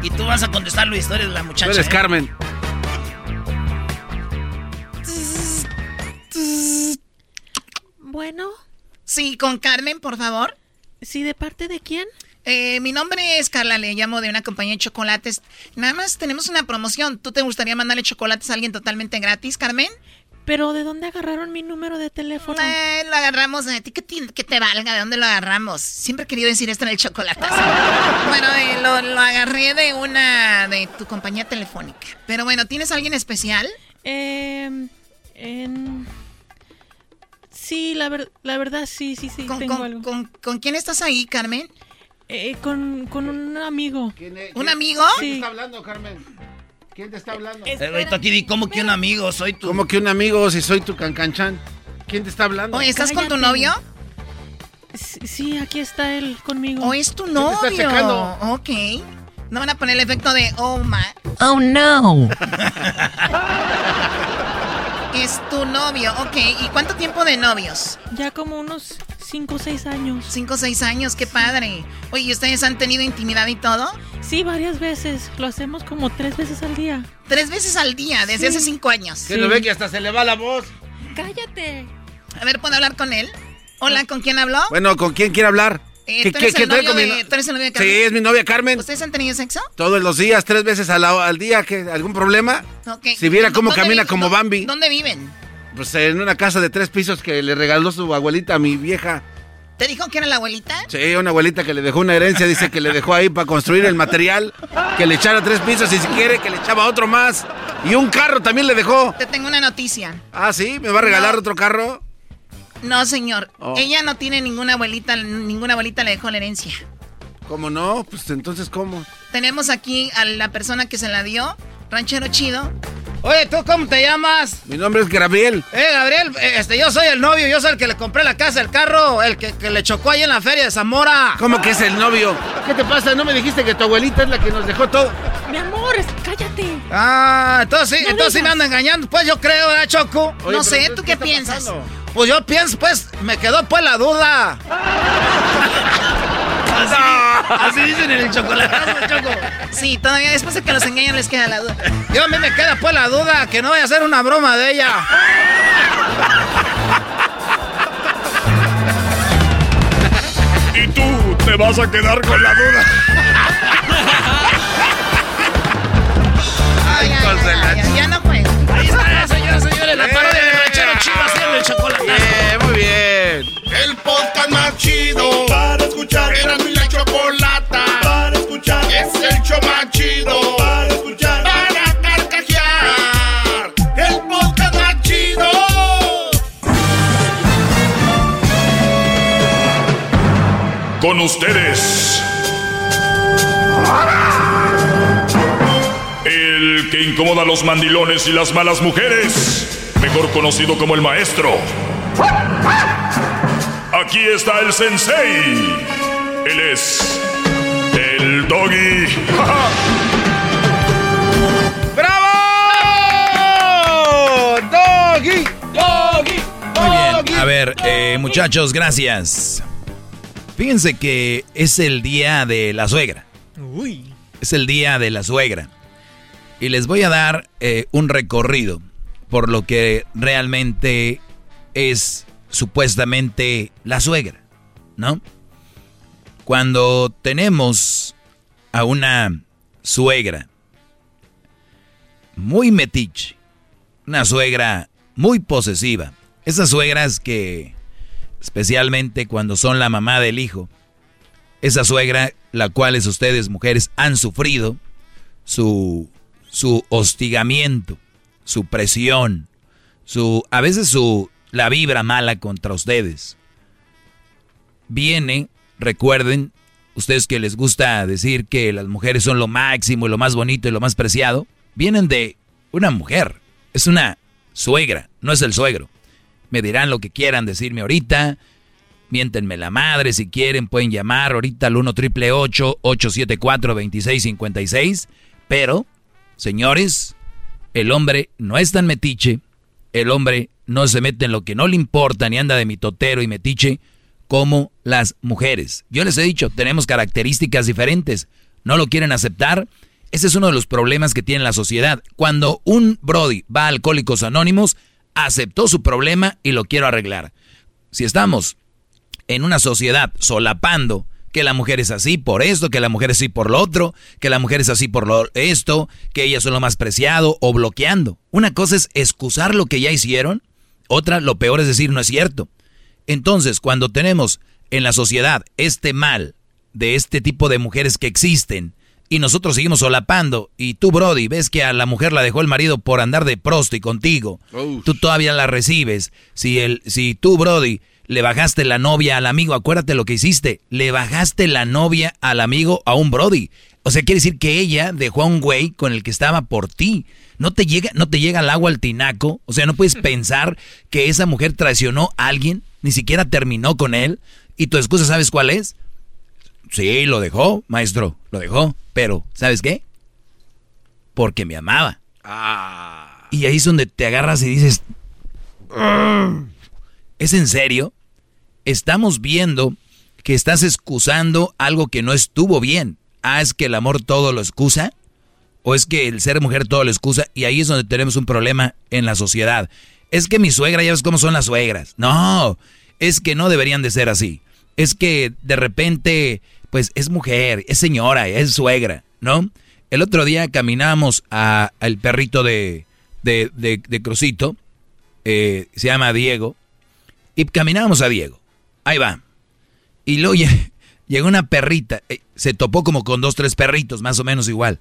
Y 0.02 0.08
tú 0.08 0.24
vas 0.24 0.42
a 0.42 0.50
contestar 0.50 0.88
la 0.88 0.96
historia 0.96 1.26
de 1.28 1.34
la 1.34 1.42
muchacha. 1.42 1.66
Tú 1.66 1.72
eres 1.72 1.86
¿eh? 1.86 1.90
Carmen. 1.90 2.30
Bueno. 7.98 8.48
Sí, 9.04 9.36
con 9.36 9.58
Carmen, 9.58 10.00
por 10.00 10.16
favor. 10.16 10.56
Sí, 11.02 11.22
¿de 11.22 11.34
parte 11.34 11.68
de 11.68 11.80
quién? 11.80 12.06
Eh, 12.44 12.80
mi 12.80 12.92
nombre 12.92 13.38
es 13.38 13.50
Carla, 13.50 13.76
le 13.76 13.92
llamo 13.92 14.22
de 14.22 14.30
una 14.30 14.42
compañía 14.42 14.74
de 14.74 14.78
chocolates. 14.78 15.42
Nada 15.76 15.92
más 15.92 16.16
tenemos 16.16 16.48
una 16.48 16.62
promoción. 16.62 17.18
¿Tú 17.18 17.32
te 17.32 17.42
gustaría 17.42 17.76
mandarle 17.76 18.02
chocolates 18.02 18.48
a 18.48 18.54
alguien 18.54 18.72
totalmente 18.72 19.18
gratis, 19.20 19.58
Carmen? 19.58 19.90
¿Pero 20.50 20.72
de 20.72 20.82
dónde 20.82 21.06
agarraron 21.06 21.52
mi 21.52 21.62
número 21.62 21.96
de 21.96 22.10
teléfono? 22.10 22.60
Eh, 22.60 23.04
lo 23.08 23.14
agarramos 23.14 23.68
a 23.68 23.80
ti. 23.82 23.92
Que 23.92 24.02
te, 24.02 24.26
que 24.34 24.42
te 24.42 24.58
valga? 24.58 24.94
¿De 24.94 24.98
dónde 24.98 25.16
lo 25.16 25.24
agarramos? 25.24 25.80
Siempre 25.80 26.24
he 26.24 26.26
querido 26.26 26.48
decir 26.48 26.68
esto 26.68 26.82
en 26.82 26.90
el 26.90 26.96
chocolate. 26.96 27.38
bueno, 28.28 28.48
eh, 28.56 28.82
lo, 28.82 29.00
lo, 29.00 29.20
agarré 29.20 29.74
de 29.74 29.94
una... 29.94 30.66
de 30.66 30.88
tu 30.98 31.06
compañía 31.06 31.44
telefónica. 31.44 32.04
Pero 32.26 32.42
bueno, 32.42 32.66
¿tienes 32.66 32.90
alguien 32.90 33.14
especial? 33.14 33.64
Eh... 34.02 34.88
En... 35.36 36.08
Sí, 37.52 37.94
la, 37.94 38.08
ver, 38.08 38.32
la 38.42 38.58
verdad, 38.58 38.86
sí, 38.86 39.14
sí, 39.14 39.28
sí. 39.28 39.46
¿Con, 39.46 39.60
tengo 39.60 39.76
con, 39.76 39.86
algo. 39.86 40.02
Con, 40.02 40.32
con, 40.42 40.58
quién 40.58 40.74
estás 40.74 41.00
ahí, 41.00 41.26
Carmen? 41.26 41.70
Eh, 42.28 42.56
con, 42.60 43.06
con 43.06 43.28
un 43.28 43.56
amigo. 43.56 44.12
¿Quién 44.16 44.36
es, 44.36 44.56
¿Un 44.56 44.68
amigo? 44.68 45.04
¿Quién 45.20 45.34
está 45.34 45.46
hablando, 45.46 45.80
Carmen? 45.84 46.18
¿Quién 47.00 47.10
te 47.10 47.16
está 47.16 47.32
hablando? 47.32 47.64
Aquí, 48.14 48.44
¿cómo 48.44 48.68
que 48.68 48.82
un 48.82 48.90
amigo? 48.90 49.32
Soy 49.32 49.54
tu... 49.54 49.68
¿Cómo 49.68 49.86
que 49.86 49.96
un 49.96 50.06
amigo 50.06 50.50
si 50.50 50.60
soy 50.60 50.82
tu 50.82 50.96
cancanchan? 50.96 51.58
¿Quién 52.06 52.24
te 52.24 52.28
está 52.28 52.44
hablando? 52.44 52.76
Oye, 52.76 52.90
¿estás 52.90 53.08
Cállate. 53.08 53.28
con 53.30 53.38
tu 53.38 53.42
novio? 53.42 53.72
Sí, 54.92 55.26
sí, 55.26 55.56
aquí 55.56 55.80
está 55.80 56.12
él 56.12 56.36
conmigo. 56.44 56.84
¿O 56.84 56.92
es 56.92 57.14
tu 57.14 57.26
novio? 57.26 57.58
¿Te 57.62 57.68
está 57.68 57.84
checando? 57.84 58.36
Ok. 58.52 58.68
¿No 59.48 59.60
van 59.60 59.70
a 59.70 59.78
poner 59.78 59.96
el 59.96 60.02
efecto 60.02 60.34
de 60.34 60.52
oh 60.58 60.76
my? 60.76 60.98
Oh 61.40 61.58
no. 61.58 62.28
es 65.14 65.40
tu 65.48 65.64
novio, 65.64 66.12
ok. 66.18 66.36
¿Y 66.36 66.68
cuánto 66.68 66.96
tiempo 66.96 67.24
de 67.24 67.38
novios? 67.38 67.98
Ya 68.12 68.30
como 68.30 68.60
unos 68.60 68.98
5 69.30 69.54
o 69.54 69.58
6 69.58 69.86
años. 69.86 70.24
5 70.28 70.54
o 70.54 70.56
6 70.56 70.82
años, 70.82 71.14
qué 71.14 71.26
padre. 71.26 71.84
Oye, 72.10 72.24
¿y 72.24 72.32
ustedes 72.32 72.64
han 72.64 72.78
tenido 72.78 73.02
intimidad 73.02 73.46
y 73.46 73.54
todo? 73.54 73.88
Sí, 74.20 74.42
varias 74.42 74.80
veces. 74.80 75.30
Lo 75.38 75.46
hacemos 75.46 75.84
como 75.84 76.10
tres 76.10 76.36
veces 76.36 76.62
al 76.62 76.74
día. 76.74 77.04
¿Tres 77.28 77.48
veces 77.48 77.76
al 77.76 77.94
día? 77.94 78.26
Desde 78.26 78.50
sí. 78.50 78.56
hace 78.56 78.60
5 78.60 78.88
años. 78.88 79.24
¿Qué 79.28 79.34
sí. 79.34 79.40
no 79.40 79.48
ve 79.48 79.62
que 79.62 79.70
hasta 79.70 79.88
se 79.88 80.00
le 80.00 80.10
va 80.10 80.24
la 80.24 80.34
voz? 80.34 80.64
Cállate. 81.14 81.86
A 82.40 82.44
ver, 82.44 82.60
¿puedo 82.60 82.74
hablar 82.74 82.96
con 82.96 83.12
él? 83.12 83.30
Hola, 83.78 84.04
¿con 84.04 84.20
quién 84.20 84.38
habló? 84.38 84.60
Bueno, 84.70 84.96
¿con 84.96 85.12
quién 85.12 85.32
quiere 85.32 85.46
hablar? 85.46 85.80
Eh, 86.06 86.32
¿tú, 86.32 86.38
eres 86.38 86.54
¿Qué, 86.54 86.66
qué, 86.66 86.82
de, 86.82 86.82
mi... 86.82 87.24
¿Tú, 87.24 87.34
eres 87.34 87.46
el 87.46 87.54
novio 87.54 87.66
de 87.66 87.72
Carmen? 87.72 87.94
Sí, 87.94 88.02
es 88.02 88.12
mi 88.12 88.20
novia 88.20 88.44
Carmen. 88.44 88.78
¿Ustedes 88.78 89.00
han 89.00 89.12
tenido 89.12 89.34
sexo? 89.34 89.60
Todos 89.76 90.02
los 90.02 90.16
días, 90.18 90.44
tres 90.44 90.64
veces 90.64 90.90
al, 90.90 91.04
al 91.04 91.38
día. 91.38 91.62
¿qué, 91.62 91.86
¿Algún 91.92 92.12
problema? 92.12 92.64
Okay. 92.84 93.14
Si 93.14 93.28
viera 93.28 93.52
cómo 93.52 93.70
camina 93.72 94.04
como 94.06 94.28
Bambi. 94.28 94.64
¿Dónde 94.64 94.88
viven? 94.88 95.30
Pues 95.80 95.94
en 95.94 96.20
una 96.20 96.34
casa 96.34 96.60
de 96.60 96.68
tres 96.68 96.90
pisos 96.90 97.22
que 97.22 97.42
le 97.42 97.54
regaló 97.54 97.90
su 97.90 98.14
abuelita 98.14 98.56
a 98.56 98.58
mi 98.58 98.76
vieja. 98.76 99.22
¿Te 99.78 99.86
dijo 99.86 100.08
que 100.08 100.18
era 100.18 100.26
la 100.26 100.36
abuelita? 100.36 100.74
Sí, 100.88 101.14
una 101.14 101.30
abuelita 101.30 101.64
que 101.64 101.72
le 101.72 101.80
dejó 101.80 102.00
una 102.00 102.14
herencia, 102.14 102.44
dice 102.44 102.70
que 102.70 102.82
le 102.82 102.92
dejó 102.92 103.14
ahí 103.14 103.30
para 103.30 103.46
construir 103.46 103.86
el 103.86 103.94
material, 103.94 104.52
que 104.98 105.06
le 105.06 105.14
echara 105.14 105.42
tres 105.42 105.58
pisos 105.60 105.90
y 105.90 105.96
si 105.96 106.06
quiere 106.08 106.38
que 106.38 106.50
le 106.50 106.58
echaba 106.58 106.86
otro 106.86 107.06
más. 107.06 107.46
Y 107.82 107.94
un 107.94 108.10
carro 108.10 108.40
también 108.40 108.66
le 108.66 108.74
dejó. 108.74 109.14
Te 109.16 109.24
tengo 109.24 109.48
una 109.48 109.58
noticia. 109.58 110.20
Ah, 110.34 110.52
sí, 110.52 110.78
¿me 110.80 110.90
va 110.90 110.98
a 110.98 111.02
regalar 111.02 111.32
no. 111.32 111.40
otro 111.40 111.54
carro? 111.54 112.02
No, 112.82 113.06
señor. 113.06 113.50
Oh. 113.58 113.74
Ella 113.78 114.02
no 114.02 114.18
tiene 114.18 114.42
ninguna 114.42 114.74
abuelita, 114.74 115.16
ninguna 115.16 115.72
abuelita 115.72 116.04
le 116.04 116.10
dejó 116.10 116.30
la 116.30 116.36
herencia. 116.36 116.72
¿Cómo 117.48 117.70
no? 117.70 118.04
Pues 118.04 118.28
entonces, 118.28 118.68
¿cómo? 118.68 119.02
Tenemos 119.32 119.70
aquí 119.70 120.10
a 120.16 120.26
la 120.26 120.52
persona 120.52 120.90
que 120.90 120.98
se 120.98 121.08
la 121.08 121.22
dio, 121.22 121.56
ranchero 121.90 122.28
chido. 122.28 122.72
Oye, 123.22 123.44
¿tú 123.46 123.58
cómo 123.66 123.86
te 123.86 124.00
llamas? 124.00 124.62
Mi 124.64 124.78
nombre 124.78 125.02
es 125.02 125.08
Gabriel. 125.08 125.62
Eh, 125.72 125.86
Gabriel, 125.92 126.34
este, 126.40 126.78
yo 126.78 126.90
soy 126.90 127.06
el 127.08 127.20
novio, 127.20 127.46
yo 127.48 127.60
soy 127.60 127.72
el 127.72 127.76
que 127.76 127.86
le 127.86 127.94
compré 127.94 128.24
la 128.24 128.34
casa, 128.34 128.62
el 128.62 128.70
carro, 128.70 129.22
el 129.22 129.36
que, 129.36 129.52
que 129.52 129.68
le 129.68 129.82
chocó 129.82 130.10
ahí 130.10 130.22
en 130.22 130.30
la 130.30 130.40
feria 130.40 130.64
de 130.64 130.70
Zamora. 130.70 131.34
¿Cómo 131.38 131.60
que 131.60 131.70
es 131.70 131.80
el 131.82 131.98
novio? 131.98 132.34
¿Qué 132.66 132.72
te 132.72 132.82
pasa? 132.82 133.14
¿No 133.14 133.26
me 133.26 133.34
dijiste 133.34 133.62
que 133.62 133.74
tu 133.74 133.84
abuelita 133.84 134.22
es 134.22 134.30
la 134.30 134.38
que 134.38 134.50
nos 134.50 134.66
dejó 134.66 134.88
todo? 134.88 135.10
Mi 135.50 135.58
amor, 135.58 135.94
cállate. 136.24 136.64
Ah, 136.90 137.60
entonces 137.62 137.98
sí, 137.98 138.04
no 138.04 138.10
entonces 138.12 138.32
sí 138.32 138.42
me 138.42 138.48
andan 138.48 138.68
engañando, 138.68 139.06
pues 139.06 139.26
yo 139.26 139.38
creo, 139.38 139.68
¿verdad, 139.68 139.86
Choco? 139.86 140.34
Oye, 140.44 140.56
no 140.56 140.64
sé, 140.64 140.90
¿tú 140.96 141.02
qué, 141.02 141.18
qué 141.18 141.18
piensas? 141.18 141.56
Pasando? 141.56 141.84
Pues 142.14 142.28
yo 142.28 142.44
pienso, 142.46 142.78
pues, 142.78 143.08
me 143.22 143.36
quedó 143.36 143.62
pues 143.64 143.82
la 143.84 143.98
duda. 143.98 144.58
Así, 146.80 146.96
así, 147.48 147.80
dicen 147.82 148.10
en 148.10 148.20
el 148.20 148.30
chocolatazo, 148.30 149.06
Choco. 149.08 149.30
Sí, 149.70 149.98
todavía 149.98 150.32
después 150.32 150.54
de 150.54 150.62
que 150.62 150.72
los 150.72 150.84
engañan 150.84 151.16
les 151.16 151.28
queda 151.28 151.46
la 151.48 151.60
duda. 151.60 151.76
Yo 152.12 152.24
a 152.24 152.28
mí 152.28 152.38
me 152.38 152.52
queda 152.54 152.76
pues 152.80 152.94
la 152.94 153.08
duda 153.08 153.46
que 153.46 153.62
no 153.62 153.70
vaya 153.70 153.84
a 153.84 153.88
ser 153.88 154.02
una 154.02 154.22
broma 154.22 154.56
de 154.56 154.72
ella. 154.72 154.88
Y 160.74 160.88
tú 160.88 161.36
te 161.44 161.56
vas 161.56 161.78
a 161.78 161.90
quedar 161.90 162.20
con 162.22 162.42
la 162.42 162.54
duda. 162.54 162.84
Ay, 166.98 167.12
ay, 167.12 167.38
ay, 167.44 167.80
ay, 167.84 167.92
ya 167.96 168.08
no 168.08 168.20
fue. 168.22 168.42
Ahí 168.72 168.88
está, 168.88 169.28
señoras 169.28 169.64
y 169.64 169.70
señores, 169.70 169.96
la 169.96 170.08
parodia 170.08 170.44
de 170.44 170.52
ranchero 170.52 170.92
chido 170.98 171.22
haciendo 171.24 171.56
el 171.56 171.62
chocolate. 171.62 172.04
Bien, 172.04 172.58
muy 172.66 172.74
bien. 172.74 173.46
El 173.84 173.96
podcast 173.96 174.50
más 174.50 174.76
chido 174.76 175.46
para 175.46 175.84
escuchar. 175.84 176.34
Era 176.36 176.56
mi 176.58 176.74
Con 191.20 191.26
ustedes. 191.26 192.22
El 196.24 196.88
que 196.90 197.02
incomoda 197.02 197.42
a 197.42 197.44
los 197.44 197.62
mandilones 197.62 198.26
y 198.26 198.32
las 198.32 198.54
malas 198.54 198.80
mujeres. 198.80 199.92
Mejor 200.00 200.30
conocido 200.30 200.78
como 200.78 200.94
el 200.94 201.02
maestro. 201.02 201.58
Aquí 204.02 204.20
está 204.34 204.60
el 204.60 204.72
sensei. 204.72 205.76
Él 206.46 206.60
es 206.72 207.20
el 207.92 208.48
doggy. 208.48 209.04
¡Bravo! 211.96 212.24
¡Doggy! 214.70 215.44
¡Doggy! 215.74 216.40
Muy 216.80 217.22
bien. 217.24 217.38
A 217.38 217.44
ver, 217.44 217.76
eh, 217.84 218.16
muchachos, 218.18 218.72
gracias. 218.72 219.62
Fíjense 220.60 220.92
que 220.92 221.46
es 221.54 221.78
el 221.78 222.02
día 222.02 222.44
de 222.44 222.74
la 222.74 222.86
suegra. 222.86 223.24
Uy. 223.58 224.12
Es 224.42 224.52
el 224.52 224.66
día 224.66 224.98
de 224.98 225.10
la 225.10 225.22
suegra. 225.22 225.70
Y 226.60 226.68
les 226.68 226.86
voy 226.86 227.02
a 227.02 227.08
dar 227.08 227.48
eh, 227.60 227.86
un 227.92 228.10
recorrido 228.10 228.82
por 229.30 229.48
lo 229.48 229.64
que 229.64 230.04
realmente 230.14 231.22
es 231.72 232.26
supuestamente 232.50 233.72
la 233.84 234.00
suegra, 234.00 234.42
¿no? 234.98 235.22
Cuando 236.44 237.08
tenemos 237.22 238.14
a 238.70 238.84
una 238.84 239.40
suegra 239.80 240.46
muy 242.36 242.70
metiche, 242.70 243.34
una 244.06 244.26
suegra 244.26 244.90
muy 245.16 245.38
posesiva, 245.38 246.12
esas 246.44 246.68
suegras 246.68 247.18
que, 247.18 247.74
especialmente 248.40 249.26
cuando 249.26 249.56
son 249.56 249.78
la 249.78 249.88
mamá 249.88 250.20
del 250.20 250.38
hijo, 250.38 250.68
esa 251.62 251.84
suegra, 251.84 252.32
la 252.52 252.68
cuales 252.68 253.06
ustedes 253.06 253.48
mujeres 253.48 253.90
han 253.96 254.16
sufrido, 254.16 254.76
su, 255.44 256.08
su 256.48 256.84
hostigamiento, 256.88 257.98
su 258.44 258.64
presión, 258.64 259.48
su, 260.04 260.42
a 260.50 260.60
veces 260.60 260.88
su, 260.88 261.30
la 261.50 261.68
vibra 261.68 262.02
mala 262.02 262.36
contra 262.36 262.74
ustedes. 262.74 263.36
Viene, 264.88 265.48
recuerden, 265.78 266.52
ustedes 266.94 267.26
que 267.26 267.38
les 267.38 267.56
gusta 267.56 268.06
decir 268.06 268.46
que 268.46 268.72
las 268.72 268.86
mujeres 268.86 269.24
son 269.24 269.38
lo 269.38 269.48
máximo 269.48 270.06
y 270.06 270.10
lo 270.10 270.18
más 270.18 270.34
bonito 270.34 270.68
y 270.68 270.72
lo 270.72 270.80
más 270.80 270.94
preciado, 270.94 271.46
vienen 271.74 272.08
de 272.08 272.36
una 272.72 272.90
mujer, 272.90 273.40
es 273.72 273.86
una 273.86 274.18
suegra, 274.52 275.10
no 275.20 275.32
es 275.32 275.42
el 275.42 275.52
suegro. 275.52 275.88
Me 276.50 276.62
dirán 276.62 276.90
lo 276.90 276.98
que 276.98 277.10
quieran 277.10 277.46
decirme 277.46 277.80
ahorita, 277.80 278.38
miéntenme 279.10 279.56
la 279.56 279.70
madre 279.70 280.12
si 280.12 280.28
quieren, 280.28 280.68
pueden 280.68 280.90
llamar 280.90 281.32
ahorita 281.32 281.66
al 281.66 281.76
1 281.76 281.94
triple 281.94 282.32
874 282.32 283.74
2656, 283.74 285.08
pero, 285.48 285.86
señores, 286.36 287.16
el 287.74 287.92
hombre 287.92 288.30
no 288.38 288.58
es 288.58 288.72
tan 288.72 288.86
metiche, 288.86 289.40
el 289.92 290.10
hombre 290.10 290.50
no 290.66 290.86
se 290.86 291.00
mete 291.00 291.24
en 291.24 291.32
lo 291.32 291.42
que 291.42 291.54
no 291.54 291.66
le 291.66 291.76
importa 291.76 292.28
ni 292.28 292.38
anda 292.38 292.56
de 292.56 292.66
mitotero 292.66 293.22
y 293.22 293.26
metiche 293.26 293.80
como 294.28 294.70
las 294.84 295.16
mujeres. 295.22 295.84
Yo 295.90 296.04
les 296.04 296.16
he 296.16 296.22
dicho, 296.22 296.50
tenemos 296.50 296.86
características 296.86 297.66
diferentes. 297.66 298.28
¿No 298.62 298.76
lo 298.76 298.86
quieren 298.86 299.10
aceptar? 299.10 299.66
Ese 300.12 300.28
es 300.28 300.36
uno 300.36 300.46
de 300.46 300.52
los 300.52 300.66
problemas 300.66 301.14
que 301.14 301.24
tiene 301.24 301.42
la 301.42 301.52
sociedad. 301.52 302.02
Cuando 302.14 302.60
un 302.64 302.98
Brody 303.02 303.44
va 303.54 303.64
a 303.64 303.68
Alcohólicos 303.68 304.22
Anónimos, 304.22 304.76
aceptó 305.24 305.68
su 305.68 305.82
problema 305.82 306.38
y 306.42 306.52
lo 306.52 306.64
quiero 306.64 306.86
arreglar. 306.86 307.32
si 307.92 308.04
estamos 308.04 308.56
en 309.26 309.44
una 309.44 309.58
sociedad 309.58 310.12
solapando 310.18 311.06
que 311.32 311.44
la 311.44 311.54
mujer 311.54 311.80
es 311.80 311.90
así 311.90 312.18
por 312.18 312.42
esto, 312.42 312.70
que 312.70 312.80
la 312.80 312.88
mujer 312.88 313.10
es 313.10 313.18
así 313.18 313.28
por 313.28 313.50
lo 313.50 313.60
otro, 313.60 313.94
que 314.18 314.30
la 314.30 314.38
mujer 314.38 314.60
es 314.60 314.68
así 314.68 314.88
por 314.88 315.06
lo 315.06 315.28
esto, 315.34 315.88
que 316.12 316.24
ellas 316.24 316.42
son 316.42 316.52
lo 316.52 316.60
más 316.60 316.76
preciado 316.76 317.38
o 317.40 317.52
bloqueando. 317.52 318.18
Una 318.30 318.52
cosa 318.52 318.76
es 318.76 318.88
excusar 318.94 319.54
lo 319.54 319.66
que 319.66 319.80
ya 319.80 319.92
hicieron, 319.92 320.42
otra 320.88 321.20
lo 321.20 321.38
peor 321.38 321.60
es 321.60 321.66
decir 321.66 321.90
no 321.90 322.00
es 322.00 322.08
cierto. 322.08 322.48
Entonces, 323.06 323.60
cuando 323.60 323.88
tenemos 323.88 324.40
en 324.70 324.82
la 324.82 324.92
sociedad 324.92 325.44
este 325.56 325.92
mal 325.92 326.34
de 326.72 326.94
este 326.94 327.20
tipo 327.20 327.48
de 327.48 327.58
mujeres 327.58 327.98
que 327.98 328.06
existen 328.06 328.74
y 329.12 329.18
nosotros 329.18 329.56
seguimos 329.56 329.80
solapando 329.80 330.50
y 330.56 330.74
tú, 330.74 330.92
Brody, 330.92 331.26
ves 331.26 331.50
que 331.50 331.64
a 331.64 331.72
la 331.72 331.84
mujer 331.84 332.12
la 332.12 332.22
dejó 332.22 332.40
el 332.40 332.46
marido 332.46 332.78
por 332.78 333.00
andar 333.00 333.24
de 333.24 333.36
prosto 333.36 333.74
y 333.74 333.80
contigo, 333.80 334.38
tú 334.84 334.94
todavía 334.94 335.32
la 335.32 335.48
recibes. 335.48 336.12
Si, 336.32 336.60
el, 336.60 336.80
si 336.86 337.16
tú, 337.16 337.36
Brody, 337.36 337.80
le 338.06 338.22
bajaste 338.22 338.64
la 338.64 338.78
novia 338.78 339.16
al 339.16 339.26
amigo, 339.26 339.54
acuérdate 339.54 339.96
lo 339.96 340.04
que 340.04 340.14
hiciste, 340.14 340.60
le 340.70 340.92
bajaste 340.92 341.48
la 341.48 341.64
novia 341.64 342.14
al 342.20 342.38
amigo 342.38 342.82
a 342.86 342.94
un 342.94 343.10
Brody. 343.10 343.50
O 343.82 343.90
sea, 343.90 344.02
quiere 344.02 344.18
decir 344.18 344.38
que 344.38 344.60
ella 344.60 344.92
dejó 344.92 345.22
a 345.22 345.26
un 345.26 345.40
güey 345.40 345.70
con 345.70 345.92
el 345.92 346.04
que 346.04 346.12
estaba 346.12 346.42
por 346.42 346.68
ti. 346.68 347.04
No 347.38 347.52
te 347.52 347.66
llega, 347.66 347.90
no 347.94 348.08
te 348.08 348.20
llega 348.20 348.40
el 348.40 348.50
agua 348.50 348.70
al 348.70 348.78
tinaco. 348.78 349.40
O 349.46 349.52
sea, 349.52 349.66
no 349.66 349.74
puedes 349.74 349.94
pensar 350.02 350.56
que 350.88 351.08
esa 351.08 351.26
mujer 351.26 351.54
traicionó 351.54 352.10
a 352.16 352.28
alguien, 352.28 352.62
ni 352.82 352.92
siquiera 352.92 353.24
terminó 353.24 353.76
con 353.76 353.94
él. 353.94 354.20
Y 354.56 354.68
tu 354.68 354.76
excusa, 354.76 355.04
¿sabes 355.04 355.32
cuál 355.32 355.50
es? 355.50 355.74
Sí, 356.70 357.06
lo 357.06 357.20
dejó, 357.20 357.64
maestro, 357.68 358.16
lo 358.30 358.38
dejó. 358.38 358.74
Pero, 358.92 359.24
¿sabes 359.34 359.62
qué? 359.62 359.82
Porque 361.14 361.44
me 361.44 361.56
amaba. 361.56 362.00
Ah. 362.22 363.28
Y 363.30 363.46
ahí 363.46 363.56
es 363.56 363.64
donde 363.64 363.86
te 363.86 364.06
agarras 364.06 364.42
y 364.42 364.48
dices, 364.48 364.82
¿es 367.18 367.32
en 367.32 367.46
serio? 367.46 367.92
estamos 368.64 369.20
viendo 369.20 369.74
que 370.22 370.34
estás 370.34 370.62
excusando 370.62 371.54
algo 371.58 371.88
que 371.88 372.02
no 372.02 372.12
estuvo 372.12 372.60
bien. 372.60 372.96
Ah, 373.22 373.40
es 373.40 373.54
que 373.54 373.66
el 373.66 373.74
amor 373.74 374.02
todo 374.02 374.32
lo 374.32 374.40
excusa. 374.40 374.92
O 375.62 375.74
es 375.74 375.84
que 375.86 376.08
el 376.08 376.20
ser 376.20 376.40
mujer 376.40 376.66
todo 376.66 376.84
lo 376.84 376.90
excusa. 376.90 377.26
Y 377.34 377.44
ahí 377.44 377.60
es 377.60 377.68
donde 377.68 377.84
tenemos 377.84 378.16
un 378.16 378.26
problema 378.26 378.74
en 378.90 379.04
la 379.04 379.14
sociedad. 379.14 379.68
Es 380.10 380.26
que 380.26 380.38
mi 380.38 380.50
suegra, 380.50 380.82
ya 380.82 380.90
ves 380.90 381.02
cómo 381.02 381.18
son 381.18 381.34
las 381.34 381.46
suegras. 381.46 381.94
No, 381.96 382.58
es 382.98 383.20
que 383.20 383.34
no 383.34 383.48
deberían 383.48 383.82
de 383.82 383.90
ser 383.90 384.08
así. 384.08 384.40
Es 384.76 384.94
que 384.94 385.32
de 385.42 385.56
repente, 385.56 386.42
pues 386.70 386.92
es 386.94 387.10
mujer, 387.10 387.64
es 387.68 387.78
señora, 387.78 388.28
es 388.28 388.52
suegra, 388.54 389.04
¿no? 389.20 389.50
El 389.90 390.02
otro 390.02 390.24
día 390.24 390.48
caminamos 390.48 391.24
al 391.30 391.98
perrito 392.00 392.44
de, 392.44 392.86
de, 393.22 393.50
de, 393.54 394.02
Crucito, 394.02 394.56
eh, 395.24 395.66
se 395.74 395.88
llama 395.88 396.12
Diego, 396.12 396.54
y 397.34 397.44
caminábamos 397.46 398.00
a 398.00 398.08
Diego. 398.08 398.40
Ahí 398.84 398.98
va. 398.98 399.20
Y 400.04 400.18
luego 400.18 400.34
llegó 401.08 401.26
una 401.26 401.42
perrita, 401.44 402.02
eh, 402.08 402.20
se 402.36 402.54
topó 402.54 402.84
como 402.84 403.02
con 403.02 403.20
dos, 403.20 403.34
tres 403.34 403.56
perritos, 403.56 404.00
más 404.00 404.18
o 404.20 404.24
menos 404.24 404.48
igual. 404.48 404.78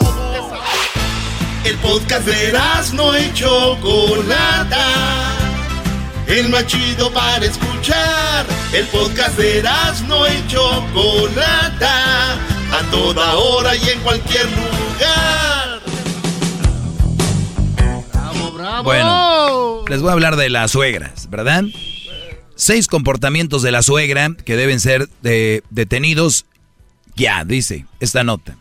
El 1.64 1.78
podcast 1.78 2.26
de 2.26 2.52
no 2.92 3.18
y 3.18 3.32
Chocolata. 3.32 4.84
El 6.26 6.50
más 6.50 6.66
chido 6.66 7.10
para 7.10 7.46
escuchar. 7.46 8.44
El 8.74 8.84
podcast 8.88 9.38
de 9.38 9.62
no 10.06 10.28
y 10.28 10.46
Chocolata. 10.46 12.34
A 12.34 12.82
toda 12.90 13.34
hora 13.34 13.74
y 13.76 13.88
en 13.88 14.00
cualquier 14.00 14.44
lugar. 14.44 15.80
¡Bravo, 18.12 18.52
bravo! 18.52 18.82
Bueno, 18.82 19.84
les 19.88 20.02
voy 20.02 20.10
a 20.10 20.12
hablar 20.12 20.36
de 20.36 20.50
las 20.50 20.72
suegras, 20.72 21.30
¿verdad? 21.30 21.64
Seis 22.60 22.88
comportamientos 22.88 23.62
de 23.62 23.70
la 23.70 23.82
suegra 23.82 24.34
que 24.44 24.56
deben 24.56 24.80
ser 24.80 25.08
de, 25.22 25.62
detenidos 25.70 26.44
ya, 27.14 27.44
dice 27.44 27.86
esta 28.00 28.24
nota. 28.24 28.58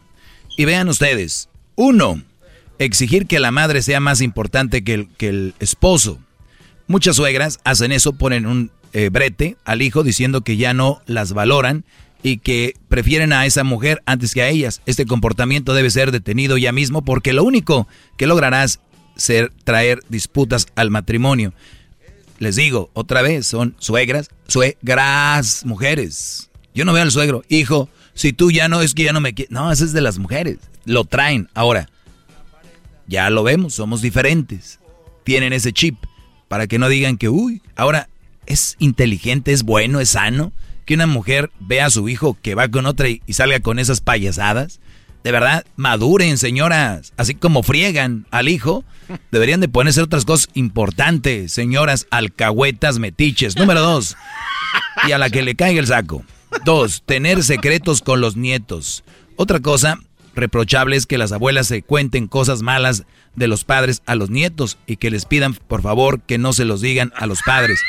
Y 0.56 0.66
vean 0.66 0.88
ustedes. 0.88 1.50
Uno, 1.74 2.22
exigir 2.78 3.26
que 3.26 3.40
la 3.40 3.50
madre 3.50 3.82
sea 3.82 4.00
más 4.00 4.22
importante 4.22 4.84
que 4.84 4.94
el, 4.94 5.08
que 5.18 5.30
el 5.30 5.56
esposo. 5.60 6.20
Muchas 6.86 7.16
suegras 7.16 7.60
hacen 7.64 7.92
eso, 7.92 8.14
ponen 8.14 8.46
un 8.46 8.70
eh, 8.94 9.10
brete 9.10 9.58
al 9.66 9.82
hijo 9.82 10.04
diciendo 10.04 10.42
que 10.42 10.58
ya 10.58 10.76
no 10.76 11.02
las 11.08 11.34
valoran 11.34 11.84
y 12.22 12.38
que 12.38 12.76
prefieren 12.90 13.34
a 13.34 13.48
esa 13.48 13.64
mujer 13.64 14.04
antes 14.06 14.36
que 14.36 14.44
a 14.44 14.50
ellas. 14.50 14.80
Este 14.86 15.08
comportamiento 15.08 15.74
debe 15.74 15.90
ser 15.90 16.12
detenido 16.12 16.60
ya 16.60 16.72
mismo 16.72 17.04
porque 17.04 17.34
lo 17.34 17.44
único 17.44 17.88
que 18.16 18.28
lograrás 18.28 18.80
ser 19.16 19.52
traer 19.64 20.02
disputas 20.08 20.68
al 20.76 20.92
matrimonio. 20.92 21.52
Les 22.40 22.56
digo, 22.56 22.90
otra 22.94 23.22
vez, 23.22 23.48
son 23.48 23.76
suegras, 23.80 24.30
suegras, 24.48 25.66
mujeres. 25.66 26.50
Yo 26.74 26.86
no 26.86 26.94
veo 26.94 27.04
al 27.04 27.12
suegro, 27.12 27.44
hijo, 27.50 27.90
si 28.14 28.34
tú 28.34 28.52
ya 28.52 28.68
no 28.68 28.82
es 28.82 28.94
que 28.94 29.04
ya 29.04 29.14
no 29.14 29.22
me 29.22 29.34
quieres. 29.34 29.52
No, 29.52 29.72
ese 29.72 29.86
es 29.86 29.94
de 29.94 30.02
las 30.02 30.20
mujeres. 30.20 30.58
Lo 30.86 31.06
traen. 31.06 31.50
Ahora, 31.54 31.90
ya 33.08 33.30
lo 33.30 33.44
vemos, 33.44 33.74
somos 33.74 34.02
diferentes. 34.02 34.80
Tienen 35.24 35.54
ese 35.54 35.74
chip 35.74 35.96
para 36.48 36.68
que 36.68 36.80
no 36.80 36.90
digan 36.90 37.18
que, 37.18 37.30
uy, 37.30 37.62
ahora 37.76 38.10
es 38.46 38.76
inteligente, 38.80 39.52
es 39.52 39.64
bueno, 39.64 40.00
es 40.00 40.10
sano 40.10 40.52
que 40.86 40.94
una 40.94 41.06
mujer 41.06 41.52
vea 41.60 41.88
a 41.88 41.90
su 41.90 42.08
hijo 42.08 42.38
que 42.42 42.56
va 42.56 42.70
con 42.70 42.86
otra 42.86 43.10
y, 43.10 43.22
y 43.26 43.34
salga 43.34 43.60
con 43.60 43.78
esas 43.78 44.00
payasadas. 44.00 44.80
De 45.28 45.34
verdad, 45.34 45.66
maduren, 45.76 46.38
señoras. 46.38 47.12
Así 47.18 47.36
como 47.36 47.62
friegan 47.62 48.26
al 48.32 48.48
hijo, 48.48 48.86
deberían 49.30 49.60
de 49.60 49.68
ponerse 49.68 50.02
otras 50.02 50.24
cosas 50.24 50.48
importantes, 50.54 51.52
señoras 51.52 52.08
alcahuetas 52.12 52.98
metiches. 52.98 53.58
Número 53.58 53.82
dos, 53.82 54.16
y 55.06 55.12
a 55.12 55.18
la 55.18 55.30
que 55.30 55.42
le 55.42 55.56
caiga 55.56 55.82
el 55.82 55.88
saco. 55.88 56.24
Dos, 56.64 57.04
tener 57.06 57.44
secretos 57.44 58.02
con 58.02 58.22
los 58.22 58.38
nietos. 58.38 59.04
Otra 59.36 59.60
cosa 59.60 60.00
reprochable 60.34 60.96
es 60.96 61.06
que 61.06 61.18
las 61.18 61.34
abuelas 61.34 61.68
se 61.68 61.82
cuenten 61.82 62.28
cosas 62.28 62.62
malas 62.62 63.04
de 63.36 63.50
los 63.50 63.66
padres 63.66 64.04
a 64.06 64.16
los 64.16 64.30
nietos 64.30 64.78
y 64.88 64.96
que 64.96 65.12
les 65.12 65.26
pidan 65.26 65.56
por 65.56 65.82
favor 65.82 66.22
que 66.22 66.38
no 66.38 66.54
se 66.54 66.64
los 66.64 66.80
digan 66.80 67.12
a 67.18 67.26
los 67.26 67.42
padres. 67.42 67.82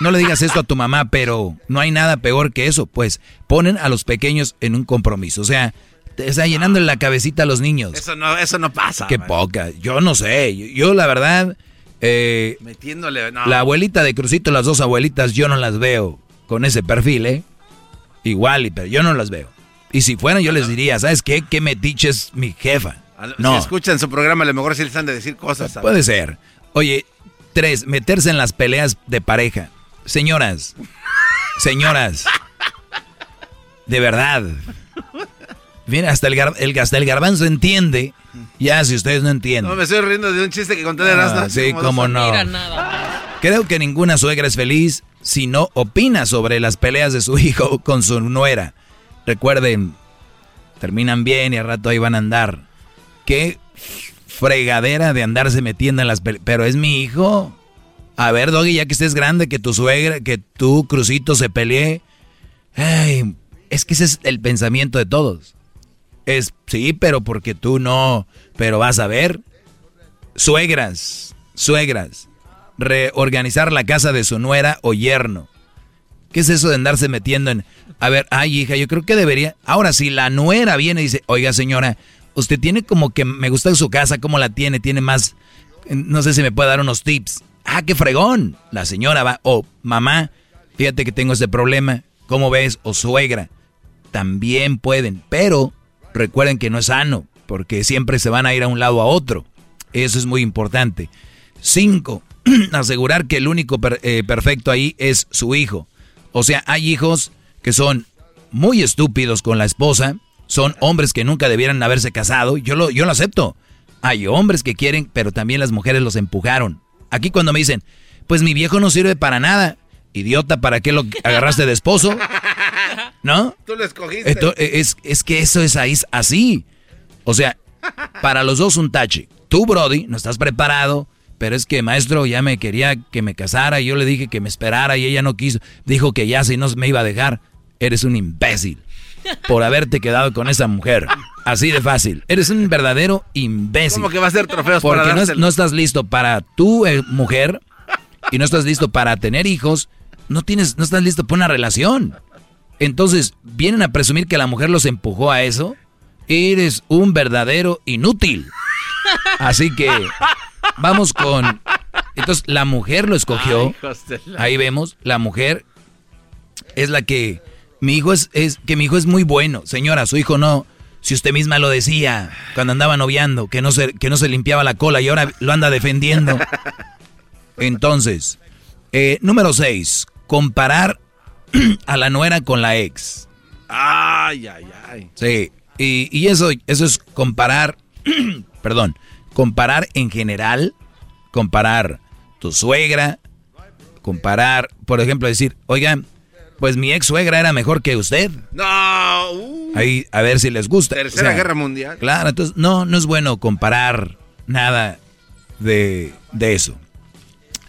No 0.00 0.10
le 0.10 0.20
digas 0.20 0.40
esto 0.40 0.60
a 0.60 0.64
tu 0.64 0.74
mamá, 0.74 1.10
pero 1.10 1.54
no 1.68 1.80
hay 1.80 1.90
nada 1.90 2.16
peor 2.16 2.54
que 2.54 2.66
eso, 2.66 2.86
pues 2.86 3.20
ponen 3.46 3.76
a 3.76 3.90
los 3.90 4.04
pequeños 4.04 4.56
en 4.60 4.74
un 4.74 4.84
compromiso. 4.84 5.42
O 5.42 5.44
sea, 5.44 5.74
te 6.18 6.28
está 6.28 6.48
llenando 6.48 6.80
la 6.80 6.96
cabecita 6.96 7.44
a 7.44 7.46
los 7.46 7.60
niños. 7.60 7.92
Eso 7.94 8.16
no, 8.16 8.36
eso 8.36 8.58
no 8.58 8.72
pasa. 8.72 9.06
Qué 9.06 9.20
poca. 9.20 9.70
Yo 9.80 10.00
no 10.00 10.16
sé. 10.16 10.56
Yo, 10.56 10.66
yo 10.66 10.94
la 10.94 11.06
verdad, 11.06 11.56
eh, 12.00 12.56
Metiéndole. 12.58 13.30
No. 13.30 13.46
la 13.46 13.60
abuelita 13.60 14.02
de 14.02 14.16
Crucito, 14.16 14.50
las 14.50 14.66
dos 14.66 14.80
abuelitas, 14.80 15.32
yo 15.32 15.46
no 15.46 15.54
las 15.54 15.78
veo 15.78 16.18
con 16.48 16.64
ese 16.64 16.82
perfil, 16.82 17.26
¿eh? 17.26 17.44
Igual, 18.24 18.72
pero 18.74 18.88
yo 18.88 19.04
no 19.04 19.14
las 19.14 19.30
veo. 19.30 19.48
Y 19.92 20.00
si 20.00 20.16
fueran, 20.16 20.42
yo 20.42 20.50
les 20.50 20.66
diría, 20.66 20.98
¿sabes 20.98 21.22
qué? 21.22 21.42
¿Qué 21.48 21.60
metiche 21.60 22.08
es 22.08 22.32
mi 22.34 22.52
jefa? 22.52 22.96
No. 23.38 23.52
Si 23.52 23.58
escuchan 23.60 24.00
su 24.00 24.10
programa, 24.10 24.42
a 24.42 24.48
lo 24.48 24.54
mejor 24.54 24.74
sí 24.74 24.82
les 24.82 24.96
han 24.96 25.06
de 25.06 25.14
decir 25.14 25.36
cosas. 25.36 25.70
¿sabes? 25.70 25.82
Puede 25.82 26.02
ser. 26.02 26.36
Oye, 26.72 27.06
tres, 27.52 27.86
meterse 27.86 28.30
en 28.30 28.38
las 28.38 28.52
peleas 28.52 28.96
de 29.06 29.20
pareja. 29.20 29.70
Señoras, 30.04 30.74
señoras, 31.60 32.24
de 33.86 34.00
verdad. 34.00 34.42
Mira, 35.88 36.10
hasta 36.10 36.26
el, 36.28 36.34
gar- 36.34 36.54
el- 36.58 36.78
hasta 36.78 36.96
el 36.98 37.04
garbanzo 37.06 37.44
entiende. 37.46 38.12
Ya, 38.60 38.84
si 38.84 38.94
ustedes 38.94 39.22
no 39.22 39.30
entienden. 39.30 39.70
No, 39.70 39.76
me 39.76 39.82
estoy 39.84 40.00
riendo 40.02 40.32
de 40.32 40.44
un 40.44 40.50
chiste 40.50 40.76
que 40.76 40.82
conté 40.84 41.02
de 41.02 41.12
Ah, 41.12 41.42
hace 41.44 41.66
sí, 41.66 41.72
como 41.72 41.82
cómo 41.84 42.08
no. 42.08 42.30
Creo 43.40 43.66
que 43.66 43.78
ninguna 43.78 44.18
suegra 44.18 44.46
es 44.46 44.54
feliz 44.56 45.02
si 45.22 45.46
no 45.46 45.70
opina 45.74 46.26
sobre 46.26 46.60
las 46.60 46.76
peleas 46.76 47.12
de 47.12 47.20
su 47.20 47.38
hijo 47.38 47.78
con 47.80 48.02
su 48.02 48.20
nuera. 48.20 48.74
Recuerden, 49.26 49.94
terminan 50.80 51.24
bien 51.24 51.54
y 51.54 51.56
al 51.56 51.66
rato 51.66 51.88
ahí 51.88 51.98
van 51.98 52.14
a 52.14 52.18
andar. 52.18 52.68
Qué 53.24 53.58
fregadera 54.26 55.12
de 55.12 55.22
andarse 55.22 55.62
metiendo 55.62 56.02
en 56.02 56.08
las 56.08 56.20
peleas. 56.20 56.42
Pero 56.44 56.64
es 56.64 56.76
mi 56.76 57.02
hijo. 57.02 57.54
A 58.16 58.32
ver, 58.32 58.50
Doggy, 58.50 58.74
ya 58.74 58.86
que 58.86 58.92
estés 58.92 59.14
grande, 59.14 59.48
que 59.48 59.58
tu 59.58 59.72
suegra, 59.72 60.20
que 60.20 60.38
tu 60.38 60.86
crucito 60.86 61.34
se 61.34 61.48
pelee. 61.50 62.02
Ay, 62.74 63.34
es 63.70 63.84
que 63.84 63.94
ese 63.94 64.04
es 64.04 64.20
el 64.24 64.40
pensamiento 64.40 64.98
de 64.98 65.06
todos. 65.06 65.54
Es, 66.28 66.52
sí, 66.66 66.92
pero 66.92 67.22
porque 67.22 67.54
tú 67.54 67.78
no. 67.78 68.26
Pero 68.54 68.78
vas 68.78 68.98
a 68.98 69.06
ver. 69.06 69.40
Suegras, 70.36 71.34
suegras. 71.54 72.28
Reorganizar 72.76 73.72
la 73.72 73.84
casa 73.84 74.12
de 74.12 74.24
su 74.24 74.38
nuera 74.38 74.78
o 74.82 74.92
yerno. 74.92 75.48
¿Qué 76.30 76.40
es 76.40 76.50
eso 76.50 76.68
de 76.68 76.74
andarse 76.74 77.08
metiendo 77.08 77.50
en... 77.50 77.64
A 77.98 78.10
ver, 78.10 78.26
ay 78.30 78.58
hija, 78.58 78.76
yo 78.76 78.88
creo 78.88 79.06
que 79.06 79.16
debería... 79.16 79.56
Ahora, 79.64 79.94
si 79.94 80.10
la 80.10 80.28
nuera 80.28 80.76
viene 80.76 81.00
y 81.00 81.04
dice, 81.04 81.22
oiga 81.24 81.54
señora, 81.54 81.96
usted 82.34 82.60
tiene 82.60 82.82
como 82.82 83.08
que 83.08 83.24
me 83.24 83.48
gusta 83.48 83.74
su 83.74 83.88
casa, 83.88 84.18
¿cómo 84.18 84.38
la 84.38 84.50
tiene? 84.50 84.80
Tiene 84.80 85.00
más... 85.00 85.34
No 85.88 86.22
sé 86.22 86.34
si 86.34 86.42
me 86.42 86.52
puede 86.52 86.68
dar 86.68 86.80
unos 86.80 87.04
tips. 87.04 87.42
Ah, 87.64 87.80
qué 87.80 87.94
fregón. 87.94 88.58
La 88.70 88.84
señora 88.84 89.22
va, 89.22 89.40
o 89.44 89.64
mamá, 89.82 90.30
fíjate 90.76 91.06
que 91.06 91.12
tengo 91.12 91.32
este 91.32 91.48
problema. 91.48 92.04
¿Cómo 92.26 92.50
ves? 92.50 92.80
O 92.82 92.92
suegra. 92.92 93.48
También 94.10 94.76
pueden, 94.76 95.22
pero 95.30 95.72
recuerden 96.18 96.58
que 96.58 96.70
no 96.70 96.78
es 96.78 96.86
sano, 96.86 97.24
porque 97.46 97.84
siempre 97.84 98.18
se 98.18 98.30
van 98.30 98.46
a 98.46 98.54
ir 98.54 98.62
a 98.62 98.68
un 98.68 98.78
lado 98.78 99.00
a 99.00 99.06
otro. 99.06 99.44
Eso 99.92 100.18
es 100.18 100.26
muy 100.26 100.42
importante. 100.42 101.08
Cinco, 101.60 102.22
asegurar 102.72 103.26
que 103.26 103.38
el 103.38 103.48
único 103.48 103.80
eh, 104.02 104.22
perfecto 104.26 104.70
ahí 104.70 104.94
es 104.98 105.26
su 105.30 105.54
hijo. 105.54 105.88
O 106.32 106.42
sea, 106.42 106.62
hay 106.66 106.90
hijos 106.90 107.32
que 107.62 107.72
son 107.72 108.06
muy 108.50 108.82
estúpidos 108.82 109.42
con 109.42 109.58
la 109.58 109.64
esposa, 109.64 110.16
son 110.46 110.76
hombres 110.80 111.12
que 111.12 111.24
nunca 111.24 111.48
debieran 111.48 111.82
haberse 111.82 112.12
casado, 112.12 112.56
yo 112.56 112.76
lo, 112.76 112.90
yo 112.90 113.04
lo 113.04 113.12
acepto. 113.12 113.56
Hay 114.00 114.26
hombres 114.26 114.62
que 114.62 114.74
quieren, 114.74 115.10
pero 115.12 115.32
también 115.32 115.60
las 115.60 115.72
mujeres 115.72 116.02
los 116.02 116.16
empujaron. 116.16 116.80
Aquí 117.10 117.30
cuando 117.30 117.52
me 117.52 117.58
dicen, 117.58 117.82
pues 118.26 118.42
mi 118.42 118.54
viejo 118.54 118.80
no 118.80 118.90
sirve 118.90 119.16
para 119.16 119.40
nada, 119.40 119.76
idiota, 120.12 120.60
¿para 120.60 120.80
qué 120.80 120.92
lo 120.92 121.04
agarraste 121.24 121.66
de 121.66 121.72
esposo? 121.72 122.16
¿No? 123.22 123.54
Tú 123.66 123.74
lo 123.76 123.84
escogiste. 123.84 124.30
Esto- 124.30 124.54
es, 124.56 124.96
es 125.02 125.24
que 125.24 125.40
eso 125.40 125.60
es 125.60 125.76
ahí, 125.76 125.94
así. 126.10 126.64
O 127.24 127.34
sea, 127.34 127.56
para 128.22 128.44
los 128.44 128.58
dos 128.58 128.76
un 128.76 128.90
tache. 128.90 129.28
Tú, 129.48 129.66
Brody, 129.66 130.06
no 130.08 130.16
estás 130.16 130.38
preparado, 130.38 131.08
pero 131.38 131.56
es 131.56 131.66
que 131.66 131.82
maestro 131.82 132.26
ya 132.26 132.42
me 132.42 132.58
quería 132.58 132.96
que 132.96 133.22
me 133.22 133.34
casara 133.34 133.80
y 133.80 133.86
yo 133.86 133.96
le 133.96 134.04
dije 134.04 134.28
que 134.28 134.40
me 134.40 134.48
esperara 134.48 134.96
y 134.96 135.04
ella 135.06 135.22
no 135.22 135.36
quiso. 135.36 135.58
Dijo 135.84 136.12
que 136.12 136.26
ya 136.26 136.44
si 136.44 136.56
no 136.56 136.68
me 136.76 136.88
iba 136.88 137.00
a 137.00 137.04
dejar. 137.04 137.40
Eres 137.80 138.02
un 138.04 138.16
imbécil 138.16 138.78
por 139.46 139.62
haberte 139.62 140.00
quedado 140.00 140.32
con 140.32 140.48
esa 140.48 140.66
mujer. 140.66 141.06
Así 141.44 141.70
de 141.70 141.80
fácil. 141.80 142.24
Eres 142.28 142.50
un 142.50 142.68
verdadero 142.68 143.24
imbécil. 143.34 144.02
¿Cómo 144.02 144.10
que 144.12 144.18
va 144.18 144.26
a 144.26 144.30
ser 144.32 144.46
trofeos 144.48 144.82
Porque 144.82 145.00
para 145.02 145.14
no, 145.14 145.22
es- 145.22 145.36
no 145.36 145.48
estás 145.48 145.72
listo 145.72 146.04
para 146.04 146.40
tu 146.40 146.86
eh, 146.86 147.02
mujer 147.08 147.60
y 148.32 148.38
no 148.38 148.44
estás 148.44 148.64
listo 148.64 148.88
para 148.90 149.16
tener 149.16 149.46
hijos. 149.46 149.88
No 150.28 150.42
tienes, 150.42 150.76
no 150.76 150.84
estás 150.84 151.02
listo 151.02 151.24
para 151.26 151.36
una 151.36 151.48
relación. 151.48 152.14
Entonces, 152.78 153.34
vienen 153.42 153.82
a 153.82 153.92
presumir 153.92 154.26
que 154.26 154.38
la 154.38 154.46
mujer 154.46 154.70
los 154.70 154.84
empujó 154.84 155.30
a 155.30 155.42
eso. 155.42 155.76
Eres 156.28 156.84
un 156.88 157.12
verdadero 157.12 157.80
inútil. 157.84 158.48
Así 159.38 159.74
que 159.74 159.90
vamos 160.76 161.12
con. 161.12 161.60
Entonces, 162.14 162.44
la 162.46 162.64
mujer 162.64 163.08
lo 163.08 163.16
escogió. 163.16 163.74
Ahí 164.36 164.56
vemos, 164.56 164.96
la 165.02 165.18
mujer 165.18 165.64
es 166.76 166.90
la 166.90 167.02
que. 167.02 167.42
Mi 167.80 167.94
hijo 167.94 168.12
es, 168.12 168.28
es 168.32 168.58
que 168.66 168.74
mi 168.74 168.84
hijo 168.84 168.96
es 168.96 169.06
muy 169.06 169.22
bueno. 169.22 169.62
Señora, 169.64 170.06
su 170.06 170.16
hijo 170.16 170.36
no. 170.36 170.66
Si 171.00 171.14
usted 171.14 171.32
misma 171.32 171.60
lo 171.60 171.68
decía 171.68 172.30
cuando 172.56 172.72
andaba 172.72 172.96
noviando, 172.96 173.46
que 173.46 173.62
no 173.62 173.70
se, 173.70 173.92
que 173.94 174.10
no 174.10 174.16
se 174.16 174.28
limpiaba 174.28 174.64
la 174.64 174.74
cola 174.74 175.00
y 175.00 175.08
ahora 175.08 175.32
lo 175.38 175.52
anda 175.52 175.70
defendiendo. 175.70 176.38
Entonces, 177.56 178.38
eh, 178.92 179.18
número 179.22 179.52
6. 179.52 180.06
Comparar 180.26 181.00
a 181.86 181.96
la 181.96 182.10
nuera 182.10 182.40
con 182.40 182.62
la 182.62 182.76
ex. 182.76 183.28
Ay, 183.68 184.46
ay, 184.46 184.66
ay. 184.88 185.10
Sí, 185.14 185.50
y, 185.76 186.08
y 186.16 186.28
eso, 186.28 186.50
eso 186.66 186.84
es 186.84 186.98
comparar, 186.98 187.76
perdón, 188.62 188.96
comparar 189.34 189.88
en 189.94 190.10
general, 190.10 190.74
comparar 191.32 192.00
tu 192.38 192.52
suegra, 192.52 193.18
comparar, 194.02 194.68
por 194.86 195.00
ejemplo, 195.00 195.28
decir, 195.28 195.56
oigan, 195.66 196.06
pues 196.58 196.76
mi 196.76 196.92
ex 196.92 197.06
suegra 197.06 197.38
era 197.38 197.52
mejor 197.52 197.82
que 197.82 197.96
usted. 197.96 198.30
No. 198.52 199.32
uh, 199.32 199.72
Ahí, 199.76 200.06
a 200.10 200.22
ver 200.22 200.40
si 200.40 200.50
les 200.50 200.68
gusta. 200.68 200.96
Tercera 200.96 201.28
O 201.28 201.32
sea, 201.32 201.36
Guerra 201.36 201.54
Mundial. 201.54 201.98
Claro, 201.98 202.30
entonces 202.30 202.56
no, 202.56 202.84
no 202.84 202.96
es 202.98 203.06
bueno 203.06 203.36
comparar 203.36 204.18
nada 204.46 204.98
de, 205.60 206.12
de 206.32 206.54
eso. 206.54 206.76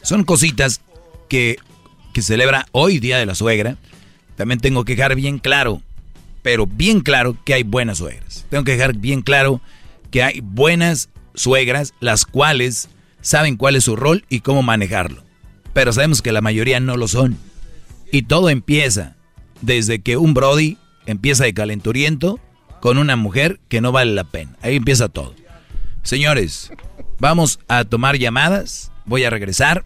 Son 0.02 0.24
cositas 0.24 0.82
que, 1.28 1.58
que 2.14 2.22
celebra 2.22 2.66
hoy 2.72 3.00
Día 3.00 3.18
de 3.18 3.26
la 3.26 3.36
Suegra. 3.36 3.78
También 4.36 4.60
tengo 4.60 4.86
que 4.86 4.96
dejar 4.96 5.16
bien 5.16 5.40
claro, 5.40 5.82
pero 6.42 6.66
bien 6.66 7.02
claro 7.02 7.38
que 7.46 7.54
hay 7.54 7.64
buenas 7.64 7.98
suegras. 7.98 8.46
Tengo 8.50 8.64
que 8.64 8.74
dejar 8.74 8.96
bien 8.96 9.22
claro 9.22 9.62
que 10.12 10.24
hay 10.24 10.42
buenas 10.42 11.10
suegras, 11.34 11.94
las 12.00 12.26
cuales 12.26 12.90
saben 13.22 13.58
cuál 13.58 13.76
es 13.76 13.84
su 13.84 13.96
rol 13.96 14.26
y 14.30 14.42
cómo 14.42 14.64
manejarlo. 14.64 15.24
Pero 15.74 15.94
sabemos 15.94 16.22
que 16.22 16.32
la 16.32 16.42
mayoría 16.42 16.80
no 16.80 16.98
lo 16.98 17.08
son. 17.08 17.38
Y 18.12 18.24
todo 18.24 18.50
empieza 18.50 19.16
desde 19.62 20.00
que 20.00 20.18
un 20.18 20.34
Brody 20.34 20.78
empieza 21.06 21.44
de 21.44 21.54
calenturiento 21.54 22.40
con 22.82 22.98
una 22.98 23.16
mujer 23.16 23.60
que 23.68 23.82
no 23.82 23.92
vale 23.92 24.14
la 24.14 24.24
pena. 24.24 24.56
Ahí 24.62 24.76
empieza 24.76 25.10
todo. 25.10 25.36
Señores, 26.04 26.72
vamos 27.20 27.60
a 27.68 27.84
tomar 27.84 28.18
llamadas. 28.18 28.92
Voy 29.06 29.24
a 29.24 29.30
regresar. 29.30 29.86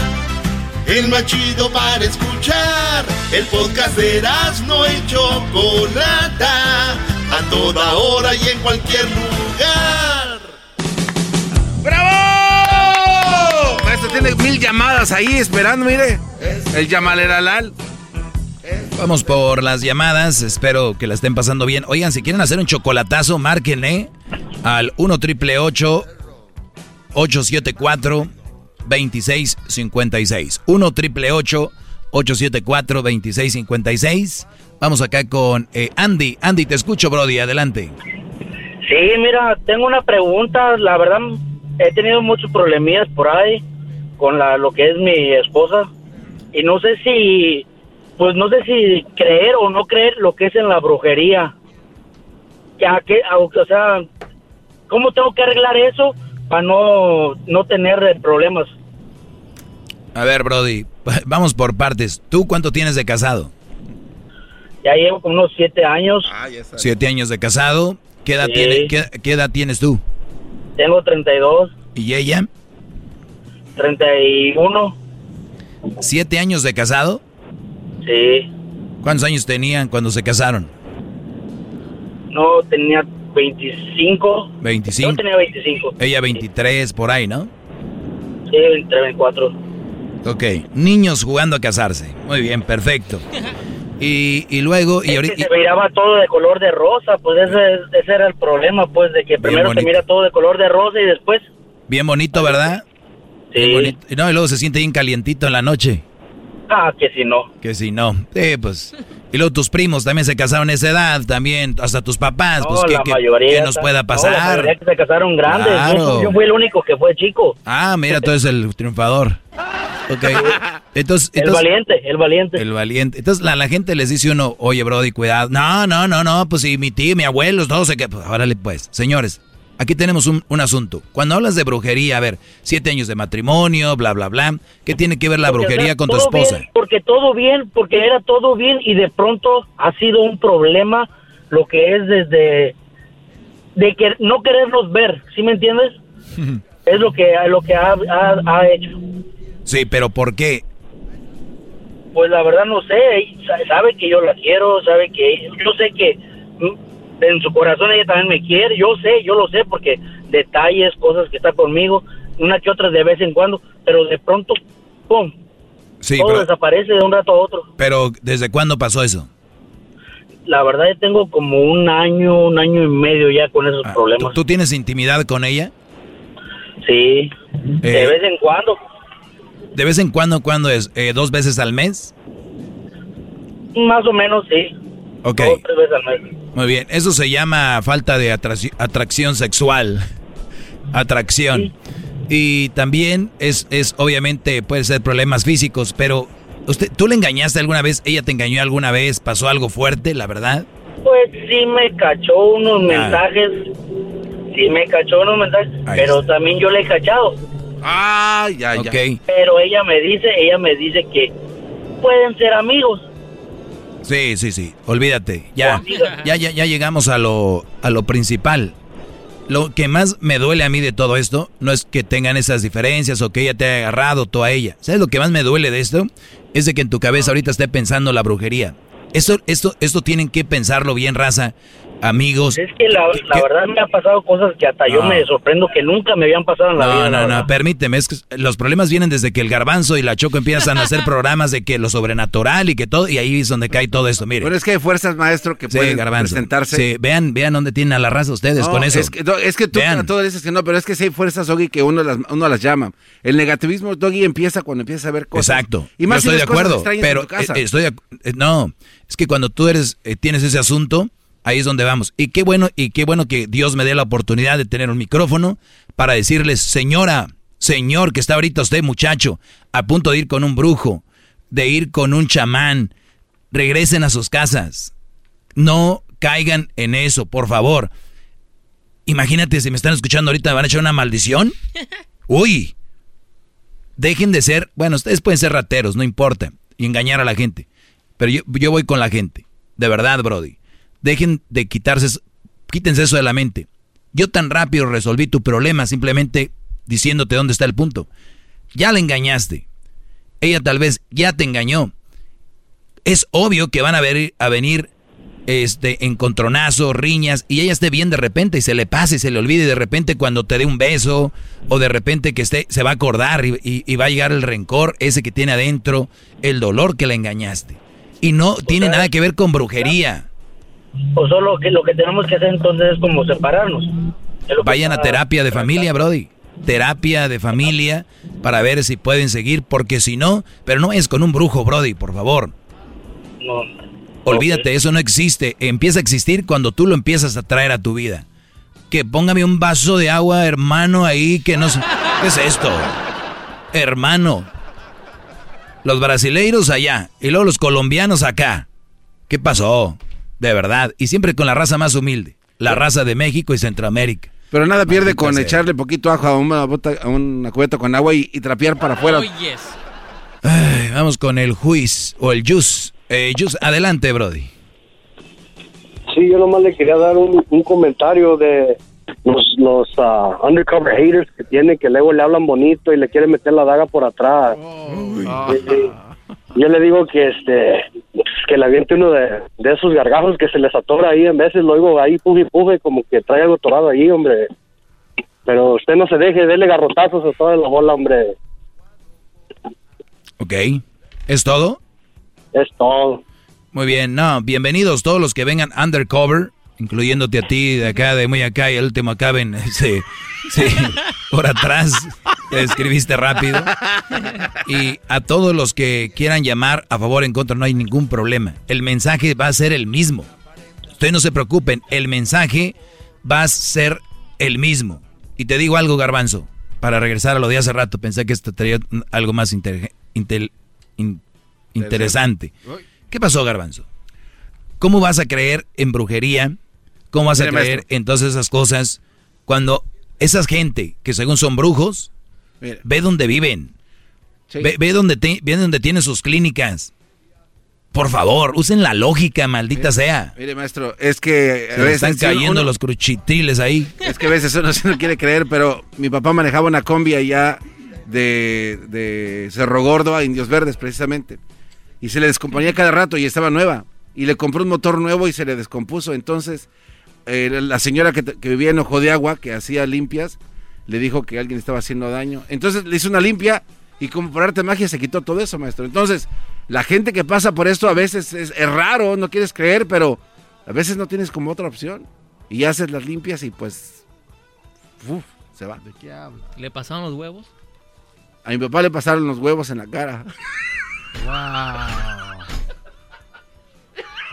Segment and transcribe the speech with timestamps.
[0.91, 3.05] El más chido para escuchar.
[3.31, 4.21] El podcast de
[4.67, 6.91] no y Chocolata.
[7.31, 10.41] A toda hora y en cualquier lugar.
[11.81, 13.77] ¡Bravo!
[13.85, 16.19] Maestro, tiene mil llamadas ahí esperando, mire.
[16.75, 17.71] El Yamaleralal.
[18.97, 20.41] Vamos por las llamadas.
[20.41, 21.85] Espero que la estén pasando bien.
[21.87, 24.09] Oigan, si quieren hacer un chocolatazo, marquen, ¿eh?
[24.65, 28.40] Al 1 triple 874
[28.87, 30.61] 2656.
[30.65, 34.47] 1 triple 874 2656.
[34.79, 36.37] Vamos acá con eh, Andy.
[36.41, 37.39] Andy, te escucho, Brody.
[37.39, 37.91] Adelante.
[38.87, 40.77] Sí, mira, tengo una pregunta.
[40.77, 41.19] La verdad,
[41.79, 43.63] he tenido muchos problemillas por ahí
[44.17, 45.89] con la, lo que es mi esposa.
[46.53, 47.65] Y no sé si,
[48.17, 51.55] pues no sé si creer o no creer lo que es en la brujería.
[52.79, 54.01] Ya que, o sea,
[54.87, 56.13] ¿cómo tengo que arreglar eso
[56.51, 58.67] para no, no tener problemas?
[60.13, 60.85] A ver, Brody,
[61.25, 62.21] vamos por partes.
[62.29, 63.49] ¿Tú cuánto tienes de casado?
[64.83, 66.23] Ya llevo como unos siete años.
[66.75, 67.97] siete años de casado.
[68.25, 69.99] ¿Qué edad, tiene, qué, edad tienes tú?
[70.75, 71.71] Tengo 32.
[71.95, 72.45] ¿Y ella?
[73.75, 74.95] 31.
[76.01, 77.21] ¿Siete años de casado?
[78.05, 78.51] Sí.
[79.01, 80.67] ¿Cuántos años tenían cuando se casaron?
[82.29, 84.51] No, tenía 25.
[84.61, 85.09] 25.
[85.09, 85.95] Yo tenía 25.
[85.99, 87.47] Ella 23, por ahí, ¿no?
[88.49, 89.53] Sí, entre 24.
[90.25, 90.43] Ok,
[90.73, 92.13] niños jugando a casarse.
[92.27, 93.19] Muy bien, perfecto.
[94.03, 95.03] Y, y luego...
[95.03, 98.87] Y ahorita, se miraba todo de color de rosa, pues ese, ese era el problema,
[98.87, 101.39] pues, de que primero se mira todo de color de rosa y después...
[101.87, 102.83] Bien bonito, ¿verdad?
[103.53, 103.71] Sí.
[103.71, 103.99] Bonito.
[104.17, 106.01] No, y luego se siente bien calientito en la noche.
[106.73, 107.51] Ah, que si no.
[107.61, 108.15] Que si no.
[108.33, 108.95] Sí, pues.
[109.33, 112.81] Y luego tus primos también se casaron a esa edad, también, hasta tus papás, pues
[112.89, 114.31] la mayoría nos pueda pasar?
[114.31, 115.73] la mayoría que se casaron grandes.
[115.93, 117.57] Yo, fui el único que fue chico.
[117.65, 119.37] Ah, mira, tú eres el triunfador.
[120.09, 120.23] Ok.
[120.95, 122.61] Entonces, el valiente, el valiente.
[122.61, 123.19] El valiente.
[123.19, 125.49] Entonces la, la gente les dice uno, oye, Brody, cuidado.
[125.49, 128.07] No, no, no, no, pues si mi tío, mi abuelo, todos se que.
[128.07, 128.87] Pues, órale, pues.
[128.91, 129.41] Señores,
[129.81, 131.01] aquí tenemos un, un, asunto.
[131.11, 134.55] Cuando hablas de brujería, a ver, siete años de matrimonio, bla, bla, bla.
[134.85, 136.61] ¿Qué tiene que ver la brujería con tu esposa?
[136.71, 141.09] porque todo bien, porque era todo bien y de pronto ha sido un problema
[141.49, 142.75] lo que es desde
[143.75, 145.93] de que no querernos ver, ¿sí me entiendes?
[146.85, 147.95] es lo que lo que ha,
[148.45, 148.99] ha hecho.
[149.63, 150.61] Sí, pero ¿por qué?
[152.13, 152.95] Pues la verdad no sé,
[153.67, 156.19] sabe que yo la quiero, sabe que yo sé que
[157.21, 159.99] en su corazón ella también me quiere, yo sé, yo lo sé porque
[160.29, 162.03] detalles, cosas que está conmigo,
[162.39, 164.53] una que otra de vez en cuando, pero de pronto,
[165.07, 165.31] ¡pum!
[165.99, 167.63] Sí, todo desaparece de un rato a otro.
[167.77, 169.27] Pero ¿desde cuándo pasó eso?
[170.47, 173.93] La verdad yo tengo como un año, un año y medio ya con esos Ah,
[173.93, 174.33] problemas.
[174.33, 175.71] ¿tú, tienes intimidad con ella?
[176.87, 178.75] Sí, de Eh, vez en cuando.
[179.75, 180.91] ¿De vez en cuando, cuándo es?
[180.95, 182.15] Eh, ¿Dos veces al mes?
[183.75, 184.75] Más o menos, sí.
[185.23, 185.37] Ok.
[185.41, 186.35] Dos, tres veces al mes.
[186.55, 190.03] Muy bien, eso se llama falta de atraci- atracción sexual.
[190.93, 191.73] Atracción.
[192.29, 196.27] Y también es, es, obviamente, puede ser problemas físicos, pero
[196.67, 198.01] usted, ¿tú le engañaste alguna vez?
[198.05, 199.19] ¿Ella te engañó alguna vez?
[199.19, 200.65] ¿Pasó algo fuerte, la verdad?
[201.03, 203.49] Pues sí me cachó unos mensajes.
[204.55, 205.69] Sí me cachó unos mensajes.
[205.95, 207.35] pero también yo le he cachado.
[207.81, 208.81] Ah, ya, ya.
[208.81, 209.19] Ok.
[209.25, 211.31] Pero ella me dice, ella me dice que
[212.01, 213.01] pueden ser amigos.
[214.01, 214.73] Sí, sí, sí.
[214.85, 215.51] Olvídate.
[215.55, 215.81] Ya,
[216.25, 218.73] ya, ya, ya llegamos a lo, a lo principal.
[219.47, 222.61] Lo que más me duele a mí de todo esto no es que tengan esas
[222.61, 224.77] diferencias o que ella te haya agarrado tú a ella.
[224.79, 226.07] ¿Sabes lo que más me duele de esto?
[226.53, 228.75] Es de que en tu cabeza ahorita esté pensando la brujería.
[229.13, 231.53] Esto, esto, esto tienen que pensarlo bien, raza,
[232.01, 232.57] amigos.
[232.57, 233.01] Es que la,
[233.33, 235.09] la verdad me ha pasado cosas que hasta yo No.
[235.09, 237.09] me sorprendo que nunca me habían pasado en la No, vida.
[237.09, 237.39] no, verdad.
[237.41, 240.77] no, permíteme, es que los problemas vienen desde que el garbanzo y la choco empiezan
[240.77, 243.87] a hacer programas de que lo sobrenatural y que todo, y ahí es donde cae
[243.87, 244.41] todo esto, mire.
[244.41, 246.33] Bueno, es que hay fuerzas, maestro, que Sí, pueden garbanzo.
[246.35, 246.75] presentarse.
[246.75, 248.99] Sí, vean, vean dónde tienen a la raza ustedes No, con eso.
[248.99, 249.99] Es que, no, es que tú Vean.
[249.99, 252.17] a todo dices que no, pero es que sí hay fuerzas, Doggy, que uno las,
[252.29, 252.91] uno las llama.
[253.23, 255.55] El negativismo, Doggy, empieza cuando empieza a ver cosas.
[255.55, 255.87] Exacto.
[255.97, 257.53] Y más Yo si estoy de acuerdo, extrañas pero en tu casa.
[257.55, 257.91] eh, estoy eh,
[258.35, 258.73] no,
[259.07, 261.09] es que cuando tú eres eh, tienes ese asunto,
[261.43, 262.13] ahí es donde vamos.
[262.17, 264.97] Y qué bueno y qué bueno que Dios me dé la oportunidad de tener un
[264.97, 265.57] micrófono
[265.95, 267.27] para decirles, "Señora,
[267.57, 269.39] señor, que está ahorita usted, muchacho,
[269.71, 271.03] a punto de ir con un brujo,
[271.49, 272.93] de ir con un chamán,
[273.51, 274.93] regresen a sus casas.
[275.53, 277.91] No caigan en eso, por favor.
[279.05, 281.51] Imagínate si me están escuchando ahorita, van a echar una maldición.
[282.27, 282.75] Uy,
[283.97, 287.67] dejen de ser, bueno, ustedes pueden ser rateros, no importa, y engañar a la gente.
[288.17, 289.45] Pero yo, yo voy con la gente,
[289.77, 290.57] de verdad, Brody.
[291.01, 292.19] Dejen de quitarse,
[292.71, 293.67] quítense eso de la mente.
[294.13, 296.51] Yo tan rápido resolví tu problema simplemente
[296.85, 298.07] diciéndote dónde está el punto.
[298.73, 299.67] Ya la engañaste.
[300.41, 301.93] Ella tal vez ya te engañó.
[303.05, 304.89] Es obvio que van a, ver, a venir
[305.47, 309.39] este, encontronazos, riñas, y ella esté bien de repente y se le pase, se le
[309.39, 311.31] olvide de repente cuando te dé un beso,
[311.67, 314.31] o de repente que esté, se va a acordar y, y- y va a llegar
[314.31, 316.09] el rencor, ese que tiene adentro,
[316.43, 317.75] el dolor que la engañaste.
[318.21, 320.29] Y no tiene nada que ver con brujería.
[321.15, 323.83] O solo que lo que tenemos que hacer entonces es como separarnos.
[324.65, 326.29] Vayan a terapia de familia, Brody.
[326.65, 328.05] Terapia de familia
[328.43, 331.93] para ver si pueden seguir, porque si no, pero no es con un brujo, Brody,
[331.93, 332.51] por favor.
[333.41, 333.63] No.
[334.23, 335.55] Olvídate, eso no existe.
[335.59, 338.25] Empieza a existir cuando tú lo empiezas a traer a tu vida.
[338.89, 341.79] Que póngame un vaso de agua, hermano, ahí, que no sé.
[342.21, 342.69] ¿Qué es esto?
[343.73, 344.45] Hermano.
[345.83, 348.67] Los brasileiros allá y luego los colombianos acá.
[349.27, 349.97] ¿Qué pasó?
[350.41, 350.91] De verdad.
[350.97, 352.35] Y siempre con la raza más humilde.
[352.57, 354.31] La raza de México y Centroamérica.
[354.49, 355.43] Pero nada pierde Maldita con sea.
[355.43, 358.95] echarle poquito ajo a una, bota, a una cubeta con agua y, y trapear para
[358.95, 359.19] afuera.
[360.41, 362.91] Ay, vamos con el juiz o el jus.
[363.07, 364.49] Eh, jus, adelante, Brody.
[366.15, 368.77] Sí, yo nomás le quería dar un, un comentario de
[369.23, 373.29] los, los ah, undercover haters que tienen, que luego le hablan bonito y le quieren
[373.29, 374.57] meter la daga por atrás.
[374.89, 375.91] Sí, sí.
[376.55, 377.91] Yo le digo que este
[378.47, 381.63] que le aviente uno de, de esos gargajos que se les atora ahí, en veces
[381.63, 384.47] lo oigo ahí puje puje como que trae algo atorado ahí, hombre.
[385.45, 388.35] Pero usted no se deje, dele garrotazos a toda la bola, hombre.
[390.39, 390.53] Ok.
[391.27, 391.79] ¿Es todo?
[392.53, 393.23] Es todo.
[393.71, 396.49] Muy bien, no, bienvenidos todos los que vengan undercover,
[396.81, 399.99] incluyéndote a ti de acá, de muy acá y el último acá ven, sí,
[400.51, 400.63] sí,
[401.29, 401.93] por atrás,
[402.49, 403.63] te escribiste rápido.
[404.67, 408.07] Y a todos los que quieran llamar a favor o en contra, no hay ningún
[408.07, 408.55] problema.
[408.67, 410.25] El mensaje va a ser el mismo.
[410.91, 412.75] Ustedes no se preocupen, el mensaje
[413.29, 413.99] va a ser
[414.39, 415.01] el mismo.
[415.37, 416.47] Y te digo algo, Garbanzo,
[416.79, 418.79] para regresar a lo de hace rato, pensé que esto traía
[419.11, 420.51] algo más inter- intel-
[420.97, 421.21] in-
[421.73, 422.53] interesante.
[423.09, 423.85] ¿Qué pasó, Garbanzo?
[424.79, 426.55] ¿Cómo vas a creer en brujería?
[427.11, 427.95] ¿Cómo vas a Mire, creer maestro.
[427.95, 429.01] en todas esas cosas
[429.45, 429.83] cuando
[430.19, 432.11] esa gente que según son brujos,
[432.59, 432.79] Mire.
[432.83, 433.73] ve dónde viven?
[434.53, 436.93] Ve, ve dónde, te- ve dónde tienen sus clínicas.
[437.93, 440.33] Por favor, usen la lógica, maldita sea.
[440.37, 443.87] Mire, maestro, es que a Se le veces están cayendo uno- los cruchitiles ahí.
[443.99, 447.15] Es que a veces uno sí no quiere creer, pero mi papá manejaba una combi
[447.15, 447.59] allá
[448.07, 451.37] de, de Cerro Gordo a Indios Verdes, precisamente.
[451.99, 453.85] Y se le descomponía cada rato y estaba nueva.
[454.15, 456.13] Y le compró un motor nuevo y se le descompuso.
[456.13, 456.69] Entonces,
[457.31, 460.37] eh, la señora que, que vivía en Ojo de Agua, que hacía limpias,
[460.87, 462.43] le dijo que alguien estaba haciendo daño.
[462.49, 463.63] Entonces le hizo una limpia
[464.01, 465.85] y como por arte de magia se quitó todo eso, maestro.
[465.85, 466.27] Entonces,
[466.67, 470.19] la gente que pasa por esto a veces es, es raro, no quieres creer, pero
[470.65, 472.05] a veces no tienes como otra opción.
[472.49, 474.03] Y haces las limpias y pues...
[475.07, 475.77] uf, se va.
[475.77, 476.43] ¿De qué habla?
[476.57, 477.47] ¿Le pasaron los huevos?
[478.43, 480.25] A mi papá le pasaron los huevos en la cara.
[481.25, 482.60] Wow.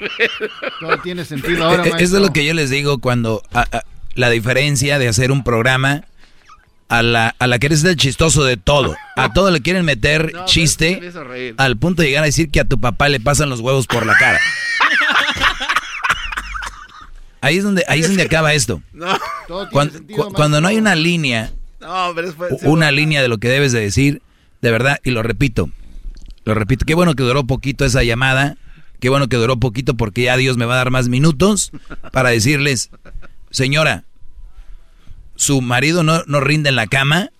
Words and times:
Todo 0.80 0.98
tiene 0.98 1.24
sentido 1.24 1.64
ahora, 1.64 1.76
Eh, 1.84 1.90
maestro. 1.90 2.04
Eso 2.04 2.16
es 2.16 2.22
lo 2.22 2.32
que 2.32 2.44
yo 2.44 2.54
les 2.54 2.70
digo 2.70 2.98
cuando 2.98 3.42
a- 3.52 3.60
a- 3.70 3.82
la 4.14 4.30
diferencia 4.30 4.98
de 4.98 5.08
hacer 5.08 5.30
un 5.32 5.44
programa 5.44 6.04
a 6.88 7.02
la, 7.02 7.34
a 7.38 7.46
la 7.46 7.58
que 7.58 7.66
eres 7.66 7.84
el 7.84 7.96
chistoso 7.96 8.44
de 8.44 8.56
todo. 8.56 8.96
A 9.16 9.32
todo 9.32 9.50
le 9.50 9.60
quieren 9.60 9.84
meter 9.84 10.32
chiste 10.46 11.00
al 11.58 11.76
punto 11.76 12.02
de 12.02 12.08
llegar 12.08 12.22
a 12.22 12.26
decir 12.26 12.50
que 12.50 12.60
a 12.60 12.64
tu 12.64 12.80
papá 12.80 13.08
le 13.08 13.20
pasan 13.20 13.50
los 13.50 13.60
huevos 13.60 13.86
por 13.86 14.06
la 14.06 14.14
cara. 14.16 14.38
Ahí 17.40 17.58
es 17.58 17.62
donde, 17.64 17.84
ahí 17.86 18.00
es 18.00 18.08
donde 18.08 18.24
acaba 18.24 18.52
esto. 18.52 18.82
No. 18.92 19.06
Sentido, 19.92 20.26
cu- 20.26 20.32
cuando 20.32 20.60
no 20.60 20.66
hay 20.68 20.76
una 20.76 20.96
línea, 20.96 21.52
No, 21.80 22.12
pero 22.14 22.34
una 22.64 22.90
línea 22.90 23.22
de 23.22 23.28
lo 23.28 23.38
que 23.38 23.48
debes 23.48 23.70
de 23.70 23.80
decir, 23.80 24.22
de 24.60 24.70
verdad, 24.72 24.98
y 25.04 25.10
lo 25.12 25.22
repito, 25.22 25.70
lo 26.44 26.54
repito, 26.54 26.84
qué 26.84 26.94
bueno 26.94 27.14
que 27.14 27.22
duró 27.22 27.44
poquito 27.46 27.84
esa 27.84 28.02
llamada, 28.02 28.56
qué 29.00 29.08
bueno 29.08 29.28
que 29.28 29.36
duró 29.36 29.58
poquito 29.58 29.96
porque 29.96 30.22
ya 30.22 30.36
Dios 30.36 30.56
me 30.56 30.64
va 30.64 30.74
a 30.74 30.78
dar 30.78 30.90
más 30.90 31.08
minutos 31.08 31.70
para 32.12 32.30
decirles, 32.30 32.90
señora, 33.50 34.04
su 35.36 35.60
marido 35.60 36.02
no, 36.02 36.22
no 36.26 36.40
rinde 36.40 36.68
en 36.70 36.76
la 36.76 36.86
cama, 36.86 37.30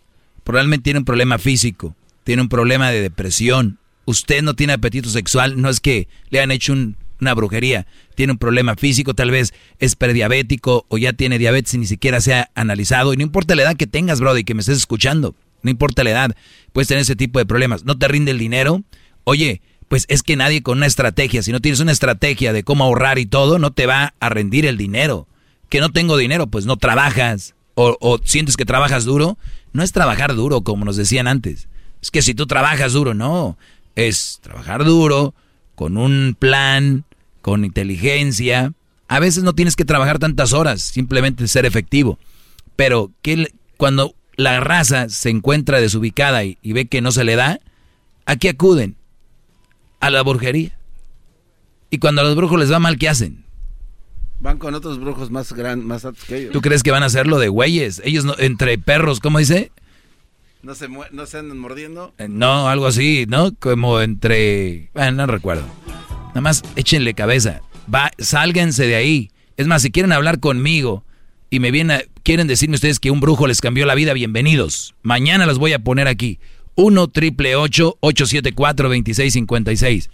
probablemente 0.45 0.85
tiene 0.85 1.01
un 1.01 1.05
problema 1.05 1.39
físico, 1.39 1.97
tiene 2.25 2.43
un 2.43 2.49
problema 2.49 2.91
de 2.91 3.01
depresión, 3.03 3.79
usted 4.05 4.43
no 4.43 4.55
tiene 4.55 4.73
apetito 4.75 5.09
sexual, 5.09 5.61
no 5.61 5.69
es 5.69 5.81
que 5.81 6.09
le 6.31 6.41
han 6.41 6.51
hecho 6.51 6.73
un- 6.73 6.97
una 7.21 7.35
brujería, 7.35 7.87
tiene 8.15 8.33
un 8.33 8.39
problema 8.39 8.77
físico, 8.77 9.13
tal 9.13 9.33
vez 9.33 9.53
es 9.81 9.97
prediabético 9.97 10.87
o 10.89 10.99
ya 10.99 11.13
tiene 11.13 11.39
diabetes 11.39 11.75
y 11.75 11.79
ni 11.79 11.87
siquiera 11.87 12.21
se 12.21 12.35
ha 12.35 12.51
analizado, 12.55 13.13
y 13.13 13.17
no 13.17 13.25
importa 13.25 13.57
la 13.57 13.63
edad 13.63 13.77
que 13.77 13.89
tengas, 13.89 14.21
Brody, 14.21 14.45
que 14.45 14.55
me 14.55 14.61
estés 14.61 14.79
escuchando, 14.79 15.35
no 15.63 15.71
importa 15.71 16.05
la 16.05 16.11
edad, 16.11 16.37
puedes 16.73 16.87
tener 16.87 17.01
ese 17.03 17.17
tipo 17.17 17.41
de 17.41 17.47
problemas, 17.47 17.85
no 17.85 17.99
te 17.99 18.07
rinde 18.07 18.31
el 18.31 18.39
dinero, 18.39 18.83
oye, 19.25 19.61
pues 19.89 20.05
es 20.09 20.23
que 20.23 20.37
nadie 20.37 20.63
con 20.63 20.79
una 20.79 20.87
estrategia, 20.87 21.43
si 21.43 21.51
no 21.51 21.61
tienes 21.61 21.81
una 21.81 21.93
estrategia 21.93 22.53
de 22.53 22.63
cómo 22.63 22.85
ahorrar 22.85 23.19
y 23.19 23.27
todo, 23.27 23.59
no 23.59 23.73
te 23.73 23.87
va 23.87 24.15
a 24.21 24.29
rendir 24.29 24.67
el 24.67 24.77
dinero. 24.77 25.27
Que 25.71 25.81
no 25.81 25.91
tengo 25.91 26.17
dinero, 26.17 26.47
pues 26.47 26.67
no 26.67 26.77
trabajas. 26.77 27.55
O, 27.75 27.97
o 28.01 28.19
sientes 28.23 28.57
que 28.57 28.65
trabajas 28.65 29.05
duro. 29.05 29.39
No 29.73 29.83
es 29.83 29.93
trabajar 29.93 30.35
duro, 30.35 30.63
como 30.63 30.85
nos 30.85 30.97
decían 30.97 31.27
antes. 31.27 31.69
Es 32.03 32.11
que 32.11 32.23
si 32.23 32.35
tú 32.35 32.47
trabajas 32.47 32.93
duro, 32.93 33.15
no. 33.15 33.57
Es 33.97 34.41
trabajar 34.43 34.85
duro, 34.85 35.35
con 35.75 35.97
un 35.97 36.37
plan, 36.39 37.05
con 37.41 37.65
inteligencia. 37.65 38.73
A 39.09 39.21
veces 39.21 39.43
no 39.43 39.55
tienes 39.55 39.75
que 39.75 39.85
trabajar 39.85 40.19
tantas 40.19 40.53
horas, 40.53 40.83
simplemente 40.83 41.49
ser 41.49 41.65
efectivo. 41.65 42.19
Pero 42.77 43.11
que 43.23 43.53
cuando 43.77 44.15
la 44.37 44.61
raza 44.61 45.09
se 45.09 45.31
encuentra 45.31 45.81
desubicada 45.81 46.45
y, 46.45 46.59
y 46.63 46.73
ve 46.73 46.87
que 46.87 47.01
no 47.01 47.11
se 47.11 47.25
le 47.25 47.37
da, 47.37 47.59
¿a 48.27 48.37
qué 48.37 48.51
acuden? 48.51 48.97
A 50.01 50.11
la 50.11 50.23
brujería. 50.23 50.79
Y 51.91 51.99
cuando 51.99 52.21
a 52.21 52.25
los 52.25 52.37
brujos 52.37 52.59
les 52.61 52.71
va 52.73 52.79
mal, 52.79 52.99
¿qué 52.99 53.09
hacen? 53.09 53.45
Van 54.41 54.59
con 54.59 54.75
otros 54.75 55.01
brujos 55.01 55.31
más 55.31 55.53
grandes, 55.53 55.87
más 55.87 56.05
altos 56.05 56.25
que 56.25 56.37
ellos. 56.39 56.53
¿Tú 56.53 56.61
crees 56.61 56.83
que 56.83 56.91
van 56.93 57.03
a 57.03 57.07
hacerlo 57.07 57.39
de 57.39 57.49
güeyes? 57.49 58.01
Ellos 58.05 58.25
no, 58.25 58.35
entre 58.39 58.79
perros, 58.79 59.19
¿cómo 59.21 59.39
dice? 59.39 59.73
No 60.63 60.75
se, 60.75 60.89
no 60.89 61.27
se 61.27 61.39
andan 61.39 61.59
mordiendo. 61.59 62.15
Eh, 62.19 62.29
No, 62.29 62.69
algo 62.69 62.87
así, 62.87 63.27
¿no? 63.29 63.53
Como 63.59 64.01
entre... 64.01 64.91
Bueno, 64.95 65.13
no 65.13 65.27
recuerdo. 65.27 65.65
Nada 66.29 66.41
más 66.41 66.63
échenle 66.77 67.15
cabeza. 67.15 67.63
Va, 67.93 68.11
sálganse 68.19 68.87
de 68.87 68.95
ahí. 68.97 69.31
Es 69.57 69.67
más, 69.67 69.83
si 69.83 69.91
quieren 69.91 70.13
hablar 70.13 70.39
conmigo 70.41 71.05
y 71.51 71.59
me 71.59 71.71
vienen 71.73 71.99
a- 71.99 72.03
quieren 72.23 72.47
decirme 72.47 72.75
ustedes 72.77 73.01
que 73.01 73.11
un 73.11 73.21
brujo 73.21 73.47
les 73.47 73.61
cambió 73.61 73.87
la 73.87 73.95
vida, 73.95 74.13
bienvenidos. 74.13 74.95
Mañana 75.03 75.47
los 75.47 75.59
voy 75.59 75.73
a 75.73 75.79
poner 75.81 76.07
aquí. 76.07 76.39
1 76.79 77.09
triple 77.09 77.57
874 77.57 78.89
2656. 78.89 80.11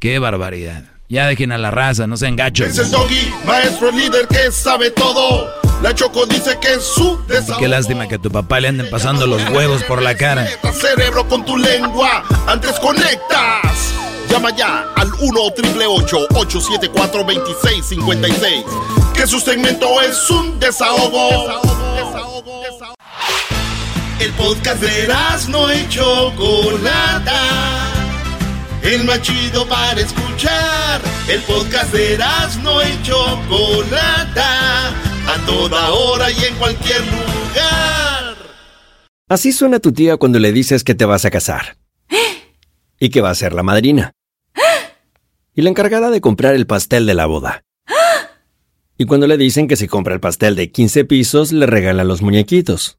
Qué 0.00 0.18
barbaridad. 0.18 0.82
Ya 1.08 1.28
dejen 1.28 1.52
a 1.52 1.58
la 1.58 1.70
raza, 1.70 2.08
no 2.08 2.16
sean 2.16 2.34
gachos. 2.34 2.66
Es 2.68 2.78
el 2.78 2.90
doggy, 2.90 3.32
maestro 3.46 3.92
líder 3.92 4.26
que 4.26 4.50
sabe 4.50 4.90
todo. 4.90 5.48
La 5.82 5.94
Choco 5.94 6.26
dice 6.26 6.58
que 6.60 6.74
es 6.74 6.82
su 6.82 7.16
desahogo. 7.28 7.60
Qué 7.60 7.68
lástima 7.68 8.08
que 8.08 8.16
a 8.16 8.18
tu 8.18 8.28
papá 8.28 8.58
le 8.58 8.68
anden 8.68 8.90
pasando 8.90 9.28
los 9.28 9.40
huevos 9.50 9.84
por 9.84 10.02
la 10.02 10.16
cara. 10.16 10.48
cerebro 10.72 11.28
con 11.28 11.44
tu 11.44 11.56
lengua. 11.56 12.24
Antes 12.48 12.72
conectas. 12.80 13.94
Llama 14.28 14.50
ya 14.56 14.92
al 14.96 15.12
1 15.12 15.40
triple 15.54 15.86
874 15.86 17.22
2656. 17.22 18.64
Que 19.14 19.26
su 19.28 19.38
segmento 19.38 20.00
es 20.02 20.28
un 20.28 20.58
desahogo. 20.58 21.46
El 24.20 24.32
podcast 24.32 24.82
de 24.82 25.08
no 25.48 25.72
y 25.72 25.88
Chocolata. 25.88 27.40
El 28.82 29.04
más 29.04 29.22
chido 29.22 29.66
para 29.66 29.98
escuchar. 29.98 31.00
El 31.26 31.40
podcast 31.40 31.90
de 31.94 32.18
no 32.62 32.82
y 32.82 33.02
Chocolata. 33.02 34.88
A 35.26 35.46
toda 35.46 35.90
hora 35.92 36.30
y 36.30 36.44
en 36.44 36.54
cualquier 36.56 37.00
lugar. 37.00 38.36
Así 39.26 39.52
suena 39.52 39.78
tu 39.78 39.90
tía 39.90 40.18
cuando 40.18 40.38
le 40.38 40.52
dices 40.52 40.84
que 40.84 40.94
te 40.94 41.06
vas 41.06 41.24
a 41.24 41.30
casar. 41.30 41.78
Y 43.02 43.08
que 43.08 43.22
va 43.22 43.30
a 43.30 43.34
ser 43.34 43.54
la 43.54 43.62
madrina. 43.62 44.12
Y 45.54 45.62
la 45.62 45.70
encargada 45.70 46.10
de 46.10 46.20
comprar 46.20 46.54
el 46.54 46.66
pastel 46.66 47.06
de 47.06 47.14
la 47.14 47.24
boda. 47.24 47.64
Y 48.98 49.06
cuando 49.06 49.26
le 49.26 49.38
dicen 49.38 49.66
que 49.66 49.76
si 49.76 49.88
compra 49.88 50.12
el 50.12 50.20
pastel 50.20 50.56
de 50.56 50.70
15 50.70 51.06
pisos, 51.06 51.52
le 51.52 51.64
regala 51.64 52.04
los 52.04 52.20
muñequitos. 52.20 52.98